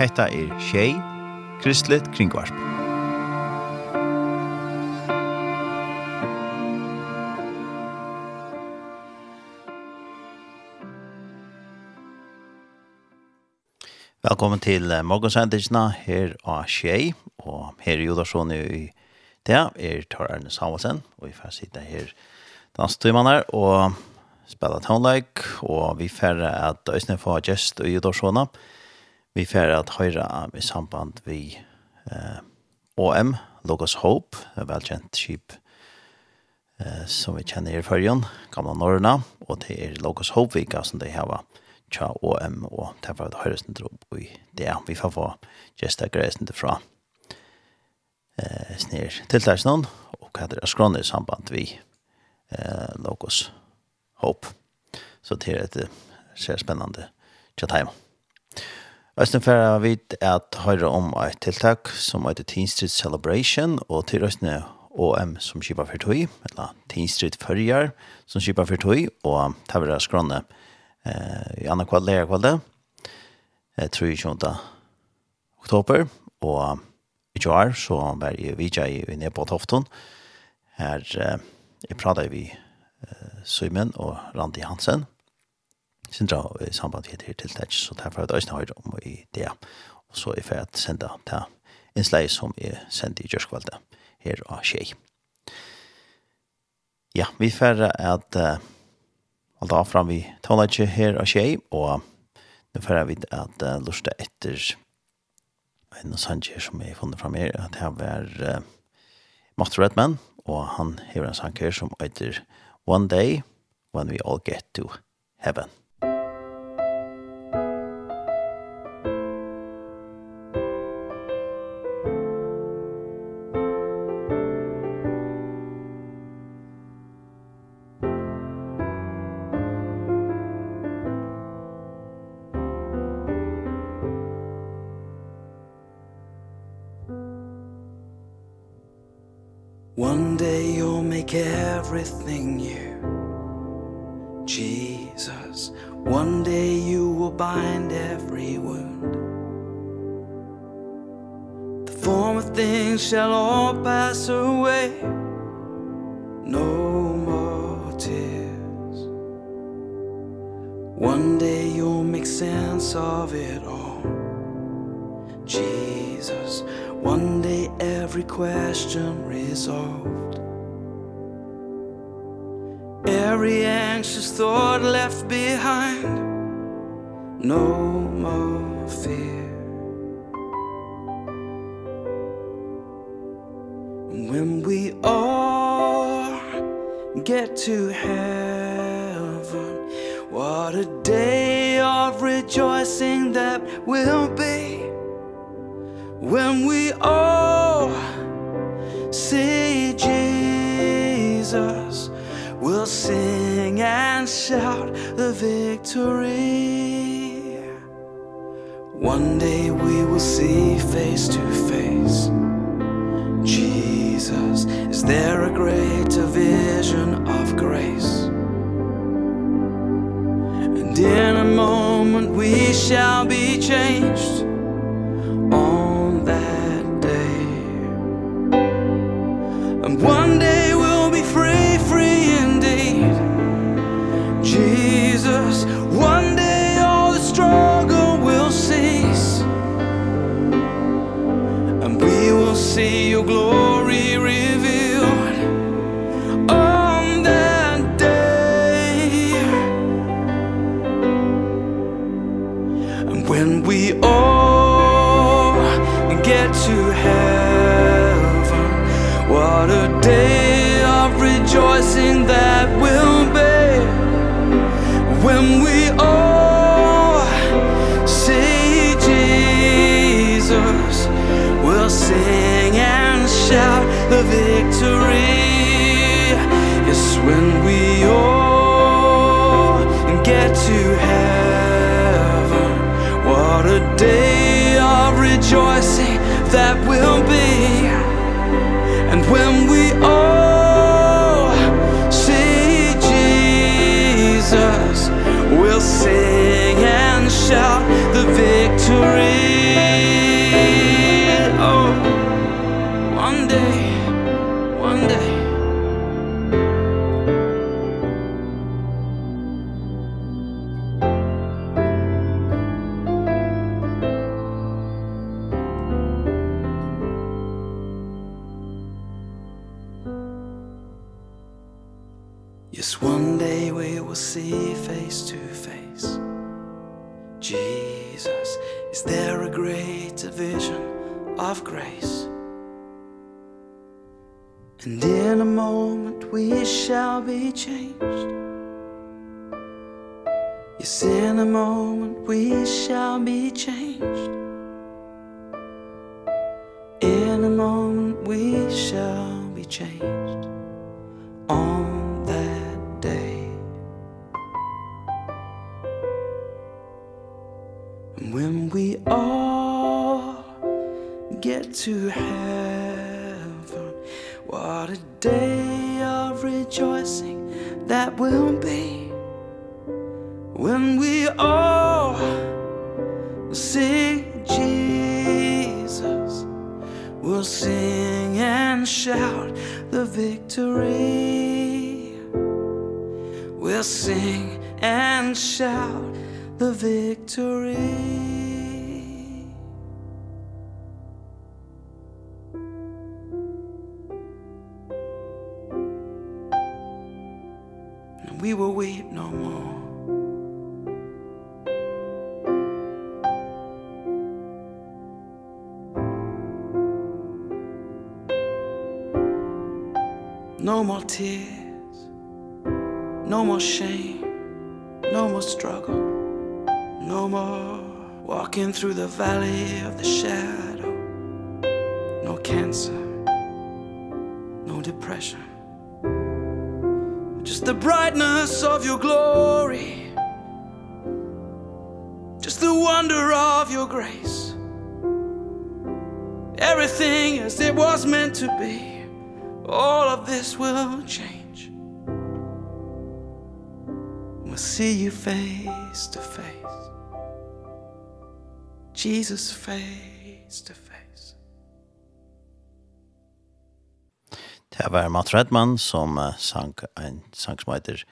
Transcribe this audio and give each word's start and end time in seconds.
Hetta 0.00 0.26
er 0.28 0.60
Shay 0.60 0.92
Kristlet 1.62 2.02
Kringvarp. 2.14 2.52
Velkommen 14.20 14.60
til 14.60 14.92
morgensendelsen 15.04 15.76
her 16.04 16.36
av 16.44 16.66
Shay 16.68 17.12
og 17.38 17.74
her 17.80 17.96
er 17.96 18.04
Jodarsson 18.04 18.52
i 18.52 18.90
det, 19.46 19.70
er 19.76 20.02
Tar 20.10 20.28
Erne 20.34 20.50
Samuelsen, 20.50 21.02
og 21.18 21.28
vi 21.28 21.32
får 21.32 21.50
sitte 21.50 21.80
her 21.80 22.12
danstøymaner, 22.76 23.42
og 23.56 23.96
spela 24.50 24.80
tonleik, 24.82 25.44
og 25.62 25.98
vi 26.00 26.08
færre 26.10 26.50
at 26.70 26.90
Øysne 26.90 27.18
får 27.18 27.44
gest 27.46 27.80
og 27.80 27.88
Judorsona. 27.90 28.46
Vi 29.34 29.44
færre 29.46 29.78
at 29.78 29.94
høyre 29.98 30.26
i 30.54 30.62
samband 30.64 31.22
vi 31.24 31.58
eh, 32.10 32.40
OM, 32.96 33.36
Logos 33.64 33.94
Hope, 34.02 34.38
en 34.58 34.68
velkjent 34.68 35.16
skip 35.16 35.54
eh, 36.80 37.06
som 37.06 37.38
vi 37.38 37.46
kjenner 37.46 37.78
i 37.78 37.84
førjen, 37.86 38.24
gamle 38.54 38.74
Norrna, 38.78 39.20
og 39.46 39.62
det 39.66 39.78
er 39.78 40.00
Logos 40.02 40.32
Hope-vika 40.34 40.82
som 40.84 41.02
de 41.02 41.12
har 41.14 41.44
tja 41.90 42.10
OM, 42.22 42.64
og 42.70 42.94
det 43.02 43.16
at 43.18 43.38
det 43.46 43.58
sin 43.58 43.74
drop 43.74 44.18
i 44.18 44.28
det. 44.58 44.72
Vi 44.86 44.94
får 44.94 45.14
få 45.14 45.30
gjest 45.78 46.02
greisen 46.12 46.46
til 46.46 46.58
fra 46.58 46.80
eh, 48.38 48.76
snir 48.78 49.22
tiltaksnån, 49.30 49.86
og 50.20 50.28
hva 50.34 50.50
er 50.50 50.70
skrånne 50.70 51.02
i 51.02 51.06
samband 51.06 51.50
vi 51.54 51.68
eh, 52.50 52.92
Logos 52.98 53.46
Hope 53.46 53.59
hopp. 54.22 54.46
Så 55.22 55.36
det 55.36 55.56
er 55.56 55.66
et 55.66 55.90
ser 56.38 56.60
spennende 56.60 57.08
tjatheim. 57.58 57.90
Østen 59.20 59.42
færre 59.44 59.80
vet 59.82 60.14
at 60.24 60.56
høyre 60.64 60.88
om 60.88 61.10
et 61.20 61.40
tiltak 61.44 61.90
som 61.92 62.24
heter 62.24 62.46
Teen 62.48 62.68
Street 62.70 62.92
Celebration, 62.94 63.78
og 63.88 64.06
til 64.08 64.24
Østene 64.24 64.62
OM 64.90 65.34
som 65.42 65.60
kjipa 65.60 65.84
for 65.84 66.00
tøy, 66.00 66.24
eller 66.48 66.72
Teen 66.88 67.08
Street 67.08 67.36
Førjar 67.42 67.90
som 68.30 68.40
kjipa 68.40 68.64
for 68.64 68.80
tøy, 68.80 69.10
og 69.28 69.58
Tavra 69.68 69.98
Skråne 70.00 70.40
eh, 71.04 71.66
i 71.66 71.68
andre 71.68 71.86
kvall, 71.90 72.06
lera 72.08 72.24
kvall, 72.30 72.48
eh, 73.76 73.90
23. 73.92 74.54
oktober, 75.60 76.06
og 76.40 76.80
i 77.36 77.44
kjør 77.44 77.76
så 77.76 78.00
var 78.18 78.38
jeg 78.38 78.56
vidtja 78.58 78.88
i 78.88 79.02
i 79.04 79.20
nede 79.20 79.34
på 79.36 79.44
Tofton, 79.44 79.84
her 80.80 81.04
eh, 81.20 81.38
jeg 81.88 82.00
pratet 82.00 82.32
vi 82.32 82.48
Søymen 83.44 83.92
og 83.96 84.18
Randi 84.36 84.60
Hansen. 84.60 85.06
Sindra 86.10 86.42
i 86.60 86.72
samband 86.74 87.06
med 87.10 87.22
det 87.26 87.36
tiltak, 87.38 87.72
så 87.72 87.94
derfor 87.94 88.22
er 88.22 88.26
det 88.26 88.36
også 88.36 88.56
høyre 88.56 88.76
om 88.76 88.98
i 89.02 89.24
det. 89.34 89.48
Og 90.10 90.16
så 90.16 90.34
er 90.34 90.42
jeg 90.50 90.66
senda 90.74 91.08
til 91.26 91.46
innslag 91.96 92.30
som 92.30 92.54
er 92.58 92.82
sendt 92.90 93.20
i 93.22 93.28
Gjørskvalde 93.30 93.78
her 94.24 94.42
av 94.48 94.64
Kjei. 94.66 94.92
Ja, 97.16 97.26
vi 97.38 97.50
færre 97.50 97.90
at 97.98 98.38
uh, 98.38 98.60
alt 99.60 99.74
av 99.74 99.88
fram 99.90 100.10
vi 100.10 100.22
tonelage 100.46 100.86
her 100.86 101.18
av 101.18 101.26
Kjei, 101.30 101.58
og 101.74 102.04
nå 102.74 102.82
færre 102.84 103.08
vi 103.08 103.18
at 103.30 103.64
uh, 103.66 103.78
lusta 103.82 104.14
etter 104.22 104.58
en 105.98 106.14
sanger 106.18 106.62
som 106.62 106.82
er 106.86 106.94
funnet 106.94 107.18
fram 107.20 107.34
her, 107.38 107.50
at 107.58 107.80
her 107.80 107.94
var 107.98 108.30
uh, 108.38 108.60
Matt 109.58 109.78
Redman, 109.78 110.18
og 110.46 110.62
han 110.76 110.98
hever 111.10 111.30
en 111.30 111.38
sanger 111.38 111.74
som 111.74 111.90
heter 112.00 112.42
One 112.90 113.06
day 113.06 113.44
when 113.92 114.08
we 114.08 114.18
all 114.24 114.38
get 114.38 114.64
to 114.74 114.90
heaven. 115.36 115.70
no 177.42 178.00
more 178.00 178.88
fear. 178.88 179.48
When 184.30 184.62
we 184.62 184.94
all 185.02 186.38
get 187.24 187.56
to 187.56 187.88
heaven 187.88 189.40
What 190.30 190.74
a 190.74 190.84
day 191.02 191.80
of 191.80 192.22
rejoicing 192.22 193.32
that 193.32 193.62
will 193.86 194.28
be. 194.28 194.76
When 196.20 196.66
we 196.66 196.92
all 196.92 197.90
see 199.12 199.94
Jesus 199.96 200.50
We'll 202.60 202.86
sing 202.86 203.80
and 203.80 204.28
shout 204.28 204.92
the 205.16 205.32
victory. 205.32 206.49
shall 222.90 223.24
be 223.24 223.39
tears. 411.10 412.08
No 413.26 413.44
more 413.44 413.60
shame 413.60 414.20
No 415.12 415.28
more 415.28 415.42
struggle 415.42 416.00
No 417.02 417.28
more 417.28 417.80
walking 418.24 418.72
through 418.72 418.94
the 418.94 419.08
valley 419.08 419.80
of 419.80 419.98
the 419.98 420.04
shadow. 420.04 420.90
No 422.22 422.36
cancer 422.36 422.92
No 424.66 424.80
depression. 424.80 425.42
Just 427.42 427.64
the 427.64 427.74
brightness 427.74 428.62
of 428.62 428.84
your 428.84 428.98
glory. 428.98 430.12
Just 432.40 432.60
the 432.60 432.72
wonder 432.72 433.32
of 433.32 433.72
your 433.72 433.88
grace. 433.88 434.54
Everything 436.58 437.40
as 437.40 437.58
it 437.60 437.74
was 437.74 438.06
meant 438.06 438.36
to 438.36 438.46
be. 438.60 438.89
All 439.68 440.08
of 440.18 440.26
this 440.26 440.58
will 440.58 441.02
change 441.06 441.70
We'll 444.44 444.56
see 444.56 444.92
you 444.92 445.10
face 445.10 446.06
to 446.12 446.20
face 446.20 446.90
Jesus 448.94 449.52
face 449.52 450.62
to 450.62 450.74
face 450.74 451.34
Det 454.78 454.90
var 454.90 455.08
Matt 455.08 455.34
Redman 455.34 455.78
som 455.78 456.32
sang 456.38 456.74
en 456.96 457.22
sang 457.32 457.58
som 457.58 457.72
heter 457.74 458.04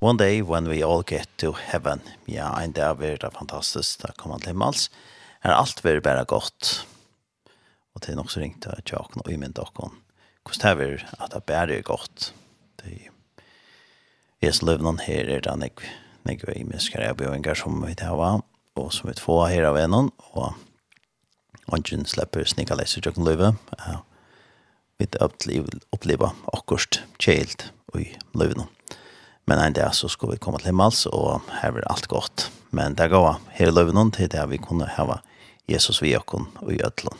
One 0.00 0.18
day 0.18 0.42
when 0.42 0.68
we 0.68 0.82
all 0.82 1.04
get 1.06 1.28
to 1.36 1.52
heaven. 1.52 2.00
Ja, 2.24 2.60
en 2.60 2.72
dag 2.72 2.96
blir 2.96 3.16
det 3.16 3.30
fantastisk. 3.30 4.02
Da 4.02 4.12
kommer 4.16 4.34
han 4.34 4.40
til 4.40 4.48
himmels. 4.48 4.90
Er 5.44 5.54
alt 5.54 5.82
blir 5.82 6.00
bare 6.00 6.24
godt. 6.24 6.86
Og 7.94 8.02
det 8.02 8.08
er 8.08 8.16
nok 8.18 8.30
så 8.30 8.40
ringt 8.40 8.62
til 8.62 8.82
Tjaken 8.86 9.22
og 9.24 9.30
Ymynd 9.30 9.58
og 9.62 9.92
hvordan 10.44 10.78
det 10.78 10.86
er 10.88 11.24
at 11.24 11.34
det 11.34 11.44
bare 11.44 11.78
er 11.78 11.82
godt. 11.86 12.32
Det 12.80 12.92
er 12.92 13.12
Jesu 14.42 14.64
løvnen 14.66 14.98
her 14.98 15.28
er 15.30 15.40
det 15.40 15.52
nek, 15.58 15.80
nek 16.26 16.40
vi 16.48 16.64
mennesker 16.66 16.98
er 16.98 17.14
bjøringer 17.14 17.54
som 17.54 17.76
vi 17.84 17.94
tar 17.94 18.16
var, 18.18 18.40
og 18.74 18.88
som 18.90 19.06
vi 19.06 19.14
får 19.14 19.44
her 19.52 19.68
av 19.68 19.78
en, 19.78 20.10
og 20.34 20.56
ånden 21.70 22.02
slipper 22.10 22.48
snikker 22.50 22.74
leser 22.74 23.04
til 23.04 23.14
å 23.14 23.26
løve. 23.28 23.52
Vi 24.98 25.06
opplever 25.94 26.34
akkurat 26.50 27.04
kjelt 27.22 27.68
i 27.94 28.08
løvnen. 28.34 28.66
Men 29.46 29.58
en 29.62 29.76
dag 29.78 29.94
så 29.94 30.10
skal 30.10 30.32
vi 30.32 30.40
komme 30.42 30.58
til 30.58 30.72
himmels, 30.72 31.04
og 31.06 31.42
her 31.60 31.78
er 31.78 31.86
alt 31.90 32.08
godt. 32.10 32.48
Men 32.74 32.98
det 32.98 33.12
går 33.14 33.38
her 33.58 33.70
i 33.70 33.74
løvnen 33.74 34.10
til 34.14 34.30
det 34.32 34.42
vi 34.50 34.58
kunne 34.62 34.90
hava 34.90 35.20
Jesus 35.70 36.02
vi 36.02 36.16
og 36.16 36.50
i 36.66 36.82
ødelen. 36.82 37.18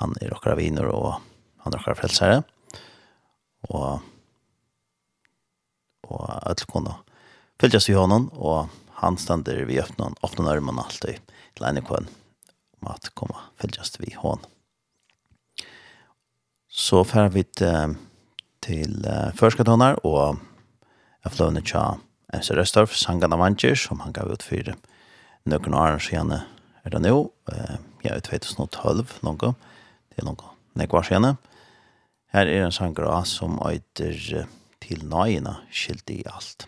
Han 0.00 0.12
er 0.20 0.36
okkara 0.36 0.58
viner 0.60 0.92
og 0.92 1.22
han 1.66 1.74
er 1.74 1.82
akkurat 1.82 1.98
frelsere, 1.98 2.42
og, 3.70 4.02
og 6.06 6.24
alle 6.30 6.68
kunne 6.70 6.94
fylgjast 7.60 7.90
vi 7.90 7.96
hånden, 7.98 8.28
og 8.32 8.70
han 9.02 9.18
stender 9.20 9.64
vi 9.68 9.80
öppna 9.82 10.12
åpne 10.24 10.52
armen 10.52 10.78
alltid 10.80 11.18
til 11.56 11.66
ene 11.68 11.82
kvann 11.84 12.08
om 12.80 12.92
at 12.92 13.10
komma 13.18 13.48
fylgjast 13.60 14.00
vi 14.00 14.14
hån. 14.16 14.44
Så 16.68 17.04
färd 17.04 17.32
vi 17.32 17.44
till 18.60 19.06
og 19.06 20.36
och 21.22 21.32
får 21.32 21.44
lønne 21.44 21.62
tja 21.62 21.98
MC 22.32 22.54
Röstorf, 22.54 22.94
Sangan 22.94 23.32
Avancher 23.32 23.74
som 23.74 24.00
han 24.00 24.12
gav 24.12 24.32
ut 24.32 24.42
för 24.42 24.74
noen 25.44 25.74
år 25.74 25.98
siden 25.98 26.32
er 26.84 26.90
det 26.90 26.98
nu. 26.98 27.28
Jag 28.02 28.18
i 28.18 28.20
2012 28.20 29.18
någon, 29.20 29.54
det 30.08 30.22
är 30.22 30.24
någon 30.24 30.44
nekvar 30.72 31.02
sedan. 31.02 31.36
Her 32.32 32.46
er 32.46 32.64
en 32.66 32.72
sanger 32.72 33.06
av 33.06 33.24
som 33.30 33.60
øyder 33.62 34.46
til 34.82 35.04
nøyene 35.06 35.54
skilt 35.70 36.10
i 36.10 36.22
alt. 36.26 36.66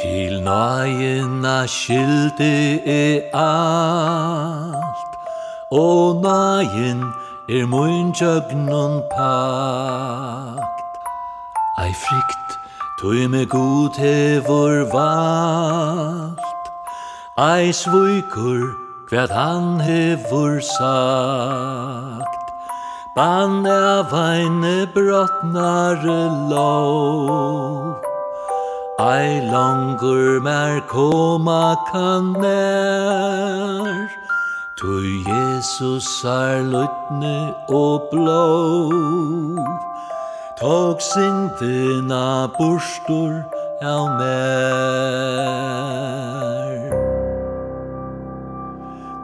Til 0.00 0.40
nøyene 0.42 1.68
skyldig 1.68 2.80
i 2.88 3.20
alt, 3.36 5.12
og 5.70 6.22
nøyen 6.24 7.04
er 7.52 7.66
mun 7.68 8.14
jøgnun 8.16 8.98
pakt. 9.12 11.00
Ei 11.84 11.92
frykt, 12.04 12.58
Tui 13.00 13.26
me 13.26 13.44
god 13.46 13.98
hevur 13.98 14.88
valt, 14.92 16.72
ei 17.38 17.72
svuikur, 17.72 18.81
kvært 19.12 19.32
han 19.36 19.76
hevur 19.84 20.56
sagt. 20.64 22.38
Bann 23.12 23.66
av 23.68 24.08
eine 24.16 24.86
brottnare 24.94 26.22
lov. 26.48 28.00
Ei 29.04 29.44
langur 29.52 30.40
mer 30.40 30.80
koma 30.88 31.76
kan 31.92 32.32
nær. 32.40 34.08
Tu 34.80 34.94
Jesus 35.28 36.08
er 36.24 36.64
lutne 36.72 37.52
og 37.68 38.08
blå 38.10 38.48
Tog 40.58 41.00
sindina 41.04 42.48
bursdur 42.56 43.44
av 43.84 44.08
mer. 44.16 45.62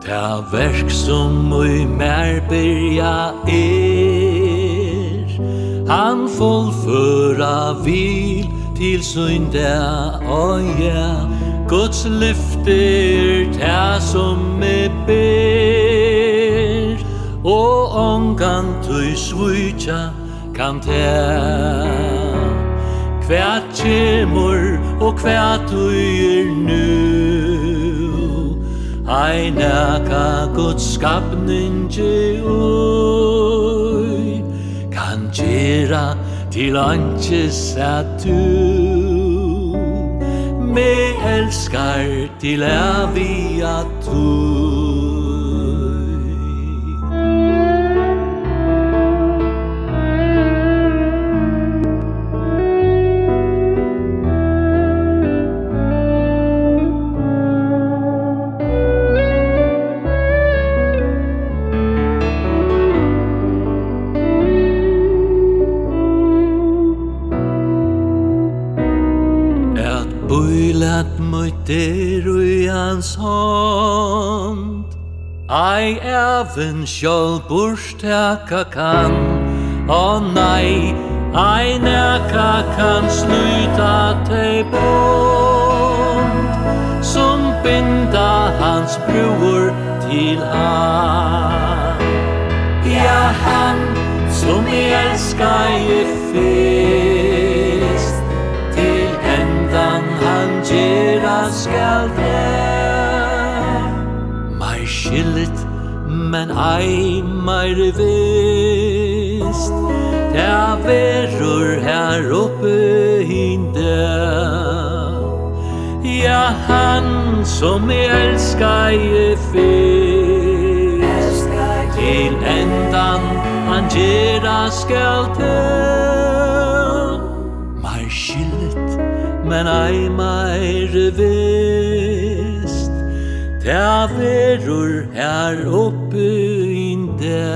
Ta 0.09 0.41
verk 0.41 0.91
som 0.91 1.53
ui 1.53 1.85
mer 1.85 2.41
byrja 2.49 3.33
er. 3.45 5.29
Han 5.89 6.29
fullføra 6.29 7.85
vil 7.85 8.49
til 8.77 9.05
synda 9.05 10.17
og 10.25 10.65
ja 10.81 11.29
Guds 11.69 12.07
lyfter 12.09 13.53
ta 13.59 14.01
som 14.01 14.39
me 14.57 14.89
ber. 15.07 16.97
Og 17.45 17.93
ongan 17.93 18.65
tøy 18.89 19.13
svitja 19.13 20.09
kan 20.57 20.81
ta 20.81 21.85
Kvært 23.29 23.69
kjemur 23.77 24.81
og 25.05 25.21
kvæt 25.21 25.69
er 25.77 26.49
nu 26.65 27.38
Ei 29.09 29.51
naka 29.51 30.53
Guds 30.55 30.95
skapningi 30.95 32.43
ui 32.45 34.43
Kan 34.93 35.31
gera 35.33 36.17
til 36.51 36.77
anches 36.77 37.77
at 37.77 38.25
du. 38.25 38.37
Me 40.61 41.17
elskar 41.25 42.29
til 42.39 42.63
avia 42.63 43.85
tu 44.05 44.68
du 71.51 71.57
der 71.67 72.43
i 72.43 72.67
hans 72.67 73.15
hånd. 73.15 74.89
Ei 75.51 75.97
even 76.05 76.85
sjål 76.85 77.41
burstaka 77.49 78.69
kan 78.69 79.15
Å 79.89 80.21
nei, 80.21 80.93
ei 81.33 81.79
neka 81.81 82.69
kan 82.77 83.09
sluta 83.09 84.21
tei 84.29 84.61
bond 84.69 86.53
Som 87.01 87.49
binda 87.65 88.53
hans 88.61 89.01
bror 89.09 89.73
til 90.05 90.37
han 90.53 91.97
Ja, 92.85 93.33
han 93.41 93.81
som 94.29 94.69
i 94.69 94.85
elska 95.01 95.55
i 95.81 96.05
fest 96.29 98.21
Til 98.77 99.09
endan 99.41 100.05
han 100.21 100.51
gjer 100.61 100.98
skal 101.51 102.09
det 102.17 102.59
Mai 104.59 104.87
skillet, 104.87 105.67
men 106.07 106.51
ei 106.51 107.23
meir 107.23 107.93
vist 107.99 109.73
Ta 110.35 110.77
verur 110.85 111.81
her 111.83 112.33
oppe 112.43 112.77
hinde 113.29 113.99
Ja, 116.03 116.45
han 116.67 117.07
som 117.45 117.91
jeg 117.91 118.09
elskar 118.11 118.91
i 118.91 119.37
fyrst. 119.53 121.49
Til 121.95 122.35
endan 122.59 123.21
han 123.69 123.85
gjerra 123.93 124.71
skal 124.71 125.25
til 125.39 126.28
men 129.49 129.67
ei 129.67 130.09
meir 130.09 130.93
vist 131.19 132.93
Ta 133.65 134.07
verur 134.17 134.93
her 135.15 135.57
oppe 135.85 136.29
inde 136.93 137.47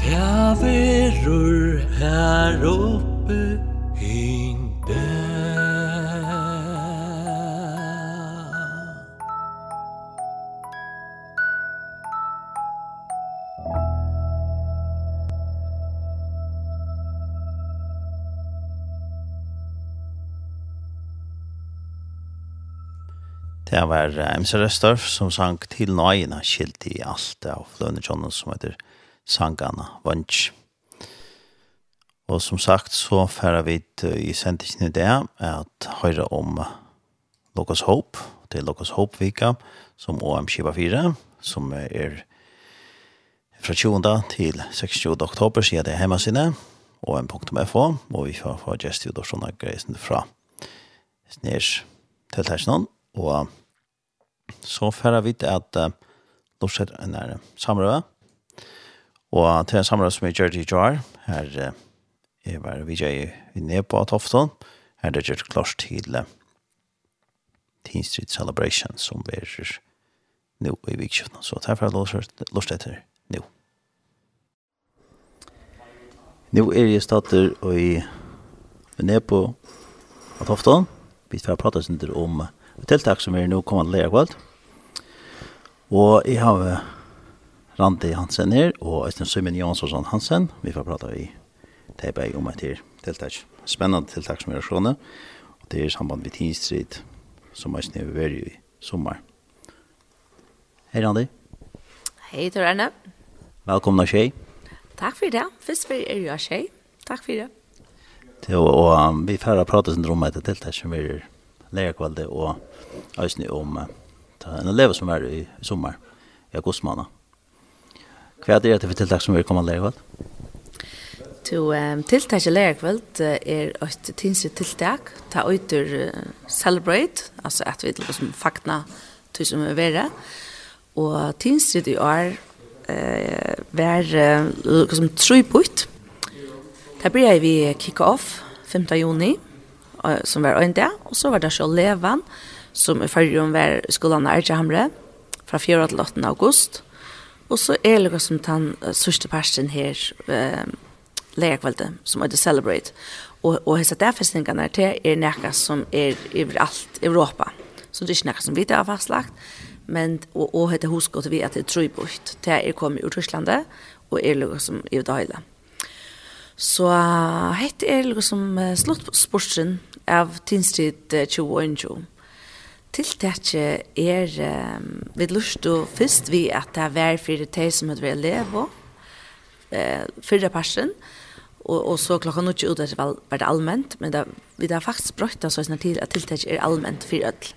Ta 0.00 0.54
verur 0.62 1.80
her 2.00 2.64
oppe 2.64 2.85
Det 23.76 23.82
var 23.88 24.08
MC 24.38 24.54
Restorff 24.56 25.04
som 25.04 25.28
sang 25.28 25.58
til 25.68 25.90
nøyene 25.92 26.38
skilt 26.48 26.86
i 26.88 26.94
alt 27.04 27.44
av 27.44 27.74
Lønne 27.76 28.00
Johnson 28.00 28.32
som 28.32 28.52
heter 28.54 28.72
Sangana 29.28 29.90
Vunch. 30.00 30.46
Og 32.32 32.40
som 32.40 32.56
sagt 32.56 32.96
så 32.96 33.26
færer 33.28 33.66
vi 33.66 33.74
i 34.16 34.32
sendingen 34.32 34.86
i 34.88 34.94
det 34.96 35.10
at 35.44 35.88
høyre 35.98 36.24
om 36.32 36.62
Locus 37.52 37.82
Hope, 37.84 38.16
til 38.48 38.62
er 38.62 38.64
Locus 38.64 38.94
Hope-vika 38.96 39.52
som 40.00 40.24
OM24, 40.24 41.12
som 41.44 41.68
er 41.76 42.22
fra 43.60 43.76
20. 43.76 44.00
til 44.32 44.64
26. 44.72 45.20
oktober 45.20 45.60
sier 45.60 45.84
det 45.84 45.98
hjemme 46.00 46.16
sine, 46.16 46.46
om.fo, 47.04 47.84
og 47.92 48.24
vi 48.24 48.32
får 48.40 48.56
få 48.64 48.80
gestjord 48.80 49.20
og 49.20 49.28
sånne 49.28 49.52
greier 49.60 50.00
fra 50.00 50.24
Sners 51.28 51.84
til 52.32 52.88
og 53.16 53.52
så 54.66 54.90
færre 54.90 55.22
vi 55.24 55.32
til 55.32 55.46
at 55.46 55.78
uh, 55.78 55.90
Lorset 56.60 56.90
er 56.98 57.06
nær 57.06 57.36
samrøve. 57.56 58.02
Og 59.32 59.68
til 59.68 59.78
en 59.78 59.84
samrøve 59.84 60.10
som 60.10 60.26
er 60.26 60.32
gjørt 60.32 60.56
i 60.56 60.64
Jar, 60.70 61.02
her 61.26 61.50
uh, 61.68 61.72
er 62.44 62.60
bare 62.60 62.86
vi 62.86 62.96
gjør 62.96 63.08
i 63.08 63.26
inne 63.58 63.82
på 63.82 64.04
Tofton, 64.04 64.50
her 65.02 65.10
er 65.10 65.18
det 65.18 65.26
gjør 65.28 65.46
klart 65.50 65.74
til 65.78 66.16
uh, 66.16 66.24
Teen 67.84 68.04
Street 68.04 68.30
Celebration 68.30 68.98
som 68.98 69.22
blir 69.26 69.46
nå 70.60 70.72
i 70.88 70.96
vikskjøttene. 70.96 71.42
Så 71.42 71.60
det 71.62 71.76
er 71.76 71.92
Lorset 71.92 72.50
Lorsett 72.52 72.88
her 72.88 73.02
nå. 73.34 73.44
Nå 76.56 76.70
er 76.72 76.88
jeg 76.88 77.02
stater 77.02 77.52
og 77.60 77.78
i 77.78 78.00
Venepo 78.96 79.42
og 80.40 80.46
Tofton. 80.46 80.86
Vi 81.30 81.38
skal 81.38 81.58
prate 81.60 81.82
om 82.14 82.42
tiltak 82.88 83.20
som 83.20 83.34
er 83.34 83.48
nå 83.50 83.60
kommende 83.62 83.98
lærkvalt. 83.98 84.36
Mm 84.36 84.55
Og 85.90 86.22
jeg 86.26 86.40
har 86.42 86.82
Randi 87.78 88.08
Hansen 88.10 88.52
her, 88.52 88.72
og 88.80 89.06
Øystein 89.06 89.26
Søymen 89.26 89.54
Jansson 89.54 90.04
Hansen. 90.04 90.50
Vi 90.62 90.72
får 90.72 90.82
prate 90.82 91.06
i 91.14 91.26
teipet 91.98 92.34
om 92.34 92.48
et 92.48 92.60
her 92.60 92.80
tiltak. 93.04 93.44
Spennende 93.64 94.08
tiltak 94.10 94.40
som 94.42 94.50
vi 94.50 94.56
har 94.56 94.64
skjående. 94.66 94.96
Og 95.60 95.68
det 95.70 95.84
er 95.84 95.88
samband 95.88 96.22
med 96.22 96.30
Tinstrid, 96.34 96.98
som 97.52 97.76
Øystein 97.76 98.02
er 98.02 98.10
snøy 98.10 98.34
i 98.48 98.56
sommer. 98.80 99.20
Hei 100.90 101.04
Randi. 101.06 101.28
Hei 102.32 102.48
Tor 102.50 102.66
Erne. 102.66 102.90
Velkommen 103.64 104.02
av 104.02 104.10
Kjei. 104.10 104.32
Takk 104.98 105.14
for 105.14 105.30
det. 105.30 105.44
Først 105.60 105.86
for 105.86 105.94
er 105.94 106.18
jo 106.18 106.34
Kjei. 106.34 106.66
Takk 107.06 107.22
for 107.22 107.32
det. 107.32 107.46
Jo, 108.48 108.64
og 108.66 108.90
um, 109.08 109.22
vi 109.28 109.38
får 109.38 109.62
prate 109.64 109.94
sin 109.94 110.10
om 110.10 110.26
et 110.26 110.34
tiltak 110.42 110.74
som 110.74 110.90
vi 110.90 110.98
er 110.98 111.22
lærkvalde 111.70 112.26
og 112.26 112.58
Øystein 113.22 113.50
om 113.50 113.78
uh, 113.78 113.86
en 114.60 114.70
elev 114.70 114.94
som 114.94 115.10
er 115.12 115.26
i 115.28 115.42
sommer, 115.62 115.98
i 116.52 116.58
augustmåned. 116.60 117.06
Hva 118.44 118.56
er 118.56 118.62
det 118.62 118.86
for 118.86 118.98
tiltak 118.98 119.22
som 119.24 119.34
vil 119.34 119.46
komme 119.46 119.64
å 119.64 119.66
kveld? 119.66 120.00
To 121.46 121.70
um, 121.70 122.02
tiltak 122.06 122.46
i 122.46 122.52
lære 122.52 122.76
kveld 122.80 123.20
er 123.22 123.72
et 123.82 124.10
tinsitt 124.18 124.56
tiltak, 124.58 125.12
ta 125.30 125.46
øyter 125.46 126.10
uh, 126.10 126.26
celebrate, 126.50 127.30
altså 127.44 127.66
at 127.66 127.84
vi 127.84 127.94
liksom 127.98 128.32
fakna 128.34 128.82
til 129.34 129.46
som 129.46 129.62
er 129.62 129.78
verre, 129.78 130.08
og 130.96 131.38
tinsitt 131.38 131.88
i 131.92 131.98
år 132.00 132.36
eh 132.88 133.56
vær 133.76 134.06
liksom 134.64 135.08
tre 135.18 135.42
putt. 135.42 135.88
Ta 137.02 137.10
blir 137.10 137.40
vi 137.40 137.74
kick 137.78 138.00
off 138.00 138.42
5. 138.64 138.86
juni 138.96 139.36
som 140.24 140.42
var 140.42 140.62
en 140.62 140.72
dag, 140.72 140.94
og 141.04 141.16
så 141.16 141.30
var 141.30 141.38
det 141.38 141.52
så 141.52 141.66
levan, 141.66 142.22
som 142.76 143.02
i 143.02 143.08
fyrrjum 143.08 143.54
var 143.56 143.80
skolan 143.92 144.28
av 144.28 144.40
Ergehamre, 144.40 144.90
fra 145.46 145.58
4. 145.62 145.88
til 145.88 146.00
8. 146.02 146.24
august. 146.28 146.82
Og 147.48 147.58
så 147.58 147.76
er 147.84 148.02
det 148.02 148.20
som 148.22 148.38
den 148.42 148.74
sørste 148.92 149.28
parten 149.28 149.70
her, 149.70 149.94
eh, 150.28 150.66
legerkveldet, 151.36 151.98
som 152.04 152.22
er 152.22 152.28
The 152.28 152.36
Celebrate. 152.36 152.92
Og, 153.42 153.60
og 153.66 153.78
hese 153.78 153.94
derfestingene 153.94 154.68
til 154.68 154.98
er 155.04 155.16
nekka 155.16 155.52
som 155.52 155.86
er 155.92 156.16
overalt 156.34 157.00
i 157.02 157.06
Europa. 157.06 157.52
Så 157.92 158.04
det 158.04 158.10
er 158.10 158.18
ikke 158.18 158.30
nekka 158.32 158.42
som 158.42 158.56
vi 158.56 158.66
har 158.68 158.84
fastlagt, 158.84 159.32
men 159.86 160.18
og, 160.34 160.54
og 160.54 160.70
hette 160.72 160.90
husgått 160.90 161.30
vi 161.30 161.40
at 161.46 161.54
det 161.54 161.62
er 161.62 161.70
trøybort 161.70 162.36
Det 162.44 162.52
er 162.52 162.72
kommet 162.72 163.04
ur 163.04 163.10
Tysklandet, 163.14 163.64
og 164.10 164.20
er 164.22 164.34
det 164.34 164.62
som 164.62 164.82
er 164.92 165.02
det 165.02 165.16
hele. 165.16 165.42
Så 166.56 166.88
hette 167.60 167.86
er 167.86 168.02
det 168.02 168.24
som 168.24 168.58
sluttsportsen 168.58 169.78
av 170.08 170.38
tinstid 170.46 171.12
2021 171.12 172.06
tiltaket 172.96 173.98
er 174.00 174.32
um, 174.78 175.04
vi 175.18 175.28
lust 175.28 175.66
og 175.68 175.86
fyrst 175.96 176.30
vi 176.32 176.46
at 176.54 176.72
det 176.76 176.84
er 176.86 176.96
vær 176.96 177.20
for 177.20 177.44
det 177.56 177.68
som 177.74 177.92
hadde 177.92 178.04
vært 178.04 178.18
elev 178.18 178.56
og 178.62 178.72
eh, 179.74 180.06
fyrre 180.24 180.50
parsen 180.52 180.92
og, 181.66 181.80
og 181.80 181.96
så 182.00 182.18
klokka 182.22 182.44
nå 182.44 182.54
ikke 182.54 182.72
ut 182.72 182.80
at 182.80 182.94
det 182.94 182.98
var, 182.98 183.16
det 183.32 183.46
allment 183.46 183.98
men 184.00 184.14
det, 184.14 184.24
vi 184.56 184.70
har 184.72 184.84
faktisk 184.84 185.18
brøtt 185.20 185.44
oss 185.44 185.58
sånn 185.60 185.80
til 185.82 186.00
at 186.00 186.14
tiltaket 186.14 186.48
er 186.54 186.62
allment 186.64 187.04
for 187.04 187.20
ødel 187.20 187.52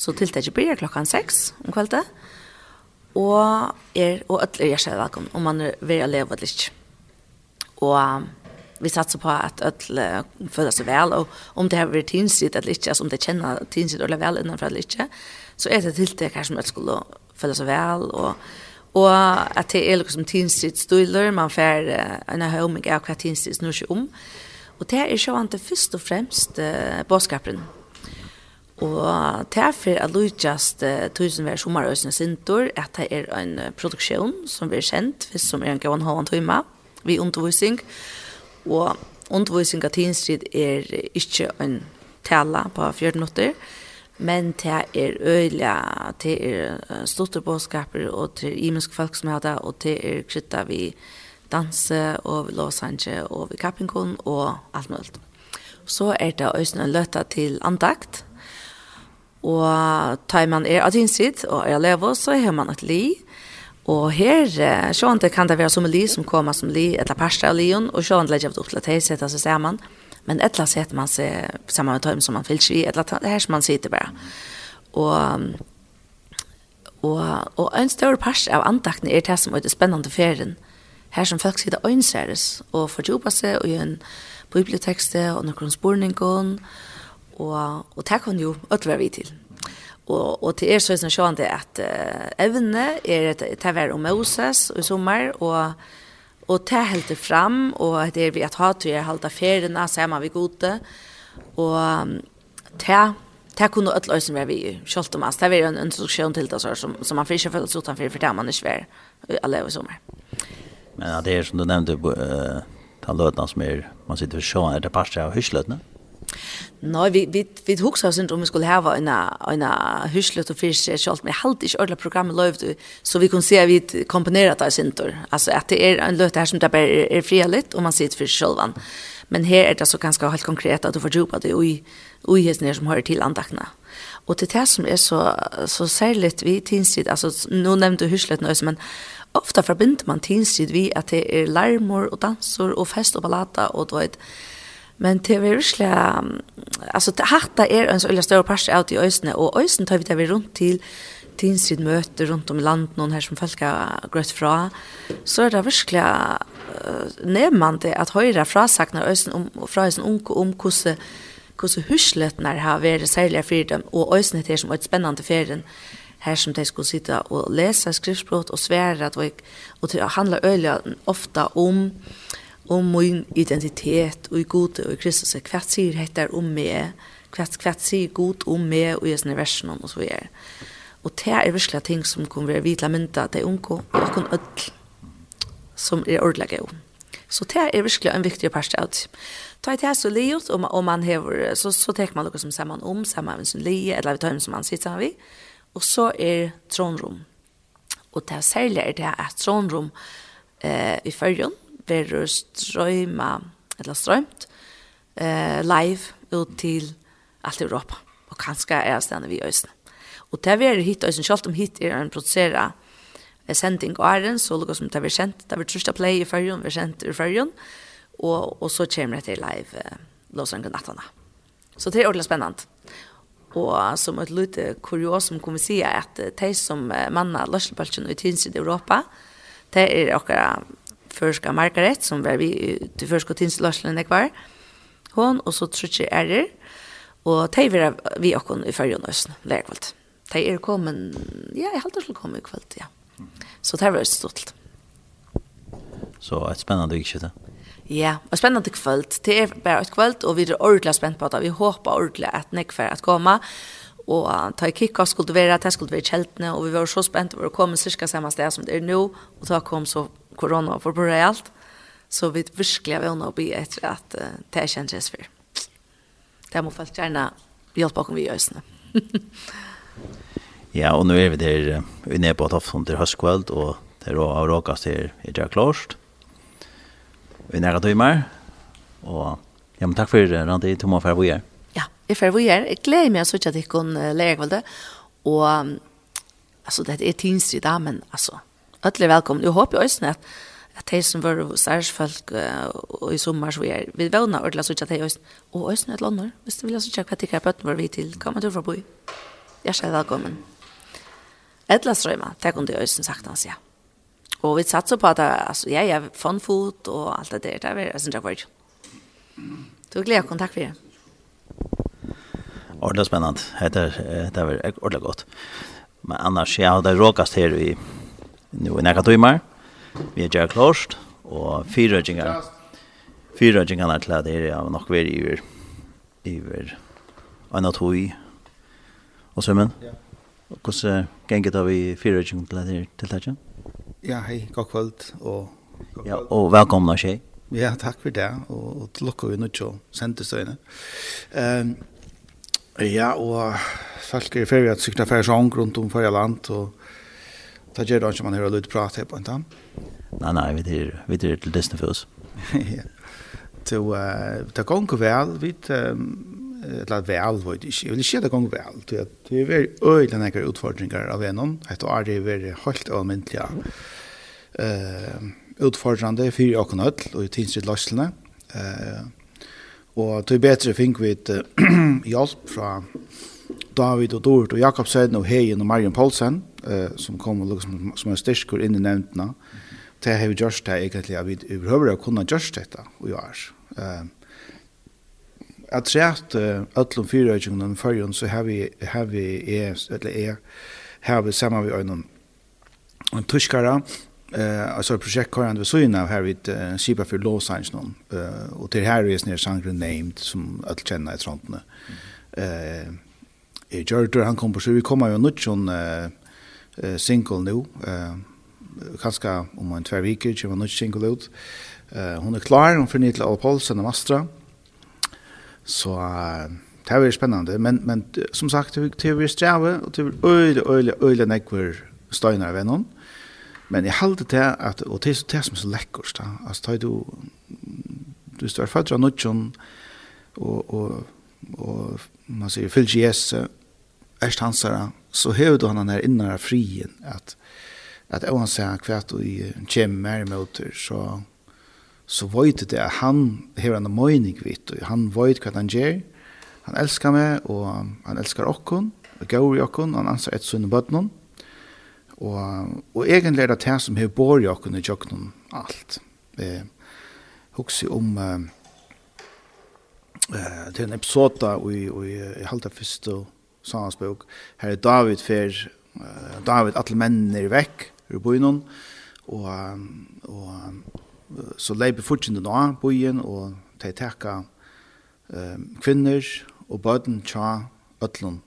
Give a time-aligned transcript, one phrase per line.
[0.00, 2.06] så tiltaket blir klokka seks om kveldet
[3.18, 6.76] og er og ødel er jeg velkommen om man er ved elev og eller ikke
[7.80, 8.28] og um,
[8.80, 10.00] vi satsar på att öll
[10.50, 13.64] födas sig väl och om det har varit tinsit eller inte, alltså om det känner
[13.70, 15.08] tinsit eller väl innanför eller inte,
[15.56, 16.92] så är det till det kanske öll skulle
[17.34, 18.34] födas sig väl och
[18.94, 19.10] Og
[19.58, 23.72] at det er liksom tinsitt stolar man får uh, en høyming av hva tinsitt snur
[23.72, 24.08] seg om.
[24.80, 27.60] Og det är ju inte først og fremst uh, båtskapen.
[28.80, 33.58] Og det er for at Lujast uh, tusen vær sommerøsene sintor, at det er en
[33.58, 36.62] uh, produksjon som vi er kjent, hvis som er en gøyne halvann tøyma,
[37.04, 37.80] vi undervisning,
[38.66, 38.96] og
[39.30, 41.80] undervisning av tinstrid er ikke en
[42.26, 43.54] tala på 14 minutter,
[44.18, 45.74] men det er øyla,
[46.22, 50.22] det er storte båtskaper, og det er imensk folk som er det, og det er
[50.28, 50.94] krytta vi
[51.52, 55.22] danse, og vi låsange, og vi kappingkon, og alt mulig.
[55.86, 58.24] Så er det øyne løtta til andakt,
[59.42, 63.14] og tar man er av tinstrid, og er lever, så har man et liv,
[63.90, 64.46] Og her,
[64.94, 67.88] sjående kan det være som en li som kommer som li, eller parster av lion,
[67.90, 69.80] og sjående legger vi opp til at de setter seg sammen.
[70.28, 73.32] Men etla setter man seg sammen med tøym som man fylser i, et eller annet
[73.32, 74.14] her som man sitter bare.
[74.92, 75.58] Og
[77.02, 80.56] Og, og en større part av antakten er det som er det spennende ferien.
[81.16, 84.02] Her som folk sitter øynseres og fordjuper seg og gjør en
[84.52, 86.58] bibliotekste og noen spurninger.
[87.38, 89.32] Og, og det kan jo ødvare vi til.
[90.10, 94.70] Og, og til er så sjøen det at uh, evne er et tavær om Moses
[94.74, 95.76] i sommer, og
[96.50, 100.18] og ta helt fram og det er vi at ha til er halda ferina sama
[100.22, 100.78] vi gode
[101.56, 102.16] og
[102.78, 103.12] ta
[103.56, 106.96] ta kunne alle som er vi skolt om det er en instruksjon til det som
[107.02, 108.86] som man fischer for utan for det man er svær
[109.42, 110.00] alle i sommer
[110.96, 112.62] men det er som du nevnte uh,
[113.02, 115.78] ta løtna som er man sitter for sjøen er det parter av hysløtna
[116.80, 119.62] Nei, vi vi vi hugsa oss inte om vi skulle ha en en
[120.08, 124.04] huslut och fisk självt med halt i ordla programmet lovde så vi kunde se vi
[124.08, 125.18] komponerat där syntor.
[125.30, 128.16] Alltså att det är en löt här som där är, är frihet och man sitter
[128.16, 128.74] för självan.
[129.28, 131.84] Men här är det så ganska helt konkret att du får jobba det och i
[132.22, 133.66] och i som hör till andakna.
[134.26, 138.54] Och det här som är så så särskilt vi tinstid alltså nu nämnde hyschlet nu
[138.62, 138.76] men
[139.32, 143.68] ofta förbinder man tinstid vi att det är larmor och dansor och fest och ballata
[143.68, 144.18] och då ett
[145.00, 145.88] Men det er virkelig,
[146.94, 150.02] altså det hatta er en så veldig større parst av i øysene, og øysene tar
[150.02, 150.76] vi det vi rundt til
[151.40, 154.68] tinsid møter rundt om i landet, noen her som folk har grøtt fra,
[155.24, 160.52] så er det virkelig uh, nevnende at høyre frasakner øysen om, fra øysen unge om
[160.52, 161.00] hvordan
[161.60, 165.62] hvordan husletene har vært særlig for dem, og øysen til som er et spennende ferien,
[166.20, 169.10] her som de skulle sitte og lese skriftspråk og svære,
[169.80, 171.90] og det handler øyelig ofte om
[172.70, 175.34] om min identitet og i gode og i Kristus.
[175.50, 176.92] Hva sier dette om meg?
[177.34, 180.30] Hva, hva sier god om meg og i sånne versene og så videre?
[181.02, 184.70] Og det er virkelig ting som kommer være vidla mynda til unge og noen ødel
[185.80, 186.74] som er ordelig av.
[187.30, 189.06] Så det er virkelig en viktig part av det.
[189.62, 192.52] Ta et hæs og livet, og, og man hever, så, så tek man noe som
[192.52, 195.10] ser man om, sammen med sin lije, eller vi tar som man sitter sammen vi.
[195.74, 197.20] Og så er tronrom.
[198.12, 199.90] Og det er særlig er det at tronrom
[200.64, 201.54] eh, i førjen,
[201.90, 203.32] verður strøyma,
[203.80, 204.46] eller strøymt,
[205.16, 206.94] eh, live ut til
[207.44, 207.98] alt Europa.
[208.30, 209.70] Og kanskje er stedet vi øyne.
[210.30, 212.72] Og det er hit øyne, selv om hit er en produsera
[213.48, 216.24] eh, sending og æren, så lukker som det er kjent, det er trusht play i
[216.24, 217.50] fyrjun, vi er kjent i fyrjun,
[218.18, 219.96] og, og så kommer det til live eh,
[220.32, 221.02] låsang og nattene.
[221.76, 222.66] Så det er ordentlig spennende.
[223.58, 228.54] Og som et lite kuriosum kan vi si at de som manna Lørselbalsen i tidsid
[228.54, 229.02] i Europa,
[229.74, 230.62] det er akkurat
[231.14, 234.30] förska Margaret, som var vi til førska tinsløslen det var.
[235.12, 236.46] Hon, och så tror jag är det.
[237.22, 239.94] Och de var vi okkon i fyrjon østen, lägvalt.
[240.32, 241.14] De är kommen.
[241.54, 242.86] ja, jag halte til komma komme i ja.
[243.62, 244.54] Så det var stort.
[246.20, 247.30] Så et spennende vikskjøte.
[247.88, 249.20] Ja, og spennende kvöld.
[249.24, 251.42] Det er bare et kvöld, og vi er ordentlig spent på det.
[251.42, 253.40] Vi håper ordentlig at nekfer at komme
[254.10, 257.02] og ta i kikka skulle det være, det skulle være kjeltene, og vi var så
[257.02, 259.02] spent over å komme cirka samme sted som det er nå,
[259.40, 260.08] og da kom så
[260.40, 261.52] corona för på realt.
[262.08, 265.28] Så vi virkelig har vill å bli etter at uh, det er känns for.
[266.50, 267.28] Det må folk gjerne
[267.78, 268.62] hjelpe bakom vi i øsene.
[270.80, 274.14] ja, og nå er vi där vi är på Tofton til høstkveld, og det är
[274.14, 275.96] då av råkast i Jack Lorst.
[277.46, 278.22] Vi är nära timmar
[279.00, 279.38] och
[279.78, 281.42] ja, men takk for det Randi Tomma för vad gör.
[281.72, 282.66] Ja, jag för vad gör.
[282.66, 284.62] Jag gläder mig så att jag kan lära kväll det
[285.22, 285.48] och
[286.64, 288.40] alltså det är tinstrid men alltså
[288.82, 289.44] Alle er velkomne.
[289.44, 290.30] Jeg håper jo også at
[290.80, 294.86] at de som var særsfolk uh, i sommer så er vi vana ordla så ikke
[294.86, 295.18] at de også
[295.52, 298.14] og også et lander hvis du vil så ikke hva tikkere bøtten var vi til
[298.18, 298.84] kom og tror for å bo i
[299.64, 300.38] Hjertelig velkommen
[301.70, 303.52] Edla Strøyma, det kunne jeg også sagt hans, ja.
[304.42, 307.58] Og vi satser på at det, altså, jeg er fun food og alt det der,
[307.62, 308.42] det er jeg synes jeg var
[309.94, 310.74] Du gleder kontakt for det.
[312.80, 313.40] Ordentlig spennende.
[313.60, 315.26] Det er, det er ordentlig godt.
[316.02, 317.76] Men annars, jeg har det råkast her i
[318.52, 319.40] nu i nekka tøymar.
[320.14, 322.40] Vi er gjerne klart, og fire gjengene,
[323.38, 325.42] fire gjengene er klart her, ja, nok vi er iver,
[326.26, 326.74] iver,
[327.54, 328.10] anna tøy,
[329.34, 329.72] og sømmen.
[329.82, 329.94] Ja.
[330.50, 333.36] Hvordan gengit av vi fire gjengene til er til dette?
[334.06, 335.50] Ja, hei, god kvöld, og.
[336.04, 337.20] Ja, og velkomna tjej.
[337.50, 340.56] Ja, takk for det, og, og til lukka vi nødt til å sende støyne.
[341.34, 341.74] Um,
[342.86, 343.56] ja, og
[344.06, 346.79] folk er i ferie at sykna ferdig sånn rundt om ferdig land, og
[347.74, 349.44] Ta det ikke man hører litt prat her på en tann?
[350.20, 352.06] Nei, nei, vi er, vi er til Disney Fools.
[352.76, 352.86] Ja.
[353.64, 358.30] Så eh ta gång väl vid ett lat väl vet ikke, jeg vil ikke det
[358.30, 358.98] gång vel, Det
[359.40, 361.60] er veldig øyelig nekker utfordringer av en enom.
[361.70, 363.48] Ett år det veldig väldigt helt allmäntliga.
[364.58, 368.12] uh, utfordrande för jag kan öll och i tidsrätt lasslene.
[368.54, 369.06] Eh
[369.94, 371.30] och det är bättre fink vi vid
[372.04, 372.84] hjälp från
[373.74, 377.92] David och Dort och Jakobsen Södn och Hejen och Marion Paulsen eh, som kommer liksom,
[377.96, 379.34] som en styrkur in i nevntene.
[380.04, 383.44] Det har vi gjort det egentligen at vi behøver å kunne gjort dette i år.
[383.76, 384.04] Eh,
[385.70, 386.34] jeg tror at
[386.76, 390.36] alle fire øyne i førjen, så har vi, har vi, är eller är
[391.00, 392.04] har vi samma vi en
[393.12, 393.82] en tuskara
[394.34, 397.94] eh alltså projekt kan vi så innan här vid eh, Sipa för Law Science någon
[398.12, 401.60] eh och till här är ner Sangren named som att känna i trontne.
[402.36, 402.42] nu.
[402.42, 402.88] Eh
[403.86, 406.08] Jordan han kom på så vi kommer ju nåt sån eh
[406.82, 407.64] eh, single nu.
[407.86, 408.14] Eh,
[409.02, 411.30] kanskje om en tvær viker kommer en nytt single ut.
[411.92, 414.24] Eh, hun er klar, hun finner til Alpolsen og Mastra.
[415.64, 416.50] Så eh,
[416.88, 420.94] det er spennende, men, men som sagt, det er strave, og det er øyelig, øyelig,
[421.02, 421.72] øyelig nekver
[422.10, 422.84] støyner av henne.
[423.70, 426.24] Men jeg halte til at, og det er det som er så lekkert, da.
[426.46, 427.04] altså det er du,
[428.40, 429.54] du står fatt av nødjon,
[430.36, 431.06] og, og,
[431.58, 433.46] og man sier, fyllt Jesus,
[434.22, 437.36] erst hansere, så hever du han her innare frien, at,
[438.10, 439.18] at jeg han sier hva du
[439.66, 441.20] kommer med møter, så,
[442.06, 446.00] så vet det at han hever han mening vidt, og han vet hva han gjør,
[446.68, 447.66] han elskar meg, og
[448.06, 451.10] han elskar okkon, og gaur i okkon, han anser et sunn bøtnon,
[452.20, 456.00] og, og egentlig er det det som hever bor i okkon i jokkon alt.
[456.38, 456.62] Eh,
[457.56, 458.16] Hoksi om...
[458.20, 458.40] Eh,
[460.30, 463.24] det er en episode i, i, i, i halta fyrst og
[463.62, 464.26] Salmans bok.
[464.60, 465.54] Her er David fer,
[466.00, 468.62] uh, David, alle mennene er vekk ur byen,
[469.30, 469.50] og,
[470.26, 476.24] og så leiper fortjende nå byen, og de tekka um, kvinner
[476.68, 477.66] og bøten tja
[478.02, 478.40] øtlund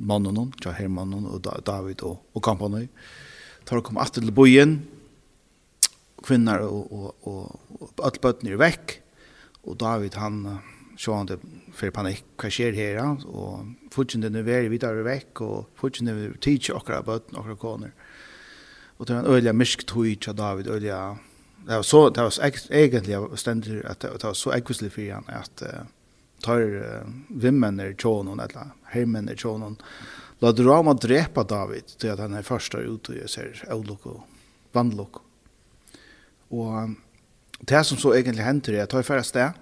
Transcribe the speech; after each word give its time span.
mannen, 0.00 0.52
tja 0.60 0.72
hermannen 0.72 1.26
og 1.28 1.44
David 1.44 2.02
og, 2.06 2.22
og 2.34 2.44
kampanøy. 2.44 2.88
Tar 3.68 3.82
kom 3.84 4.00
atter 4.00 4.24
til 4.24 4.32
bojen, 4.34 4.80
kvinner 6.24 6.64
og, 6.64 6.92
og, 6.92 7.14
og, 7.28 7.60
og, 7.76 7.90
og 7.92 8.04
alle 8.08 8.22
bøten 8.22 8.48
er 8.48 8.60
vekk, 8.60 8.96
og 9.68 9.76
David 9.80 10.16
han 10.20 10.42
sjående 11.00 11.38
for 11.76 11.92
panikk, 11.94 12.26
hva 12.40 12.50
skjer 12.52 12.76
her, 12.76 13.00
og 13.24 13.92
fortsatt 13.94 14.28
nu 14.32 14.40
er 14.42 14.68
videre 14.72 15.04
vekk, 15.06 15.42
og 15.46 15.70
fortsatt 15.80 16.08
nu 16.08 16.12
er 16.26 16.36
tid 16.44 16.66
til 16.66 16.76
akkurat 16.76 17.06
bøten, 17.06 17.38
akkurat 17.40 17.62
koner. 17.62 17.94
Og 18.98 19.08
det 19.08 19.16
var 19.16 19.24
en 19.24 19.32
øyelig 19.32 19.56
mysk 19.56 19.86
tog 19.88 20.10
til 20.20 20.36
David, 20.36 20.68
øyelig, 20.68 20.98
det 21.64 21.76
var 21.76 21.86
så, 21.88 22.02
det 22.10 22.26
var 22.26 22.38
egentlig 22.70 23.38
stendig, 23.40 23.80
at 23.84 24.02
det 24.02 24.24
var 24.24 24.36
så 24.36 24.52
ekvislig 24.56 24.92
for 24.92 25.12
han, 25.14 25.28
at 25.28 25.64
uh, 25.64 25.86
tar 26.44 26.64
uh, 26.64 27.08
vimmen 27.28 27.80
er 27.80 27.96
tjånen, 27.96 28.40
eller 28.40 28.74
hermen 28.92 29.28
er 29.28 29.40
tjånen, 29.40 29.78
la 30.40 30.52
det 30.52 30.64
ram 30.68 30.92
å 30.92 30.96
drepa 30.96 31.44
David, 31.48 31.96
til 32.00 32.12
at 32.12 32.20
han 32.20 32.36
er 32.36 32.44
første 32.44 32.80
ute, 32.80 33.16
og 33.16 33.32
ser 33.32 33.64
avlokk 33.72 34.06
og 34.12 34.20
vannlokk. 34.76 35.22
Og 36.50 36.96
det 37.68 37.82
som 37.86 38.00
så 38.00 38.14
egentlig 38.16 38.44
henter 38.44 38.76
er, 38.76 38.84
at 38.84 38.92
tar 38.92 39.04
færre 39.06 39.24
sted, 39.24 39.56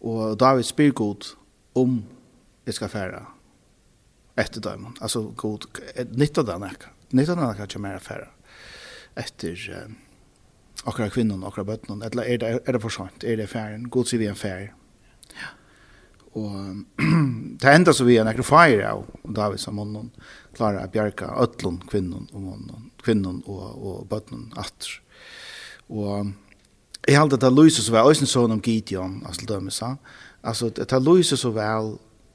Og 0.00 0.38
David 0.40 0.68
spyr 0.68 0.94
god 0.96 1.32
om 1.78 2.00
jeg 2.66 2.76
skal 2.76 2.92
fære 2.92 3.22
etter 4.38 4.62
dem. 4.62 4.90
Altså 5.00 5.30
god, 5.36 5.66
nytt 6.14 6.38
av 6.38 6.46
den 6.46 6.66
ikke. 6.68 6.92
Nytt 7.16 7.32
av 7.32 7.40
den 7.40 7.48
ekka 7.48 7.68
ikke 7.68 7.82
mer 7.82 8.02
fære 8.02 8.28
etter 9.18 9.58
um, 9.74 9.96
akkurat 10.84 11.10
kvinnen, 11.10 11.44
akkurat 11.44 11.66
bøtten. 11.66 12.02
Eller 12.06 12.22
er 12.22 12.38
det, 12.38 12.50
er 12.62 12.76
det 12.76 12.82
for 12.84 12.94
sant? 12.94 13.24
Er 13.24 13.40
det 13.40 13.48
færen? 13.50 13.88
God 13.90 14.06
sier 14.06 14.22
vi 14.22 14.28
en 14.30 14.38
fære. 14.38 14.68
Ja. 15.34 15.48
Og 16.38 16.84
det 17.60 17.72
enda 17.72 17.94
så 17.96 18.06
vi 18.06 18.18
er 18.20 18.28
nekker 18.28 18.46
fære 18.46 18.92
av 18.92 19.06
David 19.24 19.62
som 19.62 19.78
månen 19.80 20.12
klarer 20.54 20.84
å 20.84 20.92
bjerke 20.92 21.30
øtlån 21.42 21.80
kvinnen 21.90 22.28
og 22.30 22.44
månen, 22.44 22.90
kvinnen 23.02 23.42
og, 23.46 23.64
og 23.74 24.04
bøtten 24.12 24.52
atter. 24.60 25.00
Og 25.88 26.30
Jeg 27.08 27.16
halte 27.16 27.38
at 27.38 27.40
det 27.40 27.54
lyser 27.56 27.82
så 27.82 27.92
vel, 27.94 28.04
og 28.04 28.12
jeg 28.12 28.28
sånn 28.28 28.52
om 28.52 28.60
Gideon, 28.60 29.22
altså 29.24 29.46
dømme 29.48 29.72
han. 29.80 29.96
Altså, 30.44 30.68
det 30.68 30.98
lyser 31.00 31.40
så 31.40 31.50
vel, 31.56 31.94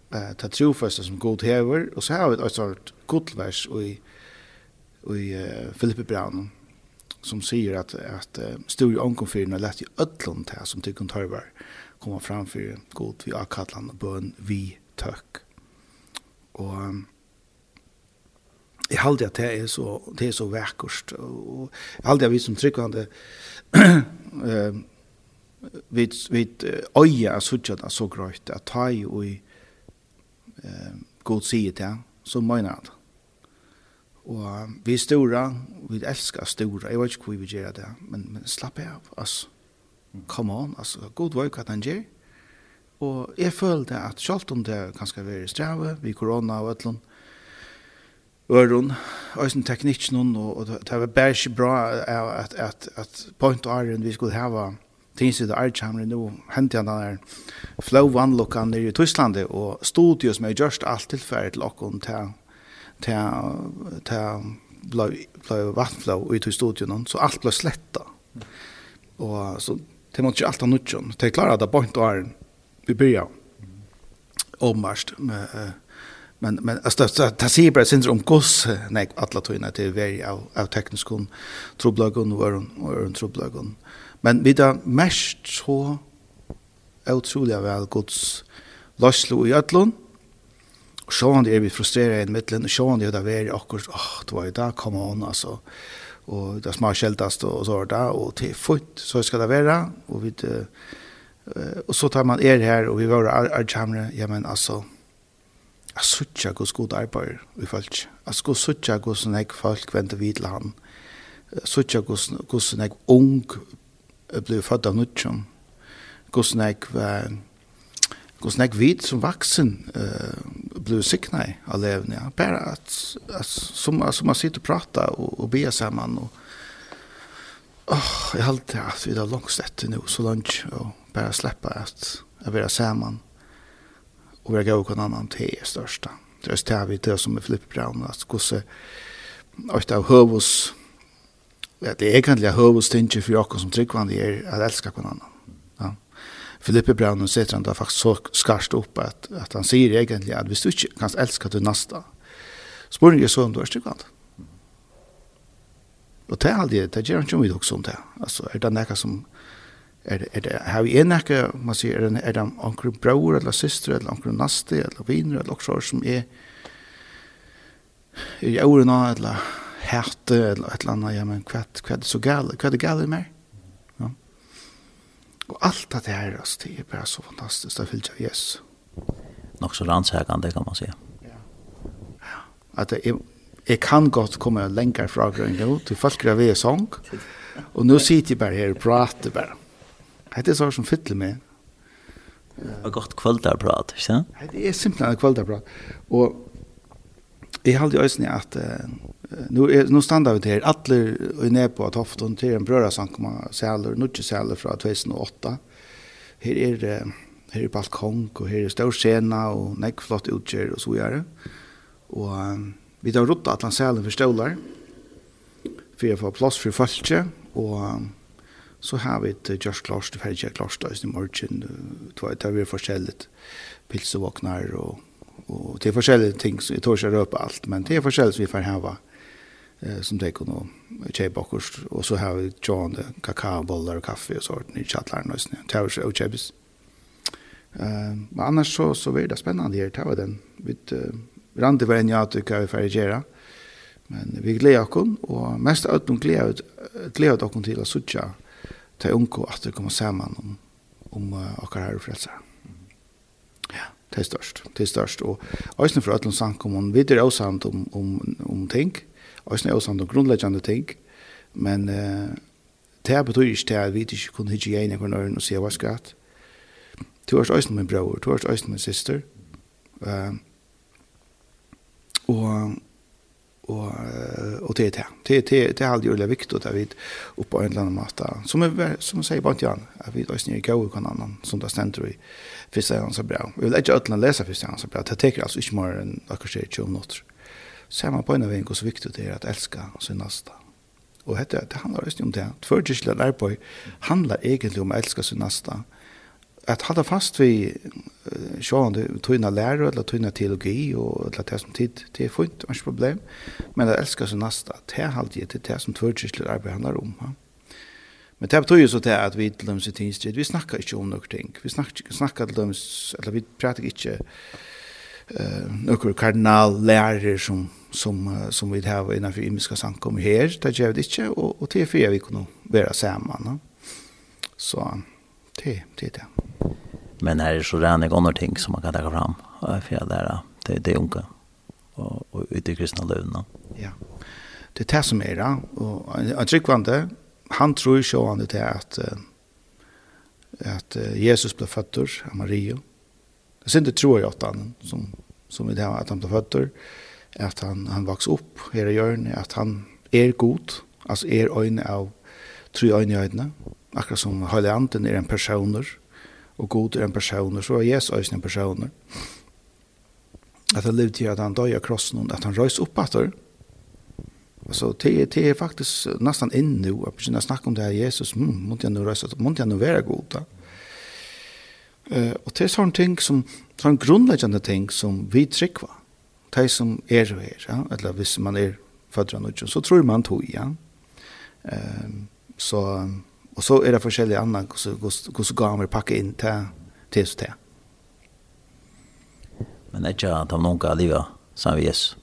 eh, 0.10 0.32
det 0.42 0.50
trofeste 0.56 1.04
som 1.06 1.20
god 1.22 1.46
hever, 1.46 1.92
og 1.96 2.04
så 2.04 2.18
har 2.18 2.32
vi 2.32 2.40
et 2.42 2.56
sort 2.56 2.94
godvers 3.08 3.68
i, 3.70 3.92
i 5.14 5.28
uh, 5.38 5.70
Filippe 5.78 6.04
Braun, 6.04 6.50
som 7.22 7.42
sier 7.46 7.78
at, 7.80 7.94
at 7.94 8.42
uh, 8.42 8.58
stor 8.68 8.98
omkomfyrene 9.04 9.62
lett 9.62 9.84
i 9.86 9.90
ødlån 10.02 10.50
til 10.50 10.66
som 10.66 10.82
tykker 10.82 11.06
tykken 11.06 11.14
tørver, 11.14 11.46
kommer 12.00 12.20
fram 12.20 12.48
for 12.50 12.74
god 12.98 13.28
vi 13.28 13.32
avkattland 13.38 13.94
og 13.94 14.00
bøn 14.00 14.34
vi 14.40 14.78
tøkk. 14.98 15.44
Og 16.54 16.74
um, 16.74 17.06
jeg 18.90 19.00
halte 19.06 19.30
at 19.30 19.38
det 19.38 19.54
er 19.62 19.68
så, 19.68 20.00
det 20.18 20.28
er 20.28 20.36
så 20.36 20.50
vekkert, 20.50 21.14
og 21.20 21.70
jeg 22.02 22.10
halte 22.10 22.26
at 22.26 22.32
vi 22.34 22.42
som 22.42 22.56
tryggvande 22.56 23.06
eh, 24.42 24.82
vi 25.90 26.12
vi 26.32 26.48
øya 26.98 27.40
sucha 27.40 27.76
ta 27.76 27.90
så 27.90 28.08
grøtt 28.08 28.50
at 28.50 28.66
ta 28.66 28.88
i 28.88 29.06
og 29.06 29.26
eh 30.64 30.94
god 31.24 31.42
sie 31.42 31.72
ta 31.72 31.98
så 32.24 32.42
meina 32.42 32.76
at 32.78 32.92
og 34.26 34.70
vi 34.86 34.98
stora 34.98 35.54
vi 35.90 36.02
elskar 36.04 36.46
stora 36.46 36.90
jeg 36.90 37.00
vet 37.00 37.16
ikke 37.16 37.24
hvor 37.24 37.40
vi 37.40 37.46
gjør 37.46 37.72
det 37.72 37.90
men 38.00 38.28
men 38.34 38.48
slapp 38.48 38.80
av 38.80 39.12
altså 39.18 39.48
come 40.28 40.54
on 40.54 40.76
altså 40.78 41.10
god 41.16 41.36
work 41.36 41.58
at 41.60 41.70
han 41.70 41.82
gjør 41.82 42.04
og 43.00 43.34
jeg 43.38 43.54
følte 43.54 43.96
at 43.96 44.22
selv 44.22 44.52
om 44.52 44.64
det 44.64 44.96
kanskje 44.98 45.26
var 45.26 45.44
i 45.44 45.48
strave 45.48 45.98
vi 46.02 46.12
korona 46.12 46.62
og 46.62 46.72
et 46.72 46.80
eller 46.80 46.90
annet 46.90 47.02
øron 48.52 48.92
eisen 49.44 49.64
teknikken 49.64 50.36
og, 50.36 50.58
og 50.58 50.68
det 50.68 51.00
var 51.00 51.06
bare 51.06 51.30
ikke 51.30 51.56
bra 51.56 51.92
at, 52.44 52.54
at, 52.54 52.90
at 52.96 53.28
point 53.40 53.66
og 53.66 53.80
æren 53.80 54.04
vi 54.04 54.12
skulle 54.12 54.34
hava 54.34 54.72
tinsid 55.18 55.52
og 55.52 55.66
ærshamre 55.66 56.06
nå 56.06 56.32
hentet 56.56 56.80
den 56.80 56.88
der 56.88 57.18
flow 57.82 58.10
vannlokka 58.14 58.66
nere 58.66 58.92
i 58.92 58.92
Tyskland 58.92 59.38
og 59.50 59.80
studio 59.82 60.34
som 60.34 60.46
er 60.46 60.58
gjørst 60.58 60.84
alt 60.88 61.10
tilfærd 61.10 61.54
til 61.54 61.64
okkon 61.64 62.00
til 62.02 62.34
til 63.02 63.16
til 64.06 64.56
blei 64.92 65.26
blei 65.48 65.62
vatnflow 65.76 66.34
i 66.34 66.40
til 66.40 66.54
studion 66.54 67.08
så 67.08 67.22
alt 67.22 67.40
blev 67.42 67.52
sletta 67.52 68.04
og 69.18 69.62
så 69.62 69.78
det 70.16 70.24
måtte 70.24 70.42
ikke 70.42 70.48
alt 70.48 70.62
ha 70.62 70.68
nutjon 70.68 71.14
det 71.14 71.30
er 71.30 71.38
klart 71.38 71.54
at 71.54 71.60
det 71.60 71.72
point 71.72 71.98
og 71.98 72.10
æren 72.10 72.34
vi 72.88 72.94
byrja 72.94 73.24
ommarst 74.60 75.14
med 75.20 75.48
men 76.44 76.60
men 76.62 76.80
alltså 76.84 77.08
det 77.08 77.40
det 77.40 77.50
ser 77.50 77.72
bara 77.72 77.86
syns 77.86 78.08
om 78.08 78.20
kos 78.20 78.68
nej 78.90 79.10
alla 79.16 79.42
tog 79.42 79.64
att 79.64 79.76
det 79.76 79.92
very 79.92 80.24
av 80.24 80.42
av 80.54 80.66
teknisk 80.66 81.08
kon 81.08 81.28
trubblagon 81.78 82.32
och 82.32 82.40
var 82.40 82.54
och 82.80 83.06
en 83.06 83.14
trubblagon 83.14 83.76
men 84.22 84.44
vi 84.44 84.54
där 84.54 84.78
mest 84.84 85.48
så 85.48 85.98
otroligt 87.06 87.64
väl 87.64 87.88
Guds 87.92 88.44
lastlo 88.96 89.48
i 89.48 89.54
atlon 89.54 89.92
och 91.06 91.14
så 91.14 91.34
han 91.34 91.44
det 91.44 91.56
är 91.56 91.60
vi 91.60 91.70
frustrerade 91.70 92.22
i 92.22 92.26
mitten 92.26 92.64
och 92.64 92.72
så 92.72 92.90
han 92.90 93.00
det 93.00 93.12
där 93.12 93.22
var 93.22 93.56
akkurat 93.56 93.88
åh 93.90 94.24
det 94.28 94.36
var 94.36 94.46
ju 94.46 94.52
där 94.52 94.72
kom 94.72 94.96
on 94.96 95.24
alltså 95.24 95.60
och 96.26 96.62
det 96.62 96.74
smar 96.74 96.94
skältast 96.94 97.44
och 97.44 97.66
så 97.66 97.86
där 97.86 98.10
och 98.10 98.36
till 98.36 98.56
fot 98.56 98.92
så 98.96 99.24
ska 99.24 99.38
det 99.38 99.48
vara 99.48 99.92
och 100.06 100.26
vi 100.26 100.34
och 101.88 101.96
så 101.96 102.10
tar 102.10 102.24
man 102.24 102.42
er 102.42 102.60
här 102.60 102.88
och 102.88 103.00
vi 103.00 103.06
var 103.06 103.26
archamre 103.60 104.12
ja 104.14 104.28
men 104.28 104.46
alltså 104.46 104.84
jeg 105.94 106.10
suttja 106.10 106.54
hos 106.58 106.74
god 106.74 106.94
arbeid 106.98 107.42
i 107.62 107.70
folk. 107.70 108.04
Jeg 108.26 108.36
skulle 108.38 108.60
suttja 108.60 108.98
hos 109.06 109.26
en 109.28 109.38
ek 109.38 109.54
folk 109.54 109.94
venter 109.94 110.18
vid 110.18 110.40
til 110.40 110.50
han. 110.50 110.74
Suttja 111.70 112.02
hos 112.08 112.74
en 112.74 112.86
ek 112.88 112.98
ung 113.12 113.44
ble 114.34 114.62
født 114.66 114.90
av 114.90 114.98
nutjon. 114.98 115.44
Hos 116.34 116.54
en 116.56 116.66
ek 116.66 116.90
var 116.96 117.30
hos 118.44 118.58
en 118.58 118.66
ek 118.66 118.76
vid 118.76 119.06
som 119.06 119.22
vaksen 119.24 119.70
uh, 119.96 120.40
ble 120.84 121.04
sikna 121.06 121.46
i 121.46 121.54
av 121.70 121.84
levende. 121.84 122.18
Ja. 122.18 122.32
Bare 122.36 122.64
at, 122.74 122.96
at 123.30 123.48
som, 123.48 124.02
som 124.12 124.28
man 124.28 124.40
sitter 124.40 124.64
og 124.64 124.68
prater 124.68 125.14
og, 125.14 125.38
og 125.38 125.52
ber 125.54 125.74
sammen 125.74 126.18
og 126.26 126.40
Oh, 127.92 128.32
jeg 128.32 128.46
halte 128.48 128.80
at 128.80 129.02
vi 129.04 129.12
da 129.12 129.26
langt 129.28 129.52
sett 129.52 129.84
nå, 129.92 129.98
så 130.08 130.24
langt, 130.24 130.62
og 130.72 130.94
bare 131.12 131.34
slippe 131.36 131.68
at 131.76 132.06
jeg 132.46 132.54
vil 132.56 132.64
ha 132.64 132.70
sammen 132.72 133.18
och 134.44 134.60
vi 134.60 134.64
går 134.64 134.92
en 134.92 135.00
annan 135.00 135.28
te 135.28 135.60
är 135.60 135.66
största. 135.66 136.10
Det 136.44 136.52
är 136.52 136.56
stäv 136.56 136.88
vi 136.88 136.98
det 136.98 137.18
som 137.18 137.38
är 137.38 137.42
Philip 137.42 137.70
Brown 137.70 138.04
att 138.04 138.24
gosse 138.24 138.64
att 139.70 139.92
av 139.92 140.10
hövus 140.10 140.74
ja, 141.80 141.94
det 141.98 142.06
är 142.14 142.18
egentligen 142.18 142.54
hövus 142.54 142.90
tinge 142.90 143.22
för 143.22 143.34
jag 143.34 143.60
som 143.60 143.72
tryckvande 143.72 144.14
är 144.14 144.48
att 144.48 144.60
älska 144.60 144.92
på 144.92 145.02
annan. 145.02 145.30
Ja. 145.78 145.96
Filippe 146.60 146.94
Brown 146.94 147.22
och 147.22 147.30
sätter 147.30 147.54
han 147.54 147.64
där 147.64 147.74
faktiskt 147.74 148.00
så 148.00 148.18
skarst 148.32 148.74
upp 148.74 148.98
att 148.98 149.32
att 149.32 149.54
han 149.54 149.64
säger 149.64 150.02
egentligen 150.02 150.40
att 150.40 150.48
hvis 150.48 150.62
du 150.62 150.70
inte 150.70 150.88
kan 151.00 151.10
älska 151.18 151.50
du 151.50 151.60
nästa. 151.60 152.04
Spår 152.90 153.28
så 153.28 153.44
om 153.44 153.54
du 153.54 153.60
är 153.60 153.66
tryckvande. 153.66 154.04
Och 156.28 156.38
det 156.38 156.50
är 156.50 156.54
aldrig, 156.54 156.90
det 156.90 157.10
gör 157.10 157.20
inte 157.20 157.36
om 157.36 157.42
vi 157.42 157.52
också 157.52 157.76
om 157.76 157.82
det. 157.82 157.98
Alltså, 158.20 158.50
är 158.54 158.60
det 158.60 158.70
något 158.70 158.98
som 158.98 159.26
er, 160.06 160.26
er 160.34 160.44
det, 160.44 160.56
har 160.68 160.84
vi 160.84 160.98
en 161.00 161.16
ikke, 161.16 161.46
man 161.56 161.78
sier, 161.78 162.00
er 162.00 162.10
det, 162.12 162.24
er 162.28 162.36
det 162.36 162.46
anker 162.68 162.96
bror, 163.04 163.38
eller 163.38 163.56
syster, 163.56 163.96
eller 163.98 164.12
anker 164.12 164.36
naste, 164.36 164.82
eller 164.84 165.08
viner, 165.08 165.40
eller 165.40 165.56
også 165.56 165.80
som 165.94 166.04
er, 166.04 166.26
er 168.42 168.50
i 168.50 168.58
årene, 168.64 168.98
eller 169.16 169.40
hæte, 169.88 170.40
eller 170.54 170.74
et 170.74 170.84
eller 170.84 170.98
annet, 170.98 171.16
ja, 171.16 171.24
men 171.28 171.46
hva, 171.48 171.64
hva 171.80 171.96
er 171.96 172.04
det 172.04 172.10
så 172.10 172.20
gale, 172.24 172.58
hva 172.58 172.68
er 172.68 172.76
det 172.76 172.84
gale 172.84 173.08
mer? 173.08 173.30
Ja. 174.02 174.12
Og 175.48 175.58
alt 175.62 175.88
det 175.96 176.06
her, 176.12 176.38
altså, 176.40 176.60
det 176.66 176.76
er 176.80 176.92
bare 176.92 177.08
så 177.10 177.24
fantastisk, 177.24 177.80
det 177.80 177.90
fyllt 177.92 178.12
av 178.14 178.22
Jesus. 178.26 178.62
Nok 179.64 179.76
så 179.78 179.88
rannsækende, 179.88 180.52
kan 180.52 180.68
man 180.68 180.80
si. 180.80 180.90
Ja. 181.24 181.40
ja. 182.20 182.44
At 182.76 182.92
det 182.92 183.04
er, 183.08 183.24
jeg 183.70 183.80
kan 183.80 184.12
godt 184.12 184.36
komme 184.44 184.68
lenger 184.68 185.08
fra 185.08 185.32
grønne, 185.32 185.80
til 185.88 185.96
folk 185.96 186.20
graver 186.20 186.56
sång, 186.60 186.90
og 187.74 187.86
nå 187.86 188.00
sitter 188.04 188.34
jeg 188.34 188.42
bare 188.42 188.60
her 188.60 188.74
og 188.76 188.82
prater 188.84 189.32
bare. 189.32 189.63
Hette 190.34 190.54
er 190.54 190.58
sår 190.58 190.74
som 190.76 190.88
fytler 190.88 191.20
med. 191.20 191.42
Og 192.84 192.92
godt 192.94 193.16
kvöldarprat, 193.18 193.96
ikke 193.96 194.06
sant? 194.06 194.34
Det 194.52 194.68
er 194.70 194.76
simpelthen 194.78 195.18
kvöldarprat. 195.18 195.70
Og 196.14 196.40
jeg 197.66 197.80
halde 197.80 197.98
i 197.98 198.04
øyne 198.04 198.30
at 198.30 198.58
uh, 198.60 198.90
nu, 199.50 199.68
er, 199.70 199.88
nu 199.90 200.02
standa 200.02 200.34
vi 200.36 200.44
til 200.44 200.66
atler 200.68 201.14
og 201.38 201.52
nede 201.54 201.70
på 201.70 201.86
at 201.88 201.96
hoften 201.96 202.36
til 202.38 202.58
en 202.58 202.66
brøra 202.66 202.92
sankoma 202.92 203.48
sæler, 203.52 203.96
nudje 203.96 204.24
sæler 204.24 204.60
fra 204.60 204.76
2008. 204.76 205.58
Her 206.44 206.60
er, 206.68 206.76
uh, 206.76 207.12
her 207.54 207.64
er 207.64 207.74
balkong 207.74 208.30
og 208.36 208.48
her 208.52 208.66
er 208.66 208.74
stor 208.74 208.92
scena 208.92 209.48
og 209.56 209.78
nekk 209.80 210.04
flott 210.04 210.30
utkjør 210.34 210.76
og 210.76 210.84
så 210.84 210.98
gjøre. 210.98 211.24
Og 212.14 212.34
um, 212.38 212.74
vi 213.02 213.12
tar 213.12 213.26
rutt 213.30 213.48
at 213.48 213.64
han 213.66 213.74
sæler 213.74 214.04
for 214.04 214.14
stålar 214.14 214.58
for 215.98 216.12
å 216.12 216.20
få 216.20 216.34
plass 216.36 216.60
for 216.60 216.76
folket, 216.76 217.30
og 217.56 217.74
um, 217.80 218.12
så 218.84 218.98
har 219.00 219.22
vi 219.24 219.32
et 219.32 219.50
gjørs 219.64 219.80
klart, 219.82 220.12
det 220.12 220.20
ferdige 220.20 220.52
klart 220.52 220.84
i 220.84 221.08
morgen, 221.08 221.64
det 222.20 222.50
er 222.50 222.66
forskjellig 222.68 223.16
pilsevåkner 223.88 224.74
og, 224.76 225.00
og 225.48 225.80
det 225.80 225.90
er 225.90 225.96
forskjellige 225.96 226.40
ting, 226.44 226.60
så 226.60 226.76
jeg 226.76 226.84
tør 226.84 227.00
ikke 227.00 227.14
røpe 227.14 227.40
alt, 227.40 227.68
men 227.72 227.88
det 227.88 227.98
er 227.98 228.04
forskjellig 228.04 228.36
som 228.36 228.44
vi 228.44 228.50
får 228.52 228.68
hava 228.68 228.98
eh, 229.80 230.02
som 230.04 230.20
det 230.20 230.34
kunne 230.36 230.66
kjøpe 231.16 231.46
akkurat, 231.46 231.80
og 231.92 232.04
så 232.04 232.20
har 232.20 232.36
vi 232.42 232.52
tjående 232.60 233.08
kakaoboller 233.24 234.02
og 234.02 234.08
kaffe 234.10 234.42
og 234.42 234.48
sånt 234.50 234.76
i 234.76 234.84
kjattlaren 234.84 235.32
og 235.32 235.40
sånt, 235.40 235.64
det 235.72 235.80
er 235.80 235.88
jo 236.04 236.12
kjøpes. 236.12 236.52
Eh, 237.80 238.14
men 238.20 238.46
annars 238.50 238.76
så, 238.76 238.92
så 238.94 239.16
blir 239.16 239.32
det 239.32 239.40
spennende 239.40 239.80
her, 239.80 239.96
det 239.96 240.08
var 240.12 240.20
den, 240.20 240.42
vi 240.60 240.76
uh, 240.92 241.08
rande 241.56 241.88
var 241.88 242.04
en 242.04 242.12
ja 242.12 242.28
til 242.28 242.44
hva 242.44 242.66
vi 242.66 242.72
ferdige 242.76 243.00
gjøre, 243.00 243.24
men 244.12 244.40
vi 244.44 244.60
gleder 244.60 244.92
oss, 244.92 245.18
og 245.24 245.60
mest 245.64 245.88
av 245.88 246.04
dem 246.04 246.20
gleder 246.20 246.58
oss 247.48 247.62
til 247.64 247.80
å 247.80 247.88
suttje 247.88 248.32
ta 249.04 249.12
unko 249.12 249.44
at 249.52 249.64
det 249.64 249.74
kommer 249.76 249.92
saman 249.92 250.36
om, 250.40 250.58
om 251.12 251.34
uh, 251.36 251.64
okkar 251.64 251.90
herre 251.90 252.00
frelsar. 252.00 252.40
Ja, 253.74 253.90
det 254.14 254.24
er 254.24 254.30
størst. 254.30 254.64
Det 254.78 254.86
er 254.86 254.92
størst. 254.92 255.22
Og 255.22 255.40
æsne 255.84 256.02
for 256.02 256.16
ætlund 256.16 256.34
samkommon, 256.34 256.94
vi 256.94 257.00
er 257.00 257.24
åsamt 257.24 257.66
om, 257.66 257.90
om, 257.94 258.38
om 258.46 258.68
ting, 258.68 258.96
æsne 259.52 259.72
er 259.72 259.76
åsamt 259.76 260.02
om 260.02 260.08
grunnleggjande 260.08 260.60
ting, 260.60 260.96
men 261.54 261.90
uh, 261.90 262.32
det 263.08 263.26
betyr 263.26 263.42
ikke 263.42 263.66
det 263.68 263.76
at 263.76 263.94
vi 263.94 264.00
ikke 264.00 264.32
kunne 264.34 264.52
hitje 264.52 264.72
igjen 264.72 264.92
i 264.92 264.98
nøyren 264.98 265.36
og 265.36 265.44
sier 265.44 265.60
hva 265.60 265.72
skatt. 265.74 266.16
Du 267.28 267.38
er 267.38 267.52
æsne 267.52 267.76
min 267.76 267.88
bror, 267.88 268.20
du 268.24 268.32
er 268.32 268.50
æsne 268.50 268.72
min 268.72 268.80
syster, 268.80 269.20
uh, 270.02 270.32
og 272.28 272.76
och 273.64 273.92
og 274.62 274.78
det 274.78 274.98
er 274.98 275.08
det 275.28 275.50
det 275.50 275.78
det 275.78 275.82
er 275.82 275.92
aldri 275.92 276.10
veldig 276.10 276.30
viktig 276.30 276.66
at 276.66 276.76
vi 276.76 276.88
opp 277.38 277.50
på 277.50 277.62
en 277.62 277.72
eller 277.72 277.82
annen 277.82 277.96
måte 277.96 278.28
som 278.46 278.62
er 278.62 278.96
som 279.00 279.18
man 279.18 279.24
säger 279.24 279.42
bara 279.42 279.56
Jan 279.62 279.88
at 280.00 280.16
vi 280.16 280.24
då 280.24 280.38
snir 280.38 280.62
gå 280.62 280.90
kan 280.90 281.06
annan 281.06 281.38
som 281.44 281.60
där 281.60 281.68
stender 281.68 282.06
i 282.06 282.18
første 282.72 282.96
gang 282.96 283.14
så 283.14 283.24
bra 283.24 283.52
vi 283.56 283.66
vil 283.70 283.78
ikke 283.78 283.96
att 283.96 284.10
lese 284.10 284.46
første 284.46 284.68
gang 284.68 284.80
så 284.80 284.88
bra 284.88 285.02
det 285.02 285.18
tar 285.18 285.44
altså 285.44 285.60
ikke 285.60 285.76
mer 285.76 286.02
enn 286.02 286.22
akkurat 286.30 286.70
20 286.70 287.02
er 288.04 288.12
man 288.12 288.24
på 288.24 288.34
en 288.34 288.44
av 288.44 288.54
en 288.54 288.68
och 288.68 288.78
så 288.78 288.86
viktig 288.86 289.16
det 289.16 289.28
er 289.28 289.36
at 289.36 289.46
älska 289.46 289.80
sin 290.00 290.18
nästa 290.18 290.52
Og 291.26 291.38
det 291.38 291.52
det 291.52 291.74
handler 291.74 292.00
også 292.00 292.24
om 292.24 292.32
det 292.32 292.48
för 292.62 292.82
det 292.82 293.58
handler 294.00 294.38
egentlig 294.44 294.82
om 294.82 294.92
å 294.92 294.96
älska 294.96 295.24
sin 295.24 295.40
nästa 295.40 295.84
at 296.68 296.86
halda 296.88 297.04
fast 297.04 297.40
vi 297.42 297.74
uh, 297.74 298.60
sjående 298.64 299.06
tøyna 299.24 299.52
lærer 299.52 299.90
eller 299.90 300.06
tøyna 300.08 300.32
teologi 300.32 300.94
og 300.96 301.28
eller 301.28 301.44
det 301.50 301.60
som 301.62 301.74
tid 301.76 302.06
det 302.16 302.26
er 302.26 302.32
fint, 302.32 302.64
ikke 302.70 302.88
problem 302.88 303.20
men 303.76 303.92
at 303.92 304.00
elska 304.00 304.28
seg 304.30 304.40
nasta 304.40 304.80
det 304.92 305.04
er 305.04 305.18
alltid 305.20 305.52
det 305.52 305.66
det 305.68 305.80
som 305.82 305.96
tvørkirkelig 305.98 306.48
arbeid 306.48 306.78
handlar 306.78 307.00
om 307.02 307.16
ha? 307.20 307.34
men 308.40 308.50
det 308.50 308.62
betyr 308.64 308.84
jo 308.84 308.92
så 308.96 309.00
det 309.04 309.16
at 309.18 309.38
vi 309.38 309.50
til 309.50 309.68
dem 309.68 309.82
sitt 309.84 310.00
innstrid 310.00 310.40
vi 310.40 310.48
snakker 310.48 310.80
ikke 310.80 310.98
om 310.98 311.12
noen 311.12 311.30
ting 311.30 311.52
vi 311.64 311.70
snakker, 311.70 312.08
snakker 312.12 312.48
til 312.48 312.62
dem 312.62 312.72
eller 313.20 313.36
vi 313.36 313.44
prater 313.60 313.90
ikke 313.90 314.18
uh, 315.36 315.68
noen 315.68 316.16
kardinal 316.16 316.80
lærer 316.80 317.38
som 317.38 317.68
som 317.92 318.28
uh, 318.28 318.50
som 318.52 318.72
vi 318.72 318.80
har 318.88 319.12
innenfor 319.12 319.44
imiska 319.44 319.76
samkom 319.76 320.18
her 320.18 320.48
det 320.64 320.78
gjør 320.80 320.96
vi 320.96 321.04
ikke 321.04 321.30
og, 321.30 321.62
og 321.62 321.74
det 321.74 321.82
er 321.82 321.92
for 321.92 322.16
vi 322.16 322.24
kunne 322.24 322.48
være 322.72 322.94
sammen 322.94 323.52
ha? 323.52 323.58
så 324.58 325.02
det, 325.60 325.82
det 326.00 326.08
er 326.08 326.20
det 326.22 326.43
Men 327.20 327.40
här 327.40 327.54
är 327.56 327.64
så 327.64 327.78
rena 327.78 328.08
gånger 328.08 328.32
ting 328.32 328.58
som 328.58 328.72
man 328.72 328.82
kan 328.82 328.94
ta 328.94 329.12
fram. 329.12 329.34
För 329.82 329.96
jag 329.96 330.08
där, 330.08 330.40
det, 330.66 330.80
det 330.80 330.96
unga. 330.96 331.26
Och, 331.94 332.24
och 332.32 332.46
ute 332.50 332.72
i 332.72 332.76
kristna 332.76 333.06
lövna. 333.06 333.46
Ja. 333.76 333.90
Det 334.74 334.94
är 334.94 334.98
det 334.98 335.04
som 335.04 335.22
är 335.22 335.36
det. 335.36 335.82
Och 335.82 336.20
en 336.20 336.46
tryggvande, 336.46 337.10
han 337.50 337.74
tror 337.74 337.98
ju 337.98 338.04
så 338.04 338.28
han 338.28 338.38
det 338.38 338.70
att 338.70 339.00
att 340.66 340.98
Jesus 341.16 341.58
blev 341.58 341.68
född 341.68 341.98
av 341.98 342.36
Maria. 342.36 342.78
Det 343.64 343.70
synd 343.70 343.86
det 343.86 343.96
tror 343.96 344.20
jag 344.20 344.30
att 344.30 344.44
han 344.44 344.74
som 344.80 345.16
som 345.48 345.68
vi 345.68 345.74
det 345.74 345.88
att 345.88 346.10
han 346.10 346.20
blev 346.20 346.30
född 346.30 346.70
att 347.40 347.60
han 347.60 347.88
han 347.88 348.06
vaks 348.06 348.28
upp 348.28 348.60
här 348.74 348.86
i 348.86 348.92
jorden 348.92 349.34
att 349.36 349.54
han 349.54 349.86
är 350.12 350.32
god 350.32 350.72
alltså 351.06 351.28
är 351.28 351.64
en 351.64 351.80
av 351.80 352.12
tre 352.72 352.92
ögon 352.92 353.12
i 353.12 353.16
ögonen 353.16 353.54
akkurat 353.94 354.20
som 354.20 354.48
Helianten 354.48 355.06
är 355.06 355.14
en 355.14 355.26
personer 355.26 355.88
og 356.58 356.70
god 356.70 356.96
er 356.96 357.08
en 357.08 357.14
person, 357.14 357.64
så 357.64 357.80
er 357.80 357.88
Jesus 357.88 358.10
også 358.10 358.36
en 358.36 358.42
person. 358.42 358.92
At 360.76 360.84
han 360.84 360.96
levde 360.96 361.18
til 361.18 361.32
at 361.32 361.40
han 361.40 361.54
døg 361.54 361.74
av 361.74 361.82
krossen, 361.86 362.32
at 362.32 362.44
han 362.44 362.58
røys 362.58 362.80
opp 362.82 362.98
etter. 363.02 363.32
Altså, 364.68 364.94
det, 365.04 365.34
det 365.34 365.50
er 365.50 365.58
faktisk 365.60 366.22
nesten 366.24 366.54
inn 366.56 366.78
nå, 366.82 366.94
at 367.08 367.18
begynner 367.18 367.44
å 367.44 367.48
snakke 367.48 367.68
om 367.68 367.76
det 367.76 367.88
her 367.88 367.98
Jesus, 368.06 368.36
mm, 368.36 368.62
måtte 368.70 368.88
jeg 368.88 368.96
nå 368.96 369.04
røys, 369.04 369.26
måtte 369.38 369.64
jeg 369.64 369.72
nå 369.72 369.80
være 369.82 370.06
god 370.08 370.30
da. 370.38 370.44
Uh, 372.12 372.34
og 372.44 372.52
det 372.52 372.66
er 372.66 372.72
sånne 372.72 372.96
ting 372.96 373.14
som, 373.24 373.44
sånne 373.80 374.02
grunnleggende 374.04 374.60
ting 374.60 374.90
som 374.92 375.22
vi 375.32 375.46
trykker, 375.48 375.92
de 376.54 376.66
som 376.70 376.98
er 377.08 377.32
og 377.34 377.44
er, 377.44 377.64
ja? 377.64 377.78
eller 377.96 378.16
hvis 378.18 378.36
man 378.44 378.60
er 378.60 378.76
fødre 379.14 379.40
av 379.40 379.68
så 379.72 379.82
tror 379.82 380.04
man 380.04 380.24
tog, 380.24 380.44
ja. 380.52 380.68
Uh, 381.64 382.28
så, 382.58 382.82
Och 383.56 383.64
så 383.64 383.84
är 383.84 383.92
det 383.92 384.00
forskjellige 384.00 384.40
annan 384.40 384.68
hur 384.68 384.78
så 384.78 384.90
hur 385.38 385.44
så 385.44 385.54
gamer 385.54 385.88
packa 385.88 386.16
in 386.16 386.34
till 386.34 386.66
till 387.10 387.28
så 387.28 387.40
där. 387.40 387.54
Men 389.92 390.04
det 390.04 390.24
är 390.24 390.42
att 390.42 390.52
han 390.52 390.64
någon 390.64 390.80
kan 390.80 390.98
leva 390.98 391.26
som 391.54 391.76
vi 391.76 391.86
Jesus? 391.86 392.18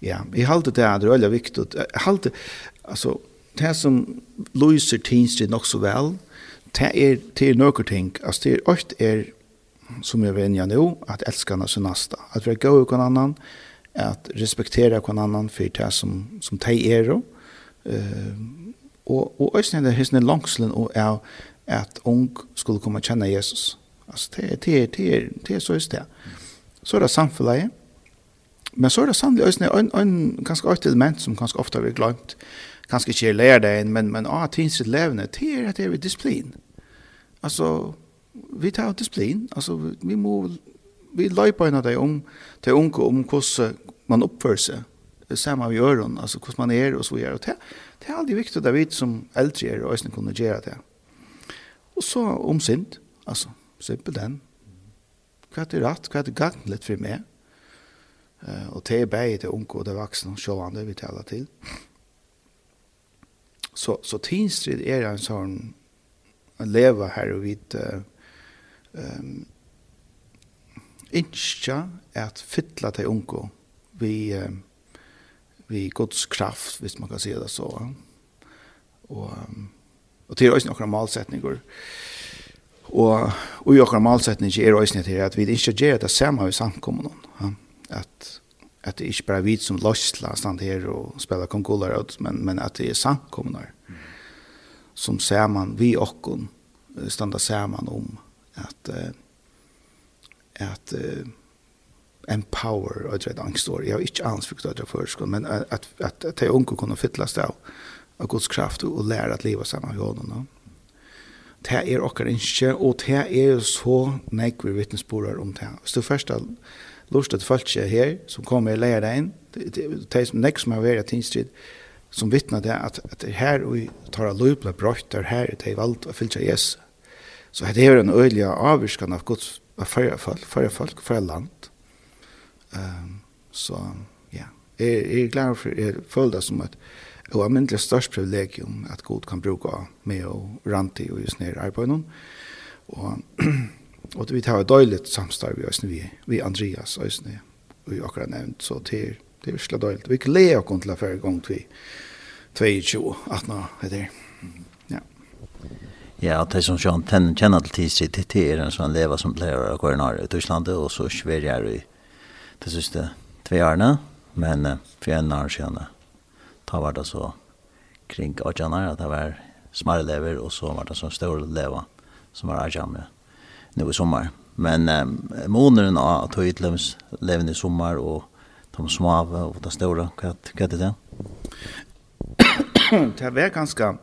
Ja, 0.00 0.18
jeg 0.34 0.46
halte 0.46 0.70
det 0.70 0.84
er 0.84 1.08
veldig 1.08 1.30
viktig. 1.30 1.64
Jeg 1.74 2.02
halte, 2.04 2.30
alltså 2.84 3.18
det 3.58 3.74
som 3.74 4.22
Louise 4.52 4.98
Tinstrid 4.98 5.50
nog 5.50 5.66
så 5.66 5.78
väl 5.78 6.18
det 6.78 6.90
är 6.94 7.18
till 7.34 7.58
noen 7.58 7.84
ting. 7.84 8.16
Alltså 8.22 8.42
det 8.44 8.52
er 8.52 8.68
oft 8.68 8.92
är 8.98 9.24
som 10.02 10.24
jag 10.24 10.68
nå, 10.68 10.98
at 11.02 11.22
att 11.22 11.22
älska 11.22 11.66
sin 11.66 11.82
nästa. 11.82 12.16
Att 12.30 12.46
vi 12.46 12.54
går 12.54 12.80
och 12.82 12.92
annan 12.92 13.34
att 13.94 14.30
respektera 14.34 15.00
kon 15.00 15.18
annan 15.18 15.48
för 15.48 15.68
det 15.68 15.90
som 15.90 16.38
som 16.40 16.58
te 16.58 16.90
er. 16.90 17.10
Uh, 17.10 18.36
Og, 19.06 19.40
og 19.40 19.56
øyne 19.56 19.78
er 19.78 19.80
det 19.80 19.94
hessene 19.94 20.20
langslen 20.20 20.72
og 20.72 20.90
er 20.94 21.16
at 21.66 22.00
ung 22.04 22.36
skulle 22.54 22.80
komme 22.80 22.98
og 22.98 23.02
kjenne 23.02 23.32
Jesus. 23.32 23.78
Altså, 24.08 24.30
det 24.36 24.52
er, 24.52 24.56
det 24.56 24.82
er, 24.82 24.86
det 24.86 25.16
er, 25.16 25.28
det 25.46 25.56
er 25.56 25.58
så 25.58 25.72
just 25.72 25.92
det. 25.92 26.02
Så 26.82 26.96
er 26.96 27.00
det 27.00 27.10
samfunnet. 27.10 27.70
Men 28.72 28.90
så 28.90 29.02
er 29.02 29.06
det 29.06 29.16
sannlig 29.16 29.44
øyne 29.44 29.78
en, 29.78 29.90
en 30.00 30.44
ganske 30.44 30.68
øyne 30.68 30.86
element 30.86 31.20
som 31.20 31.36
ganske 31.36 31.58
ofte 31.58 31.82
vi 31.82 31.90
glemt. 31.90 32.36
Ganske 32.88 33.08
ikke 33.10 33.28
er 33.28 33.32
lærer 33.32 33.58
deg, 33.58 33.86
men, 33.86 34.12
men 34.12 34.26
av 34.26 34.42
ah, 34.42 34.48
tidsitt 34.48 34.86
levende, 34.86 35.26
det 35.26 35.58
er 35.58 35.68
at 35.68 35.76
det 35.76 35.84
er 35.84 35.96
disiplin. 35.96 36.54
Altså, 37.42 37.92
vi 38.52 38.70
tar 38.70 38.92
disiplin. 38.92 39.48
Altså, 39.56 39.92
vi 40.02 40.14
må 40.14 40.50
vi 41.16 41.28
løper 41.32 41.70
inn 41.70 41.78
av 41.78 41.84
det 41.86 41.96
om, 41.96 42.20
til 42.62 42.76
unge 42.76 43.02
om 43.02 43.22
hvordan 43.24 43.76
man 44.10 44.24
oppfører 44.26 44.60
seg, 44.60 44.84
sammen 45.34 45.72
med 45.72 45.80
øren, 45.82 46.18
altså 46.22 46.38
hvordan 46.38 46.68
man 46.68 46.76
er 46.76 46.94
og 46.94 47.04
så 47.04 47.16
gjør 47.18 47.40
det. 47.48 47.56
Det 48.06 48.12
er 48.14 48.20
aldri 48.20 48.36
viktig 48.38 48.60
at 48.62 48.74
vi 48.74 48.84
som 48.94 49.14
eldre 49.34 49.72
er 49.72 49.80
og 49.82 49.96
øyne 49.96 50.12
kunne 50.14 50.34
gjøre 50.34 50.60
det. 50.62 50.76
Og 51.96 52.04
så 52.06 52.20
om 52.22 52.60
synd, 52.60 53.00
altså, 53.26 53.50
simpel 53.80 54.14
den. 54.14 54.36
Hva 55.50 55.64
er 55.64 55.70
det 55.72 55.80
rett, 55.82 56.06
hva 56.12 56.20
er 56.20 56.28
det 56.28 56.36
gagnelig 56.38 56.78
for 56.84 57.02
meg? 57.02 57.24
Uh, 58.46 58.76
og 58.76 58.84
det 58.86 59.00
er 59.00 59.10
bare 59.10 59.40
det 59.42 59.50
unge 59.50 59.74
og 59.80 59.86
det 59.88 59.96
voksne 59.96 60.36
og 60.36 60.38
sjående 60.38 60.84
vi 60.86 60.94
taler 60.94 61.26
til. 61.26 61.48
Så, 63.74 63.96
så 64.06 64.20
tidsstrid 64.22 64.84
er 64.86 65.08
en 65.08 65.18
sånn 65.18 65.56
leva 66.62 67.10
her 67.16 67.34
og 67.34 67.42
vidt 67.42 67.74
uh, 67.74 68.04
um, 68.94 69.42
innskja 71.10 71.82
at 72.14 72.38
fytla 72.38 72.92
til 72.94 73.10
unge 73.10 73.48
vi 73.98 74.14
um, 74.38 74.62
vi 75.68 75.88
Guds 75.88 76.26
kraft, 76.26 76.80
hvis 76.80 76.98
man 76.98 77.08
kan 77.08 77.18
se 77.22 77.34
det 77.34 77.50
så. 77.50 77.68
Og, 79.08 79.32
og 80.28 80.36
til 80.36 80.52
også 80.52 80.70
noen 80.70 80.90
målsättningar. 80.90 81.60
Og, 82.86 83.32
og 83.66 83.74
i 83.74 83.78
noen 83.82 84.02
malsetninger 84.02 84.62
er 84.62 84.74
også 84.78 85.02
til 85.02 85.22
at 85.22 85.36
vi 85.36 85.46
ikke 85.50 85.72
gjør 85.72 86.02
det 86.04 86.10
samme 86.10 86.48
i 86.48 86.52
samkommende. 86.52 87.10
Ja? 87.40 87.50
At, 88.00 88.40
at 88.82 88.98
det 88.98 89.10
ikke 89.10 89.26
bare 89.26 89.38
er 89.42 89.46
vi 89.46 89.56
som 89.56 89.78
løsla 89.82 90.34
stand 90.36 90.60
her 90.60 90.86
og 90.90 91.20
spiller 91.22 91.46
kongoler 91.46 91.98
ut, 91.98 92.16
men, 92.20 92.44
men 92.44 92.58
at 92.58 92.78
det 92.78 92.90
er 92.90 92.98
samkommende. 92.98 93.66
Mm. 93.88 93.94
Som 94.94 95.18
ser 95.18 95.46
man 95.46 95.78
vi 95.78 95.96
og 95.96 96.38
standa 97.08 97.38
man 97.66 97.88
om 97.88 98.18
at, 98.56 98.88
at, 98.88 99.10
at 100.54 100.94
empower 102.26 103.06
och 103.06 103.18
det 103.18 103.38
angst 103.38 103.62
story. 103.62 103.88
Jag 103.88 103.96
har 103.96 104.00
inte 104.00 104.24
alls 104.24 104.46
förstått 104.46 104.76
det 104.76 104.86
först 104.86 105.20
men 105.20 105.46
att 105.46 105.72
att 105.72 105.86
att, 105.98 106.24
att 106.24 106.36
det 106.36 106.50
onkel 106.50 106.76
kunde 106.76 106.96
fylla 106.96 107.26
sig 107.26 107.44
av 107.44 107.54
av 108.16 108.28
Guds 108.28 108.48
kraft 108.48 108.82
och 108.82 109.04
lära 109.04 109.34
att 109.34 109.44
leva 109.44 109.64
samman 109.64 109.96
med 109.96 110.06
honom. 110.06 110.46
Det 111.60 111.94
är 111.94 112.00
också 112.00 112.26
inte 112.26 112.72
och 112.72 113.02
det 113.06 113.12
är 113.12 113.60
så 113.60 114.18
nej 114.24 114.56
vi 114.62 114.72
vittnesbörd 114.72 115.38
om 115.38 115.52
det. 115.52 115.68
Så 115.84 116.02
första 116.02 116.40
lust 117.08 117.34
att 117.34 117.42
folk 117.42 117.76
är 117.76 117.86
här 117.86 118.18
som 118.26 118.44
kommer 118.44 118.72
att 118.72 118.78
lära 118.78 119.00
dig 119.00 119.18
in. 119.18 119.32
Det 120.08 120.14
är 120.14 120.24
som 120.24 120.40
nästa 120.40 120.60
som 120.60 120.72
har 120.72 120.80
varit 120.80 121.06
tinstrid 121.06 121.48
som 122.10 122.30
vittnar 122.30 122.60
det 122.60 122.74
att, 122.74 122.98
att 123.12 123.18
det 123.18 123.30
här 123.30 123.62
och 123.62 123.76
tar 124.10 124.34
lovbla 124.34 124.72
brott 124.72 125.10
där 125.10 125.22
här 125.22 125.54
det 125.64 125.70
är 125.72 125.76
valt 125.76 126.06
att 126.06 126.16
fylla 126.16 126.40
Jesus. 126.40 126.78
Så 127.50 127.64
det 127.74 127.86
är 127.86 127.96
en 127.96 128.10
öjlig 128.10 128.42
avvirskan 128.42 129.12
av 129.12 129.24
Guds 129.24 129.60
av 129.76 129.84
förra 129.84 130.18
folk, 130.18 130.44
förra 130.44 130.70
folk, 130.70 131.00
förra 131.00 131.20
land. 131.20 131.48
Um, 132.74 133.20
så 133.50 133.78
ja, 134.32 134.48
jeg, 134.78 134.88
jeg 134.88 135.20
er 135.24 135.28
glad 135.32 135.54
for, 135.54 135.68
jeg 135.76 135.94
føler 136.08 136.38
det 136.38 136.44
som 136.44 136.64
et 136.64 136.78
og 137.34 137.42
er 137.42 137.50
mindre 137.50 137.78
størst 137.78 138.12
privilegium 138.14 138.86
at 138.90 139.02
god 139.02 139.26
kan 139.26 139.40
bruke 139.42 139.72
med 140.04 140.24
og 140.24 140.60
rante 140.66 141.08
og 141.10 141.20
just 141.20 141.40
nere 141.40 141.58
arbeidet. 141.58 142.02
Og, 142.88 143.18
og 144.18 144.28
vi 144.30 144.40
tar 144.40 144.60
et 144.60 144.68
døyligt 144.68 145.08
samstarv 145.08 145.58
vi, 145.82 146.02
vi, 146.26 146.40
Andreas 146.40 146.96
og 146.96 147.10
vi 147.86 148.00
akkurat 148.00 148.30
nevnt, 148.30 148.62
så 148.62 148.78
det, 148.90 149.00
er, 149.02 149.14
det 149.44 149.48
er 149.48 149.52
virkelig 149.52 149.82
døyligt. 149.82 150.10
Vi 150.10 150.16
gleder 150.16 150.58
oss 150.58 150.82
til 150.82 150.90
å 150.90 150.96
føre 150.96 151.18
gang 151.18 151.42
til 151.44 151.64
22, 152.54 153.14
18 153.30 153.52
år, 153.52 153.66
heter 153.82 153.96
det. 153.96 154.06
Ja. 154.90 155.00
Ja, 156.22 156.44
det 156.44 156.64
som 156.64 156.78
Sean 156.78 157.02
kjenner 157.36 157.60
til 157.60 157.74
tidsid, 157.74 158.16
det 158.16 158.42
er 158.42 158.62
en 158.62 158.72
sånn 158.72 158.94
leva 158.94 159.18
som 159.18 159.34
pleier 159.34 159.74
å 159.74 159.76
gå 159.78 159.92
i 159.92 160.22
i 160.22 160.26
Tyskland, 160.26 160.68
og 160.68 160.90
så 160.90 161.08
Sverige 161.08 161.52
er 161.52 161.68
i 161.74 161.82
det 162.62 162.72
siste 162.72 163.08
tve 163.46 163.62
årene, 163.64 163.96
men 164.34 164.66
uh, 164.66 164.78
for 165.00 165.16
en 165.16 165.32
år 165.32 165.52
siden 165.52 165.78
da 166.66 166.80
var 166.82 166.96
det 166.96 167.06
så 167.06 167.32
kring 168.10 168.34
åttjene 168.42 168.88
at 168.90 168.98
det 168.98 169.10
var 169.10 169.36
smare 169.72 170.06
lever, 170.06 170.38
og 170.40 170.52
så 170.52 170.72
var 170.74 170.88
det 170.88 170.96
så 170.98 171.10
store 171.10 171.46
lever 171.46 171.84
som 172.32 172.50
var 172.50 172.66
åttjene 172.66 172.92
med 172.96 173.12
nå 173.76 173.90
i 173.90 173.94
sommer. 173.94 174.30
Men 174.56 174.88
um, 174.88 175.16
måneden 175.52 175.98
av 176.00 176.30
tog 176.32 176.48
ut 176.48 176.60
levende 177.20 177.52
i 177.52 177.58
sommer, 177.58 178.00
og 178.00 178.24
de 178.76 178.88
små 178.88 179.12
og 179.24 179.60
de 179.62 179.72
store, 179.72 180.08
hva, 180.16 180.32
hva 180.32 180.68
er 180.68 180.76
det? 180.80 180.92
det 183.18 183.32
var 183.36 183.48
ganske 183.52 183.96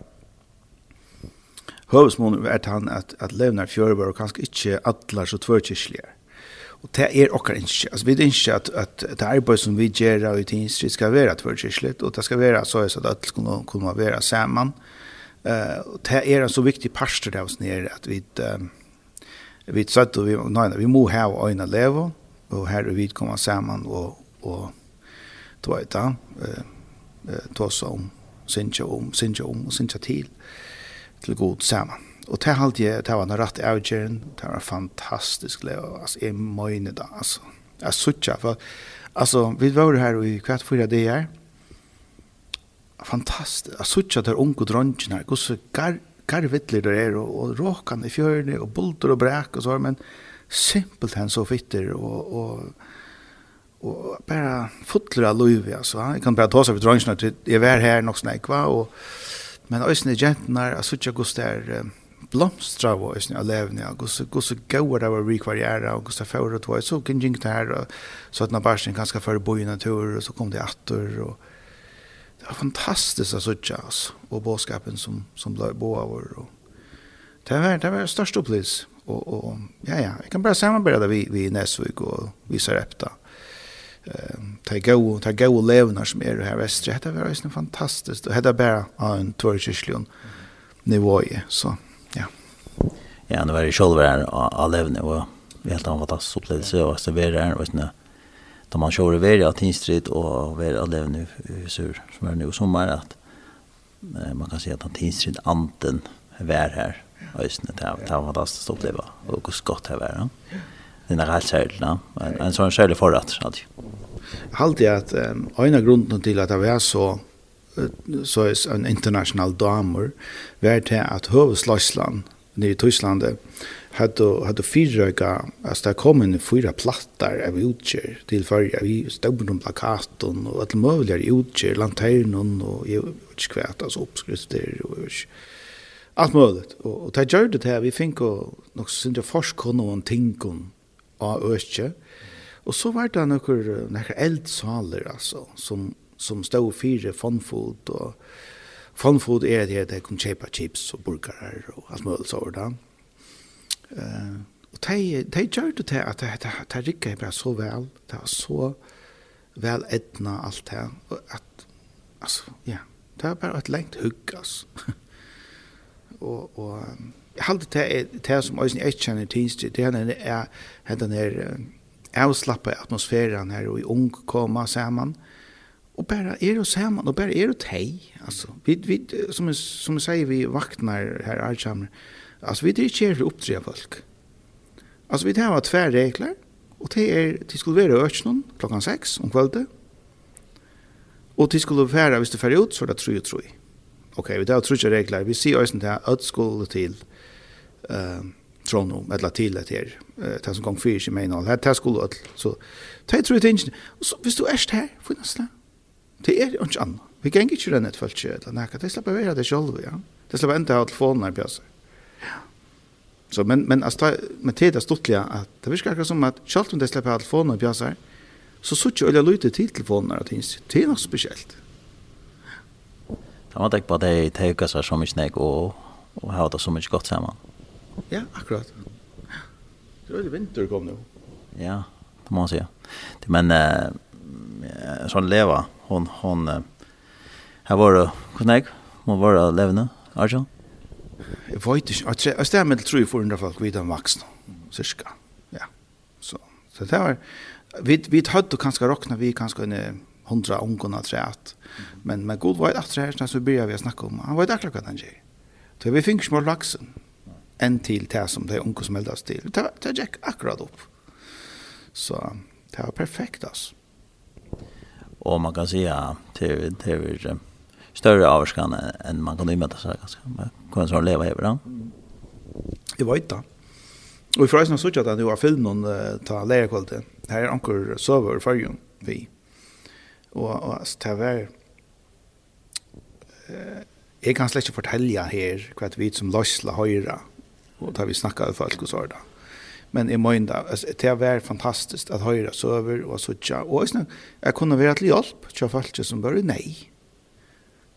høvesmånen 1.93 2.45
är 2.45 2.59
han 2.65 2.89
att 2.89 3.13
at 3.19 3.31
levende 3.31 3.67
fjører 3.67 4.13
kanske 4.13 4.41
inte 4.41 4.51
ikke 4.51 4.79
atler 4.87 5.25
så 5.25 5.37
tvørkirkelige. 5.37 6.12
Og 6.83 6.89
det 6.95 7.07
er 7.15 7.31
okkar 7.31 7.55
ikke. 7.55 7.89
Altså, 7.91 8.05
vi 8.05 8.11
inte 8.11 8.53
at, 8.53 8.69
at 8.75 9.05
det 9.09 9.21
arbeid 9.21 9.57
som 9.57 9.77
vi 9.77 9.87
gjør 9.87 10.29
av 10.33 10.39
i 10.39 10.43
tinsri 10.43 10.89
skal 10.89 11.13
være 11.13 11.35
tverrkirkelig, 11.39 11.95
og 12.03 12.15
det 12.15 12.25
skal 12.27 12.39
være 12.39 12.65
så 12.65 12.83
at 12.83 13.05
alle 13.05 13.23
ska 13.23 13.63
kunne 13.67 13.97
være 13.97 14.21
sammen. 14.21 14.73
Uh, 15.43 15.79
og 15.93 15.99
det 16.07 16.21
er 16.23 16.43
en 16.43 16.49
så 16.49 16.61
viktig 16.61 16.91
parster 16.91 17.31
der 17.31 17.43
oss 17.43 17.59
nere 17.59 17.89
at 17.91 18.07
vi 18.07 18.21
uh, 18.39 18.63
vi 19.65 19.85
satt 19.87 20.17
og 20.17 20.27
vi, 20.27 20.35
nei, 20.35 20.69
vi 20.77 20.87
må 20.91 21.05
ha 21.11 21.27
øyne 21.27 21.67
leve, 21.67 22.11
og 22.51 22.67
her 22.69 22.87
er 22.87 22.95
vi 22.95 23.07
kommer 23.07 23.39
sammen 23.39 23.85
og, 23.85 24.17
og 24.43 24.71
ta 25.63 25.79
ut 25.79 25.93
da, 25.93 26.09
ta 27.55 27.63
oss 27.63 27.81
om, 27.87 28.09
synge 28.45 28.83
om, 28.83 29.13
synge 29.13 29.45
om 29.47 29.65
og 29.67 29.73
synge 29.73 29.99
til, 30.03 30.27
til 31.23 31.35
god 31.39 31.63
sammen 31.63 32.12
og 32.29 32.39
det 32.43 32.55
halt 32.55 32.79
jeg, 32.79 33.03
det 33.03 33.15
var 33.17 33.27
en 33.27 33.37
rett 33.39 33.59
avgjøren, 33.59 34.19
det 34.39 34.47
var 34.47 34.63
fantastisk, 34.63 35.65
og 35.67 36.01
altså, 36.01 36.21
jeg 36.21 36.35
møyne 36.37 36.93
da, 36.95 37.09
altså. 37.19 37.43
Jeg 37.81 37.97
suttet, 37.97 38.39
for 38.39 38.59
altså, 39.19 39.49
vi 39.59 39.73
var 39.75 39.97
her 39.99 40.21
i 40.23 40.37
kvart 40.43 40.63
fyra 40.63 40.87
det 40.87 41.03
dager, 41.03 41.27
fantastisk, 43.03 43.75
jeg 43.75 43.89
suttet 43.89 44.29
der 44.29 44.39
unge 44.39 44.67
dronjen 44.69 45.17
her, 45.17 45.27
hvordan 45.27 45.59
gar, 45.75 45.99
garvittler 46.31 46.85
det 46.85 46.95
er, 47.01 47.19
og, 47.19 47.33
og 47.35 47.59
råkan 47.59 48.07
i 48.07 48.13
fjørene, 48.13 48.61
og 48.63 48.71
bulter 48.73 49.11
og 49.11 49.19
bræk 49.19 49.59
og 49.59 49.65
så, 49.65 49.77
men 49.81 49.99
simpelt 50.47 51.17
hen 51.19 51.31
så 51.33 51.43
fitter, 51.47 51.91
og, 51.97 52.33
og 52.33 52.91
og 53.83 54.21
bare 54.23 54.69
fotler 54.87 55.25
av 55.27 55.35
løyvi, 55.35 55.73
altså. 55.75 55.99
Jeg 56.15 56.21
kan 56.23 56.37
bare 56.39 56.47
ta 56.47 56.61
seg 56.63 56.77
for 56.77 56.85
dronjene, 56.85 57.33
jeg 57.43 57.59
var 57.59 57.81
her 57.83 57.99
nok 57.99 58.15
snakva, 58.15 58.61
og 58.71 58.93
men 59.71 59.83
øysene 59.83 60.15
jentene, 60.15 60.69
jeg 60.75 60.85
suttet 60.87 61.17
hvordan 61.17 61.35
det 61.35 61.75
er, 61.75 61.91
blomstra 62.33 62.91
av 62.91 63.03
oss 63.03 63.29
när 63.29 63.43
levene, 63.43 63.85
og 63.99 64.09
så 64.09 64.25
går 64.25 64.41
så 64.41 64.55
går 64.67 64.99
det 64.99 65.09
var 65.09 65.23
rekvariera 65.23 65.95
och 65.95 66.13
så 66.13 66.25
fører 66.25 66.59
det 66.59 66.67
var 66.67 66.81
så 66.81 67.01
kan 67.01 67.21
jag 67.21 67.27
inte 67.27 67.49
här 67.49 67.85
så 68.31 68.43
att 68.43 68.51
när 68.51 68.59
barsen 68.59 69.05
skal 69.05 69.21
føre 69.21 69.39
bo 69.39 69.57
i 69.57 69.65
natur 69.65 70.17
og 70.17 70.23
så 70.23 70.33
kom 70.33 70.49
det 70.51 70.61
atter, 70.61 71.19
og 71.21 71.37
det 72.39 72.47
var 72.47 72.55
fantastisk 72.55 73.35
å 73.35 73.39
sitte 73.39 73.77
oss 73.87 74.13
og 74.29 74.43
boskapen 74.43 74.97
som 74.97 75.25
som 75.35 75.53
ble 75.53 75.73
bo 75.73 75.95
över 75.95 76.39
och 76.39 76.49
det 77.47 77.59
var 77.59 77.77
det 77.77 77.91
var 77.91 78.05
største 78.05 78.39
opplevelse, 78.39 78.85
og, 79.05 79.27
og 79.27 79.59
ja 79.87 79.95
ja 79.95 80.13
jeg 80.23 80.31
kan 80.31 80.43
bare 80.43 80.55
samarbeide 80.55 81.09
vi 81.09 81.27
vi 81.29 81.45
i 81.45 81.49
Nesvig 81.49 82.01
og 82.01 82.31
vi 82.49 82.59
Sarepta 82.59 83.13
eh 84.05 84.39
ta 84.63 84.79
go 84.79 85.19
ta 85.19 85.31
go 85.31 85.61
levnar 85.61 86.05
som 86.05 86.21
är 86.21 86.41
här 86.41 86.57
västra 86.57 86.99
det 87.03 87.11
var 87.11 87.29
ju 87.29 87.49
fantastiskt 87.49 88.27
och 88.27 88.41
det 88.41 88.53
bara 88.53 88.85
en 88.97 89.33
tvåkyrklig 89.33 90.05
nivå 90.83 91.23
i 91.23 91.41
så 91.47 91.77
ja, 93.27 93.45
nu 93.45 93.53
var 93.53 93.63
det 93.63 93.71
själv 93.71 93.99
här 93.99 94.19
av 94.29 94.71
levne 94.71 94.99
och 94.99 95.23
helt 95.69 95.87
annan 95.87 95.99
fantastisk 95.99 96.37
upplevelse 96.37 96.83
och 96.83 96.99
så 96.99 97.11
vidare 97.11 97.39
här 97.39 97.53
och 97.53 97.67
såna 97.67 97.89
då 98.69 98.79
man 98.79 98.91
kör 98.91 99.13
över 99.13 99.37
i 99.37 99.43
Atinstrid 99.43 100.07
och 100.07 100.51
över 100.51 100.73
av 100.73 100.89
levne 100.89 101.25
husur 101.43 102.01
som 102.19 102.27
är 102.27 102.35
nu 102.35 102.51
sommar 102.51 102.87
att 102.87 103.17
man 104.33 104.49
kan 104.49 104.59
säga 104.59 104.75
att 104.75 104.85
Atinstrid 104.85 105.37
anten 105.43 106.01
var 106.39 106.69
här 106.69 107.03
ösne 107.39 107.71
där 107.77 107.95
det 108.07 108.13
var 108.13 108.25
fantastiskt 108.25 108.69
att 108.69 108.75
uppleva 108.75 109.05
och 109.27 109.41
hur 109.45 109.51
skott 109.51 109.83
det 109.83 109.95
var. 109.97 110.29
Det 111.07 111.13
är 111.13 111.31
helt 111.31 111.47
särskilt, 111.47 111.81
en 112.39 112.53
sån 112.53 112.71
särskild 112.71 112.97
förrätt 112.97 113.31
alltid. 113.41 113.63
Halt 114.51 114.79
jag 114.79 114.95
att 114.95 115.13
en 115.13 115.75
av 115.75 115.81
grunden 115.81 116.21
till 116.21 116.39
att 116.39 116.49
det 116.49 116.57
var 116.57 116.79
så 116.79 117.19
så 118.23 118.41
är 118.41 118.71
en 118.73 118.87
international 118.87 119.57
damer 119.57 120.11
var 120.59 120.79
till 120.79 120.99
att 120.99 121.33
huvudslagsland 121.33 122.23
nere 122.53 122.71
i 122.71 122.75
Tyskland 122.75 123.23
hade 123.91 124.45
hade 124.45 124.63
fyrröka 124.63 125.45
alltså 125.63 125.89
där 125.89 125.93
kom 125.93 126.21
en 126.21 126.39
fyra 126.39 126.73
plattar 126.73 127.45
av 127.47 127.59
utger 127.59 128.19
till 128.25 128.45
förja 128.45 128.79
vi 128.81 129.09
stod 129.09 129.47
på 129.47 129.57
plakaten 129.59 130.47
och 130.47 130.61
allt 130.61 130.73
möjliga 130.73 131.17
utger 131.17 131.75
lanternon 131.75 132.61
och 132.61 132.85
utkvärt 133.31 133.81
alltså 133.81 133.99
uppskrifter 133.99 134.81
och 134.83 134.97
allt 136.13 136.33
möjligt 136.33 136.75
och, 136.79 137.01
och 137.01 137.11
det 137.11 137.33
gjorde 137.33 137.57
det 137.57 137.69
här 137.69 137.79
vi 137.79 137.91
fick 137.91 138.21
och 138.21 138.37
nog 138.37 138.55
något 138.73 138.89
sånt 138.89 139.15
där 139.15 139.21
någon 139.73 140.01
ting 140.01 140.37
om 140.41 140.71
av 141.17 141.51
ösche 141.51 141.91
och 142.65 142.75
så 142.75 142.91
var 142.91 143.09
det 143.13 143.25
några 143.25 143.87
några 143.89 144.13
eldsaler 144.15 145.07
alltså 145.11 145.47
som 145.55 145.93
som 146.17 146.43
stod 146.43 146.75
fyra 146.75 147.13
fonfot 147.13 147.89
och 147.89 148.13
fun 148.93 149.19
food 149.19 149.43
er 149.43 149.65
det 149.65 149.77
at 149.77 149.91
jeg 149.91 150.03
kan 150.03 150.17
kjøpe 150.17 150.49
chips 150.53 150.93
og 150.93 151.03
burgerer 151.03 151.69
og 151.75 151.85
alt 151.93 152.05
mulig 152.05 152.27
så 152.29 152.41
da. 152.55 152.69
Uh, 153.93 154.41
og 154.73 154.79
de, 154.87 155.23
de 155.23 155.45
gjør 155.47 155.71
det 155.77 155.85
til 155.91 156.01
at 156.01 156.19
det 156.19 156.43
det 156.43 156.51
det 156.73 156.87
rikker 156.87 157.15
bare 157.15 157.31
så 157.31 157.53
vel, 157.53 157.89
det 158.09 158.19
var 158.19 158.29
så 158.29 158.73
vel 159.55 159.85
etna 159.89 160.39
alt 160.45 160.63
det, 160.71 160.89
og 161.09 161.19
at, 161.29 161.67
altså, 162.21 162.51
ja, 162.65 162.77
det 163.21 163.23
var 163.23 163.33
bare 163.33 163.57
et 163.57 163.69
lengt 163.69 163.97
hugg, 164.01 164.33
altså. 164.37 164.65
og, 166.21 166.59
og, 166.59 166.83
jeg 167.35 167.43
halte 167.43 167.67
det, 167.79 168.25
det 168.27 168.43
som 168.43 168.59
jeg 168.59 168.85
ikke 168.85 168.99
kjenner 168.99 169.25
tinsdag, 169.25 169.71
det 169.75 169.85
er, 169.85 170.15
er, 170.17 170.45
er 170.85 170.95
den 170.95 171.11
her 171.11 171.57
avslappet 172.13 172.75
atmosfæren 172.81 173.51
her, 173.51 173.69
og 173.69 173.79
i 173.79 173.83
ung 173.83 174.11
koma 174.25 174.65
sammen, 174.65 175.15
og 175.15 175.32
Och 175.95 176.05
bara 176.05 176.35
är 176.39 176.55
det 176.55 176.65
samman 176.65 177.07
och 177.07 177.15
bara 177.15 177.31
är 177.31 177.47
det 177.47 177.59
tej 177.59 178.13
alltså 178.25 178.47
vi 178.65 178.75
vi 178.75 179.05
som 179.29 179.53
som 179.53 179.99
säger 179.99 180.25
vi 180.25 180.45
vaknar 180.45 181.21
här 181.25 181.37
allsamma 181.37 181.87
alltså 182.41 182.65
vi 182.65 182.71
det 182.71 182.81
är 182.81 183.09
inte 183.09 183.23
upptre 183.23 183.61
folk 183.61 183.93
alltså 185.07 185.27
vi 185.27 185.33
tar 185.33 185.43
har 185.43 185.59
två 185.59 185.77
regler 185.77 186.35
och 186.77 186.89
det 186.95 187.11
är 187.11 187.37
det 187.51 187.57
skulle 187.57 187.87
vara 187.87 188.05
öknen 188.05 188.43
klockan 188.59 188.81
6 188.81 189.19
om 189.19 189.29
kvällen 189.29 189.67
och 191.35 191.49
det 191.49 191.59
skulle 191.59 191.83
vara 191.83 192.19
hvis 192.19 192.29
det 192.29 192.37
för 192.37 192.63
ut 192.63 192.73
så 192.73 192.85
det 192.85 192.97
tror 192.97 193.15
jag 193.15 193.23
tror 193.23 193.43
okej 194.15 194.39
vi 194.39 194.45
tar 194.45 194.53
har 194.53 194.89
regler 194.89 195.23
vi 195.23 195.33
ser 195.33 195.57
ösen 195.57 195.79
där 195.79 195.99
att 196.03 196.23
skulle 196.23 196.65
till 196.65 196.95
uh, 197.89 198.25
Trondheim, 198.65 199.11
eller 199.11 199.29
til 199.29 199.57
et 199.57 199.69
her, 199.69 199.89
det 200.17 200.55
som 200.55 200.63
gong 200.63 200.77
fyrir 200.79 200.99
seg 200.99 201.13
med 201.13 201.27
innhold, 201.27 201.49
det 201.63 201.75
skulle 201.75 202.01
alt, 202.01 202.15
så 202.35 202.55
det 203.11 203.25
tror 203.25 203.35
jeg 203.35 203.41
det 203.43 203.49
ikke, 203.49 203.71
så 204.01 204.15
hvis 204.23 204.35
du 204.35 204.45
erst 204.47 204.71
her, 204.71 204.87
for 205.01 205.13
nesten, 205.19 205.49
Det 206.25 206.37
er 206.41 206.53
ikke 206.53 206.81
annet. 206.81 207.01
Vi 207.23 207.31
kan 207.31 207.47
ikke 207.47 207.57
kjøre 207.57 207.79
ned 207.79 207.95
folk 207.95 208.17
følelse 208.17 208.49
eller 208.49 208.55
noe. 208.57 208.79
Det 208.81 208.91
slipper 208.91 209.15
være 209.15 209.35
det 209.35 209.45
selv, 209.47 209.77
ja. 209.79 209.93
Det 210.31 210.39
slipper 210.39 210.57
enda 210.59 210.81
av 210.81 210.89
telefonen 210.89 211.23
her 211.23 211.35
pjøsser. 211.37 211.63
Ja. 212.23 212.39
Så, 213.31 213.45
men, 213.47 213.63
men, 213.69 213.83
altså, 213.83 214.17
med 214.41 214.57
tid 214.59 214.75
er 214.75 214.83
stortlig 214.83 215.15
at 215.21 215.47
det 215.63 215.71
virker 215.71 215.93
akkurat 215.93 216.09
som 216.11 216.23
at 216.27 216.41
selv 216.45 216.75
om 216.75 216.81
det 216.81 216.89
slipper 216.91 217.15
av 217.15 217.23
telefonen 217.23 217.55
her 217.55 217.63
pjøsser, 217.63 217.95
så 218.63 218.75
sutt 218.75 218.99
jo 218.99 219.07
øyne 219.07 219.23
lyte 219.23 219.49
til 219.49 219.71
telefonen 219.71 220.11
her 220.11 220.27
ting. 220.27 220.43
Det 220.43 220.83
er 220.83 220.91
noe 220.91 220.99
spesielt. 220.99 221.55
Det 223.07 223.61
var 223.61 223.75
ikke 223.77 223.91
bare 223.93 224.07
det 224.07 224.35
i 224.43 224.67
seg 224.67 224.83
så 224.83 224.97
mye 224.99 225.15
nek 225.15 225.37
og, 225.37 225.75
og 226.19 226.31
ha 226.33 226.47
det 226.51 226.59
så 226.59 226.71
mye 226.73 226.91
godt 226.91 227.07
sammen. 227.07 227.39
Ja, 228.11 228.25
akkurat. 228.35 228.67
Det 230.03 230.09
er 230.09 230.17
veldig 230.17 230.31
vinter 230.33 230.67
kom 230.67 230.89
nå. 230.89 230.97
Ja, 231.55 231.83
det 232.25 232.31
må 232.33 232.43
man 232.43 232.51
si. 232.51 232.59
Men... 233.31 233.53
Uh, 233.53 233.93
sån 235.07 235.29
leva. 235.29 235.65
Hon 235.81 236.07
hon 236.11 236.63
har 237.63 237.77
var 237.77 237.93
det 237.93 238.11
konstigt 238.33 238.73
man 239.03 239.19
var 239.19 239.33
det 239.33 239.51
levande 239.51 239.87
alltså 240.13 240.45
jag 241.47 241.73
vet 241.73 241.89
inte 241.89 242.29
jag 242.29 242.47
stämmer 242.47 242.75
med 242.75 242.85
tror 242.85 242.99
ju 242.99 243.05
för 243.05 243.19
ungefär 243.19 243.45
folk 243.45 243.61
vid 243.61 243.73
den 243.73 243.87
vuxna 243.89 244.23
cirka. 244.71 245.09
Ja. 245.49 245.65
Så 246.19 246.37
så 246.71 246.85
det 246.85 246.99
var 246.99 247.17
vi 247.81 248.03
vi 248.09 248.23
hade 248.27 248.57
kanske 248.57 248.87
rockna 248.87 249.15
vi 249.15 249.33
kanske 249.33 249.63
en 249.63 250.01
hundra 250.23 250.57
ungdomar 250.57 251.01
tror 251.01 251.19
jag 251.19 251.33
men 252.03 252.25
men 252.25 252.39
god 252.39 252.57
var 252.57 252.71
det 252.71 252.79
att 252.79 252.95
här 252.95 253.27
så 253.27 253.39
började 253.39 253.71
vi 253.71 253.77
snacka 253.77 254.05
om 254.05 254.19
han 254.19 254.35
var 254.35 254.47
där 254.47 254.57
klockan 254.57 254.83
den 254.83 254.97
tjej 254.97 255.23
så 255.83 255.91
vi 255.91 256.01
fick 256.01 256.23
små 256.23 256.41
vuxen 256.41 256.93
en 257.57 257.79
till 257.79 258.05
det 258.05 258.27
som 258.27 258.47
det 258.47 258.59
ungdomar 258.59 258.83
som 258.83 258.95
eldas 258.95 259.23
till 259.23 259.51
det 259.53 259.97
gick 259.97 260.15
akkurat 260.21 260.61
upp 260.61 260.77
så 261.93 262.33
det 262.71 262.83
var 262.83 262.91
perfekt 262.91 263.43
alltså 263.43 263.75
Och 265.23 265.41
man 265.41 265.53
kan 265.53 265.67
säga 265.67 266.15
till 266.33 266.75
till 266.75 267.37
större 267.93 268.27
avskan 268.27 268.75
än 268.99 269.23
man 269.23 269.37
kan 269.37 269.59
möta 269.59 269.77
så 269.77 269.87
ganska. 269.87 270.19
men 270.23 270.49
kan 270.73 270.87
så 270.87 271.01
leva 271.01 271.27
över 271.27 271.41
den. 271.41 271.59
Det 272.97 273.03
var 273.03 273.15
inte. 273.15 273.43
Och 274.39 274.49
förresten 274.49 274.77
så 274.77 274.87
att 274.87 274.95
det 274.95 275.23
var 275.23 275.35
film 275.35 275.63
någon 275.63 275.85
ta 276.25 276.43
lärkvalitet. 276.43 277.05
Här 277.27 277.41
är 277.43 277.47
ankor 277.47 277.95
server 277.97 278.39
för 278.39 278.53
ju 278.55 278.69
vi. 278.99 279.27
Och 280.29 280.63
och 280.63 280.77
det 281.03 281.13
var 281.13 281.47
eh 283.47 283.83
jag 284.25 284.35
kan 284.35 284.49
släppa 284.49 284.71
fortälja 284.71 285.23
här 285.23 285.73
kvart 285.75 285.97
vi 285.97 286.11
som 286.11 286.29
lossla 286.29 286.73
höra 286.73 287.19
och 287.79 287.95
tar 287.95 288.05
vi 288.05 288.13
snacka 288.13 288.45
med 288.45 288.55
folk 288.55 288.81
och 288.81 288.89
så 288.89 289.05
där 289.05 289.17
men 289.95 290.09
i 290.09 290.17
mån 290.17 290.45
da, 290.45 290.65
det 290.99 291.13
var 291.13 291.39
fantastiskt 291.39 292.11
att 292.11 292.21
höra 292.21 292.51
så 292.51 292.75
över 292.75 293.01
och 293.01 293.21
så 293.21 293.33
tja. 293.33 293.61
Och 293.61 293.89
sen, 293.89 294.05
jag 294.39 294.55
kunde 294.55 294.75
vara 294.75 294.95
till 294.95 295.07
hjälp, 295.07 295.45
tja 295.53 295.69
fallet 295.69 296.05
som 296.05 296.21
började, 296.21 296.47
nej. 296.47 296.91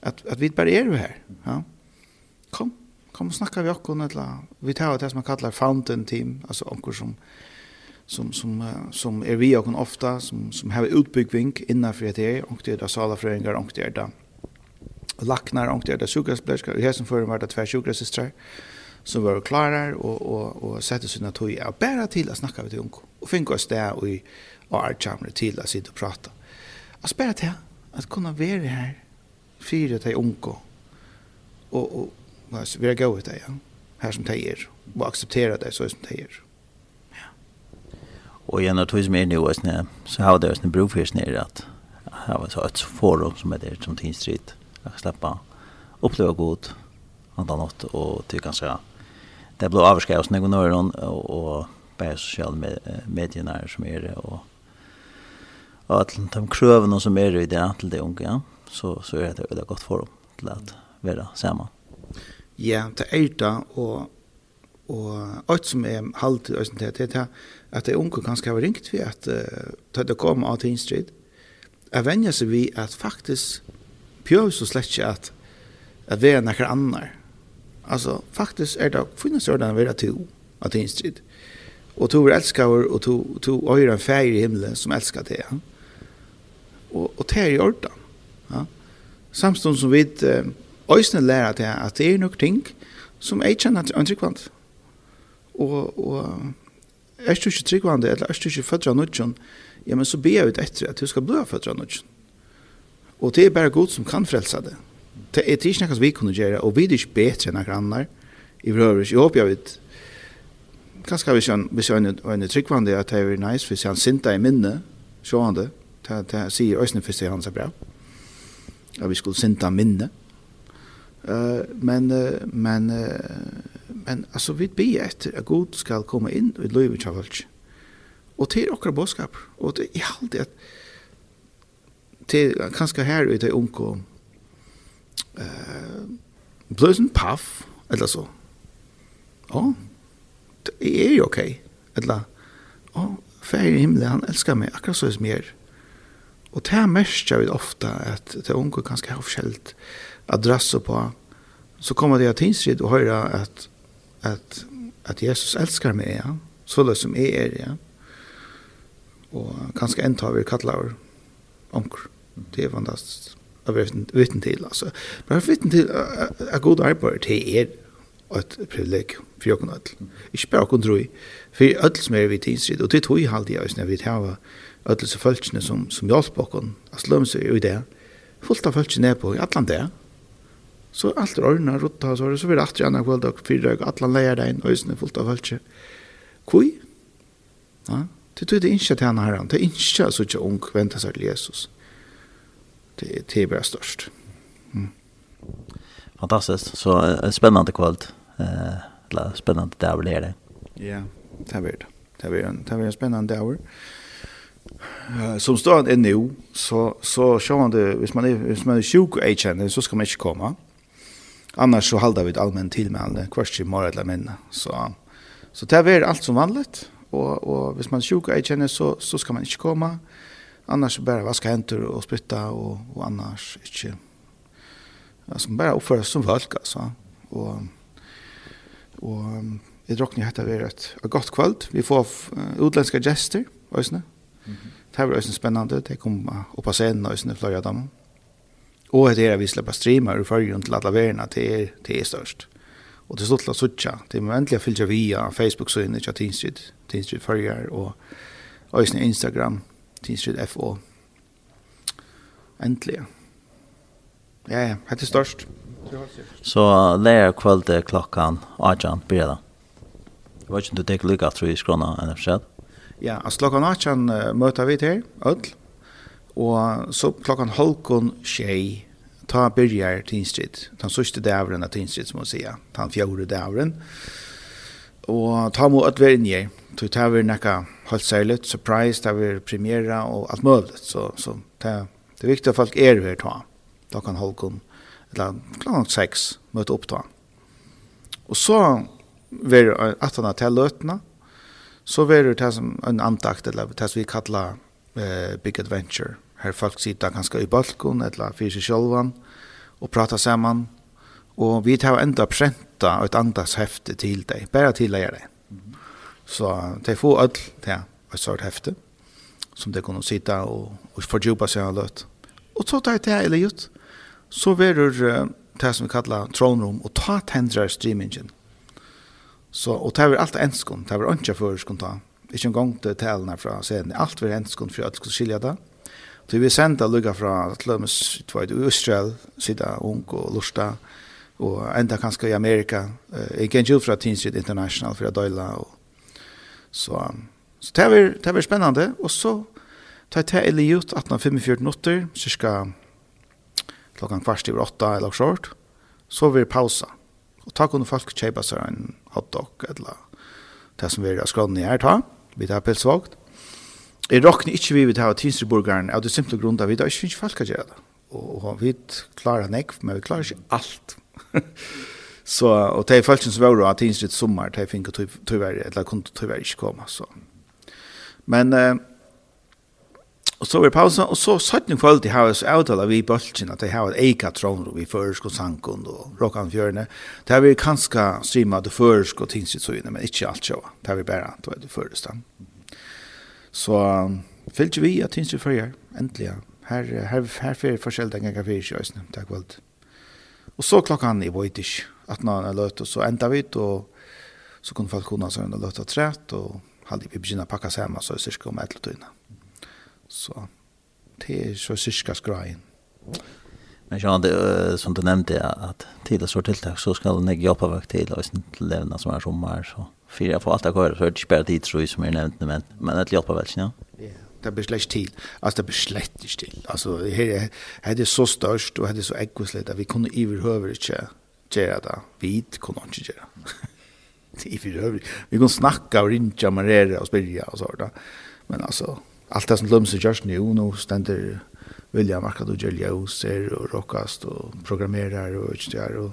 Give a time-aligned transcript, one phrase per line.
[0.03, 1.16] Att, att vi bara är här.
[1.44, 1.62] Ja.
[2.51, 2.70] Kom,
[3.12, 3.92] kom och snacka vi också.
[3.92, 7.14] Eller, vi tar det som man kallar fountain team, alltså omkring som
[8.07, 12.61] som som som är vi och ofta som som har utbyggving innan för det och
[12.64, 14.09] det där sala fröingar och det där
[15.18, 16.74] lacknar och det där sjukhuspläskar.
[16.74, 18.32] Vi har som förr varit två sjukhusistrar
[19.07, 22.70] som var klarar och och och sätter sig naturligt ja, bara till att snacka med
[22.70, 22.90] de unga
[23.20, 24.22] och fick oss där och i
[24.70, 26.30] artchamre till att sitta och prata.
[27.00, 27.52] Att spela till
[27.92, 29.02] att kunna vara här
[29.59, 30.57] fyra till unga
[31.70, 32.12] och och
[32.48, 33.54] vad vi går ut där ja
[33.98, 36.28] här som det är och acceptera det så som det är.
[37.11, 37.26] Ja.
[38.46, 41.66] Och igen att hus med nu och snä så har det en brofyr snär att
[42.12, 45.38] här var så ett forum som är där som Teen Street att släppa
[46.00, 46.68] uppleva god
[47.34, 48.72] annan något och det kanske
[49.59, 50.70] det blev avskrevet hos någon år
[51.04, 51.66] och, och
[51.98, 54.38] bara sociala med, medierna som är det och
[55.86, 58.40] och att de kröven som är i det till det unga ja?
[58.70, 61.68] så så är det väldigt gott för dem till att vara samman.
[62.57, 64.11] Ja, det er det og
[64.88, 67.26] og alt som er halvt i øysen til, det er
[67.72, 71.11] at det unge kanskje har ringt ved at uh, det kommer av Teen Street,
[71.92, 73.62] er venja seg vi at faktisk
[74.24, 75.32] pjøs og slett ikke at,
[76.07, 77.11] at vi er noen annar.
[77.89, 80.07] Alltså faktiskt är det finns sådan vara to
[80.59, 81.12] att det är
[81.95, 85.43] Och to älskar och to to har en färg i himlen som älskar det.
[85.51, 85.59] Ja?
[86.91, 87.93] Och och det är ordan.
[88.49, 88.66] Ja.
[89.32, 90.45] Samstund som vi eh,
[90.89, 92.62] ösnen lära det att det är något ting
[93.18, 94.51] som är känner att antrikvant.
[95.53, 96.24] Och och
[97.18, 99.34] är du inte tryggvande eller är du inte födra nudgen,
[99.84, 102.05] ja men så ber jag ut efter att du ska bli födra nudgen.
[103.18, 104.76] Och det är bara god som kan frälsa det
[105.37, 108.07] det er ikke noe vi kunne gjøre, og vi är inte bättre än grannar
[108.64, 109.11] i Brövers.
[109.11, 109.80] Jeg håper jeg vet
[111.07, 114.39] kanske vi sen vi sen en tryckvande at det er nice för sen sinta i
[114.39, 114.82] minne
[115.22, 115.70] så han det
[116.30, 117.70] det sier se først i hans brev,
[119.01, 120.09] at vi skulle sinta minne.
[121.28, 123.09] Eh men uh, men uh,
[123.89, 127.47] men alltså vi be efter att god ska komma in i Louis Charles.
[128.37, 130.51] Och till och boskap och det är alltid att
[132.26, 134.05] till kanske här ute i omkom
[135.38, 136.04] eh
[136.68, 138.28] blösen puff eller så.
[139.48, 139.74] Ja.
[140.62, 141.62] Det är ju okej.
[141.94, 142.20] Eller
[142.92, 145.54] ja, för i himlen han älskar mig akkurat så är mer.
[146.50, 149.74] Och det här mest jag vet ofta att det unga ganska har skällt
[150.26, 151.10] adresser på.
[151.78, 153.68] Så kommer det att tinsrid och höra att
[154.20, 154.64] att
[155.02, 156.36] att Jesus älskar mig, ja.
[156.64, 157.76] Så det som är er, ja.
[159.38, 160.94] Och ganska en tar vi kallar
[161.70, 162.12] omkring.
[162.34, 163.36] Det är fantastiskt
[163.68, 164.64] av vittnen til.
[164.64, 164.90] Altså.
[165.28, 167.66] Men vittnen til er god arbeid til er
[168.34, 170.08] et privilegium for jokken alle.
[170.34, 171.04] Ikke bare kun drøy,
[171.52, 174.38] for alle som er vidt tidsrid, og det tog i halvdige av vi har
[174.86, 177.78] alle som følelsene som, som hjelper okken, at lømme seg i det,
[178.42, 179.84] fullt av følelsene er på i alle det,
[180.96, 183.74] så alt er ordene, rutta og såret, så blir det alltid annet kveld og fyrer
[183.76, 185.60] og alle leier deg inn, øyne fullt av følelsene.
[186.46, 186.68] Hvor?
[187.90, 188.02] Ja,
[188.38, 191.18] det tog det ikke til henne her, det er ikke så ikke ung, venter seg
[191.18, 191.66] til Jesus
[192.97, 194.11] det, det är bara störst.
[194.74, 194.88] Mm.
[196.14, 196.76] Fantastiskt.
[196.76, 197.97] Så en spännande kväll.
[198.38, 198.74] Eh,
[199.11, 200.34] la spännande där blir det.
[200.74, 201.03] Ja,
[201.38, 201.86] det blir det.
[202.16, 203.59] Det blir en, det blir en spännande dag.
[205.11, 208.76] Uh, som står är nu så så kör man det, hvis man är hvis man
[208.76, 210.55] är sjuk och HN så ska man inte komma.
[211.55, 214.32] Annars så håller vi ett allmänt tillmälde kvarts i morgon eller minna.
[214.51, 214.92] Så
[215.53, 218.97] så det är allt som vanligt och och hvis man är sjuk och känner så
[218.99, 219.86] så ska man inte komma.
[219.86, 219.97] Eh
[220.66, 223.96] Annars bara vaska händer och spytta och, och annars inte.
[225.26, 226.92] Alltså bara uppföra som folk alltså.
[227.28, 227.58] Och,
[228.96, 229.24] och
[229.86, 231.68] jag drakk nye det være et, et godt kvöld.
[231.70, 232.06] Vi får
[232.36, 233.44] uh, utländska gäster
[233.78, 234.02] øsne.
[234.46, 234.70] Mm -hmm.
[234.96, 235.80] Det var øsne spännande.
[235.80, 237.88] Det kom uh, opp scenen, och flere av dem.
[238.88, 242.00] Og det er att vi slipper streamer i førgen til alle verene, det er, det
[242.00, 242.48] er størst.
[243.08, 243.92] Og det er stått til å suttje.
[244.12, 247.92] Det er endelig å fylle via Facebook-søgene til Teen Street, Teen Street Førger, og
[248.74, 249.60] øsne Instagram,
[250.07, 250.76] Tinskritt FO.
[252.62, 253.02] Endelig.
[254.48, 255.46] Ja, ja, det er størst.
[256.42, 256.62] Så
[257.02, 259.38] lærer kveld til klokkan 18, blir det.
[260.46, 262.42] Jeg vet ikke om du tenker lykke at du er skrona enn jeg forskjell.
[263.02, 265.54] Ja, altså klokkan 18 uh, møter vi til, ødel.
[266.36, 268.84] Og så klokkan halvkon tjei,
[269.28, 270.70] ta byrjar Tinskritt.
[270.78, 272.61] ta sørste dævren av Tinskritt, som man sier.
[272.72, 273.74] ta fjore dævren.
[275.09, 279.14] Og ta mot at vi er inne, tog ta vi nekka helt særlig surprise, det
[279.16, 280.78] var premiera og alt mulig.
[280.80, 281.74] Så, så det,
[282.18, 283.41] det er viktig at folk er her ta.
[283.93, 284.61] Da kan Holkon,
[285.14, 287.03] eller klokken seks, møte opp ta.
[288.26, 288.59] Og så
[289.30, 291.01] var det at han har til løtene,
[291.87, 294.57] så var det det som en antakt, eller det som vi kallar
[294.99, 296.16] uh, Big Adventure.
[296.43, 299.14] Her folk sitter ganske i balkon, eller fysisk sjølvan,
[299.80, 300.66] og prater sammen.
[301.37, 305.30] Og vi tar enda prenta et andagshefte til deg, bare til å gjøre det.
[306.27, 307.72] Så de får öll till
[308.12, 308.74] ett sort häfte
[309.55, 312.07] som de kunde sitta och, och fördjupa sig av löt.
[312.53, 313.70] Och så tar det eller ut.
[314.29, 318.31] Så verur uh, det som vi kallar throne room, och ta tändrar streamingen.
[319.51, 322.01] Så, och det är allt enskund, det är inte för skon ta.
[322.33, 323.93] Ikke en gång till tälna från scenen.
[323.93, 325.57] Allt var enskund för att skulle skilja det.
[326.27, 330.77] Så vi sända lugga från Tlömes, i Israel, sida ung och lusta.
[331.37, 332.91] Och enda kanske i Amerika.
[333.39, 335.76] Jag kan ju från Tinsrit International för att döjla och
[336.77, 337.01] Så,
[337.61, 338.91] så det er, det er spennende.
[339.01, 339.39] Og så
[340.12, 342.66] tar jeg til Eliot 1845 minutter, cirka
[343.97, 345.51] klokkan kvart over åtta eller short.
[346.09, 346.91] Så vil vi pausa.
[347.47, 349.97] Og ta kunne folk kjøpe seg en hotdog eller
[350.81, 352.01] det som vi har skrånne her ta.
[352.37, 353.16] Vi tar pilsvågt.
[354.11, 357.07] Jeg råkner ikke vi vil ha tinsreburgeren av det simple grunnen av vi da ikke
[357.07, 357.79] finnes folk å gjøre det.
[358.14, 358.77] Og, og vi
[359.18, 360.99] klarer nekv, men vi klarer ikke alt.
[362.29, 365.85] Så och det fallet som var då att instrit sommar det fick inte tyvärr eller
[365.85, 367.07] kunde tyvärr inte komma så.
[368.24, 368.74] Men eh,
[370.39, 373.51] och så var pausen och så satt ni kvällt i house out eller vi bulchen
[373.51, 376.87] att det har ett eka tron vi försk och sankon och rockan fjörne.
[377.24, 380.64] Det har vi kanske streamat det försk och tinsit så inne men inte allt så.
[380.81, 382.16] Det har vi bara då det första.
[383.51, 384.11] Så
[384.47, 386.43] fyllt vi att tinsit för er äntligen.
[386.62, 389.45] Här här här för forskjell den vi fyrir snabbt tack väl.
[390.57, 393.90] Och så klockan i Voitish att när jag löt så ända vi och
[394.62, 398.18] så kunde folk kunna så ända att trätt och hade vi börjat packa hemma så
[398.18, 398.96] cirka om ett eller
[400.09, 400.48] Så
[401.26, 402.61] det är så cirka skrajen.
[403.88, 407.68] Men jag hade som du nämnde att till det så tilltag så ska den jobba
[407.68, 409.86] vakt till och sen till levna som är sommar så
[410.24, 412.98] jag på allt går så det spelar tid tror jag som är nämnt men men
[412.98, 413.70] att jobba väl ja.
[413.98, 414.09] Ja,
[414.42, 415.11] det blir slett till.
[415.40, 416.66] Altså, det blir slett till.
[416.68, 417.48] Alltså det här
[417.82, 421.80] är det så størst, og det er så äggosligt at vi kunde överhuvudtaget inte gjøre
[421.84, 421.99] det.
[422.20, 423.57] Vi kunne ikke gjøre det.
[424.36, 425.01] Det er for øvrig.
[425.30, 427.82] Vi kunne snakke og ringe, og marere og spille og sånt.
[428.49, 428.99] Men altså,
[429.30, 431.38] alt det som lømmer seg gjørs nå, nå stender
[431.97, 434.24] William Markad och Jelio ser och rockast
[434.64, 436.12] programmerer og ikke det där Og,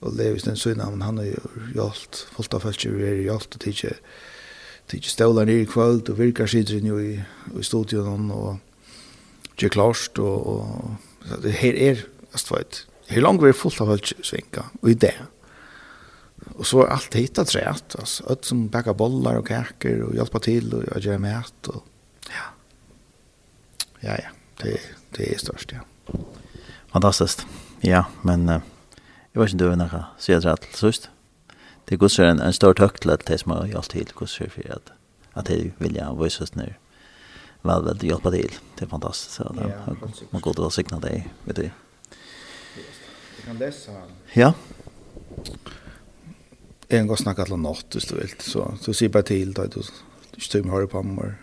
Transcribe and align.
och 0.00 0.16
Lewis 0.16 0.42
den 0.42 0.56
så 0.56 0.68
men 0.68 1.02
han 1.02 1.18
har 1.18 1.24
ju 1.24 1.40
gjort 1.74 2.16
fullt 2.36 2.54
av 2.54 2.60
fältet 2.60 2.92
vi 2.92 3.06
har 3.06 3.14
gjort 3.14 3.54
att 3.54 3.66
inte 3.66 3.94
inte 4.92 5.08
ställa 5.08 5.44
nere 5.44 5.60
i 5.60 5.64
kvöld 5.64 6.10
og 6.10 6.18
virka 6.18 6.46
sidor 6.46 6.80
nu 6.80 7.00
i 7.00 7.24
i 7.60 7.62
studion 7.62 8.30
och 8.30 8.56
Jack 9.58 9.76
Lars 9.76 10.08
og, 10.18 10.46
og 10.46 10.96
det 11.42 11.50
här 11.50 11.74
är 11.74 12.06
astfalt 12.32 12.86
Her 13.08 13.22
langt 13.22 13.42
vi 13.42 13.50
er 13.50 13.56
fullt 13.56 13.80
av 13.82 13.90
hølsvinka, 13.92 14.68
og 14.82 14.90
i 14.90 14.96
det. 14.98 15.14
Og 16.56 16.66
så 16.66 16.82
er 16.82 16.94
alt 16.94 17.16
hitta 17.16 17.44
træt, 17.46 17.96
altså. 17.98 18.26
Ødt 18.32 18.48
som 18.48 18.66
bakar 18.72 18.96
bollar 18.98 19.40
og 19.40 19.46
kaker 19.48 20.04
og 20.06 20.14
hjelpa 20.16 20.42
til 20.44 20.72
og 20.74 21.00
gjør 21.02 21.20
mæt 21.22 21.70
og 21.72 21.82
ja. 22.30 22.46
Ja, 24.02 24.16
ja. 24.22 24.32
Det, 24.62 24.78
det 25.16 25.28
er 25.32 25.38
størst, 25.38 25.72
ja. 25.72 25.84
Fantastiskt. 26.92 27.44
Ja, 27.84 28.06
men 28.24 28.48
uh, 28.48 28.62
jeg 29.34 29.42
vet 29.42 29.52
ikke 29.52 29.60
du 29.60 29.68
er 29.68 29.78
nækka 29.80 30.02
sier 30.22 30.40
træt 30.40 30.64
til 30.70 30.80
sust. 30.80 31.10
Det 31.86 32.00
går 32.00 32.10
så 32.10 32.24
en, 32.26 32.40
en 32.42 32.56
stor 32.56 32.72
tøkt 32.74 33.02
til 33.04 33.12
at 33.14 33.26
det 33.28 33.40
som 33.42 33.52
har 33.54 33.68
hjulpet 33.68 33.92
til, 33.92 34.14
går 34.14 34.26
så 34.26 34.48
for 34.50 34.72
at, 34.74 34.92
at 35.36 35.46
det 35.46 35.74
vilja 35.78 36.10
oss 36.10 36.56
nere 36.56 36.74
vel 37.66 37.84
vel 37.84 37.98
hjälpa 38.02 38.30
till. 38.30 38.52
Det 38.78 38.84
är 38.84 38.88
fantastiskt 38.88 39.34
så 39.34 39.52
där. 39.52 39.96
Man 40.30 40.40
går 40.40 40.54
då 40.54 40.70
signa 40.70 41.00
dig, 41.00 41.28
vet 41.44 41.56
du 41.56 41.70
kan 43.46 43.58
läsa. 43.58 43.92
Ja. 44.32 44.54
En 46.88 47.06
gång 47.06 47.16
snakke 47.16 47.42
alle 47.42 47.56
natt 47.56 47.94
hvis 47.94 48.08
du 48.10 48.16
vil. 48.18 48.32
så 48.42 48.74
så 48.82 48.94
sier 48.94 49.12
bare 49.14 49.28
til, 49.30 49.52
da 49.54 49.66
du 49.70 49.82
styrer 50.38 50.66
med 50.66 50.74
høyre 50.74 50.88
på 50.90 51.02
mig. 51.02 51.34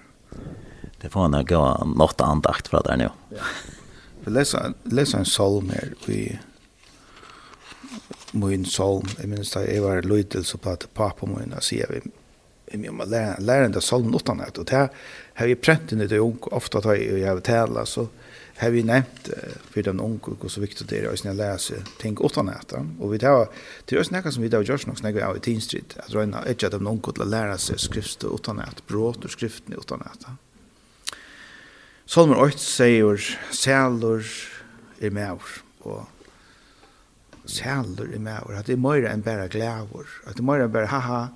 Det 1.01 1.11
får 1.11 1.27
nog 1.27 1.47
gå 1.47 1.61
något 1.95 2.21
andakt 2.21 2.67
fra 2.67 2.81
der 2.83 2.99
nå. 2.99 3.11
Ja. 3.31 3.47
Vi 4.25 4.31
leser, 4.31 4.73
leser 4.83 5.19
en 5.19 5.25
salm 5.25 5.69
her. 5.69 5.93
vi 6.05 6.39
min 8.31 8.65
salm. 8.65 9.07
Jeg 9.19 9.29
minns 9.29 9.51
da 9.51 9.63
jeg 9.63 9.83
var 9.83 10.01
liten 10.01 10.43
så 10.43 10.57
pratade 10.57 10.91
pappa 10.93 11.25
min 11.25 11.53
og 11.53 11.63
sier 11.63 11.87
vi 11.91 12.01
i 12.73 12.77
min 12.77 13.01
lärande 13.39 13.79
psalm 13.79 14.11
något 14.11 14.29
annat 14.29 14.57
och 14.57 14.65
det 14.65 14.75
här 14.75 14.89
har 15.33 15.47
vi 15.47 15.55
prent 15.55 15.91
inn 15.91 16.01
i 16.01 16.07
det 16.07 16.19
unge, 16.19 16.51
ofte 16.51 16.81
tar 16.81 16.95
jeg 16.95 17.21
över 17.21 17.41
tälla 17.41 17.85
så 17.85 18.07
har 18.57 18.69
vi 18.69 18.83
nevnt 18.83 19.29
uh, 19.29 19.55
for 19.73 19.81
den 19.81 19.99
unge 19.99 20.35
hvor 20.39 20.49
så 20.49 20.61
viktig 20.61 20.87
det 20.87 20.99
är 20.99 21.13
att 21.13 21.37
lese 21.37 21.83
ting 21.99 22.17
åtta 22.17 22.41
nätter 22.41 22.85
Og 22.99 23.11
vi 23.11 23.19
tar 23.19 23.49
det 23.85 23.95
er 23.95 23.99
også 23.99 24.13
noe 24.13 24.31
som 24.31 24.43
vi 24.43 24.49
då 24.49 24.61
görs 24.61 24.85
nog 24.87 24.97
snägga 24.97 25.27
av 25.27 25.37
i 25.37 25.39
Teen 25.39 25.61
Street 25.61 25.97
att 25.97 26.15
rena 26.15 26.43
ett 26.45 26.63
av 26.63 26.71
de 26.71 27.01
til 27.01 27.21
å 27.21 27.25
lære 27.25 27.57
seg 27.57 27.79
skrift 27.79 28.23
och 28.23 28.33
åtta 28.33 28.53
nätter 28.53 28.95
og 28.95 29.15
skriften 29.29 29.73
skrift 29.73 29.91
i 29.91 30.35
Salmer 32.05 32.35
8 32.37 32.57
sier 32.59 33.21
sälor 33.51 34.25
er 34.99 35.09
med 35.09 35.39
og 35.81 36.05
sälor 37.45 38.13
är 38.13 38.19
med 38.19 38.43
at 38.59 38.65
det 38.65 38.73
er 38.73 38.77
mer 38.77 39.07
enn 39.07 39.23
bare 39.23 39.47
glæver. 39.47 40.07
At 40.27 40.35
det 40.35 40.43
er 40.43 40.43
mer 40.43 40.63
enn 40.63 40.71
bare 40.71 40.91
haha 40.91 41.27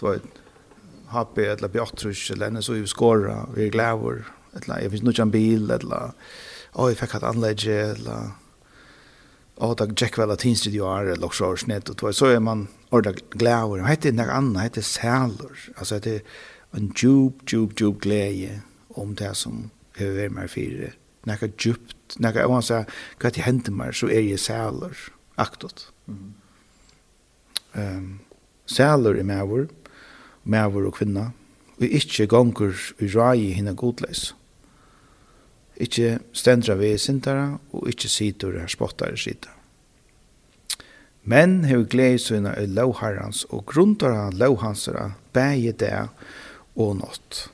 du 0.00 0.06
vet 0.06 0.22
happy 1.12 1.44
eller 1.44 1.68
beatrice 1.68 2.32
eller 2.32 2.60
så 2.60 2.72
«vi 2.72 2.86
skora 2.86 3.46
vi 3.54 3.66
er 3.66 3.70
glæver». 3.70 4.24
eller 4.52 4.80
«jeg 4.80 4.90
finnes 4.90 5.04
noe 5.04 5.22
en 5.22 5.30
bil 5.30 5.70
eller 5.70 6.14
oh, 6.76 6.90
jeg 6.90 7.00
fikk 7.00 7.16
hatt 7.16 7.26
anlegge, 7.26 7.76
eller 7.94 8.34
oh, 9.56 9.72
da 9.78 9.88
gikk 9.88 10.18
vel 10.20 10.34
at 10.34 10.44
hinstid 10.44 10.76
jo 10.76 10.88
er, 10.90 11.14
eller 11.14 11.32
så 11.34 11.52
er 11.52 11.62
snett, 11.62 11.90
og 11.90 12.14
så 12.14 12.34
er 12.34 12.42
man 12.44 12.66
ordet 12.94 13.22
glæver. 13.32 13.84
Hette 13.86 14.10
heter 14.10 14.18
noe 14.18 14.36
annet, 14.36 14.58
det 14.58 14.66
heter 14.68 14.86
sæler. 14.90 15.64
Altså, 15.76 16.00
det 16.04 16.18
er 16.20 16.76
en 16.76 16.92
djup, 16.92 17.46
djup, 17.48 17.76
djup 17.78 18.02
glede 18.04 18.60
om 18.96 19.14
det 19.16 19.32
som 19.36 19.70
hører 19.98 20.32
meg 20.32 20.52
fire. 20.52 20.92
Noe 21.26 21.50
djupt, 21.56 22.18
noe, 22.22 22.44
om 22.44 22.58
man 22.58 22.66
sier, 22.66 22.86
hva 23.20 23.32
det 23.32 23.46
hender 23.46 23.74
meg, 23.74 23.96
så 23.96 24.10
er 24.12 24.22
jeg 24.28 24.42
sæler, 24.44 25.08
aktot. 25.40 25.88
Mm. 26.06 26.34
Um, 27.76 28.12
sæler 28.70 29.18
er 29.18 29.26
maver, 29.26 29.66
maver 30.44 30.86
og 30.88 31.00
kvinna, 31.00 31.30
og 31.76 31.84
ikke 31.84 32.28
gonger 32.30 32.76
i 33.02 33.08
rai 33.12 33.52
henne 33.56 33.74
godleis 33.76 34.30
ikkje 35.76 36.18
stendra 36.32 36.74
vi 36.74 36.96
sintara, 36.98 37.58
og 37.72 37.88
ikkje 37.90 38.10
situr 38.10 38.58
her 38.60 38.70
spottar 38.70 39.14
i 39.14 39.20
sita. 39.20 39.52
Men 41.26 41.64
hev 41.66 41.88
glei 41.90 42.18
sina 42.22 42.54
i 42.60 42.68
lauharans, 42.70 43.44
og 43.50 43.66
grundara 43.66 44.30
lauhansara, 44.30 45.10
bægje 45.34 45.72
det 45.72 46.08
og 46.76 46.96
nått. 47.00 47.48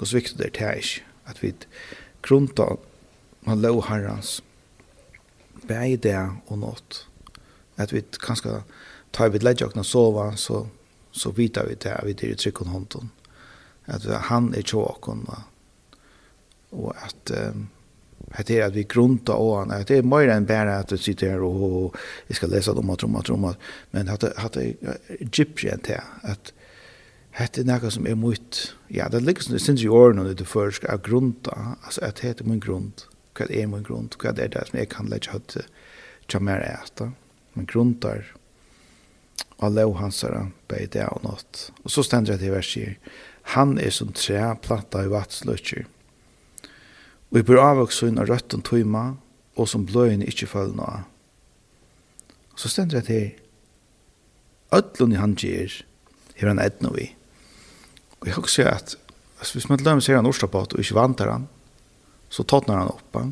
Gås 0.00 0.14
viktig 0.16 0.38
det 0.38 0.54
er 0.56 0.78
ikke, 0.80 1.04
at 1.28 1.42
vi 1.42 1.52
grundar 2.22 2.78
lauharans, 3.46 4.40
bægje 5.68 5.96
det 5.96 6.16
og 6.46 6.58
nått. 6.58 7.04
At 7.76 7.92
vi 7.92 8.02
kanskje 8.20 8.62
tar 9.12 9.28
vi 9.28 9.38
ledja 9.38 9.66
okna 9.66 9.84
sova, 9.84 10.36
så, 10.36 10.66
så 11.12 11.30
vitar 11.30 11.68
vi 11.68 11.74
det, 11.74 11.96
vi 12.04 12.12
det 12.12 12.28
er 12.28 12.32
i 12.32 12.40
trykken 12.40 12.72
hånden. 12.72 13.12
At 13.86 14.04
han 14.30 14.54
er 14.54 14.62
tjåkon, 14.62 15.26
og 15.28 15.44
og 16.72 16.94
at 16.96 17.34
um, 17.36 17.68
Det 18.46 18.58
er 18.58 18.66
at 18.66 18.74
vi 18.74 18.84
grunta 18.84 19.32
og 19.32 19.56
han, 19.58 19.72
det 19.88 19.96
er 19.98 20.06
mer 20.06 20.30
enn 20.30 20.46
bare 20.46 20.78
at 20.78 20.90
du 20.90 20.96
sitter 20.96 21.32
her 21.32 21.42
og 21.42 21.62
og 21.62 21.96
jeg 22.28 22.36
skal 22.36 22.50
lese 22.50 22.70
om 22.70 22.90
at, 22.90 23.02
om 23.04 23.44
at, 23.44 23.56
men 23.90 24.08
at, 24.08 24.20
det, 24.20 24.32
at 24.36 24.54
det 24.54 24.76
er 24.82 25.30
gypsjen 25.30 25.80
til 25.82 25.98
at 26.22 26.52
det 27.38 27.62
er 27.62 27.66
noe 27.66 27.90
som 27.90 28.06
er 28.06 28.14
mot, 28.18 28.76
ja, 28.90 29.08
det 29.08 29.22
ligger 29.22 29.42
som 29.42 29.52
det 29.54 29.62
synes 29.62 29.82
i 29.82 29.88
årene 29.88 30.22
når 30.22 30.34
du 30.34 30.44
først 30.44 30.84
er 30.84 30.98
grunta, 30.98 31.76
altså 31.84 32.00
at 32.02 32.22
det 32.22 32.40
er 32.40 32.48
min 32.48 32.60
grunt, 32.60 33.06
hva 33.38 33.46
er 33.50 33.66
min 33.70 33.86
grunt, 33.86 34.16
hva 34.20 34.34
er 34.34 34.50
det 34.50 34.66
som 34.68 34.78
jeg 34.78 34.90
kan 34.90 35.08
lage 35.08 35.30
høyt 35.30 35.56
til 36.28 36.42
mer 36.42 36.62
etter, 36.66 37.14
men 37.54 37.66
gruntar 37.66 38.34
og 39.60 39.72
lov 39.76 39.96
hans 40.00 40.22
er 40.24 40.50
bare 40.68 40.86
det 40.86 41.06
og 41.06 41.22
nått. 41.24 41.70
Og 41.84 41.90
så 41.92 42.02
stender 42.02 42.38
det 42.38 42.48
i 42.48 42.52
verset, 42.52 42.96
han 43.54 43.78
er 43.78 43.90
som 43.94 44.12
tre 44.16 44.54
platta 44.62 45.04
i 45.04 45.10
vattsløkker, 45.12 45.86
og 47.30 47.36
Vi 47.38 47.42
bør 47.46 47.62
avvoksa 47.62 48.08
inn 48.10 48.18
av 48.18 48.26
røtten 48.26 48.62
tøyma, 48.66 49.14
og 49.54 49.68
som 49.68 49.86
bløyene 49.86 50.26
ikkje 50.26 50.48
følger 50.50 50.74
noe. 50.78 51.04
Så 52.58 52.68
stender 52.68 53.00
det 53.00 53.14
her. 53.14 53.30
Ødlun 54.74 55.14
i 55.14 55.18
han 55.18 55.36
gjer, 55.38 55.72
her 56.38 56.50
han 56.50 56.62
edna 56.62 56.90
vi. 56.94 57.08
Og 58.20 58.28
jeg 58.28 58.36
husker 58.36 58.68
at, 58.70 58.94
altså, 59.38 59.54
hvis 59.54 59.68
man 59.70 59.82
lømmer 59.82 60.04
ser 60.04 60.18
han 60.18 60.26
orstapat 60.26 60.74
og 60.74 60.82
ikke 60.82 60.98
vantar 60.98 61.30
han, 61.30 61.48
så 62.30 62.42
tåtnar 62.42 62.82
han 62.82 62.92
oppa. 62.92 63.24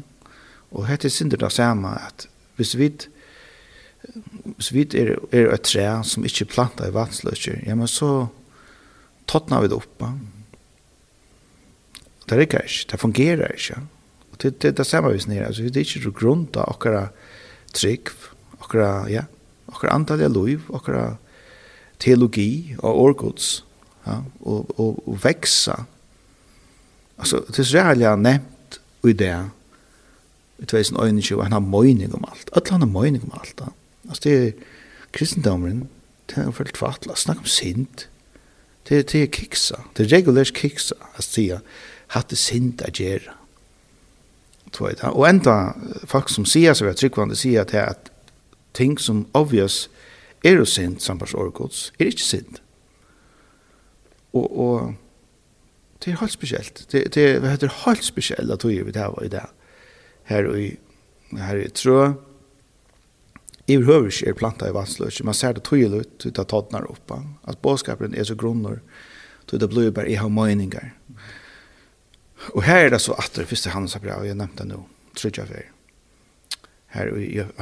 Og 0.75 0.87
hette 0.89 1.11
synder 1.11 1.39
det 1.39 1.53
samme 1.55 1.95
at 1.95 2.29
hvis 2.57 2.75
vi 2.79 2.91
hvis 4.57 4.73
vi 4.73 4.85
er, 4.95 5.17
er 5.35 5.51
et 5.53 5.63
tre 5.67 5.85
som 6.07 6.25
ikkje 6.25 6.47
plantar 6.49 6.89
i 6.89 6.95
vatsløkker, 6.95 7.65
ja, 7.67 7.75
men 7.75 7.91
så 7.91 8.29
tåtnar 9.27 9.63
vi 9.63 9.71
det 9.71 9.79
opp. 9.79 10.03
Mm 10.03 10.38
det 12.29 12.39
rikker 12.39 12.67
ikke, 12.67 12.87
det 12.91 13.01
fungerer 13.01 13.55
ikke. 13.55 13.81
Og 14.33 14.43
det, 14.43 14.53
det, 14.63 14.77
det 14.79 14.87
samme 14.87 15.13
vi 15.15 15.23
snir, 15.23 15.47
altså, 15.47 15.63
det 15.63 15.77
er 15.83 15.87
ikke 15.87 16.15
grunn 16.21 16.47
til 16.53 16.65
akkurat 16.65 17.15
trygg, 17.75 18.13
akkurat, 18.61 19.11
ja, 19.13 19.25
akkurat 19.69 19.95
antall 19.95 20.25
av 20.27 20.35
liv, 20.37 20.67
akkurat 20.75 21.17
teologi 22.03 22.77
og 22.79 23.01
årgods, 23.05 23.53
ja, 24.07 24.21
og, 24.41 24.73
og, 24.79 25.03
og 25.09 25.21
veksa. 25.25 25.81
Altså, 27.19 27.43
det 27.49 27.59
er 27.65 27.71
særlig 27.73 28.11
nevnt 28.23 28.79
i 29.07 29.13
det, 29.13 29.35
i 30.59 30.67
2021, 30.67 31.43
han 31.43 31.55
har 31.55 31.63
møyning 31.63 32.15
om 32.15 32.25
alt. 32.29 32.51
Alle 32.53 32.75
han 32.75 32.83
har 32.83 32.91
møyning 32.91 33.25
om 33.25 33.35
alt, 33.39 33.55
da. 33.59 33.73
Altså, 34.09 34.23
det 34.25 34.37
er 34.39 34.53
kristendommeren, 35.15 35.87
det 36.29 36.43
er 36.43 36.51
veldig 36.53 36.77
fatla, 36.77 37.17
snakk 37.17 37.45
om 37.45 37.51
sint, 37.51 38.09
det 38.89 39.05
det 39.13 39.23
er 39.23 39.31
kiksa, 39.33 39.83
det 39.97 40.07
er 40.07 40.17
regulært 40.17 40.55
kiksa, 40.57 40.97
altså, 41.15 41.31
det 41.37 41.61
hatt 42.15 42.31
det 42.31 42.39
sint 42.41 42.83
å 42.85 42.93
gjøre. 42.93 43.35
Og 45.15 45.25
enda 45.25 45.75
folk 46.07 46.29
som 46.29 46.45
sier 46.45 46.77
seg 46.77 46.91
at 46.91 47.01
tryggvande 47.01 47.37
sier 47.39 47.65
at, 47.65 47.73
at 47.75 48.11
ting 48.77 48.99
som 49.01 49.27
obvious 49.35 49.87
er 50.45 50.61
jo 50.61 50.67
sint 50.69 51.03
samtidig 51.03 51.39
årgods, 51.41 51.93
er 51.99 52.13
ikke 52.13 52.27
sint. 52.27 52.61
Og, 54.37 54.47
og 54.53 54.95
det 56.05 56.13
er 56.13 56.21
helt 56.21 56.33
spesielt. 56.33 56.85
Det, 56.93 57.07
det, 57.15 57.25
det 57.43 57.63
er 57.63 57.81
helt 57.87 58.05
spesielt 58.05 58.53
at 58.53 58.67
vi 58.67 58.77
har 58.95 59.17
i 59.25 59.33
det 59.33 59.47
her 60.29 60.53
i 60.55 60.77
her 61.37 61.61
i 61.61 61.69
trø 61.69 62.13
i 63.69 63.77
høvers 63.77 64.23
er 64.25 64.37
planta 64.37 64.69
i 64.69 64.73
vannsløs, 64.73 65.21
man 65.25 65.37
ser 65.37 65.53
det 65.59 65.67
tydelig 65.69 66.07
ut 66.07 66.27
ut 66.27 66.39
av 66.41 66.47
tådnar 66.49 66.89
oppa 66.89 67.21
at 67.45 67.61
båskapen 67.63 68.15
er 68.15 68.25
så 68.25 68.37
grunner 68.39 68.81
til 69.49 69.61
det 69.61 69.69
blir 69.69 69.91
bare 69.93 70.09
i 70.09 70.17
har 70.17 70.33
meninger 70.33 70.95
Og 72.55 72.63
her 72.63 72.87
er 72.87 72.95
det 72.95 73.01
så 73.03 73.17
atter, 73.19 73.47
første 73.47 73.71
Johannes 73.71 73.99
brev, 73.99 74.21
og 74.21 74.27
jeg 74.27 74.39
nevnte 74.39 74.63
det 74.63 74.71
nå, 74.71 74.81
tror 75.19 75.33
jeg 75.37 75.49
for. 75.51 75.75
Her, 76.95 77.11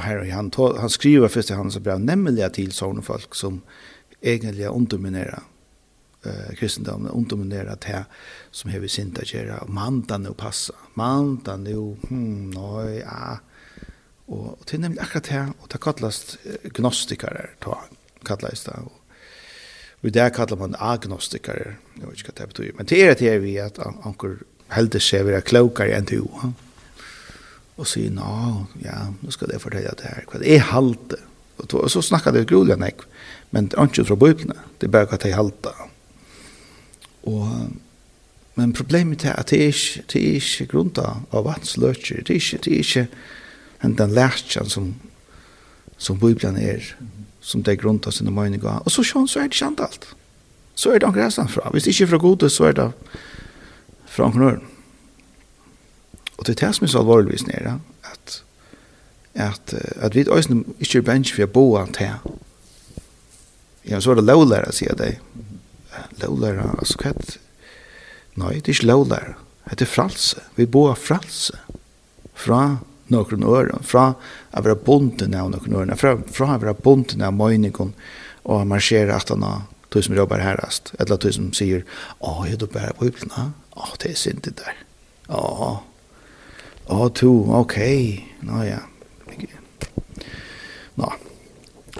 her 0.01 0.23
han, 0.31 0.51
han 0.79 0.89
skriver 0.89 1.27
første 1.27 1.55
hans 1.55 1.79
brev, 1.83 1.99
nemlig 1.99 2.51
til 2.55 2.71
sånne 2.71 3.03
folk 3.03 3.35
som 3.35 3.61
egentlig 4.23 4.69
underminerer 4.69 5.43
eh 6.25 6.55
kristendomen 6.55 7.11
underminerar 7.11 7.75
det 7.75 8.05
som 8.51 8.71
har 8.71 8.79
vi 8.79 8.87
synda 8.87 9.21
gera. 9.25 9.57
Och 9.57 10.19
nu 10.19 10.33
passa. 10.33 10.73
Mandan 10.93 11.63
nu 11.63 11.97
hm 12.09 12.49
nej 12.49 12.97
ja 12.97 13.39
och 14.25 14.65
till 14.65 14.79
nämligen 14.79 15.03
akkurat 15.03 15.23
det 15.23 15.53
och 15.59 15.67
det 15.67 15.77
kallas 15.77 16.37
gnostiker 16.63 17.49
ta 17.59 17.83
kallas 18.25 18.63
det 18.63 18.71
och 18.71 18.91
vi 20.01 20.09
där 20.09 20.29
kallar 20.29 20.57
man 20.57 20.75
agnostiker 20.79 21.77
jag 22.01 22.07
vet 22.07 22.17
inte 22.17 22.31
vad 22.31 22.35
det 22.35 22.47
betyder 22.47 22.73
men 22.77 22.85
det 22.85 23.07
är 23.07 23.15
det 23.15 23.39
vi 23.39 23.59
att 23.59 23.79
anker 23.79 24.37
heldig 24.75 25.01
seg 25.03 25.27
vera 25.27 25.43
klokere 25.45 25.95
enn 25.97 26.07
du. 26.09 26.21
Og 27.77 27.87
sier, 27.87 28.11
nå, 28.13 28.27
ja, 28.83 29.07
nå 29.21 29.33
skal 29.33 29.53
jeg 29.53 29.61
fortelle 29.61 29.93
det 29.99 30.09
her, 30.09 30.25
hva 30.29 30.41
det 30.41 30.55
er 30.55 30.69
halte. 30.71 31.19
Og, 31.61 31.89
så 31.89 32.03
snakker 32.05 32.33
det 32.33 32.47
grulig 32.49 32.75
enn 32.75 32.85
jeg, 32.85 32.97
men 33.53 33.69
det 33.69 33.77
er 33.77 33.89
ikke 33.89 34.07
fra 34.11 34.19
bøyblene, 34.19 34.57
det 34.77 34.89
er 34.89 34.93
bare 34.93 35.09
hva 35.09 35.19
det 35.21 35.31
er 35.31 35.37
halte. 35.37 35.73
Og, 37.27 37.47
men 38.57 38.73
problemet 38.77 39.25
er 39.25 39.37
at 39.37 39.51
det 39.51 39.61
er 39.61 39.73
ikke, 39.73 40.05
det 40.13 40.21
er 40.21 40.39
ikke 40.41 40.69
grunnt 40.73 41.01
av 41.01 41.45
vannsløtjer. 41.45 42.23
det 42.25 42.35
er 42.35 42.41
ikke, 42.41 42.61
det 42.65 42.73
er 42.73 42.85
ikke 42.85 43.07
en 43.83 43.97
den 43.97 44.13
lærtjen 44.17 44.69
som, 44.69 44.93
som 45.97 46.19
bøyblene 46.19 46.61
er, 46.61 46.93
som 47.41 47.63
det 47.63 47.75
er 47.75 47.81
grunnt 47.81 48.07
av 48.07 48.15
sine 48.15 48.33
meninger. 48.33 48.81
Og 48.85 48.91
så 48.91 49.05
sjøen 49.05 49.27
så 49.29 49.43
er 49.43 49.51
det 49.51 49.61
ikke 49.61 49.85
alt. 49.85 50.09
Så 50.77 50.93
er 50.93 51.01
det 51.01 51.07
angresen 51.07 51.49
fra. 51.49 51.69
Hvis 51.73 51.83
det 51.83 51.93
ikke 51.93 52.03
er 52.03 52.13
fra 52.13 52.21
gode, 52.21 52.49
så 52.49 52.69
er 52.69 52.77
det 52.77 52.91
fra 54.17 54.27
omkring 54.31 54.65
Og 56.37 56.45
det 56.45 56.55
er 56.55 56.67
det 56.67 56.75
som 56.75 56.85
er 56.85 56.91
så 56.93 57.01
alvorligvis 57.01 57.47
nere, 57.47 57.79
at, 58.05 58.43
at, 59.33 59.73
at 59.95 60.15
vi 60.15 60.27
øyne 60.29 60.65
ikke 60.79 60.99
er 60.99 61.07
bensk 61.07 61.35
for 61.35 61.47
å 61.47 61.53
bo 61.53 61.63
an 61.79 61.95
til. 61.97 62.13
Ja, 63.89 63.97
så 63.99 64.11
er 64.11 64.19
det 64.19 64.27
lovlærer, 64.27 64.75
sier 64.75 64.93
jeg 65.01 65.17
lovlæra, 66.21 66.75
altså 66.77 66.99
hva 67.01 67.13
er 67.15 67.37
Nei, 68.37 68.59
det 68.61 68.69
er 68.69 68.75
ikke 68.75 68.91
lovlæra. 68.91 69.33
Det 69.71 69.81
er 69.81 69.89
fralse. 69.89 70.43
Vi 70.55 70.67
bo 70.69 70.83
av 70.91 70.99
fralse. 71.01 71.57
Fra 72.37 72.77
noen 73.09 73.45
øren, 73.49 73.81
fra 73.81 74.11
å 74.13 74.61
være 74.61 74.77
bonden 74.85 75.33
av 75.33 75.49
noen 75.55 75.73
øren, 75.73 75.97
fra, 75.97 76.13
fra 76.29 76.51
å 76.53 76.59
være 76.61 76.77
bonden 76.85 77.23
av 77.25 77.33
møyningen 77.33 77.95
og 78.45 78.67
marsjere 78.69 79.15
at 79.15 79.33
han 79.33 79.45
har 79.47 79.65
tog 79.89 80.03
som 80.03 80.15
jobber 80.15 80.43
herrest, 80.43 80.91
eller 80.99 81.17
tog 81.17 81.33
som 81.33 81.49
sier, 81.55 81.85
å, 82.19 82.43
jeg 82.45 82.59
er 82.59 82.69
bare 82.69 82.93
på 82.99 83.07
hyplen, 83.07 83.33
Åh, 83.77 83.93
det 84.01 84.11
er 84.11 84.17
sint 84.17 84.45
det 84.45 84.57
der. 84.57 84.81
Å, 85.29 85.77
Åh, 86.87 87.09
to, 87.11 87.31
ok. 87.51 87.77
Nå 88.47 88.63
ja. 88.63 88.79
Nå. 90.95 91.09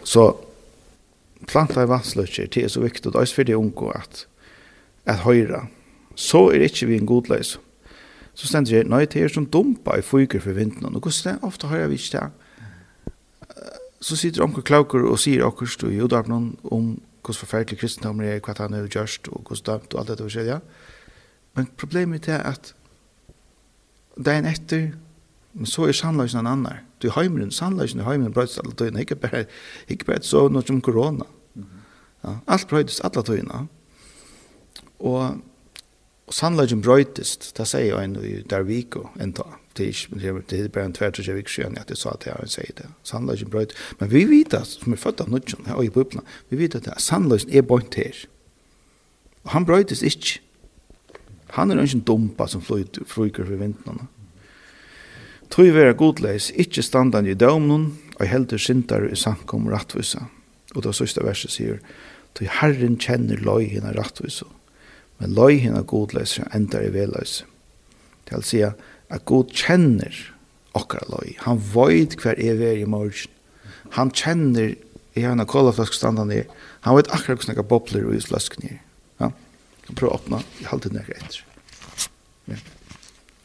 Så 0.08 0.24
planta 1.48 1.84
i 1.84 1.90
vasslutsjer, 1.92 2.48
det 2.54 2.64
er 2.64 2.72
så 2.72 2.82
viktig, 2.82 3.10
og 3.10 3.18
det 3.18 3.22
er 3.22 3.30
så 3.30 3.42
viktig 3.42 3.58
unko 3.60 3.92
at, 3.92 4.24
at 5.06 5.26
høyre. 5.28 5.66
Så 6.16 6.48
er 6.50 6.62
det 6.62 6.72
ikke 6.72 6.90
vi 6.90 7.02
en 7.02 7.10
god 7.10 7.30
leis. 7.34 7.58
Så 8.38 8.48
stender 8.48 8.78
jeg, 8.78 8.88
nei, 8.88 9.04
det 9.06 9.22
er 9.22 9.34
som 9.34 9.50
dumpa 9.52 9.98
i 10.00 10.06
fyker 10.06 10.42
for 10.42 10.56
vinden, 10.56 10.88
og 10.88 11.04
hvordan 11.04 11.38
det 11.38 11.46
ofte 11.46 11.70
høyre 11.70 11.92
vi 11.92 12.00
ikke 12.00 12.24
det. 12.24 13.14
Så 14.00 14.16
sitter 14.16 14.46
onker 14.46 14.64
klauker 14.64 15.04
og 15.10 15.20
sier 15.20 15.44
akkur 15.46 15.68
stod 15.68 15.92
i 15.92 16.02
udarpnån 16.06 16.52
om 16.64 16.92
hvordan 17.26 17.42
forferdelig 17.44 17.82
kristendommer 17.82 18.30
er, 18.30 18.44
hva 18.46 18.56
han 18.62 18.78
har 18.78 18.88
gjørst, 18.88 19.28
og 19.34 19.50
hvordan 19.50 19.66
dømt 19.68 19.94
og 19.94 20.00
alt 20.00 20.14
dette 20.14 20.30
forskjellige. 20.30 20.62
Ja 20.62 20.87
Men 21.58 21.70
problemet 21.78 22.28
er 22.30 22.43
at 22.45 22.76
dagen 24.26 24.45
etter, 24.45 24.91
men 25.58 25.66
så 25.70 25.88
er 25.89 25.97
sannløsene 25.97 26.43
en 26.43 26.51
annen. 26.51 26.84
Du 27.01 27.10
har 27.10 27.24
heimeren, 27.24 27.51
sannløsene 27.53 28.03
i 28.03 28.05
heimeren 28.05 28.34
brøydes 28.34 28.60
alle 28.62 28.76
tøyene, 28.78 29.01
ikke 29.01 29.18
bare, 29.22 29.45
ikke 29.89 30.05
bare 30.12 30.26
så 30.26 30.47
noe 30.53 30.66
som 30.66 30.82
korona. 30.86 31.26
Ja, 32.24 32.38
alt 32.45 32.70
brøydes 32.70 33.01
alle 33.05 33.26
tøyene. 33.26 33.64
Og, 34.99 35.41
og 36.28 36.38
sannløsene 36.38 36.86
brøydes, 36.86 37.36
det 37.58 37.68
sier 37.70 37.89
jeg 37.89 38.05
en 38.05 38.18
i 38.22 38.38
Darviko 38.49 39.08
en 39.22 39.34
dag, 39.38 39.58
det 39.78 39.91
er 39.93 40.39
det 40.49 40.60
er 40.64 40.72
bare 40.74 40.89
en 40.89 40.97
tvert 40.97 41.20
og 41.22 41.26
kjevik 41.26 41.49
skjøn 41.53 41.78
at 41.78 41.89
jeg 41.93 42.01
sa 42.01 42.16
til 42.22 42.34
han 42.34 42.49
sier 42.49 42.74
det. 42.78 42.89
Sannløsene 43.05 43.53
brøydes. 43.53 43.78
Men 43.99 44.14
vi 44.14 44.26
vet 44.30 44.53
at, 44.58 44.70
som 44.78 44.93
er 44.93 45.01
født 45.01 45.22
av 45.26 45.30
nødgjøn, 45.34 45.70
og 45.74 45.86
i 45.86 45.93
bøyplene, 45.93 46.26
vi 46.49 46.62
vet 46.62 46.78
at 46.78 46.89
sannløsene 47.01 47.58
er 47.58 47.66
bøynt 47.66 47.97
her. 47.97 48.26
Og 49.45 49.53
han 49.53 49.66
brøydes 49.66 50.05
ikke. 50.05 50.41
Han 51.58 51.74
er 51.74 51.82
ikke 51.82 52.05
dumpa 52.05 52.47
som 52.49 52.62
fryker 52.62 53.43
for 53.43 53.58
vintene. 53.58 54.05
Tøy 55.53 55.72
vera 55.74 55.95
godleis, 55.97 56.51
ikkje 56.60 56.84
standan 56.86 57.28
i 57.30 57.38
dømnen, 57.38 57.89
og 58.18 58.28
heldur 58.28 58.62
sintar 58.62 59.05
i 59.08 59.18
samkom 59.18 59.70
rattvisa. 59.72 60.28
Og 60.76 60.84
det 60.84 60.95
sørste 60.97 61.24
verset 61.26 61.53
sier, 61.55 61.80
Tøy 62.38 62.45
herren 62.60 62.99
kjenner 63.01 63.39
løy 63.41 63.66
hina 63.72 63.93
rattvisa, 63.95 64.45
men 65.18 65.34
løy 65.34 65.58
hina 65.64 65.82
godleis 65.82 66.36
endar 66.53 66.86
i 66.86 66.91
veleis. 66.93 67.39
Det 68.28 68.36
vil 68.36 68.45
si 68.45 68.62
at 68.62 69.26
god 69.26 69.55
kjenner 69.55 70.14
okkar 70.78 71.08
løy. 71.10 71.34
Han 71.47 71.62
void 71.74 72.20
hver 72.22 72.38
er 72.38 72.60
veri 72.60 72.84
i 72.84 72.89
morgen. 72.89 73.34
Han 73.95 74.12
kjenner, 74.12 74.76
jeg 75.16 75.26
har 75.26 75.34
en 75.34 75.47
kolaflask 75.49 75.95
standan 75.95 76.34
i, 76.36 76.43
han 76.86 76.97
vet 76.99 77.10
akkurat 77.16 77.41
hvordan 77.41 77.58
jeg 77.58 77.70
bobler 77.72 78.05
og 78.05 78.68
i. 78.68 78.76
Ja? 79.24 79.32
kan 79.88 80.00
prøve 80.00 80.14
å 80.14 80.20
åpne 80.20 80.42
i 80.62 80.68
halvtid 80.68 80.96
nekker 80.96 81.20
etter. 81.20 81.40
Ja. 82.52 82.58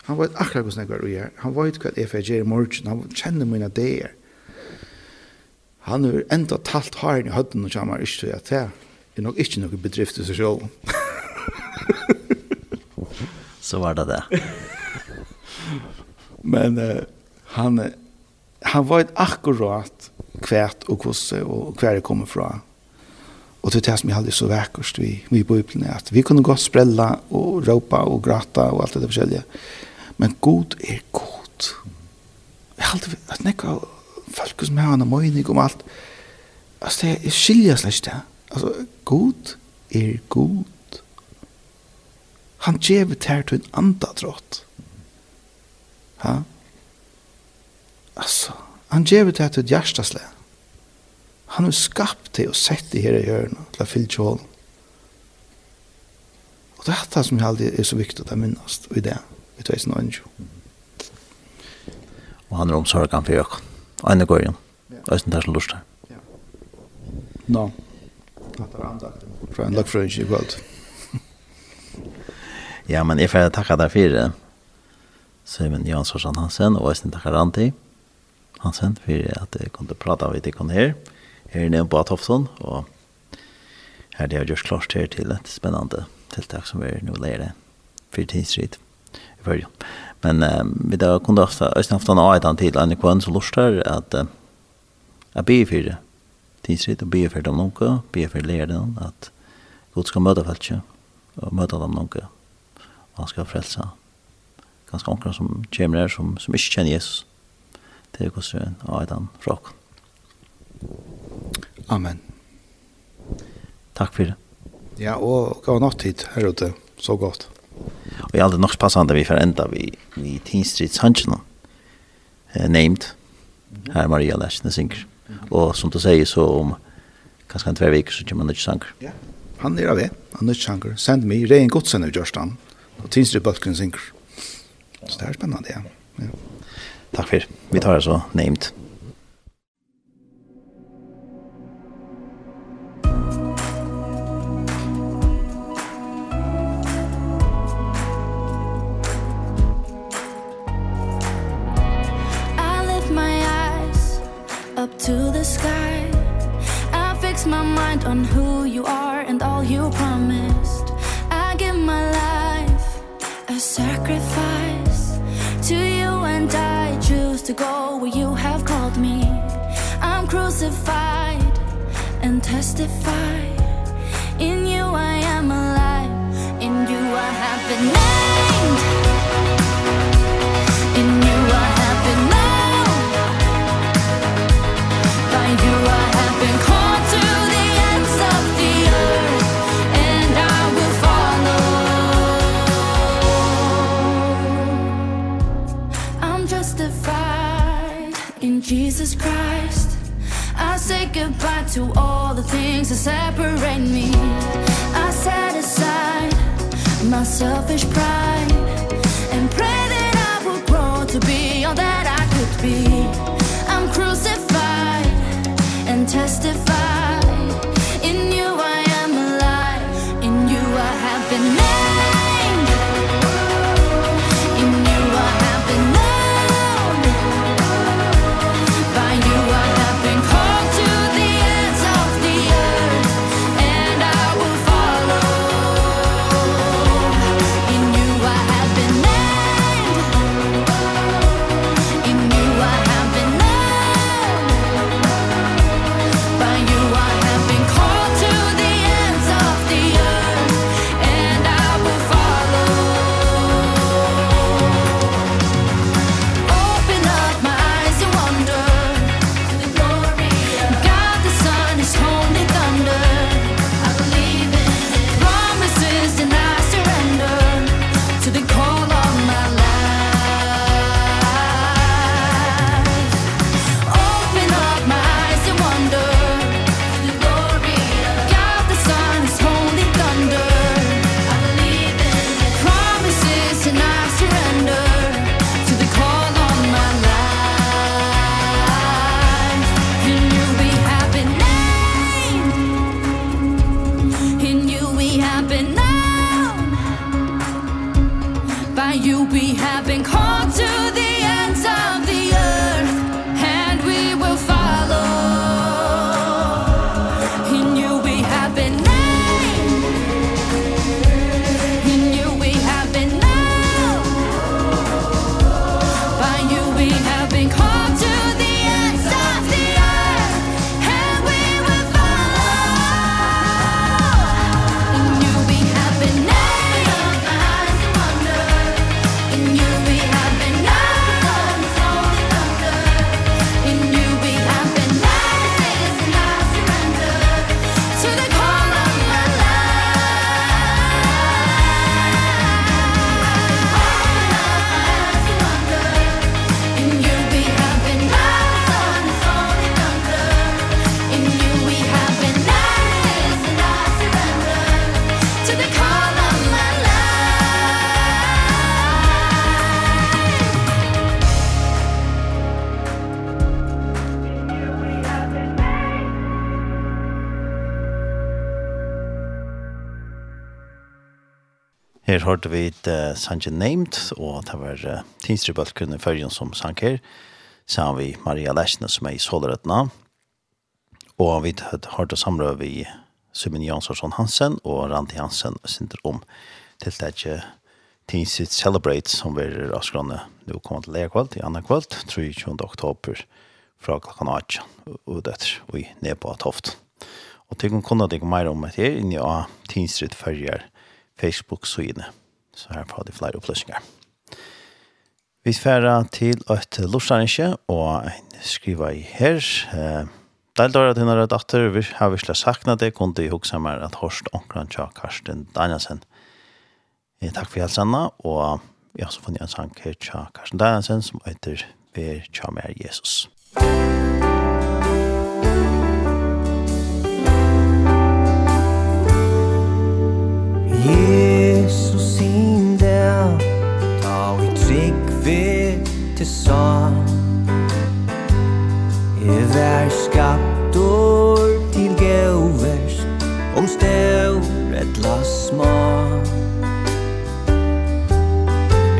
Han 0.08 0.18
vet 0.18 0.34
akkurat 0.34 0.66
hvordan 0.66 0.82
jeg 0.82 0.90
var 0.90 1.04
og 1.06 1.12
gjør. 1.12 1.30
Han 1.44 1.54
vet 1.56 1.78
hva 1.82 1.92
jeg 1.94 2.26
gjør 2.26 2.42
i 2.42 2.50
morgen. 2.50 2.90
Han 2.90 3.14
kjenner 3.14 3.48
mine 3.48 3.68
ideer. 3.70 4.10
Han 5.86 6.06
har 6.06 6.26
enda 6.34 6.58
talt 6.62 6.98
haren 7.02 7.30
i 7.30 7.34
høtten 7.34 7.66
og 7.66 7.74
kommer 7.74 8.02
ikke 8.02 8.26
til 8.26 8.34
at 8.34 8.50
det 8.50 9.20
er 9.20 9.26
nok 9.26 9.38
ikke 9.42 9.62
noe 9.62 9.82
bedrift 9.82 10.18
i 10.18 10.26
seg 10.26 10.36
selv. 10.38 10.60
Så 13.62 13.78
var 13.82 13.92
det 13.98 14.06
det. 14.10 14.22
Men 16.54 16.78
uh, 16.78 17.02
han, 17.54 17.72
han 18.66 18.84
vet 18.90 19.14
akkurat 19.20 20.10
kvært 20.42 20.80
og 20.90 20.96
hvordan 21.04 21.46
og 21.46 21.78
hver 21.78 21.98
jeg 21.98 22.06
kommer 22.06 22.26
fra 22.30 22.48
Og 23.62 23.72
det 23.72 23.78
er 23.78 23.92
det 23.92 24.00
som 24.00 24.10
jeg 24.10 24.18
aldri 24.18 24.34
så 24.34 24.48
vekkert 24.50 24.98
vi, 24.98 25.12
vi 25.30 25.40
i 25.42 25.46
Bibelen, 25.46 25.86
at 25.86 26.10
vi 26.10 26.24
kunne 26.26 26.42
godt 26.42 26.64
sprella 26.64 27.12
og 27.30 27.62
råpa 27.68 28.02
og 28.10 28.22
grata 28.24 28.66
og 28.74 28.82
alt 28.82 28.98
det 28.98 29.10
forskjellige. 29.10 29.44
Men 30.18 30.36
god 30.40 30.74
er 30.82 30.98
god. 31.12 31.68
Jeg 32.78 32.86
har 32.86 32.98
aldri, 32.98 33.18
at 33.30 33.44
nekka 33.46 33.76
folk 34.32 34.66
som 34.66 34.82
har 34.82 34.96
en 34.96 35.06
møyning 35.08 35.48
om 35.50 35.62
alt, 35.62 35.84
altså 36.80 37.06
det 37.06 37.26
er 37.26 37.36
skilja 37.36 37.76
slags 37.76 38.00
det. 38.00 38.18
Altså, 38.50 38.72
god 39.04 39.56
er 39.94 40.18
god. 40.28 40.64
Han 42.66 42.78
djevet 42.78 43.24
her 43.24 43.42
til 43.42 43.60
en 43.60 43.70
andadrott. 43.72 44.64
Ha? 46.22 46.36
Altså, 48.16 48.52
han 48.88 49.04
djevet 49.04 49.38
her 49.38 49.48
til 49.48 49.64
et 49.64 49.72
hjertasle. 49.74 50.20
Han 51.52 51.68
har 51.68 51.76
skapt 51.76 52.32
det 52.38 52.48
og 52.48 52.56
sett 52.56 52.88
det 52.92 53.02
her 53.04 53.18
i 53.18 53.26
hjørnet 53.26 53.74
til 53.74 53.84
å 53.84 53.88
fylle 53.88 54.08
kjål. 54.08 54.40
Og 56.78 56.86
det 56.88 56.94
er 56.96 57.10
det 57.12 57.22
som 57.28 57.42
alltid 57.44 57.78
er 57.78 57.86
så 57.86 57.98
viktig 57.98 58.24
å 58.24 58.38
minnes 58.40 58.78
i 58.96 59.02
det, 59.04 59.18
i 59.60 59.66
2020. 59.68 60.22
Og 62.48 62.58
han 62.58 62.72
er 62.72 62.78
omsorgen 62.80 63.28
for 63.28 63.44
økken. 63.44 63.68
Og 64.02 64.08
han 64.08 64.26
går 64.26 64.42
igjen. 64.42 64.58
Og 65.02 65.12
jeg 65.12 65.22
synes 65.22 65.32
det 65.32 65.38
er 65.38 65.46
så 65.46 65.54
lurt 65.54 65.76
her. 65.76 65.84
Nå. 67.52 67.68
Hatt 68.58 68.74
er 68.76 68.88
andakten. 68.88 69.38
Fra 69.52 69.68
en 69.68 69.76
lakfrøyns 69.76 70.18
i 70.20 70.28
kveld. 70.28 70.58
Ja, 72.90 73.04
men 73.06 73.20
jeg 73.22 73.30
får 73.30 73.52
takke 73.54 73.76
deg 73.78 73.92
for 73.92 74.10
det. 74.10 74.24
Simon 75.48 75.84
Jansson 75.86 76.34
Hansen, 76.36 76.74
og 76.76 76.90
jeg 76.90 76.98
synes 76.98 77.14
takker 77.14 77.36
Randi 77.36 77.68
Hansen 78.64 78.96
for 79.04 79.28
at 79.38 79.58
jeg 79.60 79.70
kunne 79.72 79.94
prate 79.94 80.26
av 80.26 80.34
deg 80.34 80.58
her 80.74 80.94
her 81.52 81.68
nede 81.68 81.88
på 81.88 82.00
Atofsson, 82.00 82.48
og 82.60 82.84
her 84.16 84.26
det 84.26 84.38
har 84.38 84.48
gjort 84.48 84.66
klart 84.68 84.92
her 84.96 85.06
til 85.06 85.32
et 85.32 85.48
spennende 85.48 86.04
tiltak 86.32 86.66
som 86.66 86.82
vi 86.82 86.92
nå 87.04 87.16
lærer 87.20 87.52
for 88.12 88.24
tidsritt 88.28 88.78
i 89.12 89.44
følge. 89.44 89.68
Men 90.22 90.42
eh, 90.42 90.62
vi 90.64 90.96
da 90.96 91.18
kunne 91.18 91.42
også 91.42 91.72
Øystein 91.76 91.98
ofte 91.98 92.14
nå 92.14 92.28
et 92.32 92.44
annet 92.44 92.64
tid, 92.64 92.76
Anne 92.76 92.96
Kvann, 92.96 93.20
som 93.20 93.34
lort 93.34 93.56
her 93.56 93.82
at 93.86 94.14
eh, 94.14 94.30
jeg 95.34 95.44
blir 95.44 95.66
for 95.66 95.88
det 95.88 95.98
og 97.02 97.10
blir 97.10 97.28
for 97.28 97.42
dem 97.42 97.58
noe, 97.58 97.88
blir 98.12 98.28
for 98.28 98.38
læreren, 98.38 98.96
at 99.00 99.32
Gud 99.94 100.06
skal 100.06 100.22
møte 100.22 100.44
feltet, 100.46 100.80
og 101.36 101.54
møte 101.54 101.80
dem 101.80 101.96
noe, 101.96 102.28
og 102.78 103.18
han 103.18 103.28
skal 103.28 103.48
frelse 103.48 103.88
ganske 104.92 105.10
omkring 105.10 105.34
som 105.34 105.64
kommer 105.76 105.98
her, 105.98 106.08
som, 106.08 106.36
som 106.38 106.54
ikke 106.54 106.76
kjenner 106.76 106.92
Jesus. 106.92 107.26
Det 108.12 108.26
er 108.26 108.30
hvordan 108.30 108.74
en 108.76 108.76
annen 108.92 109.28
et. 109.40 109.72
Amen. 111.92 112.20
Takk 113.98 114.14
for 114.16 114.30
det. 114.30 114.36
Ja, 115.00 115.18
og 115.20 115.62
gav 115.66 115.80
nok 115.82 115.98
tid 116.00 116.24
her 116.34 116.48
ute, 116.48 116.70
så 117.00 117.16
godt. 117.20 117.48
Og 117.76 118.32
jeg 118.32 118.40
er 118.40 118.46
aldri 118.46 118.60
nok 118.60 118.78
passende 118.80 119.16
vi 119.16 119.24
får 119.28 119.40
enda 119.42 119.66
vi, 119.72 119.90
vi 120.16 120.38
Tinstrids 120.46 121.02
Hansen, 121.02 121.34
eh, 122.54 122.68
named, 122.68 123.10
her 123.92 124.08
Maria 124.08 124.38
Lersene 124.40 124.72
synger. 124.72 125.04
Og 125.50 125.74
som 125.76 125.90
du 125.92 125.98
sier 126.00 126.24
så 126.28 126.44
om 126.60 126.74
kanskje 127.52 127.72
en 127.72 127.80
tve 127.80 127.92
viker 127.92 128.16
så 128.16 128.26
kommer 128.28 128.46
han 128.46 128.54
ikke 128.54 128.64
sanger. 128.64 128.92
Ja, 129.04 129.12
han 129.64 129.78
er 129.78 129.92
av 129.92 130.00
det, 130.00 130.10
han 130.38 130.48
er 130.48 130.56
ikke 130.56 130.68
sanger. 130.68 130.96
Send 131.00 131.28
meg, 131.28 131.48
det 131.48 131.58
er 131.58 131.66
en 131.66 131.72
godsender, 131.72 132.12
Gjørstan, 132.12 132.56
og 133.02 133.10
Tinstrid 133.12 133.44
Bølken 133.44 133.76
synger. 133.76 134.12
Så 135.02 135.18
det 135.18 135.28
er 135.28 135.36
spennende, 135.36 135.68
ja. 135.72 135.82
ja. 136.22 136.30
Takk 137.12 137.28
for, 137.28 137.50
vi 137.72 137.82
tar 137.84 137.98
det 137.98 138.06
så 138.06 138.22
named. 138.38 138.70
to 167.52 167.58
go 167.58 167.96
where 167.96 168.10
you 168.10 168.34
have 168.34 168.64
called 168.64 168.96
me. 168.96 169.22
I'm 170.00 170.26
crucified 170.26 171.58
and 172.22 172.42
testify 172.42 173.40
In 174.38 174.66
you 174.66 174.84
I 174.84 175.16
am 175.36 175.50
alive 175.50 176.62
In 176.62 176.72
you 176.90 177.02
I 177.26 177.30
have 177.42 177.62
been 177.68 177.86
made. 177.92 178.31
Jesus 198.74 199.14
Christ. 199.14 199.98
I 200.56 200.78
say 200.78 201.04
goodbye 201.12 201.64
to 201.74 201.92
all 201.94 202.32
the 202.34 202.42
things 202.42 202.88
that 202.88 202.94
separate 202.94 203.80
me. 203.80 204.08
I 204.94 205.10
set 205.10 205.54
aside 205.56 206.32
my 207.04 207.22
selfish 207.22 207.84
pride 207.90 208.50
And 209.34 209.50
pray 209.50 209.82
that 209.94 210.14
I 210.32 210.46
will 210.46 210.62
grow 210.70 211.04
to 211.04 211.20
be 211.26 211.66
all 211.66 211.74
that 211.74 212.04
I 212.18 212.24
could 212.34 212.52
be. 212.62 212.86
I'm 213.68 213.92
crucified 213.92 215.06
and 215.86 216.08
testify 216.08 217.21
Her 372.12 372.26
hørte 372.26 372.50
vi 372.52 372.66
et 372.68 372.88
uh, 372.92 373.14
Sanje 373.16 373.48
Named, 373.48 373.96
og 374.20 374.42
det 374.44 374.56
var 374.60 374.80
uh, 374.84 375.04
Tinstribølken 375.24 375.94
i 375.96 375.98
førjen 376.02 376.28
som 376.28 376.50
sang 376.52 376.76
her. 376.82 376.98
Så 377.64 377.86
har 377.86 377.94
vi 377.96 378.10
Maria 378.26 378.52
Lesne 378.52 378.90
som 378.92 379.06
er 379.08 379.14
i 379.16 379.22
Solerøttene. 379.22 379.86
Og 381.16 381.30
vi 381.46 381.54
hørte 381.94 382.18
samrøv 382.20 382.58
vi 382.60 382.84
Simon 383.32 383.64
Jansson 383.64 384.12
Hansen 384.18 384.58
og 384.60 384.90
Randi 384.92 385.16
Hansen 385.16 385.56
sinter 385.64 386.02
om 386.04 386.20
til 386.84 386.92
det 386.98 387.14
ikke 387.14 387.38
Tinsit 388.12 388.52
Celebrate 388.52 389.08
som 389.08 389.38
vi 389.38 389.46
er 389.46 389.72
raskrande 389.72 390.20
nå 390.50 390.60
kommer 390.60 390.84
til 390.84 390.98
lærkvalt 390.98 391.38
i 391.38 391.44
andre 391.46 391.64
kvalt 391.64 391.96
23. 392.12 392.58
oktober 392.60 393.24
fra 393.80 393.96
klokken 394.04 394.28
8 394.28 394.60
og 395.06 395.24
døtter 395.24 395.62
og 395.70 395.80
i 395.80 395.86
Nebo 396.04 396.36
Toft. 396.36 396.74
Og 397.48 397.56
til 397.56 397.72
å 397.72 397.80
kunne 397.80 398.10
deg 398.12 398.20
mer 398.20 398.52
om 398.52 398.68
et 398.68 398.76
her 398.76 399.00
inni 399.00 399.16
av 399.16 399.48
Tinsit 399.72 400.12
Førjer 400.18 400.68
Facebook-sidene. 401.20 402.04
Så 402.54 402.68
her 402.74 402.84
får 402.88 403.02
de 403.08 403.12
flere 403.12 403.36
opplysninger. 403.36 403.80
Vi 405.44 405.52
færer 405.52 406.04
til 406.12 406.38
et 406.50 406.78
lortsanskje, 406.78 407.56
og 407.68 408.10
skriver 408.40 408.90
i 408.90 409.00
her. 409.00 409.40
Deildar 410.58 410.90
at 410.90 410.98
henne 410.98 411.26
datter, 411.26 411.68
vi 411.72 411.82
har 411.96 412.12
virkelig 412.12 412.36
sakna 412.36 412.74
det, 412.74 412.94
kunne 412.94 413.14
de 413.16 413.30
huske 413.30 413.58
meg 413.58 413.82
at 413.82 413.94
Horst 414.02 414.28
Onkran 414.32 414.68
tja 414.68 414.90
Karsten 414.94 415.48
Danielsen. 415.56 416.02
Takk 417.22 417.48
for 417.48 417.62
helsene, 417.62 418.10
og 418.20 418.60
jeg 418.98 419.06
har 419.06 419.10
også 419.10 419.22
funnet 419.24 419.42
en 419.42 419.48
sang 419.48 419.72
her 419.80 419.96
tja 419.98 420.26
Karsten 420.34 420.60
Danielsen, 420.60 421.02
som 421.02 421.24
heter 421.26 421.64
«Vær 421.96 422.28
tja 422.32 422.52
mer 422.52 422.76
Jesus». 422.76 423.30
Musikk 423.56 424.31
Jesus 430.84 432.02
sin 432.16 432.78
der. 432.78 433.38
Ta 434.02 434.34
vi 434.40 434.46
trygg 434.56 435.24
vi 435.24 435.78
til 436.16 436.26
sår 436.26 436.92
Jeg 439.24 439.44
vær 439.54 439.88
skaptor 439.88 441.38
til 441.72 441.94
gauvers 441.98 443.06
Om 443.56 443.66
stør 443.66 444.40
et 444.80 444.98
la 445.04 445.18
små 445.24 445.74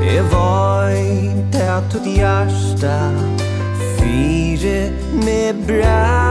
Jeg 0.06 0.24
veit 0.30 1.54
at 1.54 1.90
tut 1.90 2.06
hjärsta 2.06 2.98
Fyre 3.98 4.90
med 5.12 5.66
bræ. 5.66 6.21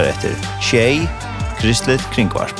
hugsar 0.00 0.06
etter 0.08 0.36
Tjei, 0.60 1.08
Kristelig 1.58 2.00
Kringvarp. 2.10 2.59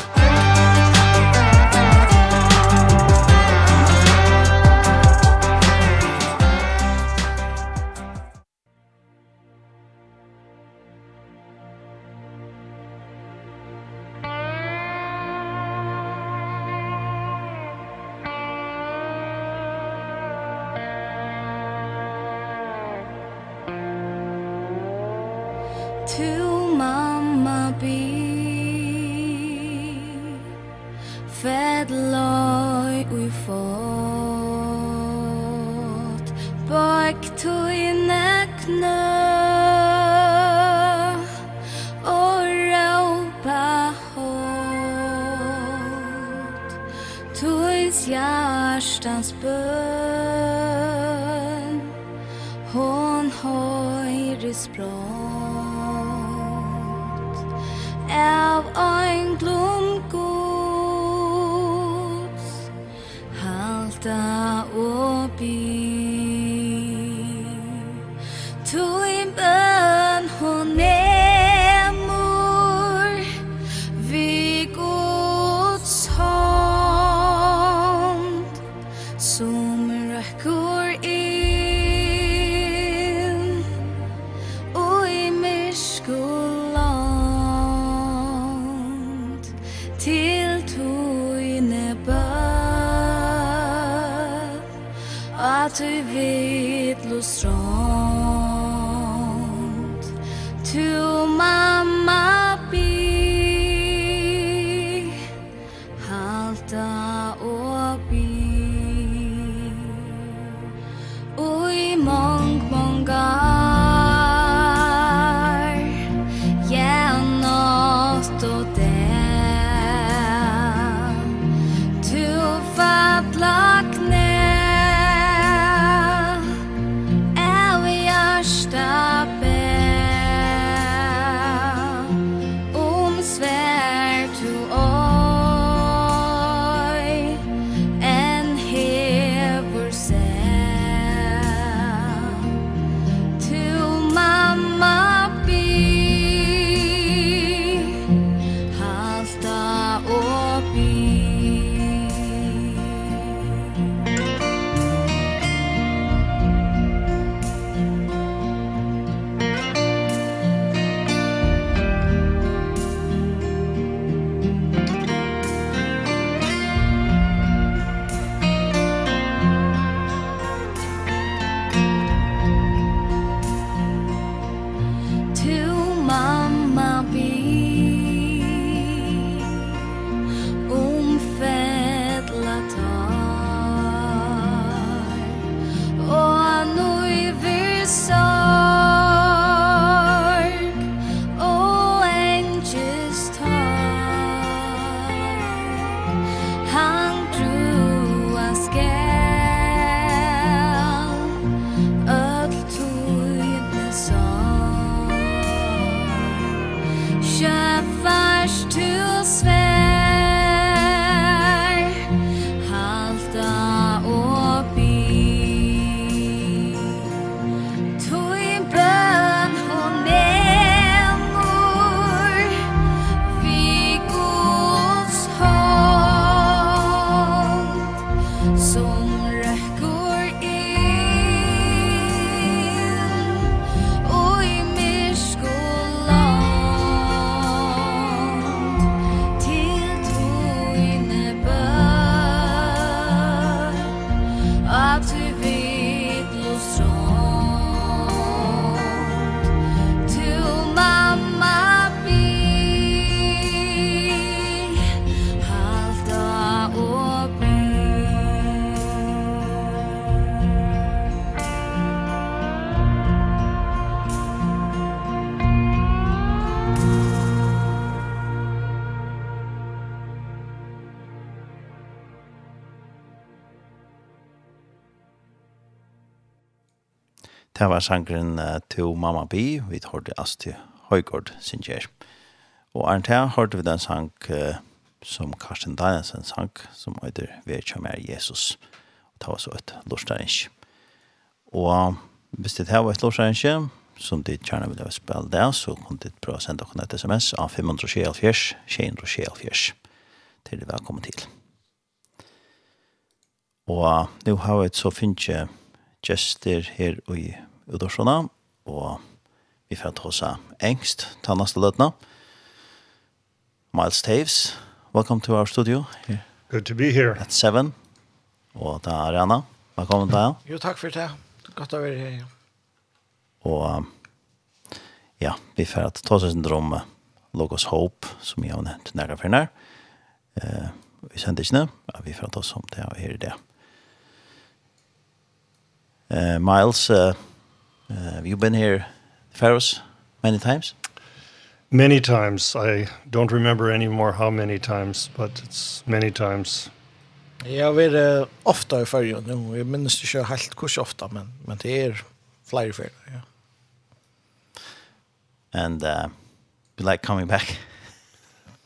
til 95.74 96.14
vi 96.14 96.39
Det 277.60 277.68
var 277.68 277.80
sangren 277.80 278.38
uh, 278.38 278.56
til 278.72 278.96
Mamma 278.96 279.26
Bi, 279.28 279.60
vi 279.68 279.80
hørte 279.92 280.14
Asti 280.16 280.54
Høygård 280.88 281.28
sin 281.44 281.60
kjær. 281.60 281.90
Og 282.72 282.86
Arne 282.88 283.04
Thea 283.04 283.26
hørte 283.34 283.58
vi 283.60 283.62
den 283.66 283.78
sang 283.78 284.14
uh, 284.32 284.56
som 285.04 285.34
Karsten 285.36 285.76
Danielsen 285.76 286.24
sang, 286.24 286.48
som 286.72 286.96
heter 287.02 287.26
«Vi 287.44 287.60
kommer 287.72 288.00
Jesus». 288.00 288.56
Og 289.12 289.20
det 289.20 289.28
var 289.28 289.36
så 289.36 289.50
et 289.50 289.74
lortstæring. 289.90 290.30
Og 291.52 291.96
hvis 292.30 292.54
det 292.54 292.68
her 292.68 292.78
var 292.78 292.90
et 292.90 293.02
lortstæring, 293.02 293.68
som 293.96 294.24
de 294.24 294.38
gjerne 294.38 294.68
ville 294.68 294.84
ha 294.84 294.90
spilt 294.90 295.32
det, 295.32 295.54
så 295.54 295.74
kunne 295.74 296.00
de 296.00 296.14
prøve 296.22 296.40
å 296.40 296.40
sende 296.40 296.64
dere 296.64 296.88
et 296.88 296.96
sms 296.96 297.34
av 297.34 297.52
524 297.52 298.56
224 298.68 299.76
til 300.48 300.64
det 300.64 300.72
velkommen 300.72 301.04
til. 301.04 301.28
Og 303.68 304.08
nå 304.24 304.36
har 304.48 304.62
vi 304.62 304.72
så 304.72 304.90
finnes 304.90 305.48
gjester 306.00 306.64
her 306.78 306.96
i 307.12 307.34
utdorsjona, 307.70 308.16
og 308.70 309.00
vi 309.70 309.78
får 309.78 309.94
ta 309.98 310.08
oss 310.10 310.22
engst 310.60 311.06
til 311.24 311.38
neste 311.38 311.62
løtene. 311.62 311.92
Miles 313.72 314.02
Taves, 314.02 314.56
welcome 314.94 315.20
to 315.22 315.36
our 315.38 315.46
studio. 315.46 315.84
Here. 316.06 316.24
Good 316.50 316.66
to 316.66 316.74
be 316.74 316.90
here. 316.90 317.14
At 317.20 317.32
7. 317.32 317.72
Og 318.54 318.80
da 318.82 318.96
er 319.06 319.20
Anna. 319.22 319.42
Velkommen 319.78 320.10
til 320.10 320.18
deg. 320.18 320.50
Jo, 320.50 320.58
takk 320.58 320.80
for 320.80 320.90
det. 320.90 321.06
Godt 321.54 321.76
å 321.78 321.82
være 321.84 321.98
her, 321.98 322.16
ja. 322.18 322.26
Og 323.46 323.86
ja, 325.22 325.36
vi 325.56 325.64
får 325.68 326.02
ta 326.02 326.16
oss 326.16 326.26
en 326.26 326.42
drøm 326.42 326.74
Logos 327.38 327.68
Hope, 327.70 328.10
som 328.20 328.44
jeg 328.44 328.56
har 328.56 328.64
nevnt 328.66 328.90
nærmere 328.98 329.20
for 329.20 329.32
nær. 329.32 329.48
Eh, 330.40 330.68
vi 331.12 331.22
sender 331.22 331.46
ikke 331.46 331.56
noe, 331.60 331.70
ja, 331.92 332.02
vi 332.04 332.16
får 332.16 332.34
ta 332.34 332.42
oss 332.42 332.52
om 332.58 332.66
det 332.74 332.84
og 332.88 332.98
her 332.98 333.14
i 333.14 333.20
det. 333.22 333.32
Eh, 336.10 336.38
Miles, 336.42 336.88
uh, 336.90 337.14
Uh, 337.90 338.12
have 338.14 338.26
you 338.26 338.36
been 338.36 338.54
here, 338.54 338.86
Faros, 339.34 339.80
many 340.22 340.38
times? 340.38 340.74
Many 341.72 342.00
times. 342.00 342.54
I 342.54 342.86
don't 343.10 343.32
remember 343.32 343.72
anymore 343.72 344.12
how 344.12 344.30
many 344.30 344.60
times, 344.60 345.10
but 345.16 345.42
it's 345.42 345.82
many 345.86 346.10
times. 346.12 346.70
Jag 347.44 347.72
vet 347.72 347.92
uh, 347.92 348.26
ofta 348.42 348.80
i 348.80 348.84
färgen 348.84 349.24
nu. 349.26 349.56
Jeg 349.56 349.66
minnes 349.66 350.02
ikke 350.02 350.24
helt 350.24 350.54
hvor 350.54 350.78
ofta, 350.78 351.08
men, 351.08 351.32
men 351.46 351.58
det 351.58 351.84
er 351.84 352.04
flere 352.44 352.72
färger, 352.72 352.90
ja. 353.12 353.20
And 355.52 355.82
uh, 355.82 356.08
you 356.78 356.90
like 356.90 357.02
coming 357.02 357.28
back? 357.28 357.58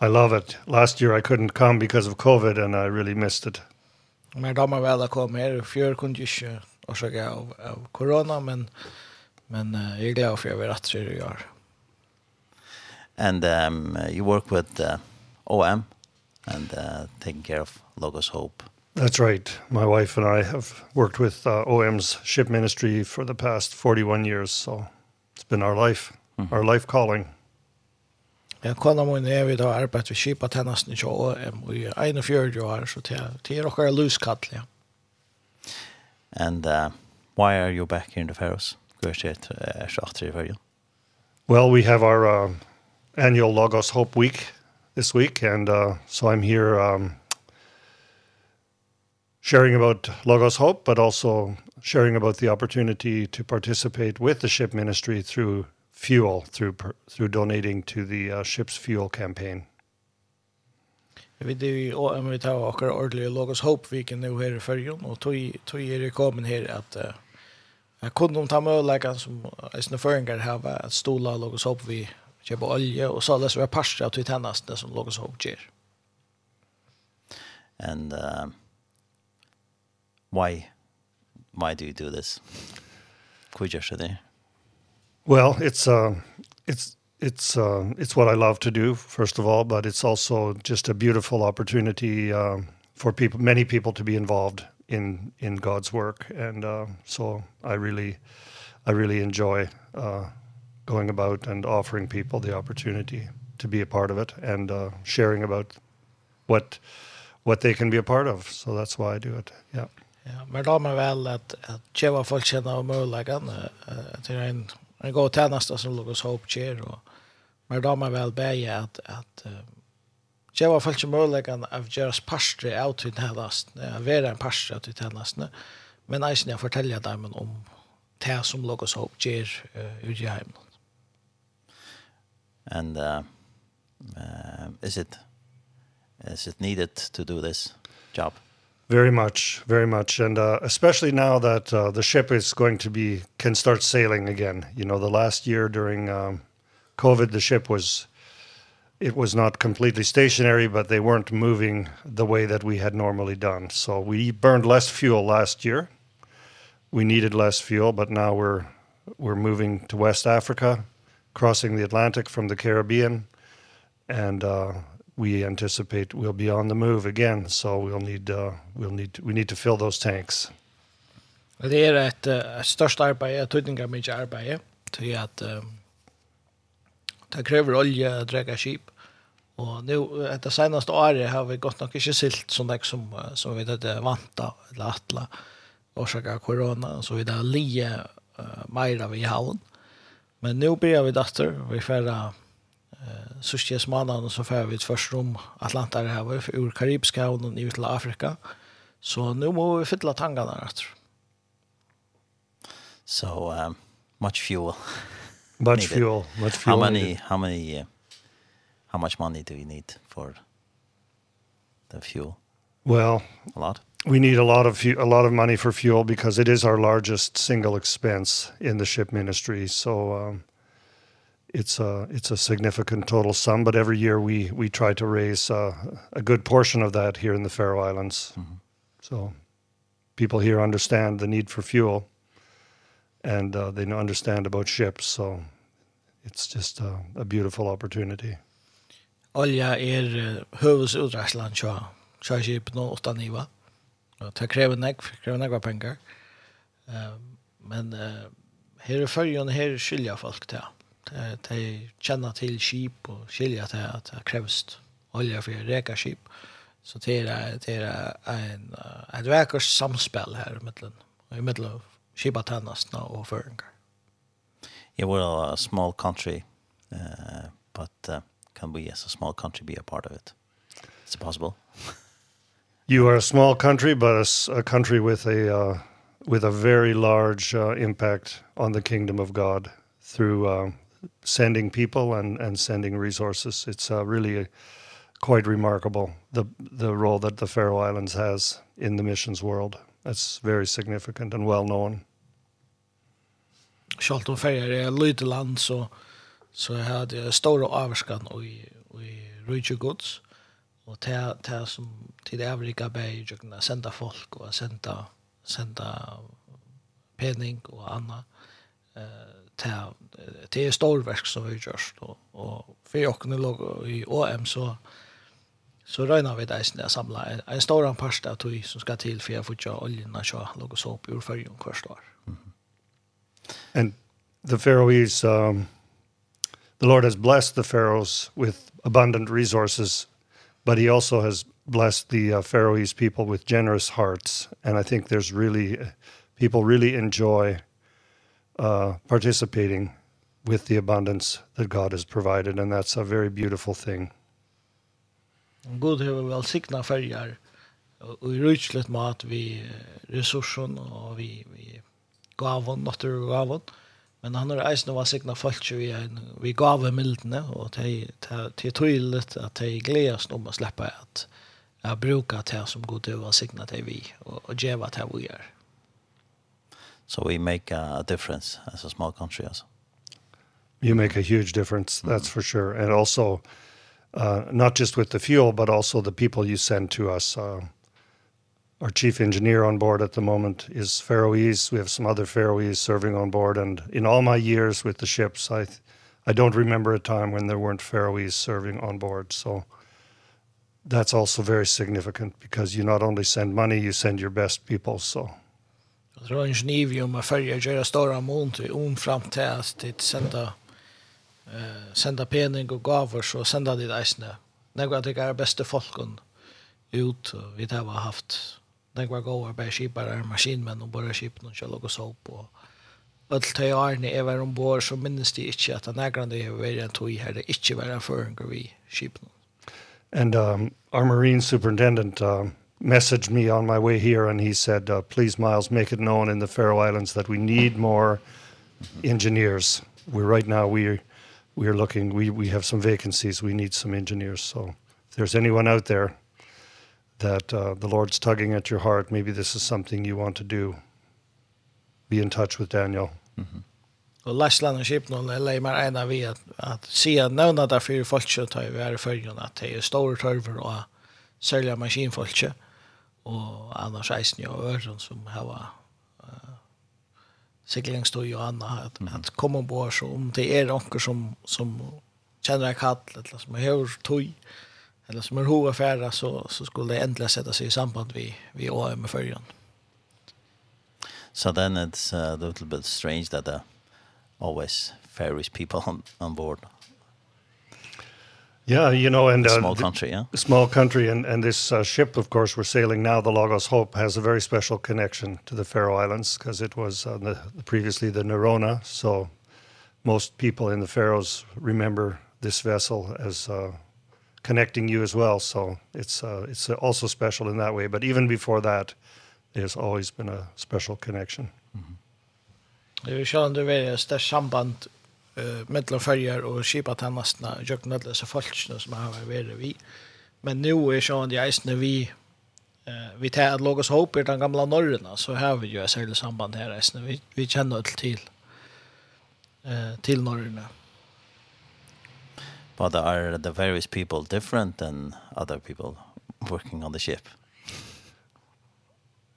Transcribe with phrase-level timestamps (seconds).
[0.03, 0.59] I love it.
[0.67, 3.63] Last year I couldn't come because of COVID and I really missed it.
[4.35, 5.61] Men damer väl att komma här.
[5.61, 8.69] Fjör kunde ju inte orsaka av, av corona, men
[9.47, 11.47] Men uh, jag är glad för att jag vill att det gör.
[13.17, 14.97] And um, you work with uh,
[15.45, 15.85] OM
[16.47, 18.63] and uh, taking care of Logos Hope.
[18.95, 19.59] That's right.
[19.71, 24.25] My wife and I have worked with uh, OM's ship ministry for the past 41
[24.25, 24.87] years, so
[25.35, 26.53] it's been our life, mm.
[26.53, 27.27] our life calling.
[28.65, 32.87] Jeg kan ha við evig da arbeid ved skipet hennesten i OM i 41 år,
[32.87, 34.63] så det er dere luskall, ja.
[36.33, 36.91] And uh,
[37.37, 38.77] why are you back here in the Faroes?
[39.05, 40.57] universitet er så i verden?
[41.49, 42.51] Well, we have our uh,
[43.17, 44.53] annual Logos Hope Week
[44.95, 47.13] this week, and uh, so I'm here um,
[49.41, 54.73] sharing about Logos Hope, but also sharing about the opportunity to participate with the ship
[54.73, 56.75] ministry through fuel, through
[57.11, 59.67] through donating to the uh, ship's fuel campaign.
[61.39, 65.05] Vi det ju och vi tar och ordentligt Logos Hope Week nu här i Färjön
[65.05, 66.97] och tog tog er kommen här att
[68.05, 69.47] Men kunde de ta möjligheten som
[69.79, 72.09] i sina föringar här var att stola låg oss upp vid
[72.43, 75.71] köpa olja och så läser vi parser av till tennaste som låg oss upp ger.
[77.79, 78.47] And uh,
[80.31, 80.67] why
[81.51, 82.43] why do you do this?
[83.53, 84.19] Could you say there?
[85.27, 86.15] Well, it's uh
[86.67, 90.55] it's it's uh it's what I love to do first of all, but it's also
[90.65, 95.57] just a beautiful opportunity um uh, for people many people to be involved in in
[95.57, 96.27] God's work.
[96.37, 98.17] And uh so I really
[98.87, 100.25] I really enjoy uh
[100.87, 103.29] going about and offering people the opportunity
[103.59, 105.79] to be a part of it and uh sharing about
[106.47, 106.79] what
[107.45, 108.51] what they can be a part of.
[108.51, 109.53] So that's why I do it.
[109.75, 109.89] Yeah.
[110.27, 114.49] Ja, men då man väl att att cheva folk känna och möjligheten att det är
[114.49, 116.99] en en god tjänst som Lucas Hope ger och
[117.67, 119.47] men då man väl be att att
[120.61, 124.85] Jeg var faktisk muligheten av deres parstre av til tjenestene, av være en parstre av
[124.87, 125.49] til tjenestene,
[126.07, 127.57] men eisen jeg forteller dem om
[128.23, 130.55] det som låg opp gjør uh, ut i heimen.
[132.67, 133.23] And uh,
[134.17, 135.19] uh, is it
[136.25, 137.75] is it needed to do this
[138.13, 138.33] job?
[138.89, 142.91] Very much, very much, and uh, especially now that uh, the ship is going to
[142.91, 144.67] be can start sailing again.
[144.77, 146.43] You know, the last year during um,
[146.97, 148.07] COVID, the ship was
[149.05, 153.37] it was not completely stationary, but they weren't moving the way that we had normally
[153.37, 153.69] done.
[153.69, 155.91] So we burned less fuel last year.
[156.91, 158.65] We needed less fuel, but now we're
[159.19, 160.85] we're moving to West Africa,
[161.35, 163.27] crossing the Atlantic from the Caribbean,
[164.09, 164.73] and uh
[165.17, 169.33] we anticipate we'll be on the move again, so we'll need uh we'll need we
[169.33, 170.51] need to fill those tanks.
[171.59, 174.59] Det är ett uh, störst arbete, jag tror mycket arbete,
[174.91, 175.79] till att um,
[177.29, 178.91] det kräver olja att dräga skip.
[179.57, 179.99] Och nu
[180.43, 184.01] det senaste året har vi gått nog inte silt som det som som vi det
[184.01, 185.27] väntat eller attla
[185.95, 188.01] orsaka corona så vi där lie
[188.39, 189.59] uh, mera vi havn.
[190.41, 192.35] Men nu börjar vi datter vi färra
[192.93, 193.83] eh så sjes
[194.31, 197.85] så får vi ett första rum Atlanta det här var ur Karibiska havnen ut till
[197.85, 198.37] Afrika.
[199.01, 200.85] Så nu må vi fylla tankarna efter.
[203.05, 203.75] So um,
[204.19, 204.75] much fuel.
[205.59, 206.77] much fuel, much fuel.
[206.77, 207.85] How many how many
[208.95, 210.35] how much money do you need for
[211.89, 212.39] the fuel?
[212.85, 213.25] Well,
[213.57, 213.81] a lot.
[214.07, 216.79] We need a lot of a lot of money for fuel because it is our
[216.79, 219.67] largest single expense in the ship ministry.
[219.67, 220.45] So um
[221.49, 225.51] it's a it's a significant total sum, but every year we we try to raise
[225.51, 225.73] uh,
[226.13, 228.33] a good portion of that here in the Faroe Islands.
[228.37, 228.59] Mm -hmm.
[229.01, 229.33] So
[230.15, 232.09] people here understand the need for fuel
[233.25, 235.41] and uh, they understand about ships, so
[236.25, 238.37] it's just a, a beautiful opportunity
[239.35, 241.77] olja er høvesutræslan tja,
[242.23, 243.49] tja skip nå, åtta niva.
[244.23, 245.99] Og ta krever nek, krever nek pengar
[247.65, 248.25] men uh,
[248.85, 250.65] her i fyrjon, her skilja folk til.
[251.11, 251.61] De, de
[252.01, 254.63] kjenner til kip og skilja til at det kreves
[255.15, 256.31] olja for reka skip
[256.85, 258.75] Så det er, det er en,
[259.19, 260.93] et vekkers samspel her i middelen,
[261.33, 261.81] i middelen
[262.17, 263.71] kipa tennastna og føringar.
[264.99, 266.45] Yeah, we're a small country,
[266.93, 268.21] uh, but uh,
[268.55, 270.33] can we as a small country be a part of it?
[271.07, 271.57] Is it possible?
[272.87, 275.79] you are a small country, but a, a country with a uh,
[276.27, 279.71] with a very large uh, impact on the kingdom of God
[280.01, 280.71] through uh,
[281.25, 283.67] sending people and and sending resources.
[283.69, 284.47] It's uh, really a,
[285.21, 289.77] quite remarkable the the role that the Faroe Islands has in the missions world.
[290.03, 292.01] That's very significant and well known.
[293.99, 295.89] Sjalt om Färjar är ett litet land så
[296.55, 298.71] så hade jag stora avskan och i
[299.47, 300.21] Rujtje Gods
[300.85, 305.07] och ta ta som till det övriga bär jag kunde sända folk och sända,
[305.45, 306.19] sända
[307.17, 308.25] penning och annat
[308.95, 309.35] eh
[310.49, 314.77] det är storverk som vi görs och och för och nu låg i OM så
[315.85, 319.21] så räknar vi där sen samla en, en stor pasta av tog som ska till
[319.21, 322.01] för att få köra oljan och köra låg och såp ur färgen kvar år.
[322.27, 322.53] Mm.
[323.73, 323.95] And
[324.51, 325.25] the Faroese...
[325.25, 325.67] um
[326.79, 330.07] the Lord has blessed the Pharaohs with abundant resources,
[330.65, 334.49] but he also has blessed the uh, Faroese people with generous hearts.
[334.63, 335.79] And I think there's really,
[336.37, 337.61] people really enjoy
[338.59, 339.93] uh, participating
[340.45, 342.59] with the abundance that God has provided.
[342.59, 344.11] And that's a very beautiful thing.
[345.81, 347.39] God har vel sikna färger
[348.05, 349.63] og i rutslet mat vi
[350.13, 351.81] resursen og vi, vi
[352.37, 353.63] gavon, naturgavon.
[353.65, 353.84] Mm
[354.25, 355.91] Men han har eisen var signa folk vi,
[356.41, 361.27] vi gav mildene, og det er tydelig at det er gledes om å slippe at
[361.85, 365.27] jeg bruker det som god til å signa det vi, og, og gjøre det vi
[365.27, 365.45] gjør.
[367.07, 369.67] So we make a difference as a small country also.
[370.81, 372.33] You make a huge difference, that's mm.
[372.33, 372.73] for sure.
[372.73, 373.43] And also,
[374.15, 377.37] uh, not just with the fuel, but also the people you send to us.
[377.37, 377.61] Uh,
[378.81, 381.73] our chief engineer on board at the moment is Faroese.
[381.73, 383.57] We have some other Faroese serving on board.
[383.57, 385.67] And in all my years with the ships, I,
[386.27, 389.33] I don't remember a time when there weren't Faroese serving on board.
[389.33, 389.65] So
[390.85, 394.99] that's also very significant because you not only send money, you send your best people.
[394.99, 395.31] So.
[396.19, 400.53] Jag tror en genivium med göra stora mån om fram till att sända,
[401.47, 404.37] eh, sända pening och gaver så sända det eisne.
[404.73, 406.21] Några det är bästa folken
[406.91, 407.33] ut.
[407.57, 408.59] Vi har haft
[408.95, 412.47] när jag går och skipar är maskinmän och bara skip någon kör och så på.
[413.31, 416.83] Öll tøy Arne er var ombord, så minnes de ikke at han nærgrande er vært
[416.85, 419.29] en tøy her, det ikke var en føringer vi skipen.
[420.13, 422.45] And um, our Marine Superintendent uh,
[422.81, 426.29] messaged me on my way here, and he said, uh, please, Miles, make it known
[426.29, 428.21] in the Faroe Islands that we need more
[429.03, 429.83] engineers.
[430.13, 431.01] We're right now, we
[431.57, 434.43] we are looking, we, we have some vacancies, we need some engineers.
[434.43, 434.75] So
[435.11, 436.15] if there's anyone out there,
[437.19, 439.11] that uh, the Lord's tugging at your heart.
[439.11, 440.77] Maybe this is something you want to do.
[442.09, 443.11] Be in touch with Daniel.
[443.37, 443.63] Og -hmm.
[444.25, 448.47] og Lassland och Kipnon är ena vi att, att se nämna där fyrir folk som
[448.47, 450.73] tar vi är i följande att det är store tørver och
[451.41, 452.45] sälja maskinfolk
[453.23, 455.67] och annars eisen det øren som har
[456.25, 456.55] uh,
[457.65, 461.83] siklingstøy og annat att, at komme komma ombord så om det är någon som, som
[462.41, 464.35] känner en kall eller som har tøy
[465.09, 468.35] eller som er hoa färra så, så skulle det endelig sette seg i samband vi,
[468.53, 469.43] vi AM med färjan.
[471.33, 473.63] So then it's a little bit strange that there
[474.39, 476.61] always ferries people on, on board.
[478.67, 480.25] Yeah, you know, and uh, small country, yeah.
[480.35, 483.21] Small country, and and this uh, ship, of course, we're sailing now.
[483.21, 487.05] The Lagos Hope has a very special connection to the Faroe Islands because it was
[487.05, 488.83] on the previously the Nerona.
[488.83, 489.29] So
[490.03, 493.73] most people in the Faroes remember this vessel as uh,
[494.47, 495.41] connecting you as well.
[495.41, 497.89] So it's uh, it's also special in that way.
[497.89, 498.95] But even before that,
[499.55, 501.49] there's always been a special connection.
[503.03, 504.75] Det är ju det väldigt starkt samband
[505.37, 509.77] eh mellan färger och skipatannasna, jöknadla så folksna som har varit vi.
[510.41, 512.11] Men nu är ju ändå isen vi
[512.85, 516.17] eh vi tar logos hope i den gamla norrna så har vi ju ett särskilt
[516.17, 518.21] samband här isen vi vi känner till till
[519.65, 520.65] eh till norrna.
[520.69, 520.84] Mm
[522.77, 525.97] but are the various people different than other people
[526.51, 527.29] working on the ship?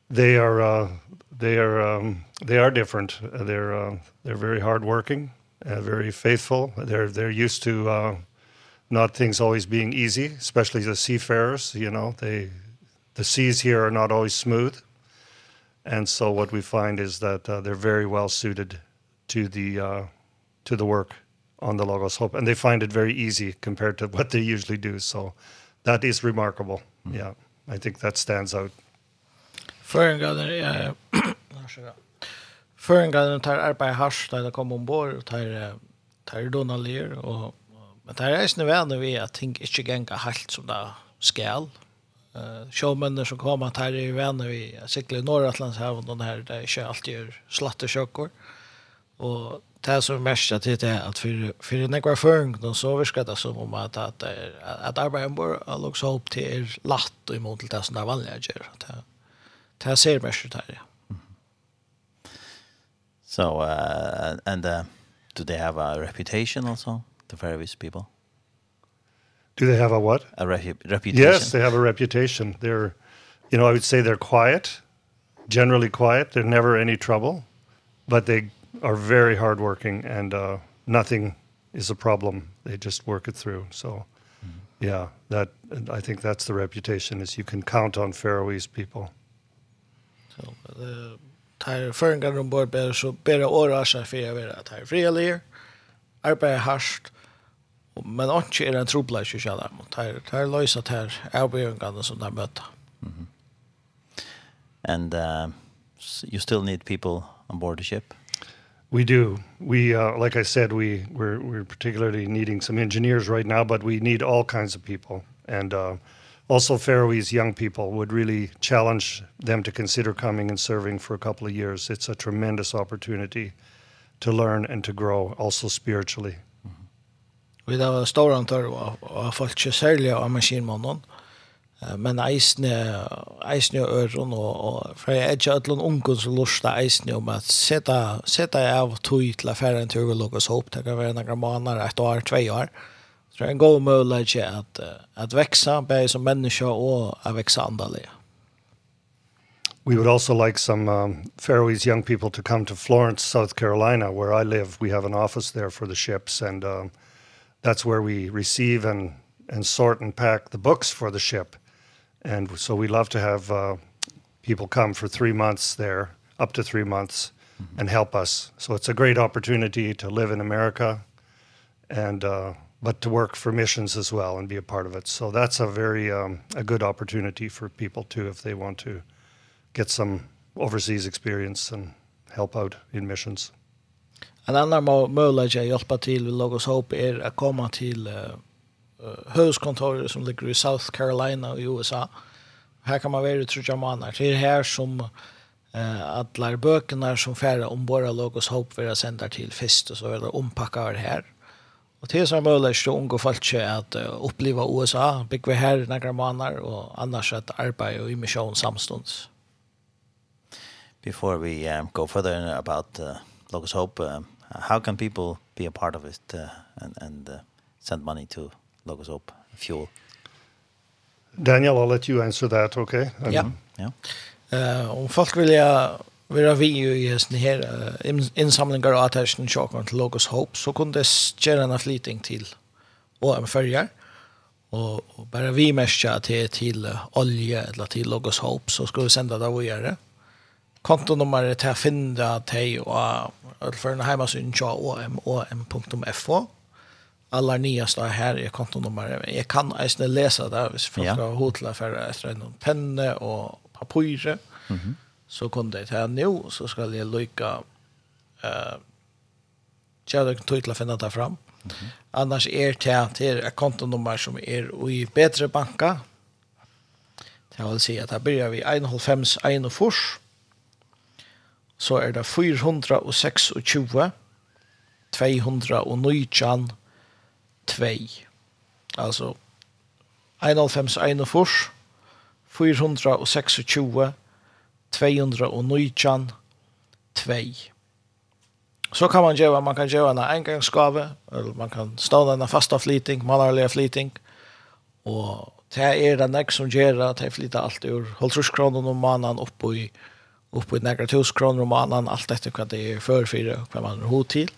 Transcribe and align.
They 0.10 0.38
are 0.38 0.62
uh, 0.62 0.90
they 1.38 1.58
are 1.58 1.82
um, 1.82 2.26
they 2.46 2.58
are 2.58 2.72
different. 2.72 3.20
Uh, 3.22 3.44
they're 3.44 3.74
uh, 3.76 3.98
they're 4.24 4.38
very 4.38 4.62
hardworking, 4.62 5.32
uh, 5.66 5.82
very 5.82 6.12
faithful. 6.12 6.74
They're 6.78 7.10
they're 7.10 7.30
used 7.30 7.64
to 7.64 7.90
uh, 7.90 8.16
not 8.90 9.14
things 9.14 9.42
always 9.42 9.66
being 9.66 9.94
easy, 9.94 10.28
especially 10.28 10.82
the 10.82 10.96
seafarers, 10.96 11.76
you 11.76 11.92
know, 11.92 12.16
they 12.20 12.50
the 13.16 13.24
seas 13.24 13.62
here 13.62 13.84
are 13.84 13.92
not 13.92 14.12
always 14.12 14.34
smooth. 14.34 14.78
And 15.86 16.08
so 16.08 16.32
what 16.32 16.52
we 16.52 16.62
find 16.62 17.00
is 17.00 17.20
that 17.20 17.50
uh, 17.50 17.62
they're 17.62 17.76
very 17.76 18.06
well 18.06 18.30
suited 18.30 18.80
to 19.30 19.48
the 19.48 19.80
uh 19.80 20.04
to 20.66 20.76
the 20.76 20.86
work 20.86 21.14
on 21.60 21.78
the 21.78 21.86
Logos 21.86 22.18
Hope, 22.18 22.38
and 22.38 22.48
they 22.48 22.56
find 22.56 22.84
it 22.84 22.94
very 22.94 23.14
easy 23.14 23.56
compared 23.62 23.98
to 23.98 24.08
what 24.08 24.30
they 24.30 24.40
usually 24.40 24.78
do. 24.78 25.00
So 25.00 25.34
that 25.84 26.04
is 26.04 26.24
remarkable. 26.24 26.82
Mm. 27.08 27.16
Yeah, 27.16 27.34
I 27.68 27.78
think 27.78 28.00
that 28.00 28.18
stands 28.18 28.54
out. 28.54 28.72
Föringarna 29.82 30.44
är 30.44 30.94
Föringarna 32.76 33.40
tar 33.40 33.58
arbeid 33.58 33.94
hash 33.94 34.30
da 34.30 34.42
de 34.42 34.52
kommer 34.52 34.76
ombord 34.76 35.14
og 35.14 35.26
tar 35.26 35.74
tar 36.26 36.50
donalier 36.50 37.14
och 37.14 37.56
men 38.04 38.16
det 38.16 38.24
er 38.24 38.48
snö 38.48 38.66
vänner 38.66 38.98
vi 38.98 39.18
at 39.18 39.34
ting 39.34 39.58
inte 39.60 39.82
gänga 39.82 40.16
helt 40.16 40.52
som 40.52 40.68
där 40.68 40.92
skal. 41.20 41.70
Eh 42.36 42.72
showmännen 42.72 43.26
som 43.26 43.38
kommer 43.38 43.70
tar 43.70 43.84
här 43.84 43.96
är 43.96 44.12
vänner 44.12 44.48
vi 44.48 44.80
cyklar 44.88 45.22
norra 45.22 45.50
Atlantshavet 45.50 46.10
och 46.10 46.18
den 46.18 46.28
här 46.28 46.52
er 46.52 46.66
kör 46.66 46.86
alltid 46.86 47.34
slatter 47.50 47.88
kökor. 47.88 48.30
Och 49.18 49.62
det 49.88 50.04
som 50.04 50.24
mest 50.24 50.52
at 50.52 50.66
det 50.66 50.84
er 50.84 51.00
at 51.08 51.20
for, 51.20 51.54
for 51.64 51.88
den 51.88 52.02
kvar 52.02 52.16
förung 52.16 52.56
då 52.62 52.74
så 52.74 52.96
viskar 52.98 53.24
det 53.24 53.38
som 53.38 53.58
om 53.58 53.74
att 53.74 53.98
att 53.98 54.24
att 54.62 54.98
arbeta 54.98 55.30
bara 55.30 55.60
alltså 55.68 56.08
opp 56.08 56.30
til 56.30 56.44
er 56.44 56.78
latt 56.84 57.30
og 57.30 57.36
imot 57.36 57.60
til 57.60 57.72
det 57.72 57.86
som 57.86 57.96
där 57.96 58.06
vanliga 58.06 58.38
gör 58.38 58.70
det 58.80 59.04
det 59.84 59.98
ser 59.98 60.20
mest 60.20 60.46
ut 60.46 60.54
her, 60.54 60.64
ja. 60.70 60.82
So 63.26 63.62
uh 63.62 64.38
and 64.46 64.66
uh 64.66 64.84
do 65.36 65.44
they 65.44 65.58
have 65.58 65.78
a 65.78 66.00
reputation 66.00 66.68
also 66.68 67.02
the 67.28 67.36
various 67.36 67.76
people? 67.76 68.02
Do 69.60 69.66
they 69.66 69.78
have 69.78 69.92
a 69.92 70.00
what? 70.00 70.26
A 70.38 70.46
repu 70.46 70.76
reputation? 70.86 71.34
Yes 71.34 71.52
they 71.52 71.62
have 71.62 71.76
a 71.76 71.80
reputation. 71.80 72.56
They're 72.62 72.94
you 73.52 73.58
know 73.58 73.68
i 73.68 73.72
would 73.72 73.84
say 73.84 74.02
they're 74.02 74.18
quiet 74.18 74.82
generally 75.50 75.90
quiet. 75.90 76.32
They're 76.32 76.44
never 76.44 76.78
any 76.78 76.98
trouble 76.98 77.44
but 78.08 78.26
they 78.26 78.50
are 78.82 78.96
very 78.96 79.36
hardworking 79.36 80.06
and 80.06 80.34
uh, 80.34 80.58
nothing 80.86 81.36
is 81.74 81.90
a 81.90 81.96
problem. 81.96 82.50
They 82.64 82.78
just 82.78 83.08
work 83.08 83.28
it 83.28 83.36
through. 83.36 83.68
So, 83.72 84.06
mm. 84.46 84.52
yeah, 84.80 85.08
that 85.30 85.50
and 85.72 85.90
I 85.90 86.02
think 86.02 86.22
that's 86.22 86.46
the 86.46 86.54
reputation 86.54 87.22
is 87.22 87.38
you 87.38 87.44
can 87.44 87.64
count 87.64 87.98
on 87.98 88.14
Faroese 88.14 88.68
people. 88.68 89.12
So, 90.36 90.54
the 90.76 91.18
tar 91.60 91.92
föringar 91.92 92.40
om 92.40 92.50
bord 92.50 92.70
ber 92.70 92.94
så 92.94 93.12
ber 93.12 93.44
åra 93.44 93.86
sig 93.86 94.06
för 94.06 94.18
jag 94.18 94.36
vet 94.36 94.58
att 94.58 94.70
här 94.70 94.86
frelir 94.86 95.40
arbetar 96.22 96.58
harst 96.58 97.14
men 98.06 98.30
också 98.30 98.64
är 98.64 98.76
en 98.76 98.86
trubbla 98.86 99.22
i 99.22 99.26
kyrkan 99.26 99.70
tar 99.90 100.20
tar 100.20 100.46
lösa 100.46 100.84
här 100.88 101.14
arbetar 101.34 102.02
som 102.02 102.20
där 102.20 102.32
möta 102.32 102.64
mhm 103.00 103.28
and 104.84 105.14
uh, 105.14 105.50
you 106.24 106.40
still 106.40 106.64
need 106.64 106.86
people 106.86 107.24
on 107.50 107.60
board 107.60 107.78
the 107.78 107.84
ship 107.84 108.14
We 108.90 109.04
do. 109.04 109.40
We 109.60 109.96
uh 109.96 110.18
like 110.18 110.36
I 110.36 110.44
said 110.44 110.72
we 110.72 111.06
we're 111.12 111.40
we're 111.40 111.66
particularly 111.66 112.26
needing 112.28 112.62
some 112.62 112.78
engineers 112.78 113.28
right 113.28 113.46
now, 113.46 113.64
but 113.64 113.84
we 113.84 114.00
need 114.00 114.22
all 114.22 114.44
kinds 114.44 114.76
of 114.76 114.84
people. 114.84 115.24
And 115.46 115.74
uh 115.74 115.98
also 116.48 116.78
Faroese 116.78 117.34
young 117.34 117.54
people 117.54 117.92
would 117.92 118.14
really 118.14 118.50
challenge 118.62 119.24
them 119.46 119.64
to 119.64 119.72
consider 119.72 120.14
coming 120.14 120.50
and 120.50 120.60
serving 120.60 121.00
for 121.00 121.14
a 121.14 121.20
couple 121.20 121.48
of 121.48 121.54
years. 121.54 121.90
It's 121.90 122.08
a 122.10 122.16
tremendous 122.16 122.74
opportunity 122.74 123.52
to 124.20 124.32
learn 124.32 124.66
and 124.66 124.84
to 124.86 124.94
grow 124.94 125.34
also 125.38 125.68
spiritually. 125.68 126.36
Vi 127.66 127.82
har 127.84 128.06
stor 128.06 128.32
antal 128.32 128.74
av 129.02 129.32
folk 129.32 129.60
særlig 129.60 130.14
av 130.14 130.32
maskinmannen. 130.32 130.96
Mm 130.96 131.27
men 131.98 132.18
eisne 132.20 132.74
eisne 133.46 133.84
øron 133.86 134.34
og, 134.34 134.54
og 134.66 134.98
fra 134.98 135.14
jeg 135.14 135.26
er 135.28 135.36
ikke 135.38 135.52
alle 135.54 135.84
ungen 135.84 136.18
som 136.18 136.36
lusta 136.36 136.74
eisne 136.82 137.14
om 137.14 137.30
at 137.30 137.46
seta, 137.46 138.20
seta 138.26 138.64
jeg 138.64 138.74
av 138.82 138.96
tog 139.06 139.22
til 139.38 139.50
affæren 139.54 139.86
en 139.86 139.94
tur 139.94 140.10
og 140.10 140.18
lukkes 140.18 140.50
opp 140.50 140.72
det 140.74 140.84
kan 140.88 140.98
være 140.98 141.14
noen 141.14 141.40
måneder, 141.40 141.84
et 141.86 142.00
år, 142.00 142.26
tve 142.26 142.48
år 142.52 142.74
så 143.30 143.44
det 143.44 143.48
er 143.48 143.54
en 143.54 143.62
god 143.62 143.80
mulighet 143.86 144.44
at, 144.44 144.80
at 145.16 145.36
veksa, 145.38 145.82
bare 145.82 146.08
som 146.10 146.26
menneske 146.26 146.66
og 146.66 147.18
at 147.24 147.36
vekse 147.38 147.62
andelig 147.62 148.08
We 149.86 149.96
would 149.96 150.08
also 150.08 150.34
like 150.34 150.58
some 150.58 150.90
um, 150.90 151.32
Faroese 151.38 151.86
young 151.86 152.04
people 152.04 152.30
to 152.32 152.42
come 152.42 152.66
to 152.66 152.76
Florence, 152.76 153.24
South 153.24 153.56
Carolina, 153.56 154.12
where 154.12 154.34
I 154.34 154.44
live. 154.44 154.78
We 154.82 154.90
have 154.90 155.06
an 155.06 155.14
office 155.14 155.52
there 155.52 155.70
for 155.70 155.88
the 155.88 155.96
ships, 155.96 156.42
and 156.42 156.66
um, 156.66 156.92
that's 157.62 157.86
where 157.86 158.02
we 158.02 158.28
receive 158.28 158.84
and, 158.84 159.14
and 159.48 159.66
sort 159.66 160.02
and 160.02 160.14
pack 160.14 160.50
the 160.50 160.58
books 160.58 160.92
for 160.92 161.10
the 161.10 161.20
ship. 161.20 161.56
And 162.22 162.60
so 162.60 162.76
we 162.76 162.88
love 162.88 163.10
to 163.10 163.20
have 163.20 163.52
uh, 163.52 163.78
people 164.42 164.68
come 164.68 164.94
for 164.94 165.08
three 165.08 165.34
months 165.34 165.76
there, 165.76 166.10
up 166.40 166.54
to 166.54 166.64
three 166.64 166.86
months, 166.86 167.32
mm 167.32 167.66
-hmm. 167.66 167.80
and 167.80 167.90
help 167.90 168.16
us. 168.16 168.52
So 168.58 168.76
it's 168.76 168.90
a 168.90 168.94
great 168.94 169.18
opportunity 169.18 169.96
to 169.96 170.10
live 170.10 170.34
in 170.34 170.42
America 170.42 171.00
and 171.90 172.24
uh, 172.24 172.54
but 172.82 173.02
to 173.02 173.10
work 173.10 173.36
for 173.36 173.52
missions 173.52 173.98
as 173.98 174.12
well 174.12 174.38
and 174.38 174.48
be 174.48 174.58
a 174.58 174.62
part 174.62 174.88
of 174.88 174.96
it. 174.96 175.08
So 175.08 175.32
that's 175.32 175.60
a 175.60 175.68
very 175.68 176.12
um, 176.12 176.40
a 176.56 176.64
good 176.64 176.84
opportunity 176.84 177.50
for 177.50 177.70
people 177.70 178.04
too 178.04 178.30
if 178.30 178.42
they 178.42 178.54
want 178.54 178.78
to 178.78 179.02
get 179.74 179.90
some 179.90 180.20
overseas 180.56 181.06
experience 181.06 181.76
and 181.76 181.94
help 182.36 182.56
out 182.56 182.76
in 182.94 183.08
missions. 183.08 183.52
En 184.46 184.56
annan 184.56 185.14
möjlighet 185.14 185.62
att 185.62 185.68
hjälpa 185.68 185.98
till 185.98 186.26
vid 186.26 186.34
Logos 186.34 186.66
Hope 186.66 186.96
är 186.96 187.20
att 187.20 187.36
komma 187.36 187.70
till 187.70 188.08
uh, 188.08 188.14
huskontoret 189.28 190.12
som 190.12 190.24
ligger 190.24 190.48
i 190.48 190.54
South 190.54 190.92
Carolina 190.92 191.58
i 191.58 191.64
USA. 191.64 192.10
Här 192.82 193.00
kan 193.00 193.12
man 193.12 193.22
vara 193.22 193.32
i 193.32 193.46
tredje 193.46 193.76
månader. 193.76 194.16
Det 194.18 194.32
är 194.32 194.36
här 194.36 194.64
som 194.64 195.10
eh 195.74 196.10
alla 196.10 196.58
böckerna 196.58 197.18
som 197.18 197.36
färra 197.36 197.68
om 197.68 197.86
våra 197.86 198.12
logos 198.12 198.48
hopp 198.48 198.78
vara 198.78 198.96
sända 198.96 199.30
till 199.30 199.52
fest 199.52 199.90
och 199.90 199.98
så 199.98 200.08
är 200.08 200.20
det 200.20 200.28
ompackar 200.28 200.94
här. 200.94 201.26
Och 202.00 202.08
det 202.08 202.20
som 202.20 202.28
så 202.28 202.42
möjligt 202.42 202.88
att 202.88 202.94
undgå 202.94 203.18
folk 203.18 203.54
uh, 203.54 204.26
uppleva 204.26 204.66
USA, 204.82 205.26
bygga 205.30 205.54
här 205.54 205.78
noen 205.78 206.16
måneder 206.16 206.60
och 206.60 207.02
annars 207.02 207.34
att 207.34 207.60
arbeid 207.60 208.10
i 208.12 208.16
mission 208.16 208.56
samstunds. 208.56 209.30
Before 211.02 211.38
we 211.38 211.80
um, 211.80 211.90
go 211.94 212.08
further 212.08 212.56
about 212.58 213.00
uh, 213.00 213.16
Logos 213.50 213.74
Hope, 213.74 214.04
uh, 214.04 214.20
how 214.50 214.80
can 214.80 214.98
people 214.98 215.38
be 215.56 215.68
a 215.68 215.72
part 215.72 215.96
of 215.96 216.06
it 216.06 216.34
uh, 216.34 216.40
and, 216.76 216.98
and 217.02 217.30
uh, 217.30 217.36
send 217.80 218.04
money 218.04 218.26
to 218.26 218.52
loggas 218.88 219.10
upp 219.10 219.32
i 219.54 219.56
fjol. 219.56 219.88
Daniel, 221.32 221.78
I'll 221.78 221.88
let 221.88 222.10
you 222.10 222.24
answer 222.24 222.50
that, 222.50 222.78
okay? 222.78 223.10
Ja. 223.24 223.32
Yeah. 223.32 223.52
ja. 223.78 223.92
Yeah. 224.52 224.86
Uh, 224.86 224.98
om 224.98 225.10
folk 225.10 225.38
vill 225.38 225.50
jag 225.50 226.00
Vi 226.30 226.44
har 226.44 226.56
vi 226.56 226.66
ju 226.66 226.98
i 226.98 227.08
hästen 227.08 227.38
här 227.38 227.60
uh, 228.06 228.28
insamlingar 228.36 228.94
och 228.94 229.06
attention 229.06 229.48
chocken 229.48 229.86
till 229.86 229.98
Logos 229.98 230.28
Hope 230.28 230.58
så 230.58 230.74
kunde 230.74 231.00
det 231.00 231.46
göra 231.46 231.64
en 231.64 231.80
flytting 231.80 232.20
till 232.20 232.48
och 233.20 233.38
en 233.38 233.48
färger 233.48 233.88
och, 234.70 234.94
och 234.94 235.28
bara 235.28 235.52
vi 235.52 235.74
märka 235.74 236.20
till 236.20 236.50
till 236.50 236.86
uh, 236.86 237.08
olja 237.12 237.64
eller 237.64 237.86
till 237.86 238.10
Logos 238.10 238.40
Hope 238.40 238.72
så 238.72 238.88
ska 238.88 239.02
vi 239.02 239.10
sända 239.10 239.38
det 239.38 239.50
vidare. 239.60 239.96
Kontonummer 240.82 241.54
till 241.54 241.74
finna 241.74 242.40
till 242.40 242.80
och 242.80 243.32
uh, 243.62 243.72
för 243.72 243.90
en 243.90 244.02
hemmasyn 244.02 244.54
och 244.62 245.00
om.fo 245.24 246.48
alla 247.30 247.58
nyaste 247.58 247.92
står 247.92 248.08
här 248.08 248.40
är 248.40 248.50
kontonummer. 248.50 249.30
Jag 249.34 249.48
kan 249.48 249.74
ens 249.78 250.00
läsa 250.00 250.50
det 250.50 250.70
hvis 250.70 250.86
folk 250.86 251.08
ja. 251.08 251.14
har 251.14 251.32
hotla 251.36 251.74
för 251.74 251.94
efter 252.10 252.30
en 252.30 252.54
penne 252.60 253.14
och 253.14 253.60
papper. 253.74 254.38
Mhm. 254.68 254.80
-hmm. 254.80 254.94
så 255.28 255.50
kunde 255.50 255.80
det 255.80 255.90
här 255.90 256.08
nu 256.08 256.44
så 256.50 256.68
ska 256.68 256.82
jag 256.82 257.08
lycka 257.08 257.64
eh 258.42 258.78
jag 260.12 260.38
kan 260.38 260.46
tydla 260.46 260.74
finna 260.74 260.96
det 260.96 261.12
fram. 261.12 261.26
Mm 261.64 261.76
-hmm. 261.76 261.88
Annars 262.12 262.48
är 262.48 262.74
det 262.74 263.10
till 263.14 263.40
ett 263.40 263.56
kontonummer 263.56 264.18
som 264.18 264.38
är 264.38 264.90
i 264.90 265.08
bättre 265.14 265.48
banka. 265.48 266.00
Det 267.58 267.64
vill 267.64 267.80
säga 267.80 268.04
att 268.04 268.12
här 268.12 268.20
börjar 268.20 268.50
vi 268.50 268.64
1,5 268.64 269.66
1 269.68 269.74
fors. 269.74 270.20
Så 271.78 271.98
är 271.98 272.12
det 272.12 272.24
426 272.24 273.52
219 275.10 276.72
2. 277.68 277.86
Altså 278.98 279.34
91 280.42 281.72
426 282.48 283.60
219 284.92 286.32
2. 287.16 287.34
Så 288.94 289.08
kan 289.08 289.22
man 289.22 289.36
göra, 289.36 289.62
man 289.62 289.76
kan 289.76 289.88
göra 289.88 290.12
en 290.12 290.18
engångsgave, 290.18 291.10
eller 291.32 291.54
man 291.54 291.70
kan 291.70 291.98
stå 291.98 292.32
en 292.32 292.48
fasta 292.48 292.80
flyting, 292.80 293.26
manarliga 293.26 293.68
flyting, 293.70 294.12
og 295.06 295.54
det 295.76 295.84
er 295.84 296.16
det 296.16 296.30
nek 296.32 296.52
som 296.52 296.70
gjør 296.72 297.02
at 297.10 297.22
jeg 297.22 297.34
flytter 297.36 297.60
alt 297.60 297.86
ur 297.86 298.08
holdsrusskronen 298.20 298.88
om 298.88 298.98
mannen 299.04 299.40
opp 299.40 299.64
i 299.74 299.90
opp 300.56 300.74
i 300.74 300.80
negra 300.80 301.18
och 301.18 301.42
om 301.42 301.68
mannen, 301.68 302.08
alt 302.08 302.32
etter 302.32 302.52
hva 302.52 302.66
det 302.66 302.80
er 302.94 303.00
før 303.00 303.26
fire, 303.26 303.58
hva 303.72 303.82
man 303.82 304.00
har 304.00 304.08
hod 304.08 304.28
til 304.32 304.52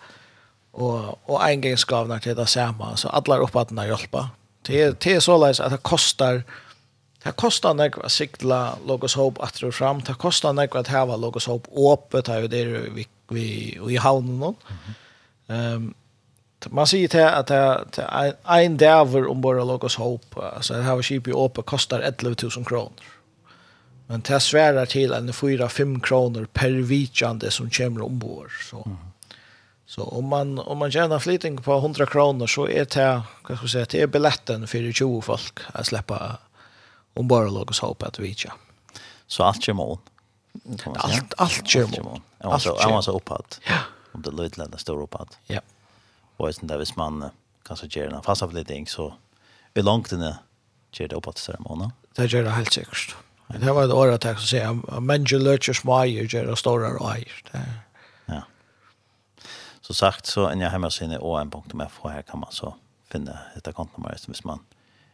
och 0.80 1.30
och 1.30 1.44
engångsgavnar 1.44 2.18
til 2.18 2.36
det 2.36 2.48
samme 2.48 2.96
så 2.96 3.08
alla 3.08 3.36
uppfattningar 3.36 3.86
hjälpa. 3.86 4.28
Det 4.66 5.00
det 5.04 5.12
er 5.16 5.20
så 5.20 5.38
leis 5.38 5.60
att 5.60 5.70
det 5.70 5.82
kostar 5.82 6.42
Det 7.24 7.36
kostar 7.36 7.74
nek 7.76 7.98
å 8.00 8.08
sikla 8.08 8.78
Logos 8.88 9.14
Hope 9.14 9.42
at 9.44 9.58
og 9.62 9.74
fram. 9.74 10.00
Det 10.00 10.16
kostar 10.18 10.54
nek 10.56 10.74
at 10.74 10.88
hava 10.88 11.16
Logos 11.16 11.44
Hope 11.50 11.68
öppet 11.70 12.28
här 12.28 12.44
og 12.44 12.50
der 12.50 12.90
vi, 12.94 13.06
vi, 13.28 13.78
i 13.90 13.96
havnen 13.96 14.38
nå. 14.40 14.54
Um, 15.48 15.94
man 16.70 16.86
sier 16.86 17.08
til 17.08 17.24
at 17.24 17.48
det 17.48 18.06
er 18.06 18.64
en 18.64 18.76
dæver 18.76 19.28
om 19.28 19.42
bare 19.42 19.66
Logos 19.66 19.94
Hope. 19.94 20.40
Altså, 20.40 20.74
det 20.74 20.84
her 20.84 21.02
skip 21.02 21.28
i 21.28 21.32
kostar 21.66 22.00
11 22.00 22.36
000 22.56 22.64
kroner. 22.64 23.04
Men 24.08 24.20
det 24.20 24.42
sværer 24.42 24.84
til 24.84 25.12
en 25.12 25.28
4-5 25.28 26.00
kroner 26.00 26.46
per 26.54 26.82
vitjande 26.82 27.50
som 27.50 27.70
kommer 27.70 28.04
ombord. 28.04 28.50
Så. 28.70 28.82
Mm 28.86 28.92
-hmm. 28.92 29.09
Så 29.90 30.02
om 30.02 30.28
man 30.28 30.58
om 30.58 30.78
man 30.78 30.90
tjänar 30.92 31.18
flyting 31.18 31.56
på 31.56 31.76
100 31.76 32.06
kronor 32.06 32.46
så 32.46 32.68
är 32.68 32.84
det 32.84 33.22
vad 33.48 33.58
ska 33.58 33.64
jag 33.64 33.70
säga 33.70 33.86
det 33.90 34.00
är 34.00 34.06
biljetten 34.06 34.66
för 34.66 34.92
20 34.92 35.20
folk 35.20 35.58
att 35.72 35.86
släppa 35.86 36.38
om 37.14 37.28
bara 37.28 37.48
låg 37.48 37.74
hopp 37.76 38.02
att 38.02 38.18
vi 38.18 38.34
tja. 38.34 38.52
Så 39.26 39.42
allt 39.42 39.62
kör 39.62 39.72
mål. 39.72 39.98
Allt 40.94 41.34
allt 41.36 41.68
kör 41.68 42.02
mål. 42.02 42.20
Alltså 42.38 42.76
jag 42.80 42.90
var 42.90 43.02
så 43.02 43.16
uppåt. 43.16 43.60
Ja. 43.66 43.78
Om 44.12 44.22
det 44.22 44.30
lite 44.30 44.64
lite 44.64 44.78
stor 44.78 45.02
uppåt. 45.02 45.38
Ja. 45.46 45.60
Och 46.36 46.54
sen 46.54 46.66
där 46.66 46.78
vis 46.78 46.96
man 46.96 47.30
kanske 47.66 47.86
ger 47.86 48.14
en 48.14 48.22
fast 48.22 48.42
avledning 48.42 48.86
så 48.86 49.14
är 49.74 49.82
långt 49.82 50.12
inne 50.12 50.38
kör 50.92 51.08
det 51.08 51.16
uppåt 51.16 51.38
så. 51.38 51.90
Det 52.14 52.26
gör 52.26 52.42
det 52.42 52.50
helt 52.50 52.72
säkert. 52.72 53.16
Det 53.46 53.72
var 53.72 53.84
ett 53.84 53.92
år 53.92 54.12
att 54.12 54.24
jag 54.24 54.40
säga 54.40 54.72
människor 55.00 55.38
löser 55.38 55.72
små 55.72 56.02
äger, 56.02 56.34
gör 56.34 56.46
det 56.46 56.56
stora 56.56 57.14
äger. 57.14 57.42
Ja. 57.52 57.58
Så 59.90 59.94
sagt 59.94 60.26
så 60.26 60.46
en 60.46 60.60
jag 60.60 60.70
hemma 60.70 60.90
sinne 60.90 61.18
om.f 61.18 62.00
här 62.04 62.22
kan 62.22 62.40
man 62.40 62.52
så 62.52 62.74
finna 63.08 63.38
ett 63.56 63.74
kontonummer 63.74 64.16
som 64.16 64.34
man 64.44 64.58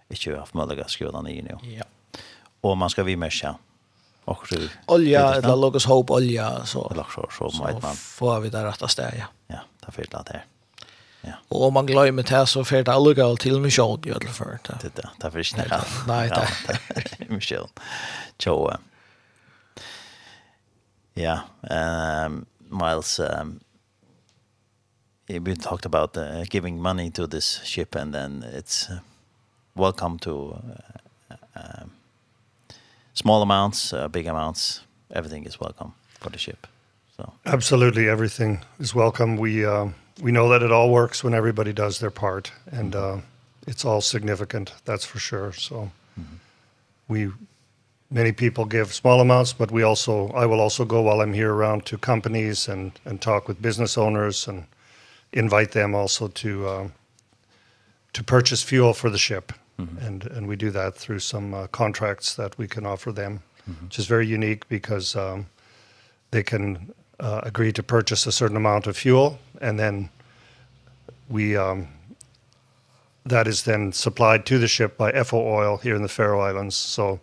inte 0.08 0.30
har 0.30 0.38
haft 0.38 0.54
möjlighet 0.54 0.86
att 0.86 1.12
den 1.12 1.26
i 1.26 1.42
nu. 1.42 1.58
Ja. 1.62 1.84
Och 2.60 2.76
man 2.76 2.90
ska 2.90 3.02
vi 3.02 3.16
märka 3.16 3.56
och 4.24 4.48
så 4.48 4.56
olja 4.86 5.34
eller 5.34 5.56
logos 5.56 5.86
hope 5.86 6.12
olja 6.12 6.64
så 6.64 6.90
eller 6.90 7.06
så 7.12 7.26
så 7.30 7.66
mitt 7.66 7.82
man 7.82 7.96
får 7.96 8.40
vi 8.40 8.48
där 8.48 8.64
rätta 8.64 8.88
stäja. 8.88 9.28
Ja, 9.46 9.60
där 9.80 9.92
finns 9.92 10.08
det 10.08 10.22
där. 10.26 10.44
Ja. 11.20 11.32
Och 11.48 11.66
om 11.66 11.74
man 11.74 11.86
glömmer 11.86 12.22
det 12.22 12.46
så 12.46 12.64
får 12.64 12.82
det 12.82 12.92
aldrig 12.92 13.38
till 13.38 13.60
med 13.60 13.72
sjön 13.72 14.00
i 14.04 14.12
alla 14.12 14.30
fall. 14.30 14.58
Det 14.82 14.96
där, 14.96 15.10
där 15.20 15.30
finns 15.30 15.52
det. 15.52 15.84
Nej, 16.06 16.30
det. 16.30 17.28
Michel. 17.28 17.66
Ciao. 18.38 18.76
Ja, 21.14 21.40
ehm 21.62 22.46
Miles 22.58 23.20
ehm 23.20 23.60
we 25.28 25.54
talked 25.54 25.84
about 25.84 26.16
uh, 26.16 26.44
giving 26.48 26.80
money 26.80 27.10
to 27.10 27.26
this 27.26 27.60
ship 27.64 27.94
and 27.94 28.14
then 28.14 28.44
it's 28.52 28.88
uh, 28.88 29.00
welcome 29.74 30.18
to 30.20 30.56
uh, 31.30 31.36
uh, 31.56 31.84
small 33.14 33.42
amounts, 33.42 33.92
uh, 33.92 34.08
big 34.08 34.26
amounts, 34.26 34.82
everything 35.10 35.44
is 35.44 35.58
welcome 35.60 35.94
for 36.20 36.30
the 36.30 36.38
ship. 36.38 36.66
So 37.16 37.32
Absolutely 37.44 38.08
everything 38.08 38.64
is 38.78 38.94
welcome. 38.94 39.36
We 39.36 39.64
uh, 39.64 39.88
we 40.22 40.32
know 40.32 40.48
that 40.50 40.62
it 40.62 40.72
all 40.72 40.90
works 40.90 41.24
when 41.24 41.34
everybody 41.34 41.72
does 41.72 41.98
their 41.98 42.10
part 42.10 42.52
and 42.70 42.94
uh 42.94 43.18
it's 43.68 43.84
all 43.84 44.00
significant, 44.00 44.72
that's 44.84 45.04
for 45.04 45.18
sure. 45.18 45.52
So 45.52 45.74
mm 46.16 46.24
-hmm. 46.24 46.38
we 47.08 47.32
many 48.10 48.32
people 48.32 48.64
give 48.64 48.92
small 48.92 49.20
amounts 49.20 49.52
but 49.52 49.70
we 49.70 49.84
also 49.84 50.26
I 50.28 50.46
will 50.46 50.60
also 50.60 50.84
go 50.84 51.02
while 51.02 51.24
I'm 51.24 51.34
here 51.34 51.50
around 51.50 51.84
to 51.84 51.98
companies 51.98 52.68
and 52.68 52.92
and 53.04 53.20
talk 53.20 53.48
with 53.48 53.60
business 53.60 53.96
owners 53.96 54.48
and 54.48 54.64
invite 55.36 55.72
them 55.72 55.94
also 55.94 56.28
to 56.28 56.68
uh, 56.68 56.88
to 58.12 58.24
purchase 58.24 58.62
fuel 58.62 58.94
for 58.94 59.10
the 59.10 59.18
ship. 59.18 59.52
Mm 59.78 59.88
-hmm. 59.88 60.06
And 60.06 60.30
and 60.30 60.46
we 60.48 60.56
do 60.56 60.70
that 60.70 60.98
through 60.98 61.20
some 61.20 61.56
uh, 61.56 61.66
contracts 61.70 62.34
that 62.34 62.56
we 62.56 62.66
can 62.66 62.86
offer 62.86 63.14
them, 63.14 63.32
mm 63.32 63.40
-hmm. 63.64 63.82
which 63.82 63.98
is 63.98 64.08
very 64.08 64.34
unique 64.34 64.66
because 64.68 65.18
um 65.18 65.46
they 66.30 66.42
can 66.42 66.94
uh, 67.20 67.40
agree 67.42 67.72
to 67.72 67.82
purchase 67.82 68.28
a 68.28 68.32
certain 68.32 68.56
amount 68.56 68.86
of 68.86 68.96
fuel 68.96 69.38
and 69.60 69.78
then 69.78 70.10
we 71.28 71.58
um 71.58 71.88
that 73.28 73.46
is 73.46 73.62
then 73.62 73.92
supplied 73.92 74.44
to 74.44 74.58
the 74.58 74.68
ship 74.68 74.96
by 74.96 75.24
FO 75.24 75.38
Oil 75.38 75.78
here 75.82 75.96
in 75.96 76.02
the 76.02 76.08
Faroe 76.08 76.50
Islands. 76.50 76.76
So 76.76 77.18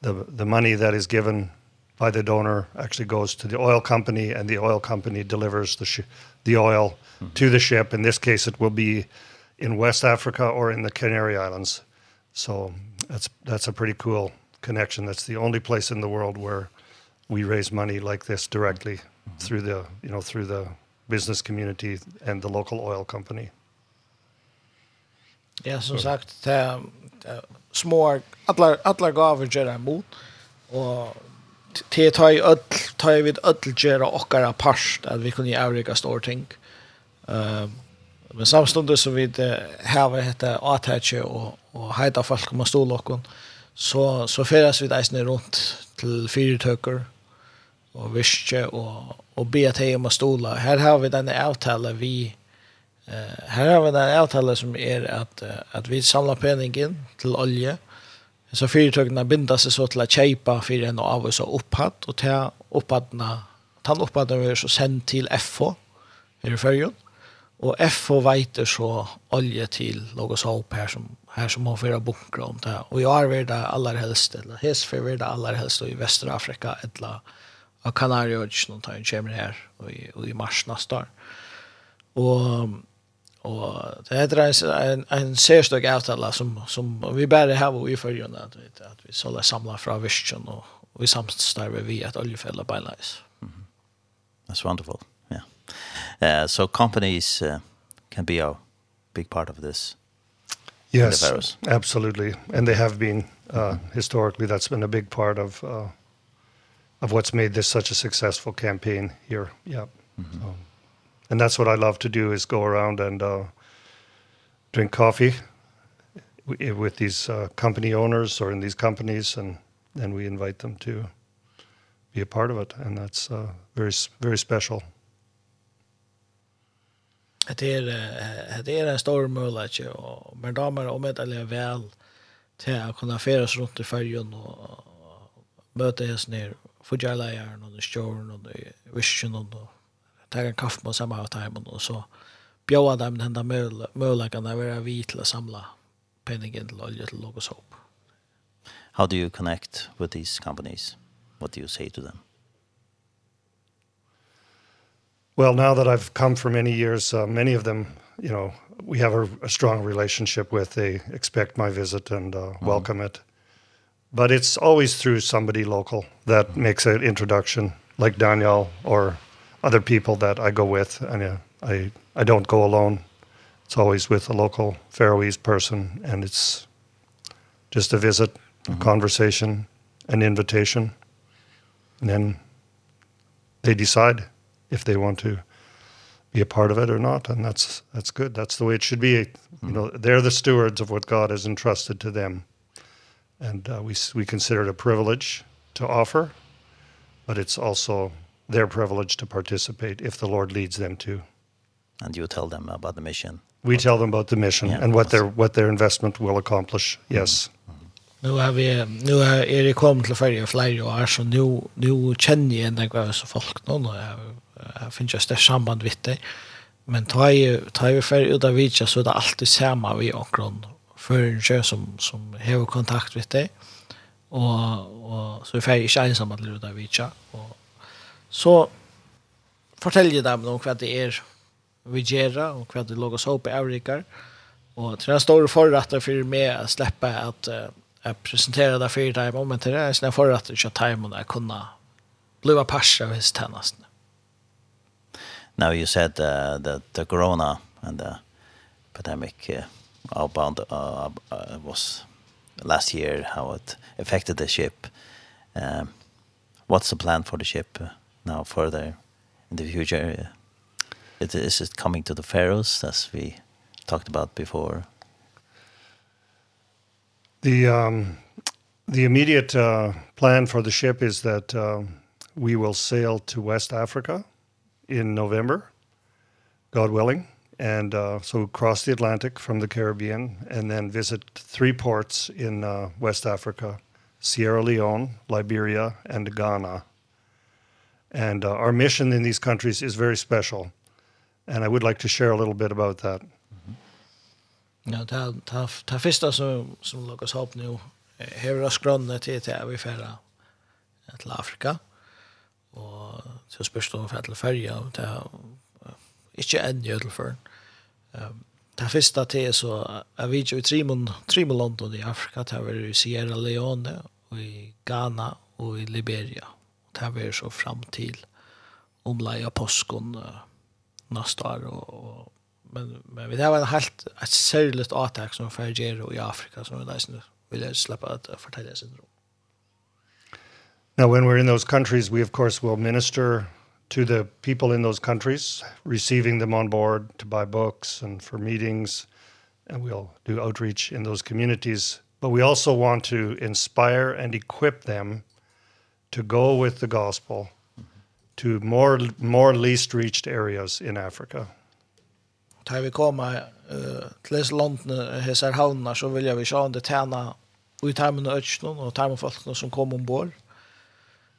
the 0.00 0.12
the 0.36 0.44
money 0.44 0.76
that 0.76 0.94
is 0.94 1.06
given 1.06 1.50
by 2.00 2.10
the 2.10 2.22
donor 2.22 2.66
actually 2.74 3.04
goes 3.04 3.34
to 3.34 3.48
the 3.48 3.58
oil 3.58 3.80
company 3.80 4.32
and 4.32 4.48
the 4.48 4.58
oil 4.58 4.80
company 4.80 5.22
delivers 5.22 5.76
the 5.76 5.84
the 6.44 6.56
oil 6.56 6.96
mm. 7.20 7.32
to 7.34 7.50
the 7.50 7.58
ship. 7.58 7.94
In 7.94 8.02
this 8.02 8.18
case, 8.18 8.46
it 8.46 8.60
will 8.60 8.70
be 8.70 9.06
in 9.58 9.76
West 9.76 10.04
Africa 10.04 10.46
or 10.46 10.72
in 10.72 10.82
the 10.82 10.90
Canary 10.90 11.36
Islands. 11.36 11.82
So 12.32 12.74
that's 13.08 13.28
that's 13.44 13.68
a 13.68 13.72
pretty 13.72 13.94
cool 13.94 14.32
connection. 14.60 15.06
That's 15.06 15.24
the 15.24 15.36
only 15.36 15.60
place 15.60 15.90
in 15.90 16.00
the 16.00 16.08
world 16.08 16.36
where 16.36 16.70
we 17.28 17.44
raise 17.44 17.72
money 17.72 18.00
like 18.00 18.24
this 18.26 18.48
directly 18.48 18.94
mm 18.94 19.00
-hmm. 19.00 19.46
through 19.46 19.62
the, 19.64 19.84
you 20.02 20.08
know, 20.08 20.22
through 20.22 20.46
the 20.46 20.68
business 21.08 21.42
community 21.42 21.98
and 22.26 22.42
the 22.42 22.48
local 22.48 22.78
oil 22.80 23.04
company. 23.04 23.50
Ja, 25.64 25.80
som 25.80 25.96
so. 25.96 26.02
sagt, 26.02 26.42
det 26.44 26.80
små 27.72 28.20
alla 28.46 28.76
alla 28.82 29.10
gåvor 29.10 29.56
gör 29.56 29.74
emot 29.74 30.04
och 30.70 31.16
te 31.88 32.10
ta 32.10 32.32
i 32.32 32.40
öll 32.40 32.58
tar 32.96 33.12
i 33.12 33.22
vid 33.22 33.38
öll 33.42 33.74
gera 33.76 34.06
och 34.06 34.34
era 34.34 34.54
att 35.04 35.20
vi 35.20 35.30
kunde 35.30 35.64
avrika 35.66 35.94
stor 35.94 36.20
ting. 36.20 36.46
Ehm 37.28 37.72
men 38.34 38.46
samstundes 38.46 39.06
vi 39.06 39.12
vid 39.12 39.38
här 39.78 40.20
hette 40.20 40.58
Atache 40.58 41.20
och 41.20 41.58
och 41.72 41.94
heita 41.94 42.22
folk 42.22 42.46
kommer 42.46 42.64
stå 42.64 42.84
lockon 42.84 43.26
så 43.74 44.28
så 44.28 44.44
färdas 44.44 44.82
vi 44.82 44.88
där 44.88 45.24
runt 45.24 45.76
till 45.96 46.28
fyrtöcker 46.28 47.04
och 47.92 48.16
viske 48.16 48.66
och 48.66 49.02
och 49.34 49.46
be 49.46 49.72
till 49.72 49.96
om 49.96 50.10
stola. 50.10 50.54
Här 50.54 50.76
har 50.76 50.98
vi 50.98 51.08
den 51.08 51.28
avtalen 51.28 51.98
vi 51.98 52.36
eh 53.06 53.44
här 53.46 53.74
har 53.74 53.84
vi 53.84 53.90
den 53.90 54.18
avtalen 54.20 54.56
som 54.56 54.76
är 54.76 55.04
att 55.04 55.42
att 55.70 55.88
vi 55.88 56.02
samlar 56.02 56.34
penningen 56.34 57.06
till 57.16 57.36
olje 57.36 57.76
Så 58.52 58.68
företagna 58.68 59.24
binder 59.24 59.56
sig 59.56 59.72
så 59.72 59.86
till 59.86 60.00
att 60.00 60.10
köpa 60.10 60.60
för 60.60 60.82
en 60.82 60.98
av 60.98 61.26
oss 61.26 61.40
upphatt 61.40 62.04
och 62.04 62.16
ta 62.16 62.52
upphattna 62.70 63.42
tan 63.82 64.00
upphattna 64.00 64.36
vi 64.36 64.56
så 64.56 64.68
sent 64.68 65.06
till 65.06 65.28
FH 65.38 65.62
i 66.42 66.56
förrjun 66.56 66.94
och 67.58 67.76
FH 67.90 68.10
veiter 68.12 68.64
så 68.64 69.08
olje 69.28 69.66
till 69.66 70.06
något 70.14 70.38
så 70.38 70.64
här 70.70 70.86
som 70.86 71.16
här 71.28 71.48
som 71.48 71.66
har 71.66 71.76
fyra 71.76 72.00
bunkrar 72.00 72.44
om 72.44 72.58
det 72.62 72.68
här. 72.68 72.84
Och 72.88 73.00
jag 73.00 73.36
är 73.36 73.44
det 73.44 73.66
allra 73.66 73.98
helst 73.98 74.34
eller 74.34 74.56
hes 74.56 74.84
för 74.84 75.16
det 75.16 75.26
allra 75.26 75.56
helst 75.56 75.82
i 75.82 75.94
västra 75.94 76.34
Afrika 76.34 76.78
eller 76.82 77.20
av 77.82 77.92
Kanarieöarna 77.92 78.80
tar 78.80 78.92
en 78.92 79.04
kemer 79.04 79.30
här 79.30 79.56
och 79.76 79.90
i, 79.90 80.10
och 80.14 80.28
i 80.28 80.34
mars 80.34 80.66
nästa 80.66 80.96
år. 80.96 81.10
Och 82.12 82.68
Og 83.42 83.94
det 84.08 84.18
heter 84.18 84.42
en 84.44 85.00
en, 85.00 85.04
en 85.20 85.36
særstøk 85.36 85.84
avtale 85.84 86.32
som 86.32 86.60
som 86.66 87.04
vi 87.14 87.26
bare 87.26 87.54
har 87.54 87.88
i 87.88 87.96
følgen, 87.96 88.36
at 88.36 88.56
vi 88.56 88.62
at 88.80 88.98
vi 89.06 89.12
sålla 89.12 89.42
samla 89.42 89.76
från 89.76 90.48
og, 90.48 90.64
og 90.94 91.00
vi 91.00 91.06
samstarver 91.06 91.82
vi 91.82 92.02
et 92.02 92.16
oljefälla 92.16 92.62
by 92.64 92.80
lies. 92.80 93.22
Mm 93.40 93.48
-hmm. 93.48 93.64
That's 94.48 94.64
wonderful. 94.64 95.00
Yeah. 95.32 96.42
Uh, 96.42 96.48
so 96.48 96.66
companies 96.66 97.42
uh, 97.42 97.58
can 98.10 98.24
be 98.24 98.44
a 98.44 98.54
big 99.14 99.30
part 99.30 99.50
of 99.50 99.56
this. 99.56 99.96
Yes, 100.92 101.56
absolutely. 101.68 102.34
And 102.54 102.66
they 102.66 102.76
have 102.76 102.98
been 102.98 103.24
uh, 103.50 103.76
historically 103.94 104.46
that's 104.46 104.68
been 104.68 104.82
a 104.82 104.88
big 104.88 105.10
part 105.10 105.38
of 105.38 105.62
uh, 105.62 105.88
of 107.00 107.12
what's 107.12 107.32
made 107.32 107.54
this 107.54 107.66
such 107.66 107.90
a 107.90 107.94
successful 107.94 108.52
campaign 108.52 109.12
here. 109.28 109.46
Yeah. 109.64 109.86
Mm 110.16 110.24
-hmm. 110.24 110.40
so 110.42 110.69
and 111.30 111.40
that's 111.40 111.58
what 111.58 111.68
I 111.68 111.76
love 111.76 111.98
to 112.00 112.08
do 112.08 112.32
is 112.32 112.44
go 112.44 112.62
around 112.62 113.00
and 113.00 113.22
uh 113.22 113.44
drink 114.72 114.92
coffee 114.92 115.34
with 116.46 116.96
these 116.96 117.28
uh, 117.28 117.48
company 117.56 117.94
owners 117.94 118.40
or 118.40 118.52
in 118.52 118.60
these 118.60 118.74
companies 118.74 119.36
and 119.36 119.58
then 119.94 120.14
we 120.14 120.26
invite 120.26 120.58
them 120.58 120.76
to 120.76 121.04
be 122.12 122.20
a 122.20 122.26
part 122.26 122.50
of 122.50 122.58
it 122.58 122.74
and 122.76 122.98
that's 122.98 123.30
uh, 123.30 123.48
very 123.74 123.92
very 124.20 124.38
special. 124.38 124.82
Det 127.48 127.74
er 127.74 128.62
det 128.62 128.80
er 128.80 128.92
en 128.92 128.98
stor 128.98 129.26
mulighet 129.26 129.88
og 129.88 130.36
men 130.42 130.54
damer 130.54 130.86
og 130.86 131.00
med 131.00 131.20
alla 131.20 131.44
väl 131.44 131.82
till 132.58 132.74
att 132.74 132.96
kunna 132.96 133.18
färdas 133.18 133.56
runt 133.56 133.80
i 133.80 133.84
fergen 133.84 134.34
och 134.34 134.84
møte 135.74 136.06
hästen 136.06 136.34
ner 136.34 136.54
för 136.84 136.98
jag 137.02 137.18
lägger 137.18 137.54
och 137.54 137.70
den 137.70 138.02
og 138.02 138.30
och 138.34 138.96
vision 138.96 139.56
ta 140.30 140.40
en 140.40 140.54
kaffe 140.54 140.80
med 140.84 140.94
samma 140.94 141.20
av 141.20 141.64
och 141.66 141.82
så 141.82 142.04
bjöd 142.66 142.98
dem 142.98 143.18
den 143.18 143.32
där 143.32 143.42
möjligheten 143.94 144.46
att 144.46 144.56
vara 144.56 144.80
vid 144.80 145.06
till 145.06 145.20
att 145.20 145.26
samla 145.26 145.64
penningen 146.24 146.68
till 146.68 146.80
olja 146.80 147.06
till 147.06 147.20
logos 147.20 147.44
såp. 147.44 147.74
How 148.92 149.06
do 149.06 149.16
you 149.16 149.30
connect 149.30 149.88
with 149.98 150.12
these 150.12 150.42
companies? 150.42 150.96
What 151.38 151.52
do 151.52 151.60
you 151.60 151.68
say 151.68 151.90
to 151.90 152.02
them? 152.02 152.18
Well, 155.36 155.54
now 155.54 155.74
that 155.74 155.86
I've 155.86 156.12
come 156.12 156.36
for 156.36 156.50
many 156.50 156.70
years, 156.70 157.14
uh, 157.14 157.26
many 157.26 157.56
of 157.56 157.64
them, 157.64 157.86
you 158.22 158.28
know, 158.28 158.52
we 158.84 158.98
have 158.98 159.14
a, 159.14 159.28
a 159.42 159.48
strong 159.48 159.86
relationship 159.86 160.52
with. 160.52 160.74
They 160.74 161.00
expect 161.12 161.56
my 161.56 161.70
visit 161.70 162.10
and 162.10 162.34
uh, 162.34 162.40
mm 162.40 162.52
-hmm. 162.52 162.66
welcome 162.66 163.06
it. 163.06 163.22
But 164.10 164.30
it's 164.30 164.58
always 164.58 164.98
through 164.98 165.20
somebody 165.20 165.64
local 165.64 166.04
that 166.26 166.48
mm 166.48 166.54
-hmm. 166.54 166.62
makes 166.62 166.86
an 166.86 167.02
introduction, 167.02 167.72
like 167.96 168.18
Daniel 168.18 168.66
or 168.84 169.16
other 169.62 169.80
people 169.80 170.16
that 170.16 170.38
I 170.38 170.50
go 170.50 170.64
with. 170.64 171.00
and 171.02 171.22
uh, 171.22 171.36
I 171.62 171.90
I 172.16 172.24
don't 172.24 172.46
go 172.46 172.64
alone. 172.64 173.04
It's 173.64 173.76
always 173.76 174.10
with 174.10 174.28
a 174.28 174.32
local 174.32 174.76
Faroese 174.88 175.36
person 175.36 176.00
and 176.04 176.24
it's 176.24 176.66
just 177.70 177.92
a 177.92 177.98
visit, 177.98 178.30
mm 178.34 178.40
-hmm. 178.64 178.74
a 178.74 178.84
conversation, 178.84 179.66
an 180.08 180.22
invitation. 180.22 180.92
And 182.00 182.10
then 182.10 182.36
they 183.62 183.74
decide 183.74 184.24
if 184.70 184.84
they 184.84 184.96
want 184.96 185.18
to 185.18 185.38
be 186.32 186.40
a 186.40 186.46
part 186.46 186.70
of 186.70 186.78
it 186.78 186.90
or 186.90 186.98
not 186.98 187.28
and 187.28 187.44
that's 187.44 187.82
that's 187.92 188.10
good 188.10 188.34
that's 188.34 188.56
the 188.56 188.64
way 188.64 188.74
it 188.74 188.82
should 188.82 189.00
be 189.00 189.26
you 189.62 189.72
know 189.72 189.90
they're 189.90 190.22
the 190.22 190.30
stewards 190.30 190.80
of 190.80 190.90
what 190.90 191.06
God 191.06 191.30
has 191.30 191.44
entrusted 191.46 191.98
to 192.00 192.10
them 192.10 192.44
and 193.40 193.68
uh, 193.68 193.82
we 193.82 193.94
we 194.14 194.24
consider 194.24 194.62
it 194.62 194.68
a 194.68 194.72
privilege 194.72 195.44
to 195.74 195.86
offer 195.88 196.30
but 197.26 197.36
it's 197.36 197.58
also 197.58 198.12
their 198.50 198.66
privilege 198.66 199.16
to 199.16 199.26
participate 199.26 200.00
if 200.00 200.18
the 200.18 200.26
Lord 200.26 200.52
leads 200.52 200.76
them 200.76 200.96
to. 200.96 201.22
And 202.02 202.16
you 202.16 202.26
tell 202.26 202.48
them 202.48 202.68
about 202.68 202.94
the 202.94 203.00
mission. 203.00 203.40
We 203.62 203.76
tell 203.76 203.98
them 203.98 204.08
about 204.08 204.28
the 204.28 204.36
mission 204.36 204.68
yeah, 204.68 204.82
and 204.82 204.94
what 204.94 205.10
their 205.10 205.26
what 205.26 205.52
their 205.52 205.68
investment 205.68 206.18
will 206.18 206.38
accomplish. 206.38 206.98
Yes. 207.08 207.50
Nu 208.20 208.30
har 208.30 208.52
vi 208.52 208.84
nu 208.84 209.14
har 209.14 209.44
er 209.44 209.62
det 209.62 209.74
kom 209.74 210.02
till 210.02 210.14
färja 210.14 210.46
flyg 210.46 210.84
och 210.84 211.00
är 211.00 211.06
så 211.06 211.24
nu 211.24 211.60
nu 211.74 212.14
känner 212.18 212.56
jag 212.56 212.66
ändå 212.66 212.88
vad 212.92 213.14
så 213.14 213.26
folk 213.26 213.66
nu 213.66 213.74
och 213.74 213.96
jag 214.80 214.94
finns 214.94 215.14
just 215.14 215.28
det 215.28 215.36
samband 215.36 215.82
vitt 215.82 216.02
det. 216.02 216.18
Men 216.84 217.06
ta 217.06 217.30
ju 217.30 217.60
ta 217.72 217.90
ju 217.90 218.02
för 218.02 218.20
ut 218.20 218.44
av 218.44 218.54
vilka 218.54 218.86
så 218.86 219.02
det 219.02 219.10
alltid 219.10 219.48
samma 219.48 219.96
vi 219.96 220.12
och 220.12 220.28
grund 220.32 220.66
för 220.96 221.22
en 221.22 221.40
sjö 221.40 221.62
som 221.62 221.98
som 221.98 222.36
har 222.44 222.66
kontakt 222.66 223.16
vitt 223.16 223.30
det. 223.30 223.48
Och 224.28 225.00
och 225.10 225.46
så 225.46 225.56
är 225.56 225.60
färja 225.60 225.82
inte 225.82 226.00
ensam 226.00 226.32
att 226.32 226.40
luta 226.40 226.72
vilka 226.72 227.10
och 227.30 227.59
så 228.30 228.54
forteller 229.82 230.20
jeg 230.20 230.26
dem 230.26 230.46
om 230.48 230.60
hva 230.62 230.74
det 230.78 230.90
er 230.94 231.20
vi 231.90 232.02
gjør, 232.04 232.38
og 232.60 232.72
hva 232.72 232.84
det 232.86 232.98
låg 232.98 233.16
oss 233.16 233.26
opp 233.30 233.48
i 233.48 233.54
avrikar. 233.56 234.04
Og 234.78 234.98
til 235.00 235.14
den 235.14 235.22
store 235.22 235.48
forretter 235.50 236.02
for 236.04 236.24
meg 236.28 236.52
å 236.54 236.68
slippe 236.70 237.10
at 237.10 237.50
uh, 237.50 237.68
jeg 238.04 238.16
presenterer 238.24 238.78
det 238.80 238.90
for 238.92 239.12
dem, 239.16 239.38
men 239.48 239.60
til 239.60 239.76
den 239.76 239.96
store 239.96 240.14
forretter 240.14 240.56
ikke 240.56 240.72
time 240.78 241.10
og 241.10 241.16
jeg 241.18 241.28
kunne 241.32 241.60
bli 242.40 242.56
av 242.56 242.68
parser 242.70 243.08
av 243.08 243.16
hans 243.16 243.32
tjenestene. 243.32 243.86
Now 245.58 245.72
you 245.72 245.84
said 245.84 246.18
uh, 246.20 246.56
that 246.58 246.82
the 246.94 247.04
corona 247.04 247.60
and 247.82 247.98
the 247.98 248.20
pandemic 248.94 249.50
uh, 249.50 249.64
outbound 250.16 250.60
uh, 250.70 251.10
uh, 251.30 251.58
was 251.62 252.04
last 252.64 252.94
year, 252.94 253.26
how 253.34 253.52
it 253.52 253.76
affected 253.98 254.38
the 254.38 254.48
ship. 254.48 254.86
Um, 255.54 255.92
what's 256.66 256.88
the 256.88 256.96
plan 256.96 257.22
for 257.24 257.36
the 257.36 257.44
ship? 257.44 257.78
Uh, 257.80 257.88
now 258.24 258.44
further 258.44 258.96
in 259.50 259.56
the 259.56 259.64
future. 259.64 260.30
It 261.20 261.34
is 261.34 261.60
it 261.60 261.76
coming 261.76 262.02
to 262.04 262.14
the 262.14 262.22
Pharaohs 262.22 262.84
as 262.84 263.10
we 263.12 263.36
talked 263.86 264.08
about 264.08 264.34
before. 264.34 264.84
The 267.42 267.66
um 267.66 268.18
the 268.88 269.04
immediate 269.04 269.54
uh 269.54 269.92
plan 270.16 270.46
for 270.46 270.62
the 270.62 270.70
ship 270.70 271.02
is 271.02 271.22
that 271.22 271.54
uh, 271.54 271.82
we 272.36 272.56
will 272.56 272.74
sail 272.74 273.18
to 273.18 273.40
West 273.40 273.72
Africa 273.72 274.24
in 274.88 275.14
November, 275.14 275.70
God 276.70 276.90
willing, 276.90 277.28
and 277.58 277.94
uh 277.94 278.20
so 278.20 278.46
cross 278.46 278.84
the 278.84 278.92
Atlantic 278.92 279.38
from 279.38 279.60
the 279.60 279.68
Caribbean 279.68 280.36
and 280.50 280.70
then 280.70 280.90
visit 280.90 281.24
three 281.34 281.72
ports 281.72 282.30
in 282.30 282.64
uh 282.64 282.90
West 282.98 283.26
Africa, 283.26 283.78
Sierra 284.20 284.62
Leone, 284.62 285.10
Liberia 285.28 285.96
and 286.06 286.34
Ghana 286.34 286.84
And 288.14 288.44
uh, 288.44 288.50
our 288.50 288.72
mission 288.72 289.12
in 289.12 289.22
these 289.22 289.38
countries 289.38 289.82
is 289.82 289.94
very 289.94 290.16
special. 290.16 290.72
And 291.46 291.64
I 291.64 291.68
would 291.68 291.82
like 291.82 291.98
to 291.98 292.08
share 292.08 292.30
a 292.30 292.36
little 292.36 292.54
bit 292.54 292.72
about 292.72 292.98
that. 292.98 293.22
Ja, 294.82 295.04
ta 295.04 295.34
ta 295.44 295.68
ta 295.84 295.98
första 295.98 296.32
som 296.32 296.76
som 296.80 297.10
Lucas 297.10 297.32
Hope 297.32 297.58
nu 297.58 297.78
här 298.18 298.62
har 298.62 298.70
skronnat 298.70 299.22
till 299.22 299.40
till 299.40 299.54
vi 299.66 299.78
färra 299.78 300.18
till 301.18 301.30
Afrika. 301.30 301.78
Och 302.70 303.22
så 303.48 303.64
spörst 303.64 303.94
om 303.94 304.08
för 304.08 304.22
till 304.22 304.34
färja 304.34 304.78
och 304.78 304.92
ta 304.92 305.30
inte 306.32 306.58
en 306.58 306.82
jödel 306.82 307.10
för. 307.10 307.36
Ehm 308.12 308.44
ta 308.80 308.88
första 308.88 309.24
till 309.24 309.52
så 309.54 310.02
är 310.16 310.26
vi 310.26 310.38
ju 310.38 310.58
i 310.58 310.62
Trimon 310.62 311.10
Trimon 311.26 311.94
i 311.94 312.02
Afrika, 312.02 312.44
ta 312.44 312.60
vi 312.60 312.88
i 312.88 312.94
Sierra 312.94 313.36
Leone 313.36 314.02
och 314.28 314.38
i 314.38 314.72
Ghana 314.84 315.36
och 315.56 315.78
i 315.78 315.86
Liberia. 315.86 316.44
Mm 316.44 316.59
Det 316.92 317.02
har 317.02 317.32
så 317.32 317.50
fram 317.50 317.82
til 317.92 318.16
omleia 319.04 319.48
påskon 319.50 320.14
uh, 320.16 320.42
neste 321.10 321.46
år. 321.46 321.66
Og, 321.66 321.94
og, 321.94 322.32
men, 322.72 323.02
men 323.04 323.30
det 323.30 323.44
har 323.44 323.56
en 323.56 323.66
helt 323.66 324.08
et 324.22 324.28
særlig 324.28 324.86
avtak 324.92 325.34
som 325.34 325.50
vi 325.58 325.72
gjør 325.72 326.12
i 326.12 326.16
Afrika, 326.16 326.64
som 326.64 326.78
vi 326.78 326.84
nesten 326.84 327.22
vil 327.50 327.60
jeg 327.60 327.76
slippe 327.76 328.06
at 328.06 328.28
fortelle 328.38 328.76
sin 328.76 328.94
rom. 328.98 329.06
Now, 330.96 331.08
when 331.08 331.24
we're 331.24 331.38
in 331.38 331.46
those 331.46 331.64
countries, 331.64 332.10
we 332.10 332.20
of 332.20 332.30
course 332.32 332.62
will 332.62 332.76
minister 332.76 333.46
to 333.90 334.04
the 334.04 334.24
people 334.42 334.72
in 334.72 334.82
those 334.82 334.98
countries, 334.98 335.64
receiving 335.84 336.38
them 336.38 336.54
on 336.54 336.68
board 336.68 337.08
to 337.18 337.26
buy 337.26 337.44
books 337.44 338.02
and 338.02 338.22
for 338.22 338.38
meetings, 338.38 339.06
and 339.66 339.82
we'll 339.82 340.10
do 340.24 340.40
outreach 340.40 340.92
in 340.92 341.02
those 341.02 341.22
communities. 341.22 342.00
But 342.20 342.30
we 342.30 342.42
also 342.42 342.74
want 342.74 343.04
to 343.04 343.36
inspire 343.40 344.12
and 344.12 344.34
equip 344.34 344.84
them 344.84 345.24
to 346.10 346.22
go 346.22 346.64
with 346.64 346.80
the 346.80 346.86
gospel 346.86 347.48
to 348.36 348.48
more 348.60 348.98
more 349.16 349.54
least 349.54 349.94
reached 349.94 350.26
areas 350.26 350.80
in 350.80 350.96
Africa. 350.96 351.46
Ta 352.64 352.80
vi 352.80 352.90
komma 352.90 353.36
eh 353.70 354.04
till 354.22 354.56
landene 354.56 355.20
hesar 355.20 355.52
havnar 355.52 355.94
så 355.94 356.08
vill 356.08 356.24
jag 356.24 356.36
vi 356.36 356.44
sjå 356.44 356.68
det 356.68 356.80
tärna 356.80 357.34
ut 357.82 357.98
här 357.98 358.12
med 358.12 358.26
öknen 358.26 358.78
och 358.78 358.94
tar 358.94 359.08
med 359.08 359.18
folken 359.18 359.54
som 359.54 359.70
kom 359.70 359.92
ombord. 359.92 360.30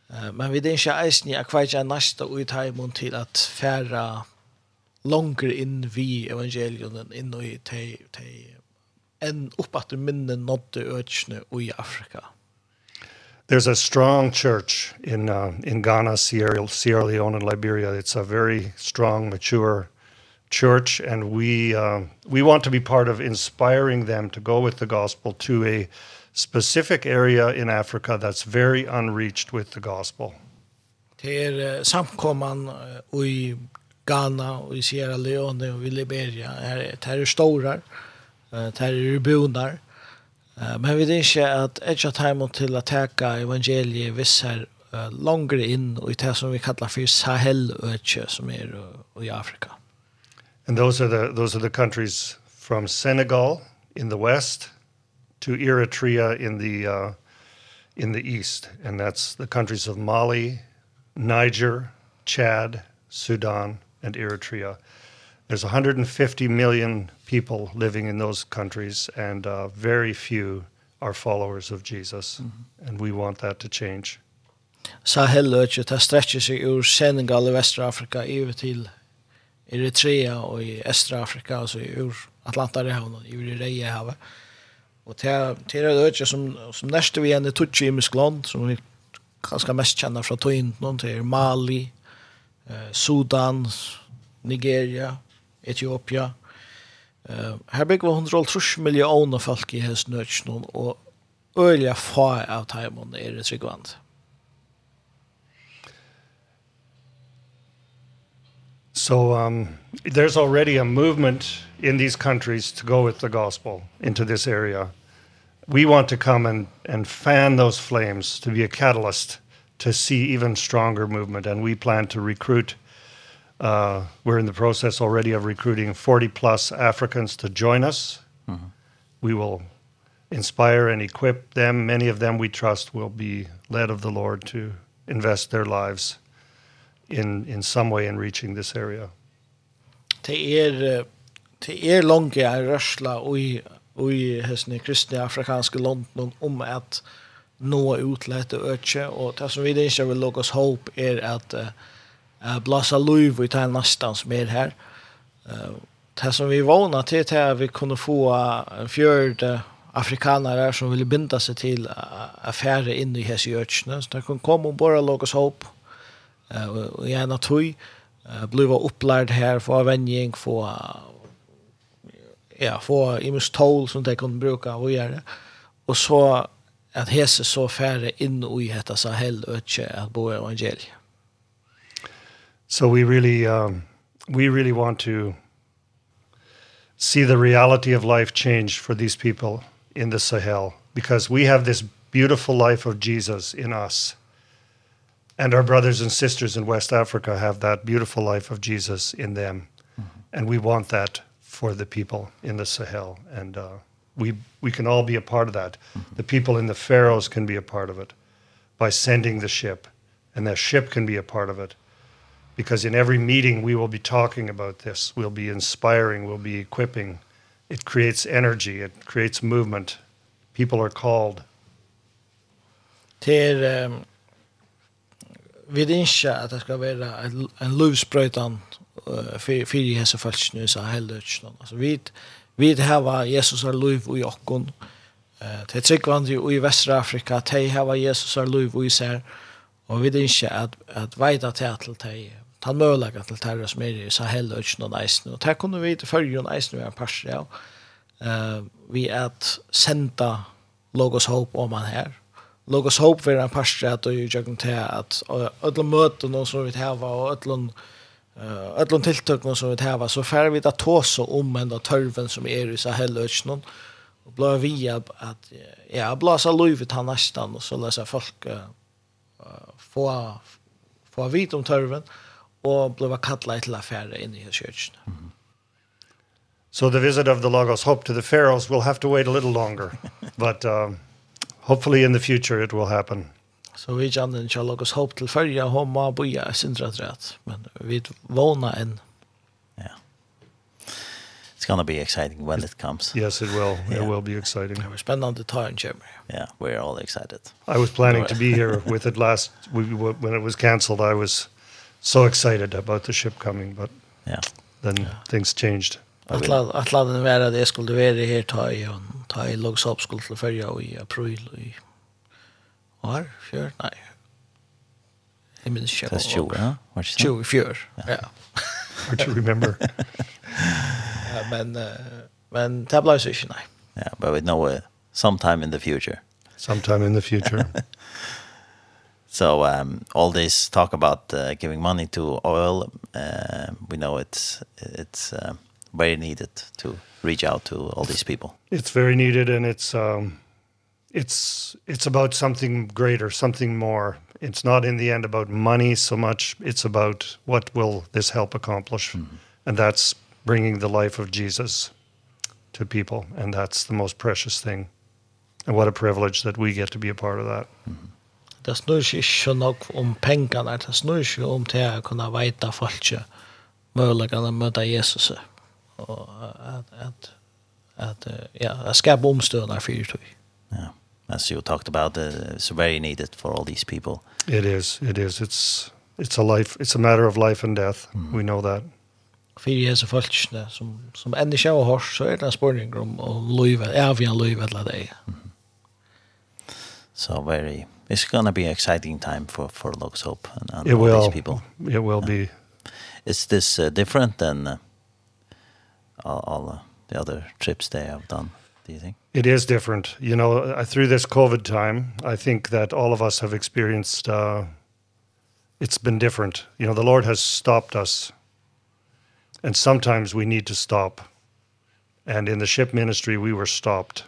Eh 0.10 0.31
men 0.31 0.52
vi 0.52 0.60
det 0.60 0.72
inte 0.72 0.89
är 0.91 1.26
ni 1.26 1.35
akvaja 1.35 1.84
nästa 1.84 2.26
ut 2.26 2.52
här 2.52 2.72
mot 2.72 2.95
till 2.95 3.15
att 3.15 3.38
färra 3.38 4.23
longer 5.03 5.52
in 5.52 5.89
vi 5.89 6.30
evangelion 6.30 7.14
in 7.14 7.34
i 7.34 7.57
te 7.57 7.98
te 8.11 8.56
en 9.19 9.52
uppåt 9.57 9.91
minnen 9.91 10.45
nådde 10.45 10.81
ökne 10.81 11.41
i 11.61 11.72
Afrika. 11.77 12.26
There's 13.52 13.68
a 13.68 13.76
strong 13.76 14.32
church 14.32 14.94
in 15.03 15.30
uh, 15.30 15.52
in 15.64 15.82
Ghana, 15.82 16.15
Sierra, 16.15 16.65
Sierra 16.69 17.03
Leone 17.03 17.36
and 17.36 17.44
Liberia. 17.44 17.91
It's 17.91 18.15
a 18.15 18.23
very 18.23 18.72
strong, 18.78 19.30
mature 19.30 19.90
church 20.49 21.02
and 21.02 21.32
we 21.32 21.76
uh, 21.76 22.03
we 22.30 22.41
want 22.41 22.64
to 22.64 22.69
be 22.69 22.80
part 22.80 23.10
of 23.10 23.19
inspiring 23.19 24.06
them 24.06 24.30
to 24.30 24.40
go 24.40 24.61
with 24.61 24.78
the 24.78 24.86
gospel 24.86 25.34
to 25.34 25.65
a 25.65 25.90
specific 26.32 27.06
area 27.06 27.49
in 27.49 27.69
Africa 27.69 28.18
that's 28.18 28.44
very 28.44 28.86
unreached 28.86 29.52
with 29.52 29.72
the 29.72 29.82
gospel. 29.82 30.34
Ter 31.18 31.84
samkomman 31.84 32.72
i 33.14 33.56
Ghana 34.06 34.60
och 34.60 34.78
i 34.78 34.82
Sierra 34.82 35.18
Leone 35.18 35.72
och 35.72 35.84
i 35.84 35.90
Liberia 35.90 36.52
är 36.52 36.78
det 36.78 37.06
här 37.06 37.18
är 37.18 37.26
stora, 37.26 37.82
det 38.49 38.80
här 38.80 38.94
är 38.94 39.19
bonar. 39.19 39.80
Men 40.56 40.98
vi 40.98 41.06
vet 41.06 41.23
ikke 41.23 41.45
at 41.48 41.80
Edja 41.88 42.11
Time 42.14 42.45
til 42.53 42.76
å 42.78 42.82
teka 42.86 43.38
evangeliet 43.41 44.14
visser 44.18 44.65
uh, 44.94 45.10
langere 45.10 45.65
inn 45.65 45.98
i 46.10 46.14
det 46.14 46.36
som 46.38 46.52
vi 46.52 46.60
kallar 46.60 46.91
for 46.91 47.07
Sahel-økje 47.07 48.28
som 48.30 48.49
er 48.49 48.73
uh, 48.76 49.23
i 49.23 49.30
Afrika. 49.30 49.78
And 50.68 50.78
those 50.78 51.02
are 51.02 51.07
the 51.07 51.34
those 51.34 51.56
are 51.56 51.61
the 51.61 51.69
countries 51.69 52.38
from 52.45 52.88
Senegal 52.88 53.61
in 53.95 54.10
the 54.10 54.18
west 54.18 54.69
to 55.41 55.57
Eritrea 55.57 56.40
in 56.40 56.60
the 56.60 56.88
uh, 56.88 57.14
in 57.95 58.11
the 58.11 58.22
east 58.22 58.69
and 58.84 58.99
that's 58.99 59.36
the 59.36 59.48
countries 59.48 59.88
of 59.88 59.98
Mali, 59.98 60.60
Niger, 61.15 61.91
Chad, 62.26 62.84
Sudan 63.10 63.80
and 64.03 64.15
Eritrea. 64.15 64.78
There's 65.52 65.65
150 65.65 66.48
million 66.48 67.11
people 67.26 67.72
living 67.76 68.07
in 68.07 68.18
those 68.19 68.45
countries 68.45 69.10
and 69.18 69.45
uh 69.45 69.68
very 69.68 70.14
few 70.14 70.64
are 71.02 71.14
followers 71.14 71.72
of 71.72 71.84
Jesus 71.84 72.40
mm 72.40 72.52
-hmm. 72.52 72.88
and 72.88 73.02
we 73.02 73.11
want 73.11 73.38
that 73.38 73.57
to 73.57 73.68
change. 73.68 74.19
Sahel 75.03 75.45
løtje 75.45 75.84
ta 75.84 75.98
stretcher 75.98 76.40
seg 76.40 76.64
ur 76.64 76.82
Senegal 76.84 77.48
i 77.48 77.52
Vestrafrika 77.52 78.19
över 78.23 78.53
til 78.53 78.90
Eritrea 79.68 80.36
og 80.36 80.64
i 80.64 80.82
Østrafrika 80.90 81.60
altså 81.60 81.80
ur 81.98 82.15
Atlantarhavn 82.45 83.15
i 83.26 83.36
Reihavet. 83.36 84.15
Og 85.06 85.18
til 85.18 85.30
er 85.30 85.53
det 85.72 86.07
økje 86.07 86.26
som 86.26 86.57
som 86.72 86.90
neste 86.90 87.22
vi 87.22 87.34
ender 87.34 87.52
touch 87.52 87.82
i 87.82 87.90
Muskland 87.90 88.44
som 88.45 88.68
vi 88.68 88.78
kanskje 89.44 89.73
mest 89.73 89.98
kjenner 89.98 90.22
fra 90.22 90.36
Tøyen 90.36 90.76
noen 90.80 90.98
til 90.98 91.23
Mali, 91.23 91.91
eh, 92.69 92.91
Sudan, 92.91 93.68
Nigeria, 94.44 95.15
Etiopia. 95.63 96.33
Uh, 97.29 97.57
her 97.69 97.85
bygger 97.85 98.07
vi 98.07 98.13
130 98.13 98.81
millioner 98.81 99.38
folk 99.38 99.73
i 99.73 99.79
hans 99.79 100.07
nødgjøn, 100.07 100.65
og 100.73 100.97
øyelig 101.57 101.95
få 101.97 102.29
av 102.47 102.65
teimen 102.65 103.15
er 103.15 103.31
det 103.31 103.45
tryggvand. 103.45 103.95
So 108.93 109.33
um, 109.33 109.67
there's 110.03 110.38
already 110.38 110.77
a 110.77 110.83
movement 110.83 111.63
in 111.81 111.97
these 111.97 112.15
countries 112.15 112.71
to 112.71 112.85
go 112.85 113.05
with 113.05 113.19
the 113.19 113.29
gospel 113.29 113.81
into 113.99 114.25
this 114.25 114.47
area. 114.47 114.89
We 115.67 115.85
want 115.85 116.09
to 116.09 116.17
come 116.17 116.45
and, 116.45 116.67
and 116.85 117.07
fan 117.07 117.55
those 117.55 117.79
flames 117.79 118.39
to 118.41 118.51
be 118.51 118.63
a 118.63 118.67
catalyst 118.67 119.39
to 119.79 119.93
see 119.93 120.25
even 120.33 120.55
stronger 120.55 121.07
movement, 121.07 121.47
and 121.47 121.63
we 121.63 121.75
plan 121.75 122.07
to 122.07 122.21
recruit 122.21 122.75
Uh, 123.61 124.07
we're 124.23 124.39
in 124.39 124.47
the 124.47 124.53
process 124.53 124.99
already 125.01 125.33
of 125.33 125.45
recruiting 125.45 125.93
40 125.93 126.27
plus 126.29 126.71
Africans 126.71 127.38
to 127.38 127.47
join 127.47 127.83
us. 127.83 128.19
Mm 128.47 128.55
-hmm. 128.55 128.71
We 129.19 129.33
will 129.33 129.61
inspire 130.31 130.93
and 130.93 131.01
equip 131.01 131.53
them. 131.53 131.85
Many 131.85 132.11
of 132.11 132.19
them 132.19 132.39
we 132.39 132.49
trust 132.49 132.93
will 132.93 133.09
be 133.09 133.49
led 133.69 133.89
of 133.89 134.01
the 134.01 134.09
Lord 134.09 134.45
to 134.47 134.57
invest 135.07 135.49
their 135.49 135.65
lives 135.65 136.19
in 137.07 137.47
in 137.47 137.63
some 137.63 137.89
way 137.91 138.07
in 138.07 138.19
reaching 138.19 138.55
this 138.55 138.75
area. 138.75 139.09
Det 140.27 140.59
er 140.59 141.03
det 141.67 141.91
er 141.91 142.01
långt 142.01 142.35
jag 142.35 142.67
rörsla 142.67 143.19
och 143.19 143.39
i 143.39 143.61
och 143.93 144.13
i 144.13 144.41
hästne 144.41 144.79
kristna 144.79 145.23
afrikanska 145.23 145.79
land 145.79 146.05
om 146.39 146.61
att 146.61 147.03
nå 147.57 147.97
ut 147.97 148.27
lätt 148.27 148.53
öke 148.53 149.07
och 149.07 149.35
det 149.39 149.49
som 149.49 149.63
vi 149.63 149.85
inte 149.85 150.05
vill 150.05 150.19
locka 150.19 150.39
oss 150.39 150.53
är 150.95 151.21
att 151.21 151.53
uh, 151.53 151.67
uh, 152.45 152.59
blåsa 152.59 152.97
liv 152.97 153.43
i 153.43 153.47
tar 153.47 153.68
nästan 153.68 154.15
som 154.15 154.31
är 154.31 154.45
här. 154.45 154.76
Uh, 155.49 155.72
det 156.13 156.31
som 156.31 156.49
vi 156.49 156.61
vana 156.61 157.03
till 157.03 157.34
är 157.34 157.51
att 157.51 157.57
vi 157.57 157.68
kunde 157.68 157.97
få 157.97 158.34
en 158.80 158.89
fjörde 158.89 159.61
afrikanare 159.91 160.73
som 160.73 160.91
ville 160.91 161.05
binda 161.05 161.39
sig 161.39 161.55
till 161.55 161.89
affärer 162.41 162.93
in 162.93 163.15
i 163.15 163.22
hese 163.22 163.49
jörtsna 163.49 164.01
Så 164.01 164.09
det 164.11 164.22
kunde 164.22 164.41
komma 164.41 164.68
och 164.68 164.73
bara 164.73 165.01
låg 165.01 165.23
oss 165.23 165.34
hopp 165.34 165.63
uh, 166.55 166.68
och 166.68 167.09
gärna 167.09 167.38
tog. 167.38 167.73
Uh, 168.26 168.45
bliva 168.45 168.76
upplärd 168.76 169.31
här, 169.31 169.59
få 169.59 169.73
avvänjning, 169.73 170.34
få 170.34 170.69
ja, 172.57 172.80
få 172.80 173.19
imus 173.19 173.49
tål 173.49 173.89
som 173.89 174.03
de 174.03 174.15
kunde 174.15 174.38
bruka 174.38 174.76
och 174.76 174.91
göra. 174.91 175.22
Och 175.85 175.97
så 175.97 176.47
att 176.93 177.09
hese 177.09 177.43
så 177.43 177.68
färre 177.68 178.11
in 178.18 178.43
i 178.43 178.68
detta 178.68 178.95
Sahel 178.95 179.43
och 179.43 179.55
att 179.95 180.09
bo 180.09 180.30
evangeliet. 180.30 180.88
So 182.72 182.88
we 182.88 183.03
really 183.03 183.45
um, 183.45 183.84
we 184.30 184.48
really 184.48 184.72
want 184.72 184.98
to 184.99 185.35
see 186.95 187.26
the 187.26 187.38
reality 187.38 187.91
of 187.91 188.06
life 188.06 188.34
change 188.34 188.80
for 188.80 188.95
these 188.95 189.18
people 189.18 189.65
in 189.93 190.10
the 190.10 190.19
Sahel 190.19 190.76
because 190.93 191.30
we 191.30 191.43
have 191.43 191.65
this 191.65 191.81
beautiful 192.11 192.56
life 192.56 192.85
of 192.85 192.98
Jesus 193.02 193.53
in 193.53 193.73
us. 193.73 194.15
And 195.38 195.53
our 195.53 195.64
brothers 195.64 195.99
and 195.99 196.10
sisters 196.10 196.56
in 196.56 196.65
West 196.65 196.93
Africa 196.93 197.38
have 197.38 197.60
that 197.60 197.84
beautiful 197.84 198.23
life 198.23 198.49
of 198.49 198.61
Jesus 198.61 199.14
in 199.14 199.34
them. 199.34 199.56
Mm 199.56 200.03
-hmm. 200.03 200.38
And 200.38 200.49
we 200.49 200.57
want 200.57 200.88
that 200.88 201.22
for 201.41 201.76
the 201.76 201.85
people 201.85 202.31
in 202.41 202.57
the 202.57 202.65
Sahel 202.65 203.18
and 203.35 203.57
uh 203.57 203.69
we 204.15 204.34
we 204.61 204.72
can 204.72 204.88
all 204.88 205.03
be 205.03 205.18
a 205.18 205.30
part 205.31 205.48
of 205.48 205.53
that. 205.53 205.77
Mm 205.77 206.02
-hmm. 206.02 206.15
The 206.15 206.39
people 206.39 206.60
in 206.60 206.68
the 206.68 206.81
Faroes 206.88 207.27
can 207.27 207.45
be 207.45 207.57
a 207.57 207.72
part 207.72 207.89
of 207.89 207.98
it 207.98 208.14
by 208.80 208.91
sending 208.91 209.41
the 209.41 209.49
ship 209.49 209.88
and 210.35 210.45
their 210.45 210.57
ship 210.57 210.89
can 210.89 211.06
be 211.06 211.18
a 211.18 211.23
part 211.23 211.49
of 211.49 211.57
it 211.60 211.76
because 212.56 212.86
in 212.86 212.95
every 212.95 213.18
meeting 213.18 213.61
we 213.61 213.76
will 213.76 213.88
be 213.88 213.99
talking 213.99 214.49
about 214.49 214.80
this 214.80 215.14
we'll 215.15 215.30
be 215.30 215.49
inspiring 215.49 216.26
we'll 216.26 216.38
be 216.38 216.60
equipping. 216.60 217.19
It 217.69 217.86
creates 217.86 218.26
energy 218.26 218.82
it 218.82 219.06
creates 219.06 219.41
movement. 219.44 219.98
People 220.53 220.80
are 220.82 220.90
called. 220.90 221.44
Ter 223.19 223.86
um, 223.86 224.06
vid 225.68 225.90
incha 225.90 226.34
att 226.34 226.49
det 226.49 226.60
ska 226.60 226.78
vara 226.78 227.18
en 227.57 227.78
lovsprötan 227.78 228.60
uh, 229.07 229.38
för 229.38 229.65
för 229.65 229.78
Jesu 229.78 230.18
falsk 230.18 230.53
nu 230.53 230.68
så 230.68 230.82
helligt 230.82 231.44
alltså 231.60 231.76
vi 231.76 231.99
vi 232.56 232.82
har 232.82 233.26
Jesus 233.26 233.64
är 233.64 233.73
lov 233.73 234.02
och 234.07 234.19
jockon 234.19 234.72
eh 235.40 235.48
uh, 235.48 235.65
till 235.65 235.82
tryckvandring 235.82 236.52
i 236.52 236.60
västra 236.60 236.99
Afrika 236.99 237.41
till 237.41 237.69
här 237.69 237.95
Jesus 237.95 238.38
är 238.38 238.45
lov 238.45 238.76
och 238.76 238.86
i 238.86 238.90
ser 238.90 239.22
Og 239.91 240.05
vi 240.05 240.11
ikke 240.23 240.49
at, 240.55 240.77
at 240.88 241.18
veida 241.19 241.51
til 241.51 241.76
til 241.84 241.97
deg, 241.99 242.31
ta 242.63 242.72
mølaga 242.72 243.26
til 243.27 243.39
deg 243.43 243.65
som 243.68 243.84
er 243.84 244.05
i 244.05 244.09
Sahel 244.13 244.53
og 244.53 244.63
ikke 244.63 244.84
noen 244.84 244.95
eisen. 245.01 245.34
Og 245.34 245.41
det 245.43 245.57
kunne 245.59 245.81
vi 245.84 245.95
til 245.95 246.07
følge 246.07 246.39
noen 246.39 246.53
eisen 246.55 246.80
vi 246.80 246.85
er 246.85 246.95
parser, 246.95 247.30
ja. 247.35 247.43
Uh, 248.22 248.68
vi 248.93 249.07
at 249.09 249.57
senda 249.73 250.45
Logos 250.93 251.26
Hope 251.26 251.57
om 251.57 251.73
han 251.73 251.89
her. 251.89 252.11
Logos 252.68 252.97
Hope 253.01 253.26
vil 253.26 253.41
en 253.41 253.49
parser 253.49 253.95
at 253.95 254.03
du 254.05 254.11
gjør 254.13 254.45
til 254.61 254.77
at 254.77 255.23
ødlom 255.65 255.89
møte 255.89 256.30
noen 256.30 256.45
som 256.45 256.65
vi 256.65 256.76
teva 256.76 257.15
og 257.18 257.31
ødlom 257.34 257.72
Uh, 258.31 258.72
öllum 258.80 259.03
tiltøknum 259.03 259.55
som 259.59 259.73
vi 259.73 259.76
teva, 259.76 260.07
så 260.07 260.23
fær 260.23 260.47
vi 260.53 260.61
da 260.63 260.72
tåsa 260.72 261.26
om 261.27 261.49
enda 261.59 261.81
tørven 261.84 262.30
som 262.31 262.45
er 262.47 262.69
i 262.72 262.77
Sahel 262.80 263.18
og 263.19 263.27
Øtsnån, 263.27 263.63
og 264.26 264.35
blå 264.38 264.53
vi 264.63 264.72
at, 264.88 265.11
ja, 265.91 266.07
blåsa 266.15 266.53
loivet 266.55 266.95
han 266.95 267.09
nestan, 267.11 267.57
og 267.59 267.61
så 267.65 267.76
lesa 267.77 268.05
folk 268.07 268.47
uh, 268.47 268.63
få 269.77 270.34
få 271.09 271.27
vit 271.27 271.53
om 271.53 271.63
törven 271.63 272.03
och 272.61 272.91
blev 272.91 273.18
kallad 273.18 273.61
till 273.61 273.76
affärer 273.76 274.18
inne 274.18 274.38
i 274.38 274.51
kyrkan. 274.51 274.95
Mm 275.05 275.18
-hmm. 275.18 275.31
So 276.72 276.89
the 276.91 276.99
visit 276.99 277.27
of 277.27 277.41
the 277.41 277.49
Logos 277.49 277.84
Hope 277.84 278.05
to 278.05 278.13
the 278.13 278.22
Pharaohs 278.22 278.69
will 278.69 278.81
have 278.81 278.99
to 278.99 279.09
wait 279.09 279.27
a 279.27 279.31
little 279.31 279.51
longer. 279.51 279.91
but 280.35 280.65
um, 280.65 280.99
hopefully 281.59 282.03
in 282.03 282.13
the 282.13 282.19
future 282.19 282.63
it 282.63 282.73
will 282.73 282.85
happen. 282.85 283.30
So 283.76 283.93
vi 283.93 284.09
kjenner 284.11 284.43
ikke 284.43 284.63
Logos 284.63 284.91
Hope 284.91 285.15
til 285.15 285.27
fyrja, 285.27 285.63
homa, 285.63 286.11
boja, 286.11 286.53
sindra, 286.53 286.91
men 287.45 287.68
vi 287.80 288.01
våna 288.22 288.73
en 288.73 288.99
it's 291.61 291.67
going 291.67 291.77
to 291.77 291.83
be 291.83 291.99
exciting 291.99 292.43
when 292.43 292.63
it 292.63 292.75
comes. 292.79 293.11
Yes, 293.13 293.39
it 293.39 293.49
will. 293.49 293.77
Yeah. 293.88 293.97
It 293.97 294.07
will 294.07 294.23
be 294.23 294.35
exciting. 294.35 294.77
We're 294.89 294.97
spending 294.97 295.35
the 295.35 295.43
time, 295.43 295.75
Jimmy. 295.75 295.99
Yeah, 296.27 296.47
we're 296.57 296.79
all 296.79 296.97
excited. 296.97 297.39
I 297.67 297.77
was 297.77 297.91
planning 297.91 298.25
to 298.25 298.35
be 298.35 298.51
here 298.59 298.81
with 298.88 299.05
it 299.05 299.15
last 299.15 299.51
we, 299.71 299.83
when 299.83 300.33
it 300.33 300.41
was 300.41 300.55
canceled. 300.55 301.01
I 301.01 301.13
was 301.13 301.49
so 301.99 302.25
excited 302.25 302.73
about 302.73 303.03
the 303.03 303.13
ship 303.13 303.38
coming, 303.38 303.75
but 303.75 303.91
yeah. 304.25 304.39
then 304.81 304.97
yeah. 304.97 305.23
things 305.29 305.53
changed. 305.53 305.99
Att 306.27 306.47
ladda 306.91 307.13
den 307.13 307.23
värre 307.23 307.49
det 307.49 307.65
skulle 307.65 307.93
vara 307.93 308.25
här 308.25 308.41
ta 308.41 308.71
i 308.71 308.89
ta 309.27 309.47
i 309.47 309.55
logsopp 309.55 310.01
skulle 310.01 310.21
till 310.21 310.35
förra 310.35 310.81
i 310.81 310.97
april 310.97 311.49
i 311.57 311.75
var 313.01 313.31
fjör 313.51 313.71
nej. 313.83 314.03
Jag 315.63 315.73
minns 315.73 316.03
inte. 316.03 316.15
Det 316.15 316.21
är 316.21 316.29
20, 316.29 316.75
ja? 316.95 317.03
24, 317.03 317.75
ja. 317.95 318.17
Hard 319.07 319.19
to 319.19 319.33
remember. 319.33 319.75
men 321.49 321.77
men 322.51 322.85
det 322.85 323.01
blir 323.03 323.27
ikke 323.27 323.47
nei. 323.47 323.63
Ja, 323.95 324.01
yeah, 324.01 324.13
but 324.19 324.31
we 324.31 324.41
know 324.41 324.65
it 324.65 324.83
sometime 325.11 325.63
in 325.63 325.71
the 325.71 325.79
future. 325.79 326.21
Sometime 326.57 327.05
in 327.05 327.13
the 327.13 327.21
future. 327.21 327.65
so 329.27 329.63
um 329.63 330.01
all 330.13 330.31
this 330.31 330.69
talk 330.69 330.93
about 330.93 331.33
uh, 331.33 331.53
giving 331.55 331.81
money 331.81 332.07
to 332.07 332.39
oil 332.45 332.91
uh, 333.13 333.67
we 333.89 333.97
know 333.97 334.17
it's 334.17 334.63
it's 334.77 335.33
uh, 335.33 335.53
very 335.93 336.15
needed 336.15 336.49
to 336.77 336.97
reach 337.23 337.43
out 337.43 337.65
to 337.65 337.75
all 337.75 338.05
these 338.05 338.23
people. 338.23 338.55
It's 338.69 338.91
very 338.91 339.15
needed 339.15 339.49
and 339.49 339.65
it's 339.65 339.93
um 339.93 340.39
it's 341.13 341.75
it's 341.87 342.07
about 342.07 342.33
something 342.33 342.87
greater, 342.87 343.29
something 343.29 343.77
more. 343.77 344.17
It's 344.39 344.63
not 344.63 344.85
in 344.85 344.97
the 344.97 345.11
end 345.11 345.25
about 345.25 345.49
money 345.49 345.95
so 345.95 346.17
much, 346.17 346.55
it's 346.59 346.85
about 346.85 347.37
what 347.45 347.69
will 347.75 348.05
this 348.11 348.31
help 348.31 348.55
accomplish. 348.55 349.13
Mm 349.15 349.21
-hmm. 349.21 349.37
And 349.65 349.77
that's 349.77 350.15
bringing 350.45 350.80
the 350.80 350.89
life 350.89 351.19
of 351.19 351.31
Jesus 351.31 351.91
to 352.73 352.85
people. 352.85 353.26
And 353.38 353.53
that's 353.53 353.84
the 353.84 353.93
most 353.93 354.18
precious 354.18 354.61
thing. 354.61 354.89
And 355.68 355.76
what 355.76 355.88
a 355.88 355.91
privilege 355.91 356.41
that 356.43 356.57
we 356.57 356.73
get 356.73 356.91
to 356.91 356.99
be 356.99 357.09
a 357.09 357.15
part 357.15 357.39
of 357.39 357.45
that. 357.45 357.68
Mm 357.85 357.93
-hmm. 357.93 358.09
Det 358.65 358.77
snur 358.77 359.01
seg 359.01 359.18
ikke 359.18 359.53
nok 359.53 359.85
om 359.93 360.15
pengene, 360.22 360.77
det 360.77 360.95
snur 360.95 361.23
seg 361.23 361.45
om 361.45 361.65
til 361.65 361.97
å 361.97 362.01
kunne 362.01 362.31
veite 362.31 362.72
folk 362.72 363.13
mulighetene 363.93 364.47
å 364.47 364.51
møte 364.51 364.81
Jesus. 364.81 365.31
Og 365.97 366.30
at, 366.77 366.85
at, 367.07 367.34
at 367.97 368.27
ja, 368.61 368.76
jeg 368.85 368.95
skaper 368.95 369.30
omstøvende 369.30 369.81
for 369.81 369.91
det. 369.91 370.19
Ja, 370.72 370.88
as 371.30 371.49
you 371.51 371.61
talked 371.61 371.88
about, 371.88 372.18
uh, 372.18 372.55
it's 372.55 372.69
very 372.76 372.99
needed 372.99 373.35
for 373.35 373.51
all 373.51 373.65
these 373.65 373.85
people. 373.85 374.22
It 374.47 374.65
is, 374.65 374.99
it 375.01 375.18
is. 375.18 375.41
It's, 375.41 375.91
it's, 376.18 376.38
a, 376.38 376.43
life, 376.43 376.77
it's 376.80 376.95
a 376.95 376.99
matter 376.99 377.26
of 377.26 377.38
life 377.38 377.68
and 377.68 377.76
death. 377.76 378.07
Mm. 378.13 378.31
We 378.31 378.43
know 378.43 378.61
that. 378.61 378.81
Mm 378.81 379.01
för 379.61 379.71
hese 379.71 380.07
folkene 380.07 380.65
som 380.69 381.11
som 381.13 381.33
ända 381.33 381.57
sjå 381.57 381.77
och 381.79 381.85
hörs 381.85 382.17
så 382.17 382.23
är 382.23 382.38
det 382.38 382.45
en 382.45 382.51
spårning 382.51 382.95
om 382.95 383.19
och 383.19 383.65
liv 383.65 383.81
är 383.81 384.13
vi 384.13 384.25
en 384.25 384.38
liv 384.38 384.61
alla 384.61 384.83
det. 384.83 385.09
So 387.13 387.41
very 387.41 387.85
it's 388.09 388.31
going 388.31 388.45
to 388.45 388.51
be 388.51 388.65
an 388.65 388.71
exciting 388.71 389.19
time 389.19 389.45
for 389.47 389.67
for 389.67 389.93
Lux 389.93 390.21
Hope 390.21 390.49
and, 390.53 390.71
and 390.73 390.88
it 390.88 390.93
all 390.93 390.99
will, 390.99 391.21
these 391.21 391.41
people. 391.41 391.61
It 391.79 392.01
will 392.01 392.21
yeah. 392.21 392.45
be. 392.45 392.49
Is 393.25 393.47
this 393.47 393.79
uh, 393.79 393.89
different 393.89 394.38
than 394.38 394.67
uh, 394.67 394.77
all, 396.23 396.39
all 396.39 396.69
uh, 396.69 396.79
the 397.07 397.19
other 397.19 397.43
trips 397.59 397.89
they 397.89 398.05
have 398.05 398.27
done? 398.27 398.49
Do 398.88 398.93
you 398.93 398.99
think? 398.99 399.15
It 399.33 399.45
is 399.45 399.65
different. 399.65 400.15
You 400.19 400.35
know, 400.35 400.57
uh, 400.57 400.85
through 400.85 401.07
this 401.07 401.25
COVID 401.27 401.63
time, 401.63 402.13
I 402.33 402.35
think 402.35 402.69
that 402.69 402.93
all 402.93 403.13
of 403.13 403.21
us 403.21 403.41
have 403.41 403.55
experienced 403.55 404.29
uh 404.29 404.63
it's 405.79 405.97
been 405.97 406.19
different. 406.19 406.67
You 406.77 406.88
know, 406.88 406.93
the 406.93 407.03
Lord 407.03 407.25
has 407.25 407.39
stopped 407.39 407.95
us 407.95 408.31
And 409.63 409.75
sometimes 409.75 410.33
we 410.33 410.45
need 410.45 410.65
to 410.67 410.75
stop. 410.75 411.21
And 412.25 412.49
in 412.49 412.59
the 412.59 412.65
ship 412.65 412.93
ministry, 412.93 413.38
we 413.38 413.53
were 413.53 413.65
stopped. 413.65 414.23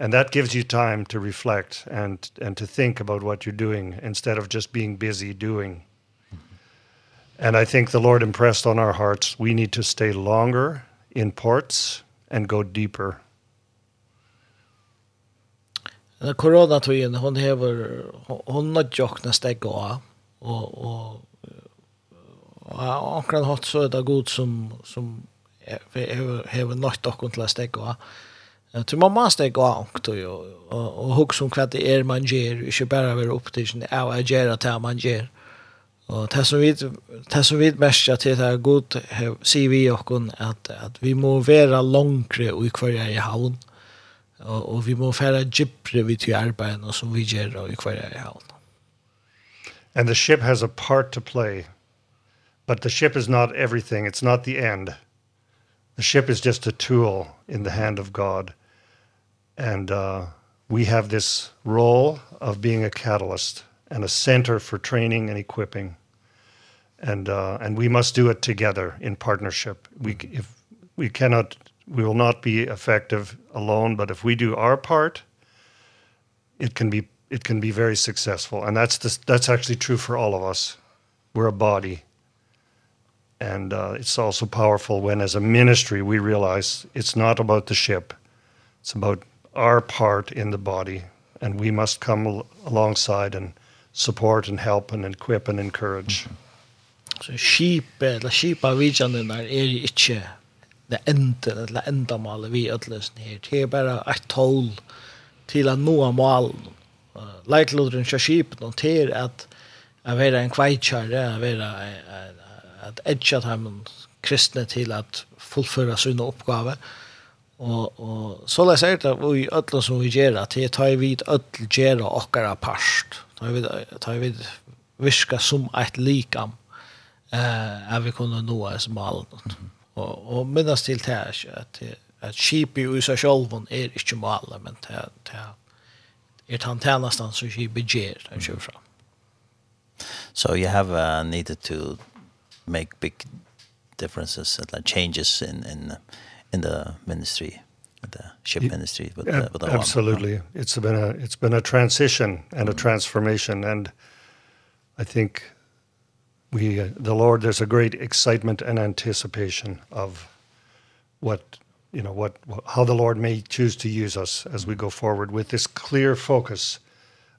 And 0.00 0.12
that 0.12 0.30
gives 0.30 0.54
you 0.54 0.62
time 0.62 1.04
to 1.06 1.18
reflect 1.18 1.84
and, 1.90 2.30
and 2.40 2.56
to 2.56 2.66
think 2.66 3.00
about 3.00 3.22
what 3.22 3.44
you're 3.44 3.52
doing 3.52 3.98
instead 4.02 4.38
of 4.38 4.48
just 4.48 4.72
being 4.72 4.96
busy 4.96 5.34
doing. 5.34 5.82
And 7.38 7.56
I 7.56 7.64
think 7.64 7.90
the 7.90 8.00
Lord 8.00 8.22
impressed 8.22 8.66
on 8.66 8.78
our 8.78 8.92
hearts, 8.92 9.38
we 9.38 9.54
need 9.54 9.72
to 9.72 9.82
stay 9.82 10.12
longer 10.12 10.82
in 11.10 11.32
ports 11.32 12.02
and 12.28 12.48
go 12.48 12.62
deeper. 12.62 13.20
Corona 16.36 16.80
to 16.80 16.92
in, 16.92 17.14
hon 17.14 17.36
hever, 17.36 18.10
hon 18.26 18.72
not 18.72 18.90
jokna 18.90 19.30
steg 19.32 19.64
av, 19.64 20.02
og, 20.42 20.64
og 20.74 21.27
og 22.68 23.18
akkurat 23.18 23.46
hatt 23.48 23.66
så 23.66 23.86
er 23.86 23.92
det 23.92 24.06
god 24.06 24.28
som, 24.32 24.56
som 24.84 25.12
hever 25.94 26.48
har 26.48 26.74
nødt 26.74 27.04
dere 27.04 27.30
til 27.32 27.44
å 27.44 27.48
stekke 27.48 27.92
av. 27.92 28.10
Så 28.84 28.98
man 29.00 29.14
må 29.16 29.24
stekke 29.32 29.64
av 29.64 29.86
ångt 29.86 30.10
og, 30.12 30.18
og, 30.68 30.88
og 31.00 31.14
huske 31.22 31.46
om 31.46 31.52
hva 31.54 31.64
det 31.72 31.80
er 31.88 32.04
man 32.04 32.26
gjør, 32.28 32.66
ikke 32.68 32.90
bare 32.92 33.16
være 33.16 33.32
opptidsen 33.32 33.86
av 33.88 34.12
å 34.12 34.18
gjøre 34.20 34.58
det 34.60 34.74
man 34.84 35.00
gjør. 35.00 35.28
Og 36.08 36.28
det 36.32 36.44
som 36.48 36.60
vi, 36.60 36.72
det 36.72 37.40
som 37.44 37.58
vi 37.60 37.70
mest 37.76 38.08
til 38.20 38.36
det 38.36 38.44
er 38.44 38.60
god, 38.64 38.96
sier 39.44 39.72
vi 39.72 39.82
dere 39.84 40.20
at, 40.50 40.70
at 40.72 41.00
vi 41.04 41.12
må 41.12 41.38
være 41.44 41.82
langere 41.84 42.52
i 42.52 42.70
hver 42.72 42.94
jeg 42.96 43.16
er 43.16 43.26
havn. 43.28 43.58
Og, 44.38 44.60
og 44.74 44.86
vi 44.86 44.94
må 44.94 45.10
fære 45.12 45.48
gypre 45.50 46.04
vi 46.06 46.16
til 46.16 46.36
arbeidene 46.38 46.92
som 46.94 47.10
vi 47.12 47.24
gjør 47.26 47.64
og 47.64 47.72
i 47.72 47.80
hver 47.80 47.98
jeg 47.98 48.12
er 48.12 48.28
havn. 48.28 48.44
And 49.94 50.06
the 50.06 50.14
ship 50.14 50.40
has 50.40 50.62
a 50.62 50.68
part 50.68 51.12
to 51.12 51.20
play 51.20 51.64
But 52.68 52.82
the 52.82 52.90
ship 52.90 53.16
is 53.16 53.30
not 53.30 53.56
everything. 53.56 54.04
It's 54.04 54.22
not 54.22 54.44
the 54.44 54.58
end. 54.58 54.94
The 55.96 56.02
ship 56.02 56.28
is 56.28 56.38
just 56.38 56.66
a 56.66 56.70
tool 56.72 57.34
in 57.48 57.62
the 57.62 57.70
hand 57.70 57.98
of 57.98 58.12
God. 58.12 58.52
And 59.56 59.90
uh, 59.90 60.26
we 60.68 60.84
have 60.84 61.08
this 61.08 61.50
role 61.64 62.20
of 62.42 62.60
being 62.60 62.84
a 62.84 62.90
catalyst 62.90 63.64
and 63.90 64.04
a 64.04 64.08
center 64.08 64.58
for 64.58 64.76
training 64.76 65.30
and 65.30 65.38
equipping. 65.38 65.96
And 66.98 67.30
uh, 67.30 67.56
and 67.58 67.78
we 67.78 67.88
must 67.88 68.14
do 68.14 68.28
it 68.28 68.42
together 68.42 68.96
in 69.00 69.16
partnership. 69.16 69.88
We 69.98 70.18
if 70.30 70.52
we 70.94 71.08
cannot 71.08 71.56
we 71.86 72.04
will 72.04 72.12
not 72.12 72.42
be 72.42 72.64
effective 72.64 73.38
alone, 73.54 73.96
but 73.96 74.10
if 74.10 74.22
we 74.22 74.34
do 74.34 74.54
our 74.54 74.76
part, 74.76 75.22
it 76.58 76.74
can 76.74 76.90
be 76.90 77.08
it 77.30 77.44
can 77.44 77.60
be 77.60 77.70
very 77.70 77.96
successful. 77.96 78.62
And 78.62 78.76
that's 78.76 78.98
the, 78.98 79.18
that's 79.24 79.48
actually 79.48 79.76
true 79.76 79.96
for 79.96 80.18
all 80.18 80.34
of 80.34 80.42
us. 80.42 80.76
We're 81.32 81.46
a 81.46 81.52
body 81.52 82.02
and 83.40 83.72
uh, 83.72 83.94
it's 83.96 84.18
also 84.18 84.46
powerful 84.46 85.00
when 85.00 85.20
as 85.20 85.34
a 85.34 85.40
ministry 85.40 86.02
we 86.02 86.18
realize 86.18 86.86
it's 86.94 87.14
not 87.14 87.38
about 87.38 87.66
the 87.66 87.74
ship. 87.74 88.14
It's 88.80 88.92
about 88.92 89.22
our 89.54 89.80
part 89.80 90.32
in 90.32 90.50
the 90.50 90.58
body. 90.58 91.02
And 91.40 91.60
we 91.60 91.70
must 91.70 92.00
come 92.00 92.26
al 92.26 92.46
alongside 92.66 93.34
and 93.34 93.52
support 93.92 94.48
and 94.48 94.60
help 94.60 94.92
and 94.92 95.04
equip 95.04 95.48
and 95.48 95.60
encourage. 95.60 96.24
Mm 96.24 96.30
-hmm. 96.30 96.48
so 97.20 97.36
sheep 97.36 97.84
la 98.00 98.30
sheep 98.30 98.64
are 98.64 98.76
region 98.76 99.14
er 99.14 99.30
our 99.30 99.40
area 99.40 99.84
itche 99.84 100.22
the 100.88 101.00
end 101.06 101.34
the 101.42 101.82
end 101.86 102.12
of 102.12 102.26
all 102.26 102.48
we 102.48 102.72
at 102.72 102.88
least 102.88 103.12
here 103.18 103.40
here 103.50 103.66
bara 103.66 104.02
at 104.06 104.28
toll 104.28 104.70
till 105.46 105.68
att 105.68 105.78
nå 105.78 106.12
mål 106.12 106.54
like 107.46 107.76
lodren 107.76 108.04
sheep 108.04 108.60
noterar 108.60 109.24
att 109.24 109.48
att 110.02 110.18
en 110.18 110.50
kvichare 110.50 111.34
att 111.34 111.40
vara 111.40 111.82
en 111.82 112.37
at 112.88 113.02
edja 113.06 113.40
dem 113.44 113.84
kristne 114.22 114.64
til 114.64 114.92
at 114.92 115.24
fullføre 115.38 115.96
sine 115.96 116.24
oppgave. 116.24 116.76
Og, 117.58 118.00
og 118.00 118.44
så 118.46 118.64
la 118.64 118.76
jeg 118.78 119.02
det 119.02 119.16
vi 119.18 119.48
ødler 119.52 119.80
som 119.82 120.00
vi 120.00 120.10
gjør, 120.14 120.40
at 120.42 120.56
jeg 120.56 120.72
tar 120.72 120.96
vidt 120.96 121.22
ødel 121.28 121.68
gjør 121.68 122.04
okkara 122.06 122.54
parst. 122.54 123.22
Tar 123.38 124.18
vidt, 124.18 124.42
virka 124.98 125.38
som 125.38 125.68
et 125.78 125.98
likam 125.98 126.54
eh, 127.32 127.94
at 127.94 128.04
vi 128.04 128.10
kunna 128.10 128.42
nå 128.42 128.66
oss 128.66 128.88
malen. 128.88 129.54
Och 129.94 130.38
och 130.38 130.46
minnas 130.46 130.82
till 130.82 130.98
det 130.98 131.12
här 131.12 131.34
att 131.54 131.82
att 132.20 132.34
skip 132.34 132.78
i 132.78 132.80
USA 132.80 133.12
är 133.12 133.66
er 133.70 133.90
inte 133.92 134.16
mal 134.16 134.60
men 134.60 134.76
det, 134.88 135.08
det 135.26 136.54
är 136.54 136.64
han 136.64 136.80
tjenest 136.80 137.20
han 137.20 137.32
skip 137.32 137.76
i 137.76 137.80
gjør, 137.80 138.28
den 138.30 138.60
fram. 138.60 138.82
So 140.32 140.54
you 140.54 140.68
have 140.68 140.90
uh, 140.90 141.22
needed 141.22 141.56
to 141.56 141.98
make 142.68 142.98
big 143.00 143.24
differences 143.96 144.58
and 144.58 144.72
like 144.72 144.84
changes 144.84 145.42
in 145.42 145.64
in 145.64 145.96
in 146.52 146.60
the 146.60 146.94
ministry 147.06 147.62
the 148.10 148.30
ship 148.44 148.62
ministry 148.62 149.10
but 149.16 149.26
with 149.26 149.60
the 149.60 149.70
absolutely. 149.70 150.34
One. 150.34 150.44
it's 150.54 150.78
been 150.78 150.94
a 150.94 151.08
it's 151.08 151.36
been 151.36 151.52
a 151.52 151.60
transition 151.60 152.44
and 152.52 152.68
a 152.68 152.72
transformation 152.74 153.64
and 153.64 153.90
i 154.96 155.04
think 155.04 155.42
we 156.52 156.80
uh, 156.80 156.88
the 156.96 157.14
lord 157.14 157.42
there's 157.42 157.60
a 157.60 157.66
great 157.66 157.94
excitement 157.94 158.62
and 158.62 158.78
anticipation 158.78 159.80
of 159.90 160.28
what 161.18 161.58
you 161.92 162.02
know 162.02 162.12
what 162.12 162.36
how 162.66 162.84
the 162.84 162.94
lord 162.94 163.18
may 163.18 163.40
choose 163.40 163.74
to 163.76 163.88
use 163.88 164.16
us 164.16 164.46
as 164.46 164.64
we 164.64 164.76
go 164.76 164.90
forward 164.90 165.32
with 165.32 165.48
this 165.48 165.66
clear 165.66 166.14
focus 166.14 166.78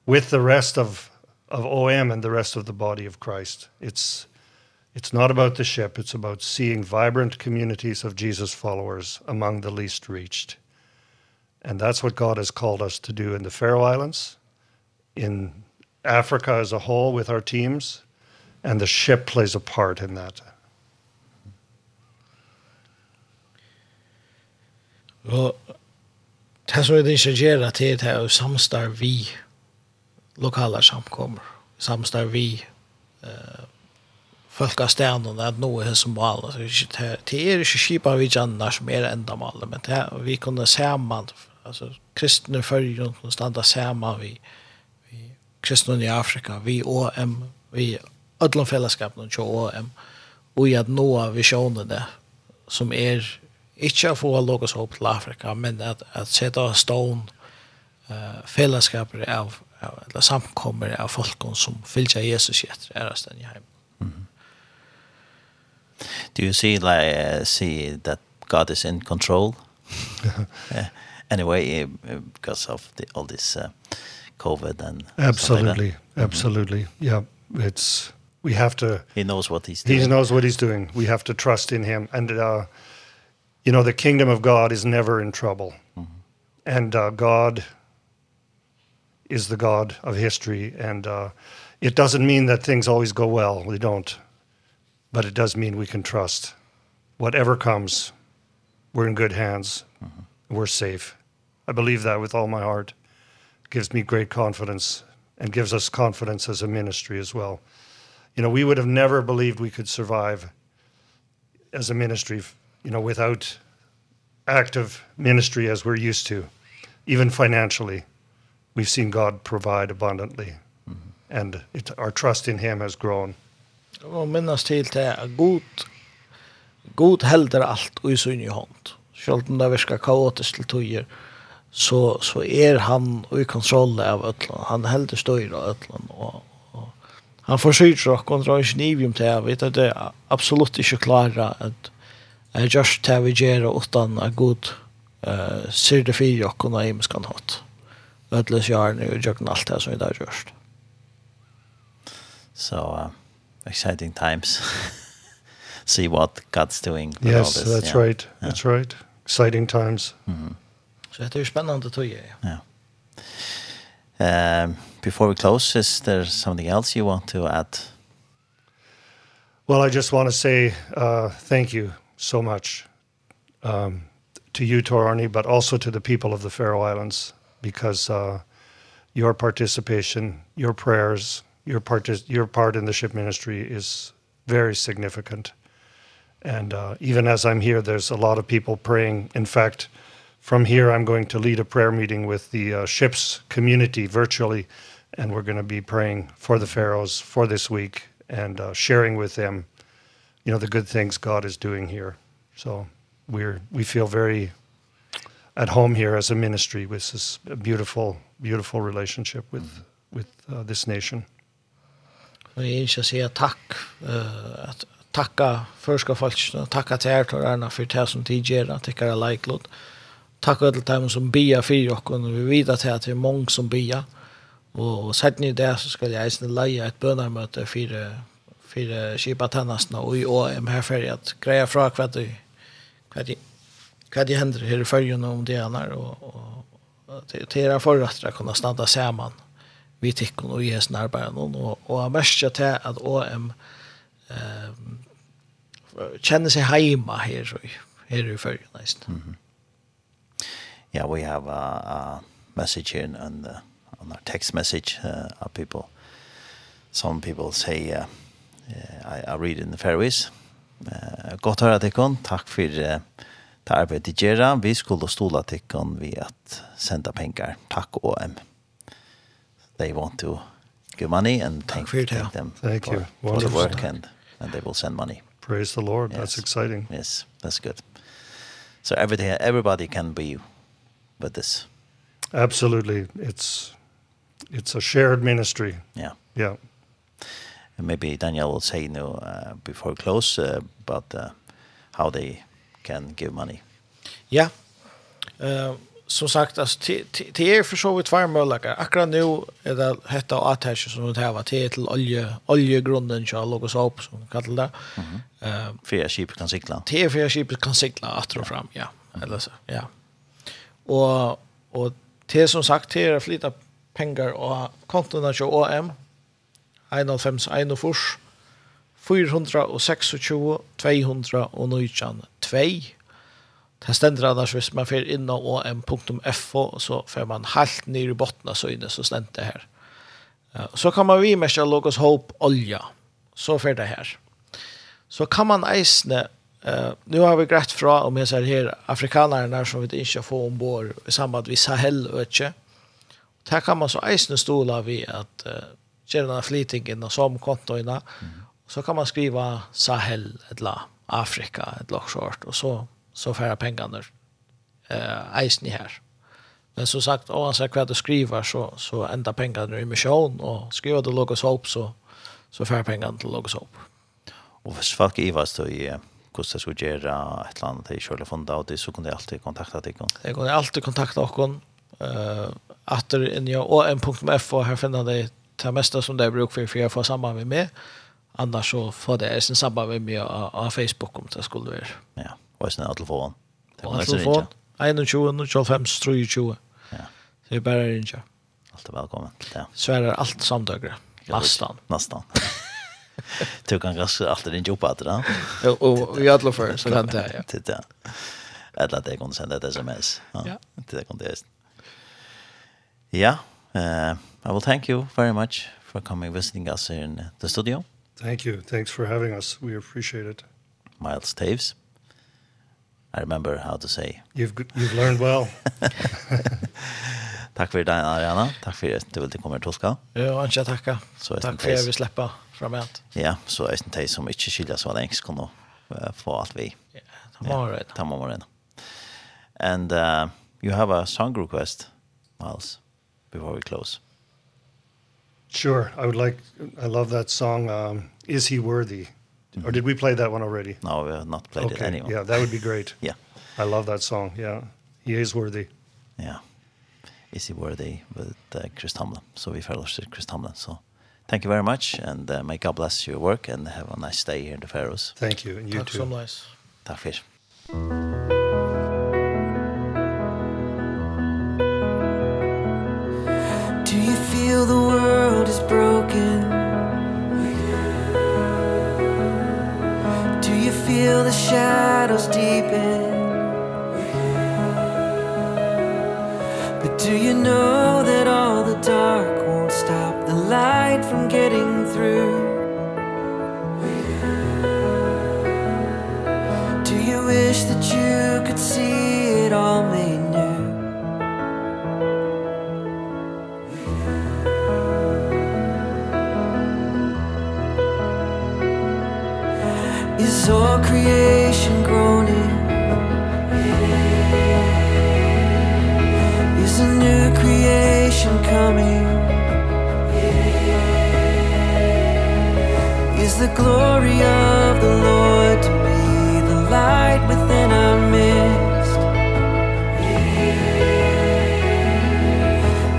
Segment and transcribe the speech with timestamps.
[0.04, 1.10] with the rest of
[1.50, 3.68] of OM and the rest of the body of Christ.
[3.80, 4.26] It's
[4.94, 9.70] It's not about the ship, it's about seeing vibrant communities of Jesus followers among the
[9.70, 10.56] least reached.
[11.62, 14.36] And that's what God has called us to do in the Faroe Islands,
[15.14, 15.52] in
[16.04, 18.02] Africa as a whole with our teams,
[18.64, 20.40] and the ship plays a part in that.
[25.24, 25.56] Og
[26.74, 29.28] det som vi ikke gjør til det er samstar vi
[30.36, 31.40] lokale samkommer,
[31.78, 32.64] samstar vi
[33.22, 33.64] uh,
[34.60, 36.44] folk av stenen at nå er som mal.
[36.52, 41.32] Det er ikke kjipa vi kjenner som er enda mal, men det, vi kunne sammen,
[41.64, 43.64] altså kristne følger kunne standa
[43.94, 44.38] man vi,
[45.10, 45.32] vi
[45.62, 47.98] kristne i Afrika, vi OM, vi
[48.40, 49.90] ødlom fellesskapen til OM,
[50.56, 52.04] og i at nå er visjonene
[52.68, 53.24] som er
[53.80, 57.22] ikke å få logos opp til Afrika, men at, at sette av stån
[58.10, 63.46] uh, fellesskaper av, av, eller samkommer av folk som fyllt Jesus i etter æresten i
[63.46, 63.68] heimen.
[64.00, 64.29] Mm -hmm
[66.34, 68.18] do you see like uh, see that
[68.48, 69.54] God is in control?
[70.74, 70.88] yeah.
[71.30, 73.68] Anyway, uh, because of the, all this uh,
[74.38, 77.06] COVID and absolutely, like absolutely, mm -hmm.
[77.06, 77.22] yeah.
[77.66, 78.12] It's
[78.42, 78.86] we have to.
[79.14, 79.82] He knows what he's.
[79.82, 80.00] doing.
[80.00, 80.90] He knows what he's doing.
[80.94, 82.64] We have to trust in him, and uh,
[83.64, 86.76] you know the kingdom of God is never in trouble, mm -hmm.
[86.76, 87.64] and uh, God
[89.28, 91.30] is the God of history, and uh,
[91.80, 93.64] it doesn't mean that things always go well.
[93.64, 94.18] They don't
[95.12, 96.54] but it does mean we can trust.
[97.18, 98.12] Whatever comes
[98.92, 99.84] we're in good hands.
[100.02, 100.56] Mm -hmm.
[100.56, 101.16] we're safe.
[101.68, 102.94] I believe that with all my heart.
[103.64, 105.04] It gives me great confidence
[105.38, 107.60] and gives us confidence as a ministry as well.
[108.34, 110.48] You know we would have never believed we could survive
[111.72, 112.42] as a ministry
[112.82, 113.58] you know without
[114.44, 116.48] active ministry as we're used to.
[117.06, 118.04] Even financially
[118.74, 120.54] we've seen god provide abundantly.
[120.86, 121.38] Mm -hmm.
[121.40, 123.34] and it, our trust in him has grown.
[124.08, 125.84] Og minnes til til a god,
[126.96, 128.94] god helder alt og i sunn i hånd.
[129.12, 131.04] Selv om det virker kaotisk til tøyer,
[131.70, 134.64] så, så er han i kontroll av øtlen.
[134.70, 136.08] Han helder støyre av øtlen.
[136.16, 136.40] Og,
[136.72, 136.88] og
[137.50, 141.92] han forsøker å kontrollere sin ivium til at vi det er absolutt ikke klare at
[142.56, 144.72] jeg just tar vi gjør utan at god
[145.28, 147.60] uh, ser det fire og kunne jeg miskan hatt.
[148.32, 150.44] Øtles gjerne og gjør alt det som vi da gjør.
[152.54, 152.70] Så...
[152.70, 153.19] So, uh
[153.70, 154.60] exciting times.
[155.84, 157.14] See what God's doing.
[157.22, 157.72] With yes, all this.
[157.72, 158.02] that's yeah.
[158.02, 158.26] right.
[158.26, 158.48] Yeah.
[158.48, 158.96] That's right.
[159.24, 160.14] Exciting times.
[160.26, 160.54] Mm -hmm.
[161.10, 162.20] Så det är spännande tror jag.
[162.40, 162.58] Ja.
[164.64, 167.78] Um, before we close, is there something else you want to add?
[169.66, 172.86] Well, I just want to say uh, thank you so much
[173.62, 174.02] um,
[174.52, 177.32] to you, Torani, but also to the people of the Faroe Islands,
[177.62, 178.40] because uh,
[179.14, 184.12] your participation, your prayers, your part is, your part in the ship ministry is
[184.46, 185.52] very significant.
[186.42, 189.30] And uh even as I'm here there's a lot of people praying.
[189.34, 189.88] In fact,
[190.40, 194.66] from here I'm going to lead a prayer meeting with the uh, ship's community virtually
[195.14, 199.16] and we're going to be praying for the pharaohs for this week and uh sharing
[199.16, 199.64] with them
[200.44, 202.16] you know the good things God is doing here.
[202.56, 202.86] So
[203.28, 204.50] we're we feel very
[205.56, 209.68] at home here as a ministry with this beautiful beautiful relationship with
[210.12, 211.24] with uh, this nation.
[212.54, 213.58] Och jag å si tack
[214.02, 216.36] eh at takka førska folk
[216.70, 219.68] tacka till er till erna för det som tidigare att det er like lot.
[220.40, 224.04] Tack dem som bia för och vi vet at det er många som bia.
[224.72, 228.16] Och sett ni det så ska jag isen leja ett bönarmöte för
[228.66, 232.36] för kipa tennasna och i OM her för att greja fra hva det
[233.14, 233.34] vad det
[234.14, 236.64] vad det händer här i färjan om det annars och og,
[237.08, 239.32] og, og, förrättare kunna stanna samman.
[239.32, 239.49] Mm
[240.00, 243.52] vi tikkun og i hesten arbeid og, og jeg merker til at OM
[244.30, 244.98] ehm
[246.22, 247.48] kjenner seg heima her,
[248.08, 249.14] her i følgen nesten.
[249.14, 249.36] Mm -hmm.
[250.94, 252.18] Yeah, we have a, a
[252.54, 253.60] message here on, the,
[254.00, 255.88] on our text message uh, of people.
[256.92, 258.04] Some people say, uh,
[258.68, 260.30] uh, I, I read in the Faroese,
[260.86, 263.00] uh, Godt høyre tikkun, takk for uh,
[263.68, 264.62] det arbeidet dere.
[264.62, 267.54] Vi skulle stola tikkun ved at senda pengar.
[267.70, 268.49] Takk OM
[269.80, 270.38] they want to
[270.96, 273.06] give money and thank, thank, thank them thank for, you.
[273.22, 274.08] for the work and,
[274.38, 275.22] and they will send money.
[275.40, 276.10] Praise the Lord.
[276.10, 276.20] Yes.
[276.20, 276.86] That's exciting.
[276.90, 277.80] Yes, that's good.
[278.82, 280.38] So everything, everybody can be
[281.18, 281.66] with this.
[282.32, 283.06] Absolutely.
[283.18, 283.74] It's
[284.50, 285.74] it's a shared ministry.
[285.94, 286.12] Yeah.
[286.36, 286.56] Yeah.
[287.78, 291.30] And maybe Daniel will say you know, uh, before close uh, about uh,
[291.92, 292.42] how they
[292.82, 293.60] can give money.
[294.28, 294.48] Yeah.
[295.40, 295.74] Um uh,
[296.10, 296.78] som sagt, alltså,
[297.32, 298.74] till er för så vitt möjliga.
[298.74, 299.22] Akkurat nu
[299.62, 303.64] är det hetta och attärse som det här var till till olje, oljegrunden så låg
[303.64, 304.70] och upp som kallar det.
[304.96, 305.08] Mm
[305.40, 305.68] -hmm.
[305.68, 306.82] uh, fyra kipet kan sikla.
[306.86, 308.86] Till er fyra skip kan sikla att och fram, ja.
[309.22, 309.82] Eller så, ja.
[310.86, 311.92] Och, och
[312.26, 313.52] till som sagt, till er flytta
[313.94, 315.92] pengar och kontona till OM
[316.90, 318.18] 1,5, fors
[318.96, 320.14] 426,
[320.76, 322.58] 200 och 19, 2
[323.86, 328.16] Det stender annars hvis man fer inn og om.fo, så fer man helt ned i
[328.16, 329.66] botten av søgne så stender det her.
[330.74, 332.82] Så kan man vi mest logos hope olja.
[333.34, 334.16] Så fer det her.
[335.08, 336.26] Så kan man eisne
[336.60, 340.46] Uh, nu har vi greit fra om jeg ser her afrikanerne som vi inte får
[340.46, 342.52] ombord i samband med Sahel-ötje.
[343.50, 345.52] Här kan man så eisne stola vi att uh,
[346.06, 348.02] kjenne flytingen og samkontoina.
[348.20, 348.42] Mm.
[348.68, 354.02] Så kan man skriva Sahel, eller Afrika, et något short Och så så färre pengarna
[354.88, 356.00] eh, eisen i här.
[356.74, 361.02] Men som sagt, oavsett vad du skriver så, så ända pengarna i mission och skriver
[361.02, 361.92] du Logos Hope så,
[362.50, 363.78] så färre pengarna till Logos Hope.
[364.62, 365.90] Och hvis folk ivas så i
[366.34, 367.14] hvordan jeg skulle gjøre
[367.48, 369.98] et eller annet i Kjølefunda, og det så kunne jeg alltid kontakta deg.
[370.22, 371.48] Det kunne alltid kontakta dere.
[372.00, 375.16] Uh, atter inn i OM.f, og her finner de
[375.60, 377.74] det meste som de bruker for, for jeg få sammen med meg.
[378.38, 381.98] Annars så får det jeg sin sammen med meg av Facebook om det skulle være.
[382.16, 382.36] Ja.
[382.60, 383.36] Og sånn at telefonen.
[383.80, 384.48] Telefon.
[384.80, 386.56] 21, 25, 23.
[386.92, 387.06] Ja.
[387.48, 388.22] Det er bare rinja.
[388.76, 389.32] Alt er velkommen.
[389.54, 389.66] Ja.
[389.74, 390.98] Sverre alt samtøkere.
[391.28, 391.80] Nastan.
[391.92, 392.26] Nastan.
[393.68, 395.34] Du kan ganske alltid rinja opp etter det.
[395.66, 397.42] Jo, og i alle fall, så kan det, ja.
[397.46, 397.76] Titt, ja.
[398.80, 400.14] Eller at jeg kunne sende et sms.
[400.46, 400.56] Ja.
[400.80, 401.42] Titt, jeg kunne det.
[403.12, 403.34] Ja,
[403.74, 404.16] uh,
[404.46, 407.84] I will thank you very much for coming visiting us in the studio.
[408.16, 408.62] Thank you.
[408.62, 409.60] Thanks for having us.
[409.62, 410.44] We appreciate it.
[410.98, 411.74] Miles Taves.
[413.12, 414.22] I remember how to say.
[414.34, 415.46] You've you've learned well.
[417.54, 418.50] Tack för det Ariana.
[418.62, 419.96] Tack för att du ville komma och Toska.
[420.12, 420.98] Ja, jag tackar.
[421.18, 423.02] Så tack för att vi släppa framåt.
[423.12, 425.50] Ja, så är det inte som inte skiljer så länge ska nå
[426.14, 426.76] få allt vi.
[426.92, 427.00] Ja,
[427.38, 427.78] tomorrow.
[427.88, 428.38] Ja, tomorrow.
[429.54, 430.28] And uh
[430.62, 431.88] you have a song request,
[432.38, 432.78] Miles,
[433.30, 434.00] before we close.
[435.48, 435.90] Sure.
[435.96, 436.38] I would like
[436.82, 439.06] I love that song um Is He Worthy
[439.52, 439.66] Mm -hmm.
[439.66, 440.76] Or did we play that one already?
[440.82, 441.76] No, we have not played okay.
[441.76, 442.12] it anymore.
[442.12, 442.94] Yeah, that would be great.
[443.00, 443.14] yeah.
[443.58, 444.32] I love that song.
[444.38, 444.62] Yeah.
[445.04, 445.66] He is worthy.
[446.16, 446.38] Yeah.
[447.32, 449.22] Is he worthy with uh, Chris Tomlin?
[449.34, 450.54] So we fellowship Chris Tomlin.
[450.54, 450.78] So
[451.26, 454.24] thank you very much and uh, may God bless your work and have a nice
[454.24, 455.12] day here in the Faroes.
[455.16, 455.98] Thank you and you Talk too.
[455.98, 456.42] So nice.
[456.84, 458.39] Tack för.
[471.50, 473.10] shadows deepen
[476.80, 481.49] But do you know that all the dark won't stop the light from getting
[500.50, 502.50] all creation groaning.
[506.64, 509.06] Is a new creation coming.
[513.24, 519.00] Is the glory of the Lord to be the light within our midst.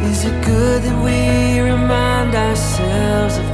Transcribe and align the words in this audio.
Is 0.10 0.26
it 0.26 0.46
good 0.46 0.84
that 0.84 0.98
we 1.04 1.60
remind 1.60 2.34
ourselves 2.34 3.38
of 3.38 3.51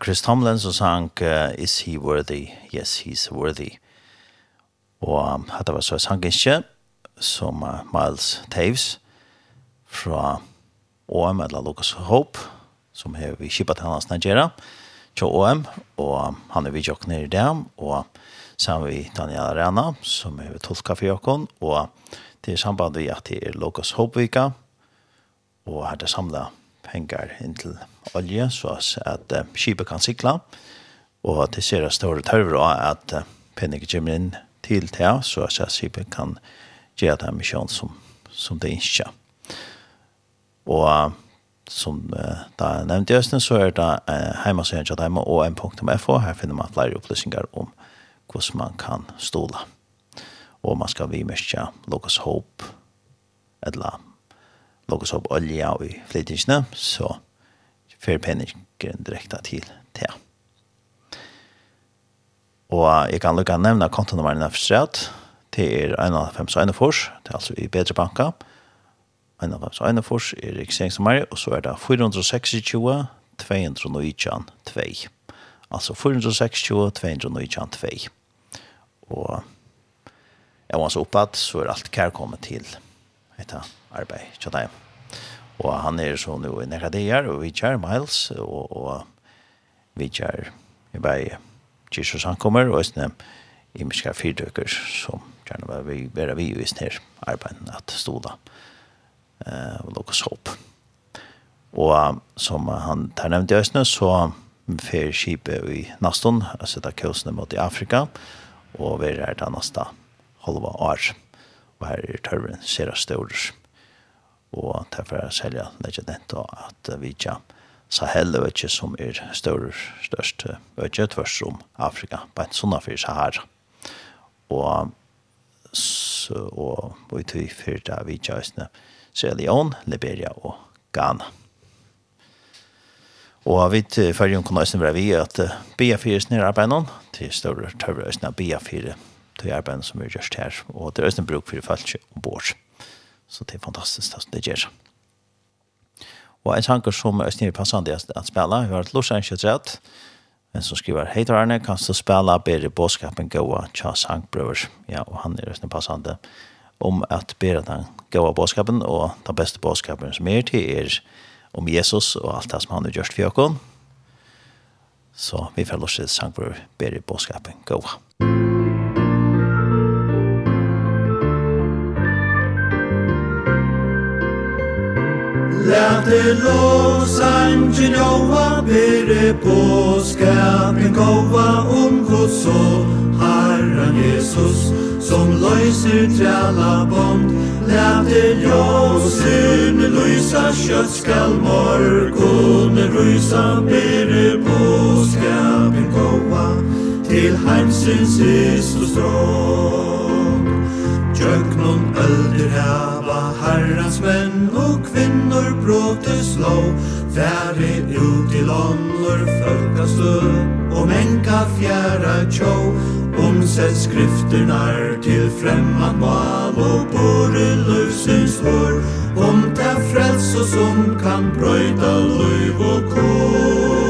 Chris 0.00 0.22
Tomlin 0.22 0.58
som 0.58 0.72
sang 0.72 1.10
uh, 1.20 1.52
Is 1.58 1.80
he 1.84 1.98
worthy? 1.98 2.48
Yes, 2.72 3.02
he's 3.04 3.28
worthy. 3.32 3.76
Og 5.00 5.34
um, 5.34 5.44
dette 5.58 5.72
var 5.72 5.80
så 5.84 5.98
sang 5.98 6.24
ikke 6.24 6.62
som 7.20 7.62
uh, 7.62 7.84
Miles 7.92 8.42
Taves 8.50 9.00
fra 9.84 10.40
OM 11.08 11.40
eller 11.40 11.60
Lucas 11.60 11.92
Hope 11.92 12.38
som 12.92 13.14
har 13.14 13.36
vi 13.38 13.48
kippa 13.48 13.74
til 13.74 13.90
hans 13.90 14.10
Nigeria 14.10 14.48
til 15.16 15.26
OM 15.26 15.66
og 15.98 16.36
han 16.54 16.66
er 16.66 16.72
vi 16.72 16.84
jokk 16.86 17.06
nere 17.10 17.26
i 17.26 17.32
dem 17.32 17.66
og 17.76 18.06
sammen 18.56 18.88
vi 18.88 19.10
Daniel 19.16 19.52
Arena 19.52 19.90
som 20.02 20.40
er 20.40 20.52
vi 20.54 20.62
tolka 20.64 20.94
for 20.94 21.10
jokken 21.10 21.48
og 21.60 21.90
det 22.46 22.54
er 22.54 22.62
samband 22.62 22.96
vi 22.96 23.10
at 23.12 23.26
det 23.28 23.42
er 23.42 23.58
Lucas 23.58 23.92
Hope-vika 23.98 24.50
og 25.66 25.86
har 25.88 26.00
det 26.00 26.08
samlet 26.08 26.54
penger 26.86 27.36
inntil 27.44 27.76
olje, 28.14 28.48
så 28.50 28.76
at 29.06 29.32
uh, 29.32 29.46
skipet 29.54 29.88
kan 29.88 30.02
sikla, 30.02 30.38
og 31.22 31.42
at 31.44 31.56
det 31.56 31.64
ser 31.64 31.88
større 31.92 32.24
tørver 32.24 32.56
av 32.58 32.72
at 32.92 33.16
uh, 33.16 33.28
penninger 33.58 33.88
kommer 33.90 34.16
inn 34.16 34.30
til 34.66 34.88
det, 34.92 35.14
så 35.26 35.46
at 35.48 35.72
skipet 35.72 36.10
kan 36.14 36.38
gjøre 37.00 37.20
den 37.24 37.40
misjonen 37.40 37.72
som, 37.72 37.96
som 38.30 38.60
det 38.60 38.76
ikke. 38.78 39.08
Og 40.70 41.16
som 41.70 42.00
uh, 42.16 42.46
da 42.58 42.74
jeg 42.78 42.88
nevnte 42.90 43.14
i 43.14 43.20
Østen, 43.20 43.42
så 43.42 43.60
er 43.60 43.74
det 43.76 43.90
uh, 44.10 44.42
heimasøyen 44.44 44.88
til 44.88 44.98
dem 44.98 45.18
og 45.22 45.44
m.fo. 45.46 46.18
Her 46.18 46.34
finner 46.34 46.58
man 46.58 46.72
flere 46.74 46.98
opplysninger 46.98 47.46
om 47.52 47.70
hvordan 48.30 48.58
man 48.58 48.76
kan 48.78 49.06
stole. 49.18 49.64
Og 50.62 50.76
man 50.78 50.88
skal 50.88 51.10
vimerske 51.10 51.62
Lokas 51.88 52.20
Hope, 52.24 52.64
eller 53.62 54.00
Lokas 54.88 55.10
Hope 55.10 55.30
olje 55.32 55.70
i 55.86 55.94
flytingsene, 56.10 56.64
så 56.72 57.14
fer 58.00 58.18
penningen 58.22 58.66
direkte 58.80 59.40
til 59.44 59.64
det. 59.98 60.08
Og 62.70 62.86
jeg 63.10 63.20
kan 63.20 63.36
lukke 63.36 63.58
nevne 63.58 63.90
kontonummeren 63.92 64.44
av 64.46 64.54
Strat. 64.56 65.08
Det 65.50 65.66
er 65.66 65.96
1,5 65.98 66.72
Fors, 66.72 67.08
det 67.24 67.32
er 67.32 67.40
altså 67.40 67.54
i 67.58 67.66
Bedre 67.68 67.94
Banka. 67.94 68.30
1,5 69.42 70.00
Fors 70.06 70.32
er 70.38 70.54
registreringsnummer, 70.54 71.24
og 71.30 71.38
så 71.38 71.56
er 71.56 71.64
det 71.66 71.78
426 71.78 72.60
219 73.38 74.46
2. 74.64 74.80
Altså 75.70 75.94
426 75.94 76.90
219 76.94 77.70
2. 77.70 77.88
Og 79.10 79.42
jeg 80.70 80.80
var 80.80 80.88
så 80.88 81.00
oppad, 81.00 81.34
så 81.34 81.64
er 81.64 81.72
alt 81.72 81.90
kærkommet 81.90 82.40
til 82.46 82.66
dette 83.38 83.58
arbeidet. 83.90 84.38
Tja, 84.38 84.68
Og 85.60 85.74
han 85.84 86.00
er 86.00 86.16
så 86.20 86.38
nå 86.40 86.54
i 86.62 86.68
Nekadeer, 86.68 87.28
og 87.28 87.42
vi 87.44 87.52
kjær 87.52 87.80
Miles, 87.82 88.30
og, 88.38 88.72
og 88.72 89.04
vi 90.00 90.08
kjær 90.08 90.48
i 90.96 91.02
vei 91.02 91.20
Jesus 91.94 92.24
han 92.24 92.38
kommer, 92.40 92.70
og 92.70 92.84
sånn 92.86 93.12
i 93.78 93.86
mye 93.86 94.14
fyrdøkker 94.16 94.66
som 94.70 95.22
gjerne 95.46 95.68
var 95.68 95.84
vi 95.86 96.04
være 96.14 96.36
vi 96.38 96.50
i 96.54 96.66
sånne 96.66 97.02
arbeidene 97.30 97.76
at 97.76 97.94
stod 97.94 98.24
da. 98.26 98.36
Eh, 99.46 99.78
og 99.84 99.94
lukkes 99.98 100.24
håp. 100.26 100.52
Og 101.80 102.20
som 102.40 102.66
han 102.70 103.08
tar 103.18 103.30
nevnte 103.30 103.54
i 103.54 103.62
Østene, 103.62 103.84
så 103.86 104.32
fer 104.82 105.14
skipet 105.14 105.66
i 105.70 105.84
Naston, 106.02 106.42
altså 106.58 106.82
da 106.82 106.92
kjøsene 106.94 107.34
mot 107.34 107.52
i 107.54 107.60
Afrika, 107.62 108.06
og 108.78 109.00
vi 109.02 109.14
er 109.14 109.38
der 109.38 109.54
neste 109.54 109.86
halva 110.46 110.74
år. 110.78 111.12
Og 111.80 111.88
her 111.88 112.04
er 112.06 112.22
tørren, 112.26 112.60
ser 112.62 112.90
jeg 112.90 113.02
større 113.02 113.59
og 114.52 114.86
derfor 114.96 115.20
er 115.20 115.34
selja 115.34 115.68
leggja 115.84 116.04
denta 116.08 116.44
at 116.66 116.90
vi 117.00 117.14
tja 117.14 117.38
Sahel 117.90 118.36
økje 118.38 118.68
som 118.70 118.94
er 119.02 119.18
større, 119.34 119.72
størst 120.04 120.46
økje 120.78 121.08
tvers 121.10 121.40
om 121.42 121.58
Afrika, 121.74 122.22
bare 122.38 122.54
sånn 122.54 122.76
av 122.76 122.84
fyrir 122.86 123.02
Sahara. 123.02 123.42
Og 124.54 124.92
så, 125.74 126.46
og 126.54 126.94
vi 127.10 127.24
tog 127.26 127.50
fyrir 127.50 127.82
da 127.86 127.98
vi 128.06 128.20
tja 128.22 128.38
østene 128.38 128.68
Sierra 129.10 129.34
Leone, 129.40 129.74
Liberia 129.90 130.30
og 130.38 130.54
Ghana. 130.94 131.26
Og 133.50 133.62
vi 133.72 133.82
til 133.82 134.14
fyrrjum 134.14 134.46
kunne 134.46 134.62
østene 134.62 134.84
være 134.84 134.98
vi 134.98 135.06
at 135.16 135.38
BA4 135.80 136.22
snir 136.28 136.46
arbeidene 136.46 136.86
til 137.16 137.32
større 137.34 137.72
tørre 137.80 138.06
østene 138.06 138.34
BA4 138.38 138.94
til 139.40 139.54
arbeidene 139.56 139.86
som 139.86 140.02
er 140.02 140.12
gjørst 140.12 140.36
her, 140.38 140.64
og 140.74 140.94
det 140.94 141.02
er 141.02 141.10
østene 141.10 141.26
bruk 141.26 141.48
fyrir 141.50 141.66
falsk 141.66 141.96
ombord. 142.14 142.54
Så 143.30 143.46
det 143.46 143.56
er 143.56 143.64
fantastiskt 143.64 144.16
det 144.16 144.32
det 144.34 144.46
gjør. 144.48 144.66
Og 146.44 146.56
en 146.56 146.64
sanger 146.64 146.94
som 146.96 147.20
er 147.20 147.30
snill 147.30 147.52
passende 147.52 147.94
at 147.94 148.26
spela, 148.26 148.64
vi 148.66 148.74
har 148.74 148.86
et 148.86 148.94
lorsen 148.94 149.22
kjøttret, 149.22 149.76
men 150.50 150.64
som 150.66 150.76
skriver, 150.76 151.06
hei 151.12 151.22
til 151.24 151.36
Arne, 151.38 151.60
kan 151.62 151.78
du 151.78 151.94
spela 151.94 152.38
bedre 152.42 152.70
båtskapen 152.70 153.28
gåa 153.30 153.68
tja 153.76 153.92
sangbrøver? 153.94 154.66
Ja, 154.90 155.04
og 155.06 155.20
han 155.22 155.38
er 155.38 155.54
snill 155.54 155.70
passende 155.70 156.16
om 156.80 157.04
at 157.10 157.36
bedre 157.38 157.62
den 157.68 157.86
gåa 158.10 158.32
båtskapen, 158.32 158.82
og 158.82 159.12
den 159.26 159.36
beste 159.36 159.60
båtskapen 159.60 160.16
som 160.16 160.28
er 160.28 160.42
til 160.42 160.64
er 160.64 161.00
om 161.54 161.68
Jesus 161.68 162.16
og 162.16 162.36
alt 162.36 162.52
det 162.52 162.62
som 162.62 162.74
han 162.74 162.88
har 162.88 162.96
gjort 162.98 163.14
for 163.14 163.44
oss. 163.44 163.58
Så 165.14 165.46
vi 165.56 165.64
får 165.64 165.78
lorsen 165.78 166.08
sangbrøver 166.08 166.64
bedre 166.78 167.00
båtskapen 167.00 167.62
gåa. 167.68 168.00
Musikk 168.20 168.49
til 176.04 176.36
låsan 176.44 177.72
Kjelova 177.74 178.62
bere 178.66 179.34
på 179.42 180.00
Skapen 180.04 180.94
gåva 180.94 181.64
om 181.68 182.00
Guds 182.08 182.42
så 182.42 182.86
Herren 183.20 183.96
Jesus 183.96 184.72
Som 185.00 185.30
løyser 185.42 186.06
træla 186.18 186.86
bond. 186.90 187.30
Læv 187.68 188.04
til 188.08 188.44
låsen 188.46 189.80
Løysa 189.96 190.50
kjøtt 190.54 190.92
skal 191.00 191.34
morgon 191.42 192.78
Ruisa 192.94 193.60
bere 193.66 194.38
på 194.44 194.60
Skapen 195.12 195.90
gåva 195.94 196.46
Til 197.08 197.36
heimsins 197.46 198.20
Jesus. 198.20 198.94
tråd 198.94 200.09
Jöknum 201.20 201.82
ölder 202.00 202.52
hava 202.56 203.20
herrans 203.42 203.98
menn 204.00 204.48
og 204.56 204.78
kvinnor 204.86 205.50
brotus 205.60 206.30
lov 206.40 206.70
Færi 207.12 207.74
ut 207.92 208.32
i 208.32 208.40
lånor 208.48 209.26
fölkastö 209.28 210.14
og 210.72 210.88
menka 210.88 211.42
fjæra 211.58 212.16
tjå 212.32 212.54
Omsett 213.26 213.76
skrifternar 213.76 214.96
til 215.02 215.28
fremman 215.42 216.00
mal 216.00 216.56
og 216.56 216.88
bore 216.94 217.48
løvsins 217.68 218.40
hår 218.40 218.80
Om 219.28 219.44
ta 219.54 219.76
frels 219.92 220.32
og 220.40 220.46
som 220.56 220.82
kan 221.04 221.32
brøyta 221.36 221.94
løv 222.16 222.66
og 222.72 222.92
kår 222.96 223.89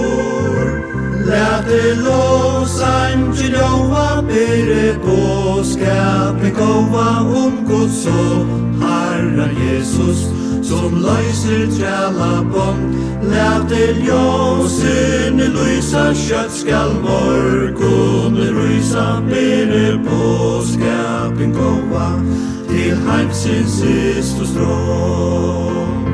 Læte 1.30 1.94
lovsang 1.94 3.36
til 3.36 3.50
lova 3.54 4.20
bere 4.28 4.98
på 5.04 5.62
Skape 5.62 6.50
gova 6.58 7.08
om 7.44 7.52
Guds 7.66 8.06
og 8.06 8.46
Herren 8.82 9.50
Jesus 9.62 10.18
Som 10.68 10.94
løyser 11.06 11.70
træla 11.76 12.42
bånd 12.52 12.82
Læte 13.30 13.82
ljøsene 14.02 15.46
lysa 15.54 16.04
kjøtt 16.18 16.52
skal 16.62 16.98
morgon 17.06 18.34
Rysa 18.58 19.08
bere 19.30 19.98
på 20.02 20.26
skape 20.72 21.52
gova 21.54 22.10
Til 22.68 22.94
heimsins 23.06 23.78
sist 23.78 24.40
og 24.40 24.46
strån 24.46 26.06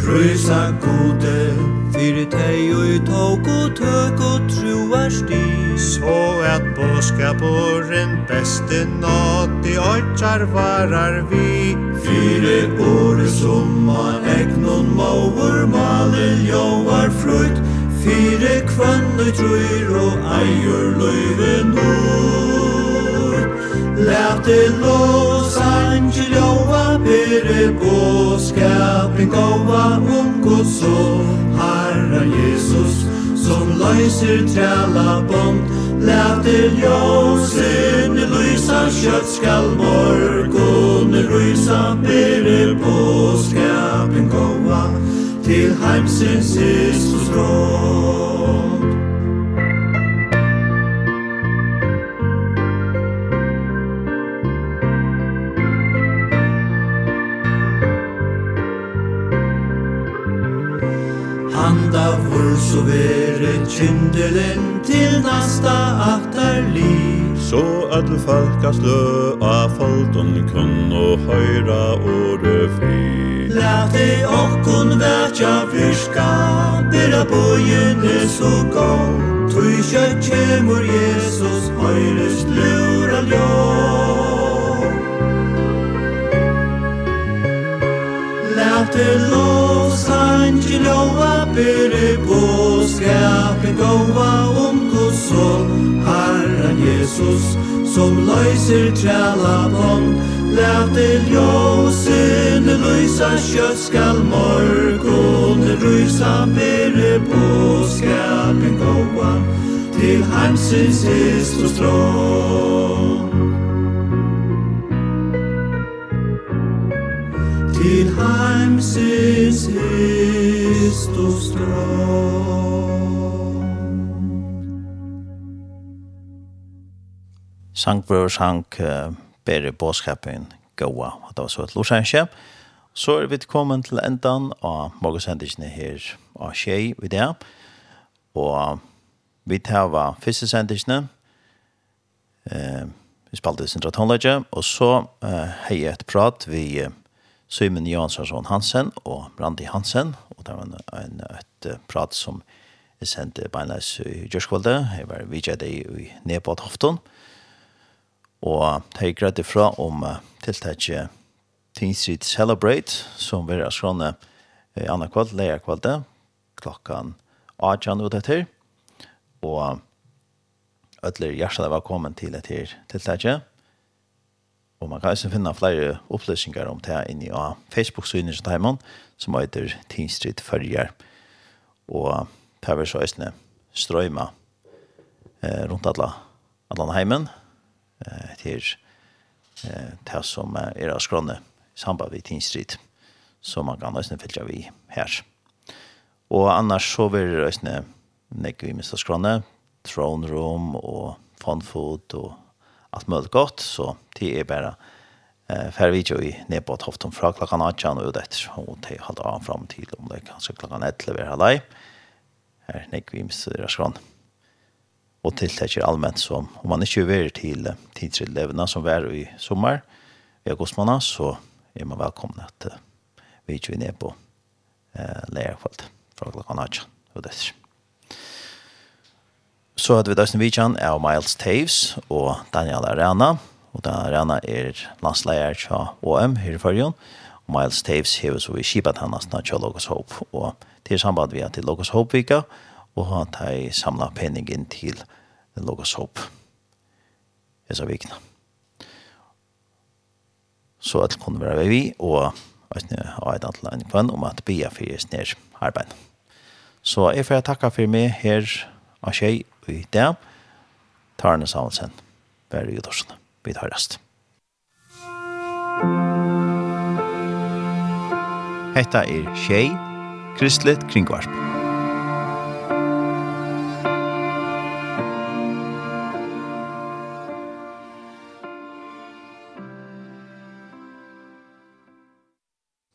Prysa 0.00 0.62
gode 0.80 1.75
Fyrir 1.96 2.26
tei 2.28 2.74
og 2.76 2.88
i 2.92 2.96
tåg 3.08 3.46
og 3.48 3.70
tøk 3.78 4.18
og 4.20 4.50
truar 4.52 5.08
sti 5.08 5.38
Så 5.80 6.16
at 6.44 6.66
båskaporen 6.76 8.12
beste 8.28 8.82
nåt 9.00 9.64
i 9.64 9.78
åtjar 9.80 10.44
varar 10.52 11.22
vi 11.30 11.72
Fyre 12.04 12.58
åre 12.84 13.30
summa 13.38 14.20
egnon 14.36 14.92
maur 14.98 15.64
male 15.72 16.28
joar 16.44 17.08
fruit 17.24 17.64
Fyre 18.04 18.58
kvann 18.68 19.16
og 19.16 19.32
truir 19.40 19.96
og 20.04 20.32
eier 20.42 20.90
løyve 21.00 21.54
nord 21.72 22.75
Lærte 23.96 24.68
låsan 24.80 26.10
tjilova 26.12 27.00
pere 27.04 27.72
boskapen 27.80 29.28
gåva 29.32 29.84
om 30.18 30.42
Guds 30.44 30.80
son 30.80 31.24
Herra 31.56 32.20
Jesus 32.24 33.06
som 33.46 33.72
løyser 33.80 34.44
træla 34.52 35.22
bånd 35.30 35.64
Lærte 36.04 36.58
ljósen 36.76 38.20
lysa 38.34 38.84
kjøtt 39.00 39.32
skal 39.38 39.72
morgon 39.80 41.16
rysa 41.32 41.96
pere 42.04 42.76
boskapen 42.84 44.28
gåva 44.28 44.84
til 45.40 45.72
heimsins 45.80 46.52
Jesus 46.60 47.32
råd 47.32 48.75
davur 61.96 62.56
så 62.56 62.80
vere 62.88 63.52
kyndelen 63.68 64.80
til 64.84 65.22
nasta 65.24 65.76
akterli 66.14 66.96
Så 67.48 67.62
öll 67.96 68.18
falka 68.26 68.72
slø 68.72 69.02
av 69.40 69.70
faldon 69.78 70.32
kun 70.50 70.92
og 70.92 71.22
høyra 71.28 71.84
åre 71.94 72.58
fri. 72.76 73.26
Lät 73.56 73.94
ei 73.94 74.24
okkon 74.24 74.98
vätja 75.00 75.54
fyrska 75.72 76.30
Bera 76.92 77.22
bojene 77.30 78.18
så 78.28 78.52
gau 78.74 79.06
Tui 79.52 79.78
kjøtt 79.90 80.20
kjemur 80.26 80.84
Jesus 80.84 81.70
høyrest 81.78 82.50
lura 82.58 83.20
ljau 83.30 84.90
Lät 88.58 89.00
ei 89.06 89.16
lås 89.30 90.08
angel 90.10 90.90
byrre 91.56 92.16
på 92.26 92.40
skapen 92.88 93.76
gåa 93.76 94.32
om 94.68 94.80
Guds 94.92 95.28
sol 95.28 95.64
Herren 96.04 96.78
Jesus 96.86 97.44
som 97.94 98.16
løyser 98.28 98.90
træla 98.96 99.68
bånd 99.72 100.16
Læte 100.56 101.06
ljósene 101.30 102.76
løysa 102.82 103.30
kjøtt 103.40 103.80
skal 103.86 104.20
morgon 104.32 105.64
rysa 105.82 106.34
bere 106.56 107.16
på 107.30 107.46
skapen 107.94 108.76
gåa 108.82 109.32
til 109.96 110.24
heimsins 110.32 111.02
hist 111.08 111.62
og 111.64 111.70
strån 111.72 113.18
Til 117.80 118.12
heimsins 118.20 119.66
hist 119.72 120.55
Kristus 120.86 121.54
land. 121.54 121.74
Sankbror 127.74 128.28
sank 128.28 128.80
uh, 128.80 129.14
bere 129.44 129.72
bådskapen 129.72 130.52
gåa, 130.76 131.06
og 131.06 131.28
det 131.28 131.42
var 131.42 131.48
så 131.48 131.62
et 131.62 131.74
lorsenskje. 131.74 132.26
Så 132.94 133.18
er 133.18 133.26
vi 133.26 133.38
kommet 133.48 133.84
til 133.84 133.98
endan 133.98 134.52
av 134.62 134.94
morgensendisene 135.02 135.66
her 135.66 135.98
av 136.38 136.54
Kjei 136.54 136.94
i 137.02 137.10
det. 137.10 137.34
Og 138.34 138.78
vi 139.44 139.58
tar 139.58 139.88
var 139.90 140.14
første 140.22 140.46
sendisene. 140.46 141.08
Eh, 142.50 142.86
vi 143.30 143.36
spalte 143.36 143.64
i 143.64 143.66
Sintra 143.66 143.90
Tonlege, 143.90 144.44
og 144.50 144.64
så 144.64 144.92
eh, 145.22 145.50
har 145.66 145.74
jeg 145.74 145.92
et 145.98 146.06
prat 146.06 146.46
vi 146.46 146.78
eh, 146.78 146.94
Simon 147.48 147.86
Jansson 147.86 148.46
Hansen 148.46 148.92
og 149.04 149.24
Brandi 149.36 149.64
Hansen 149.64 150.14
det 150.46 150.54
var 150.54 150.62
en, 150.62 150.78
en, 150.94 151.20
et 151.38 151.68
prat 151.90 152.14
som 152.14 152.42
jeg 153.00 153.10
sendte 153.10 153.50
beinleis 153.52 153.98
i 154.00 154.24
Gjørskvalde. 154.32 154.74
Jeg 154.96 155.08
var 155.10 155.26
vidtjedd 155.28 155.64
i 155.66 156.08
Nebad 156.24 156.62
Hofton. 156.64 157.00
Og 158.46 158.84
det 158.96 159.10
gikk 159.10 159.24
rett 159.24 159.42
ifra 159.42 159.70
om 159.82 160.04
tiltaket 160.44 161.12
Teen 161.76 161.94
Street 161.94 162.24
Celebrate, 162.24 163.04
som 163.20 163.44
vi 163.48 163.58
har 163.60 163.74
skrone 163.74 164.14
i 164.76 164.86
andre 164.88 165.10
kvall, 165.12 165.32
leia 165.36 165.58
kvalde, 165.60 165.98
klokkan 166.56 167.14
18 167.58 168.00
ut 168.04 168.16
etter. 168.16 168.46
Og 169.44 169.82
ødler 171.04 171.36
hjertet 171.36 171.68
var 171.72 171.84
kommet 171.84 172.16
til 172.20 172.36
etter 172.36 172.72
tiltaket. 172.92 173.44
Og 174.80 174.90
man 174.90 175.00
kan 175.00 175.10
også 175.10 175.30
finne 175.32 175.54
flere 175.56 175.98
opplysninger 176.12 176.68
om 176.68 176.80
det 176.84 177.06
inne 177.10 177.32
av 177.32 177.56
Facebook-synet 177.72 178.36
som 178.36 178.44
tar 178.44 178.60
man, 178.60 178.80
som 179.16 179.36
heter 179.38 179.72
Teen 179.88 180.08
Street 180.12 180.40
Følger. 180.40 180.92
Og 181.88 182.28
det 182.60 182.74
er 182.74 182.88
så 182.88 183.00
østene 183.04 183.32
strøyma 183.76 184.30
eh, 185.44 185.64
rundt 185.70 185.86
alle, 185.86 186.10
alle 186.72 186.86
heimen 186.96 187.28
eh, 188.04 188.32
til 188.40 188.62
eh, 189.64 189.92
det 190.08 190.22
som 190.26 190.56
er 190.58 190.92
av 190.92 191.00
skrånne 191.04 191.38
i 191.40 191.80
samband 191.80 192.12
med 192.12 192.24
Teen 192.26 192.44
Street, 192.44 192.76
som 193.40 193.68
man 193.70 193.80
kan 193.80 193.96
østene 193.96 194.20
fylle 194.20 194.44
vi 194.48 194.64
her. 194.92 195.20
Og 196.32 196.50
annars 196.50 196.88
så 196.90 197.08
vil 197.12 197.36
det 197.36 197.46
østene 197.48 197.84
nekke 198.34 198.66
vi 198.68 198.76
miste 198.76 198.98
skrånne, 199.00 199.40
Throne 199.86 200.26
Room 200.28 200.74
og 200.76 201.14
Fun 201.38 201.62
Food 201.62 202.16
og 202.18 202.34
alt 202.96 203.08
mulig 203.08 203.30
godt, 203.30 203.62
så 203.62 203.94
det 204.18 204.40
är 204.40 204.44
bara 204.44 204.76
eh 205.46 205.70
för 205.70 205.90
vi 205.90 205.98
ju 205.98 206.34
ner 206.46 206.60
på 206.60 206.76
tofton 206.76 207.12
från 207.12 207.32
klockan 207.32 207.62
8 207.62 207.92
och 207.92 208.08
ut 208.08 208.16
efter 208.16 208.50
och 208.56 208.78
det 208.88 209.00
har 209.00 209.14
då 209.14 209.40
fram 209.44 209.66
till 209.66 209.88
om 209.98 210.08
det 210.08 210.20
kanske 210.20 210.52
klockan 210.52 210.82
11 210.82 211.22
är 211.22 211.26
halaj. 211.26 211.62
Här 212.60 212.88
nick 212.92 213.14
vi 213.14 213.22
måste 213.22 213.50
göra 213.50 213.68
skran. 213.68 213.98
Och 215.22 215.36
tilltäcker 215.36 215.80
allmänt 215.80 216.18
som 216.18 216.48
om 216.54 216.68
man 216.68 216.82
är 216.82 216.86
20 216.86 217.24
år 217.24 217.28
till 217.28 217.72
tidsrelevna 217.94 218.66
som 218.66 218.82
var 218.82 219.14
i 219.14 219.34
sommar 219.38 219.82
i 220.44 220.50
augustmånad 220.50 221.02
så 221.02 221.38
är 221.74 221.84
man 221.84 221.98
välkommen 221.98 222.40
att 222.40 222.66
vi 223.46 223.60
ju 223.62 223.76
ner 223.76 223.92
på 223.92 224.14
eh 224.92 225.28
lärfallt 225.28 225.90
från 226.14 226.32
klockan 226.32 226.58
8 226.58 226.82
och 227.12 227.22
det. 227.22 227.32
Så 229.76 229.96
hadde 229.96 230.10
vi 230.10 230.14
Dustin 230.14 230.40
Vichan, 230.40 230.76
av 230.76 231.00
Miles 231.00 231.36
Taves 231.36 231.96
og 232.08 232.34
Daniel 232.50 232.84
Arena 232.84 233.38
og 233.76 233.84
den 233.84 233.92
arena 233.92 234.38
er 234.42 234.72
landsleier 235.04 235.56
til 235.60 235.90
OM 236.02 236.36
her 236.40 236.56
i 236.56 236.60
førjen, 236.60 236.94
og 237.46 237.52
Miles 237.52 237.82
Taves 237.84 238.16
hever 238.22 238.40
så 238.40 238.54
vi 238.56 238.64
kjipet 238.64 238.98
hans 238.98 239.28
til 239.28 239.60
Logos 239.60 239.86
Hope, 239.92 240.24
og 240.32 240.56
til 240.84 240.98
samband 240.98 241.32
vi 241.32 241.44
er 241.44 241.52
til 241.52 241.64
Logos 241.64 241.92
Hope-vika, 241.92 242.40
og 242.96 243.06
han 243.06 243.32
tar 243.32 243.72
samla 243.72 244.08
inn 244.22 244.66
til 244.66 245.02
Logos 245.56 245.92
Hope. 245.94 246.20
Jeg 247.68 247.76
sa 247.76 247.84
vikna. 247.84 248.16
Så 250.80 251.02
alt 251.02 251.18
kunne 251.20 251.40
være 251.40 251.68
vi, 251.68 251.92
og 251.98 252.32
jeg 252.74 253.04
har 253.04 253.34
et 253.34 253.44
annet 253.44 253.62
land 253.62 253.84
på 253.90 253.98
om 253.98 254.24
at 254.24 254.44
bia 254.44 254.68
fyrir 254.68 254.98
snir 254.98 255.34
arbeid. 255.60 255.92
Så 256.82 257.10
jeg 257.10 257.26
får 257.26 257.40
takka 257.40 257.68
for 257.68 257.86
meg 257.86 258.12
her 258.22 258.46
av 259.02 259.12
tjej 259.12 259.42
i 259.68 259.84
dag. 259.92 260.14
Tarne 261.18 261.46
Samuelsen, 261.46 261.92
i 262.52 262.74
Jodorsen. 262.76 263.25
Vi 263.46 263.54
høyrast. 263.62 264.00
Hetta 268.76 269.06
er 269.08 269.24
Tjei, 269.46 269.70
Kristelig 270.36 270.76
Kringvarp. 270.90 271.45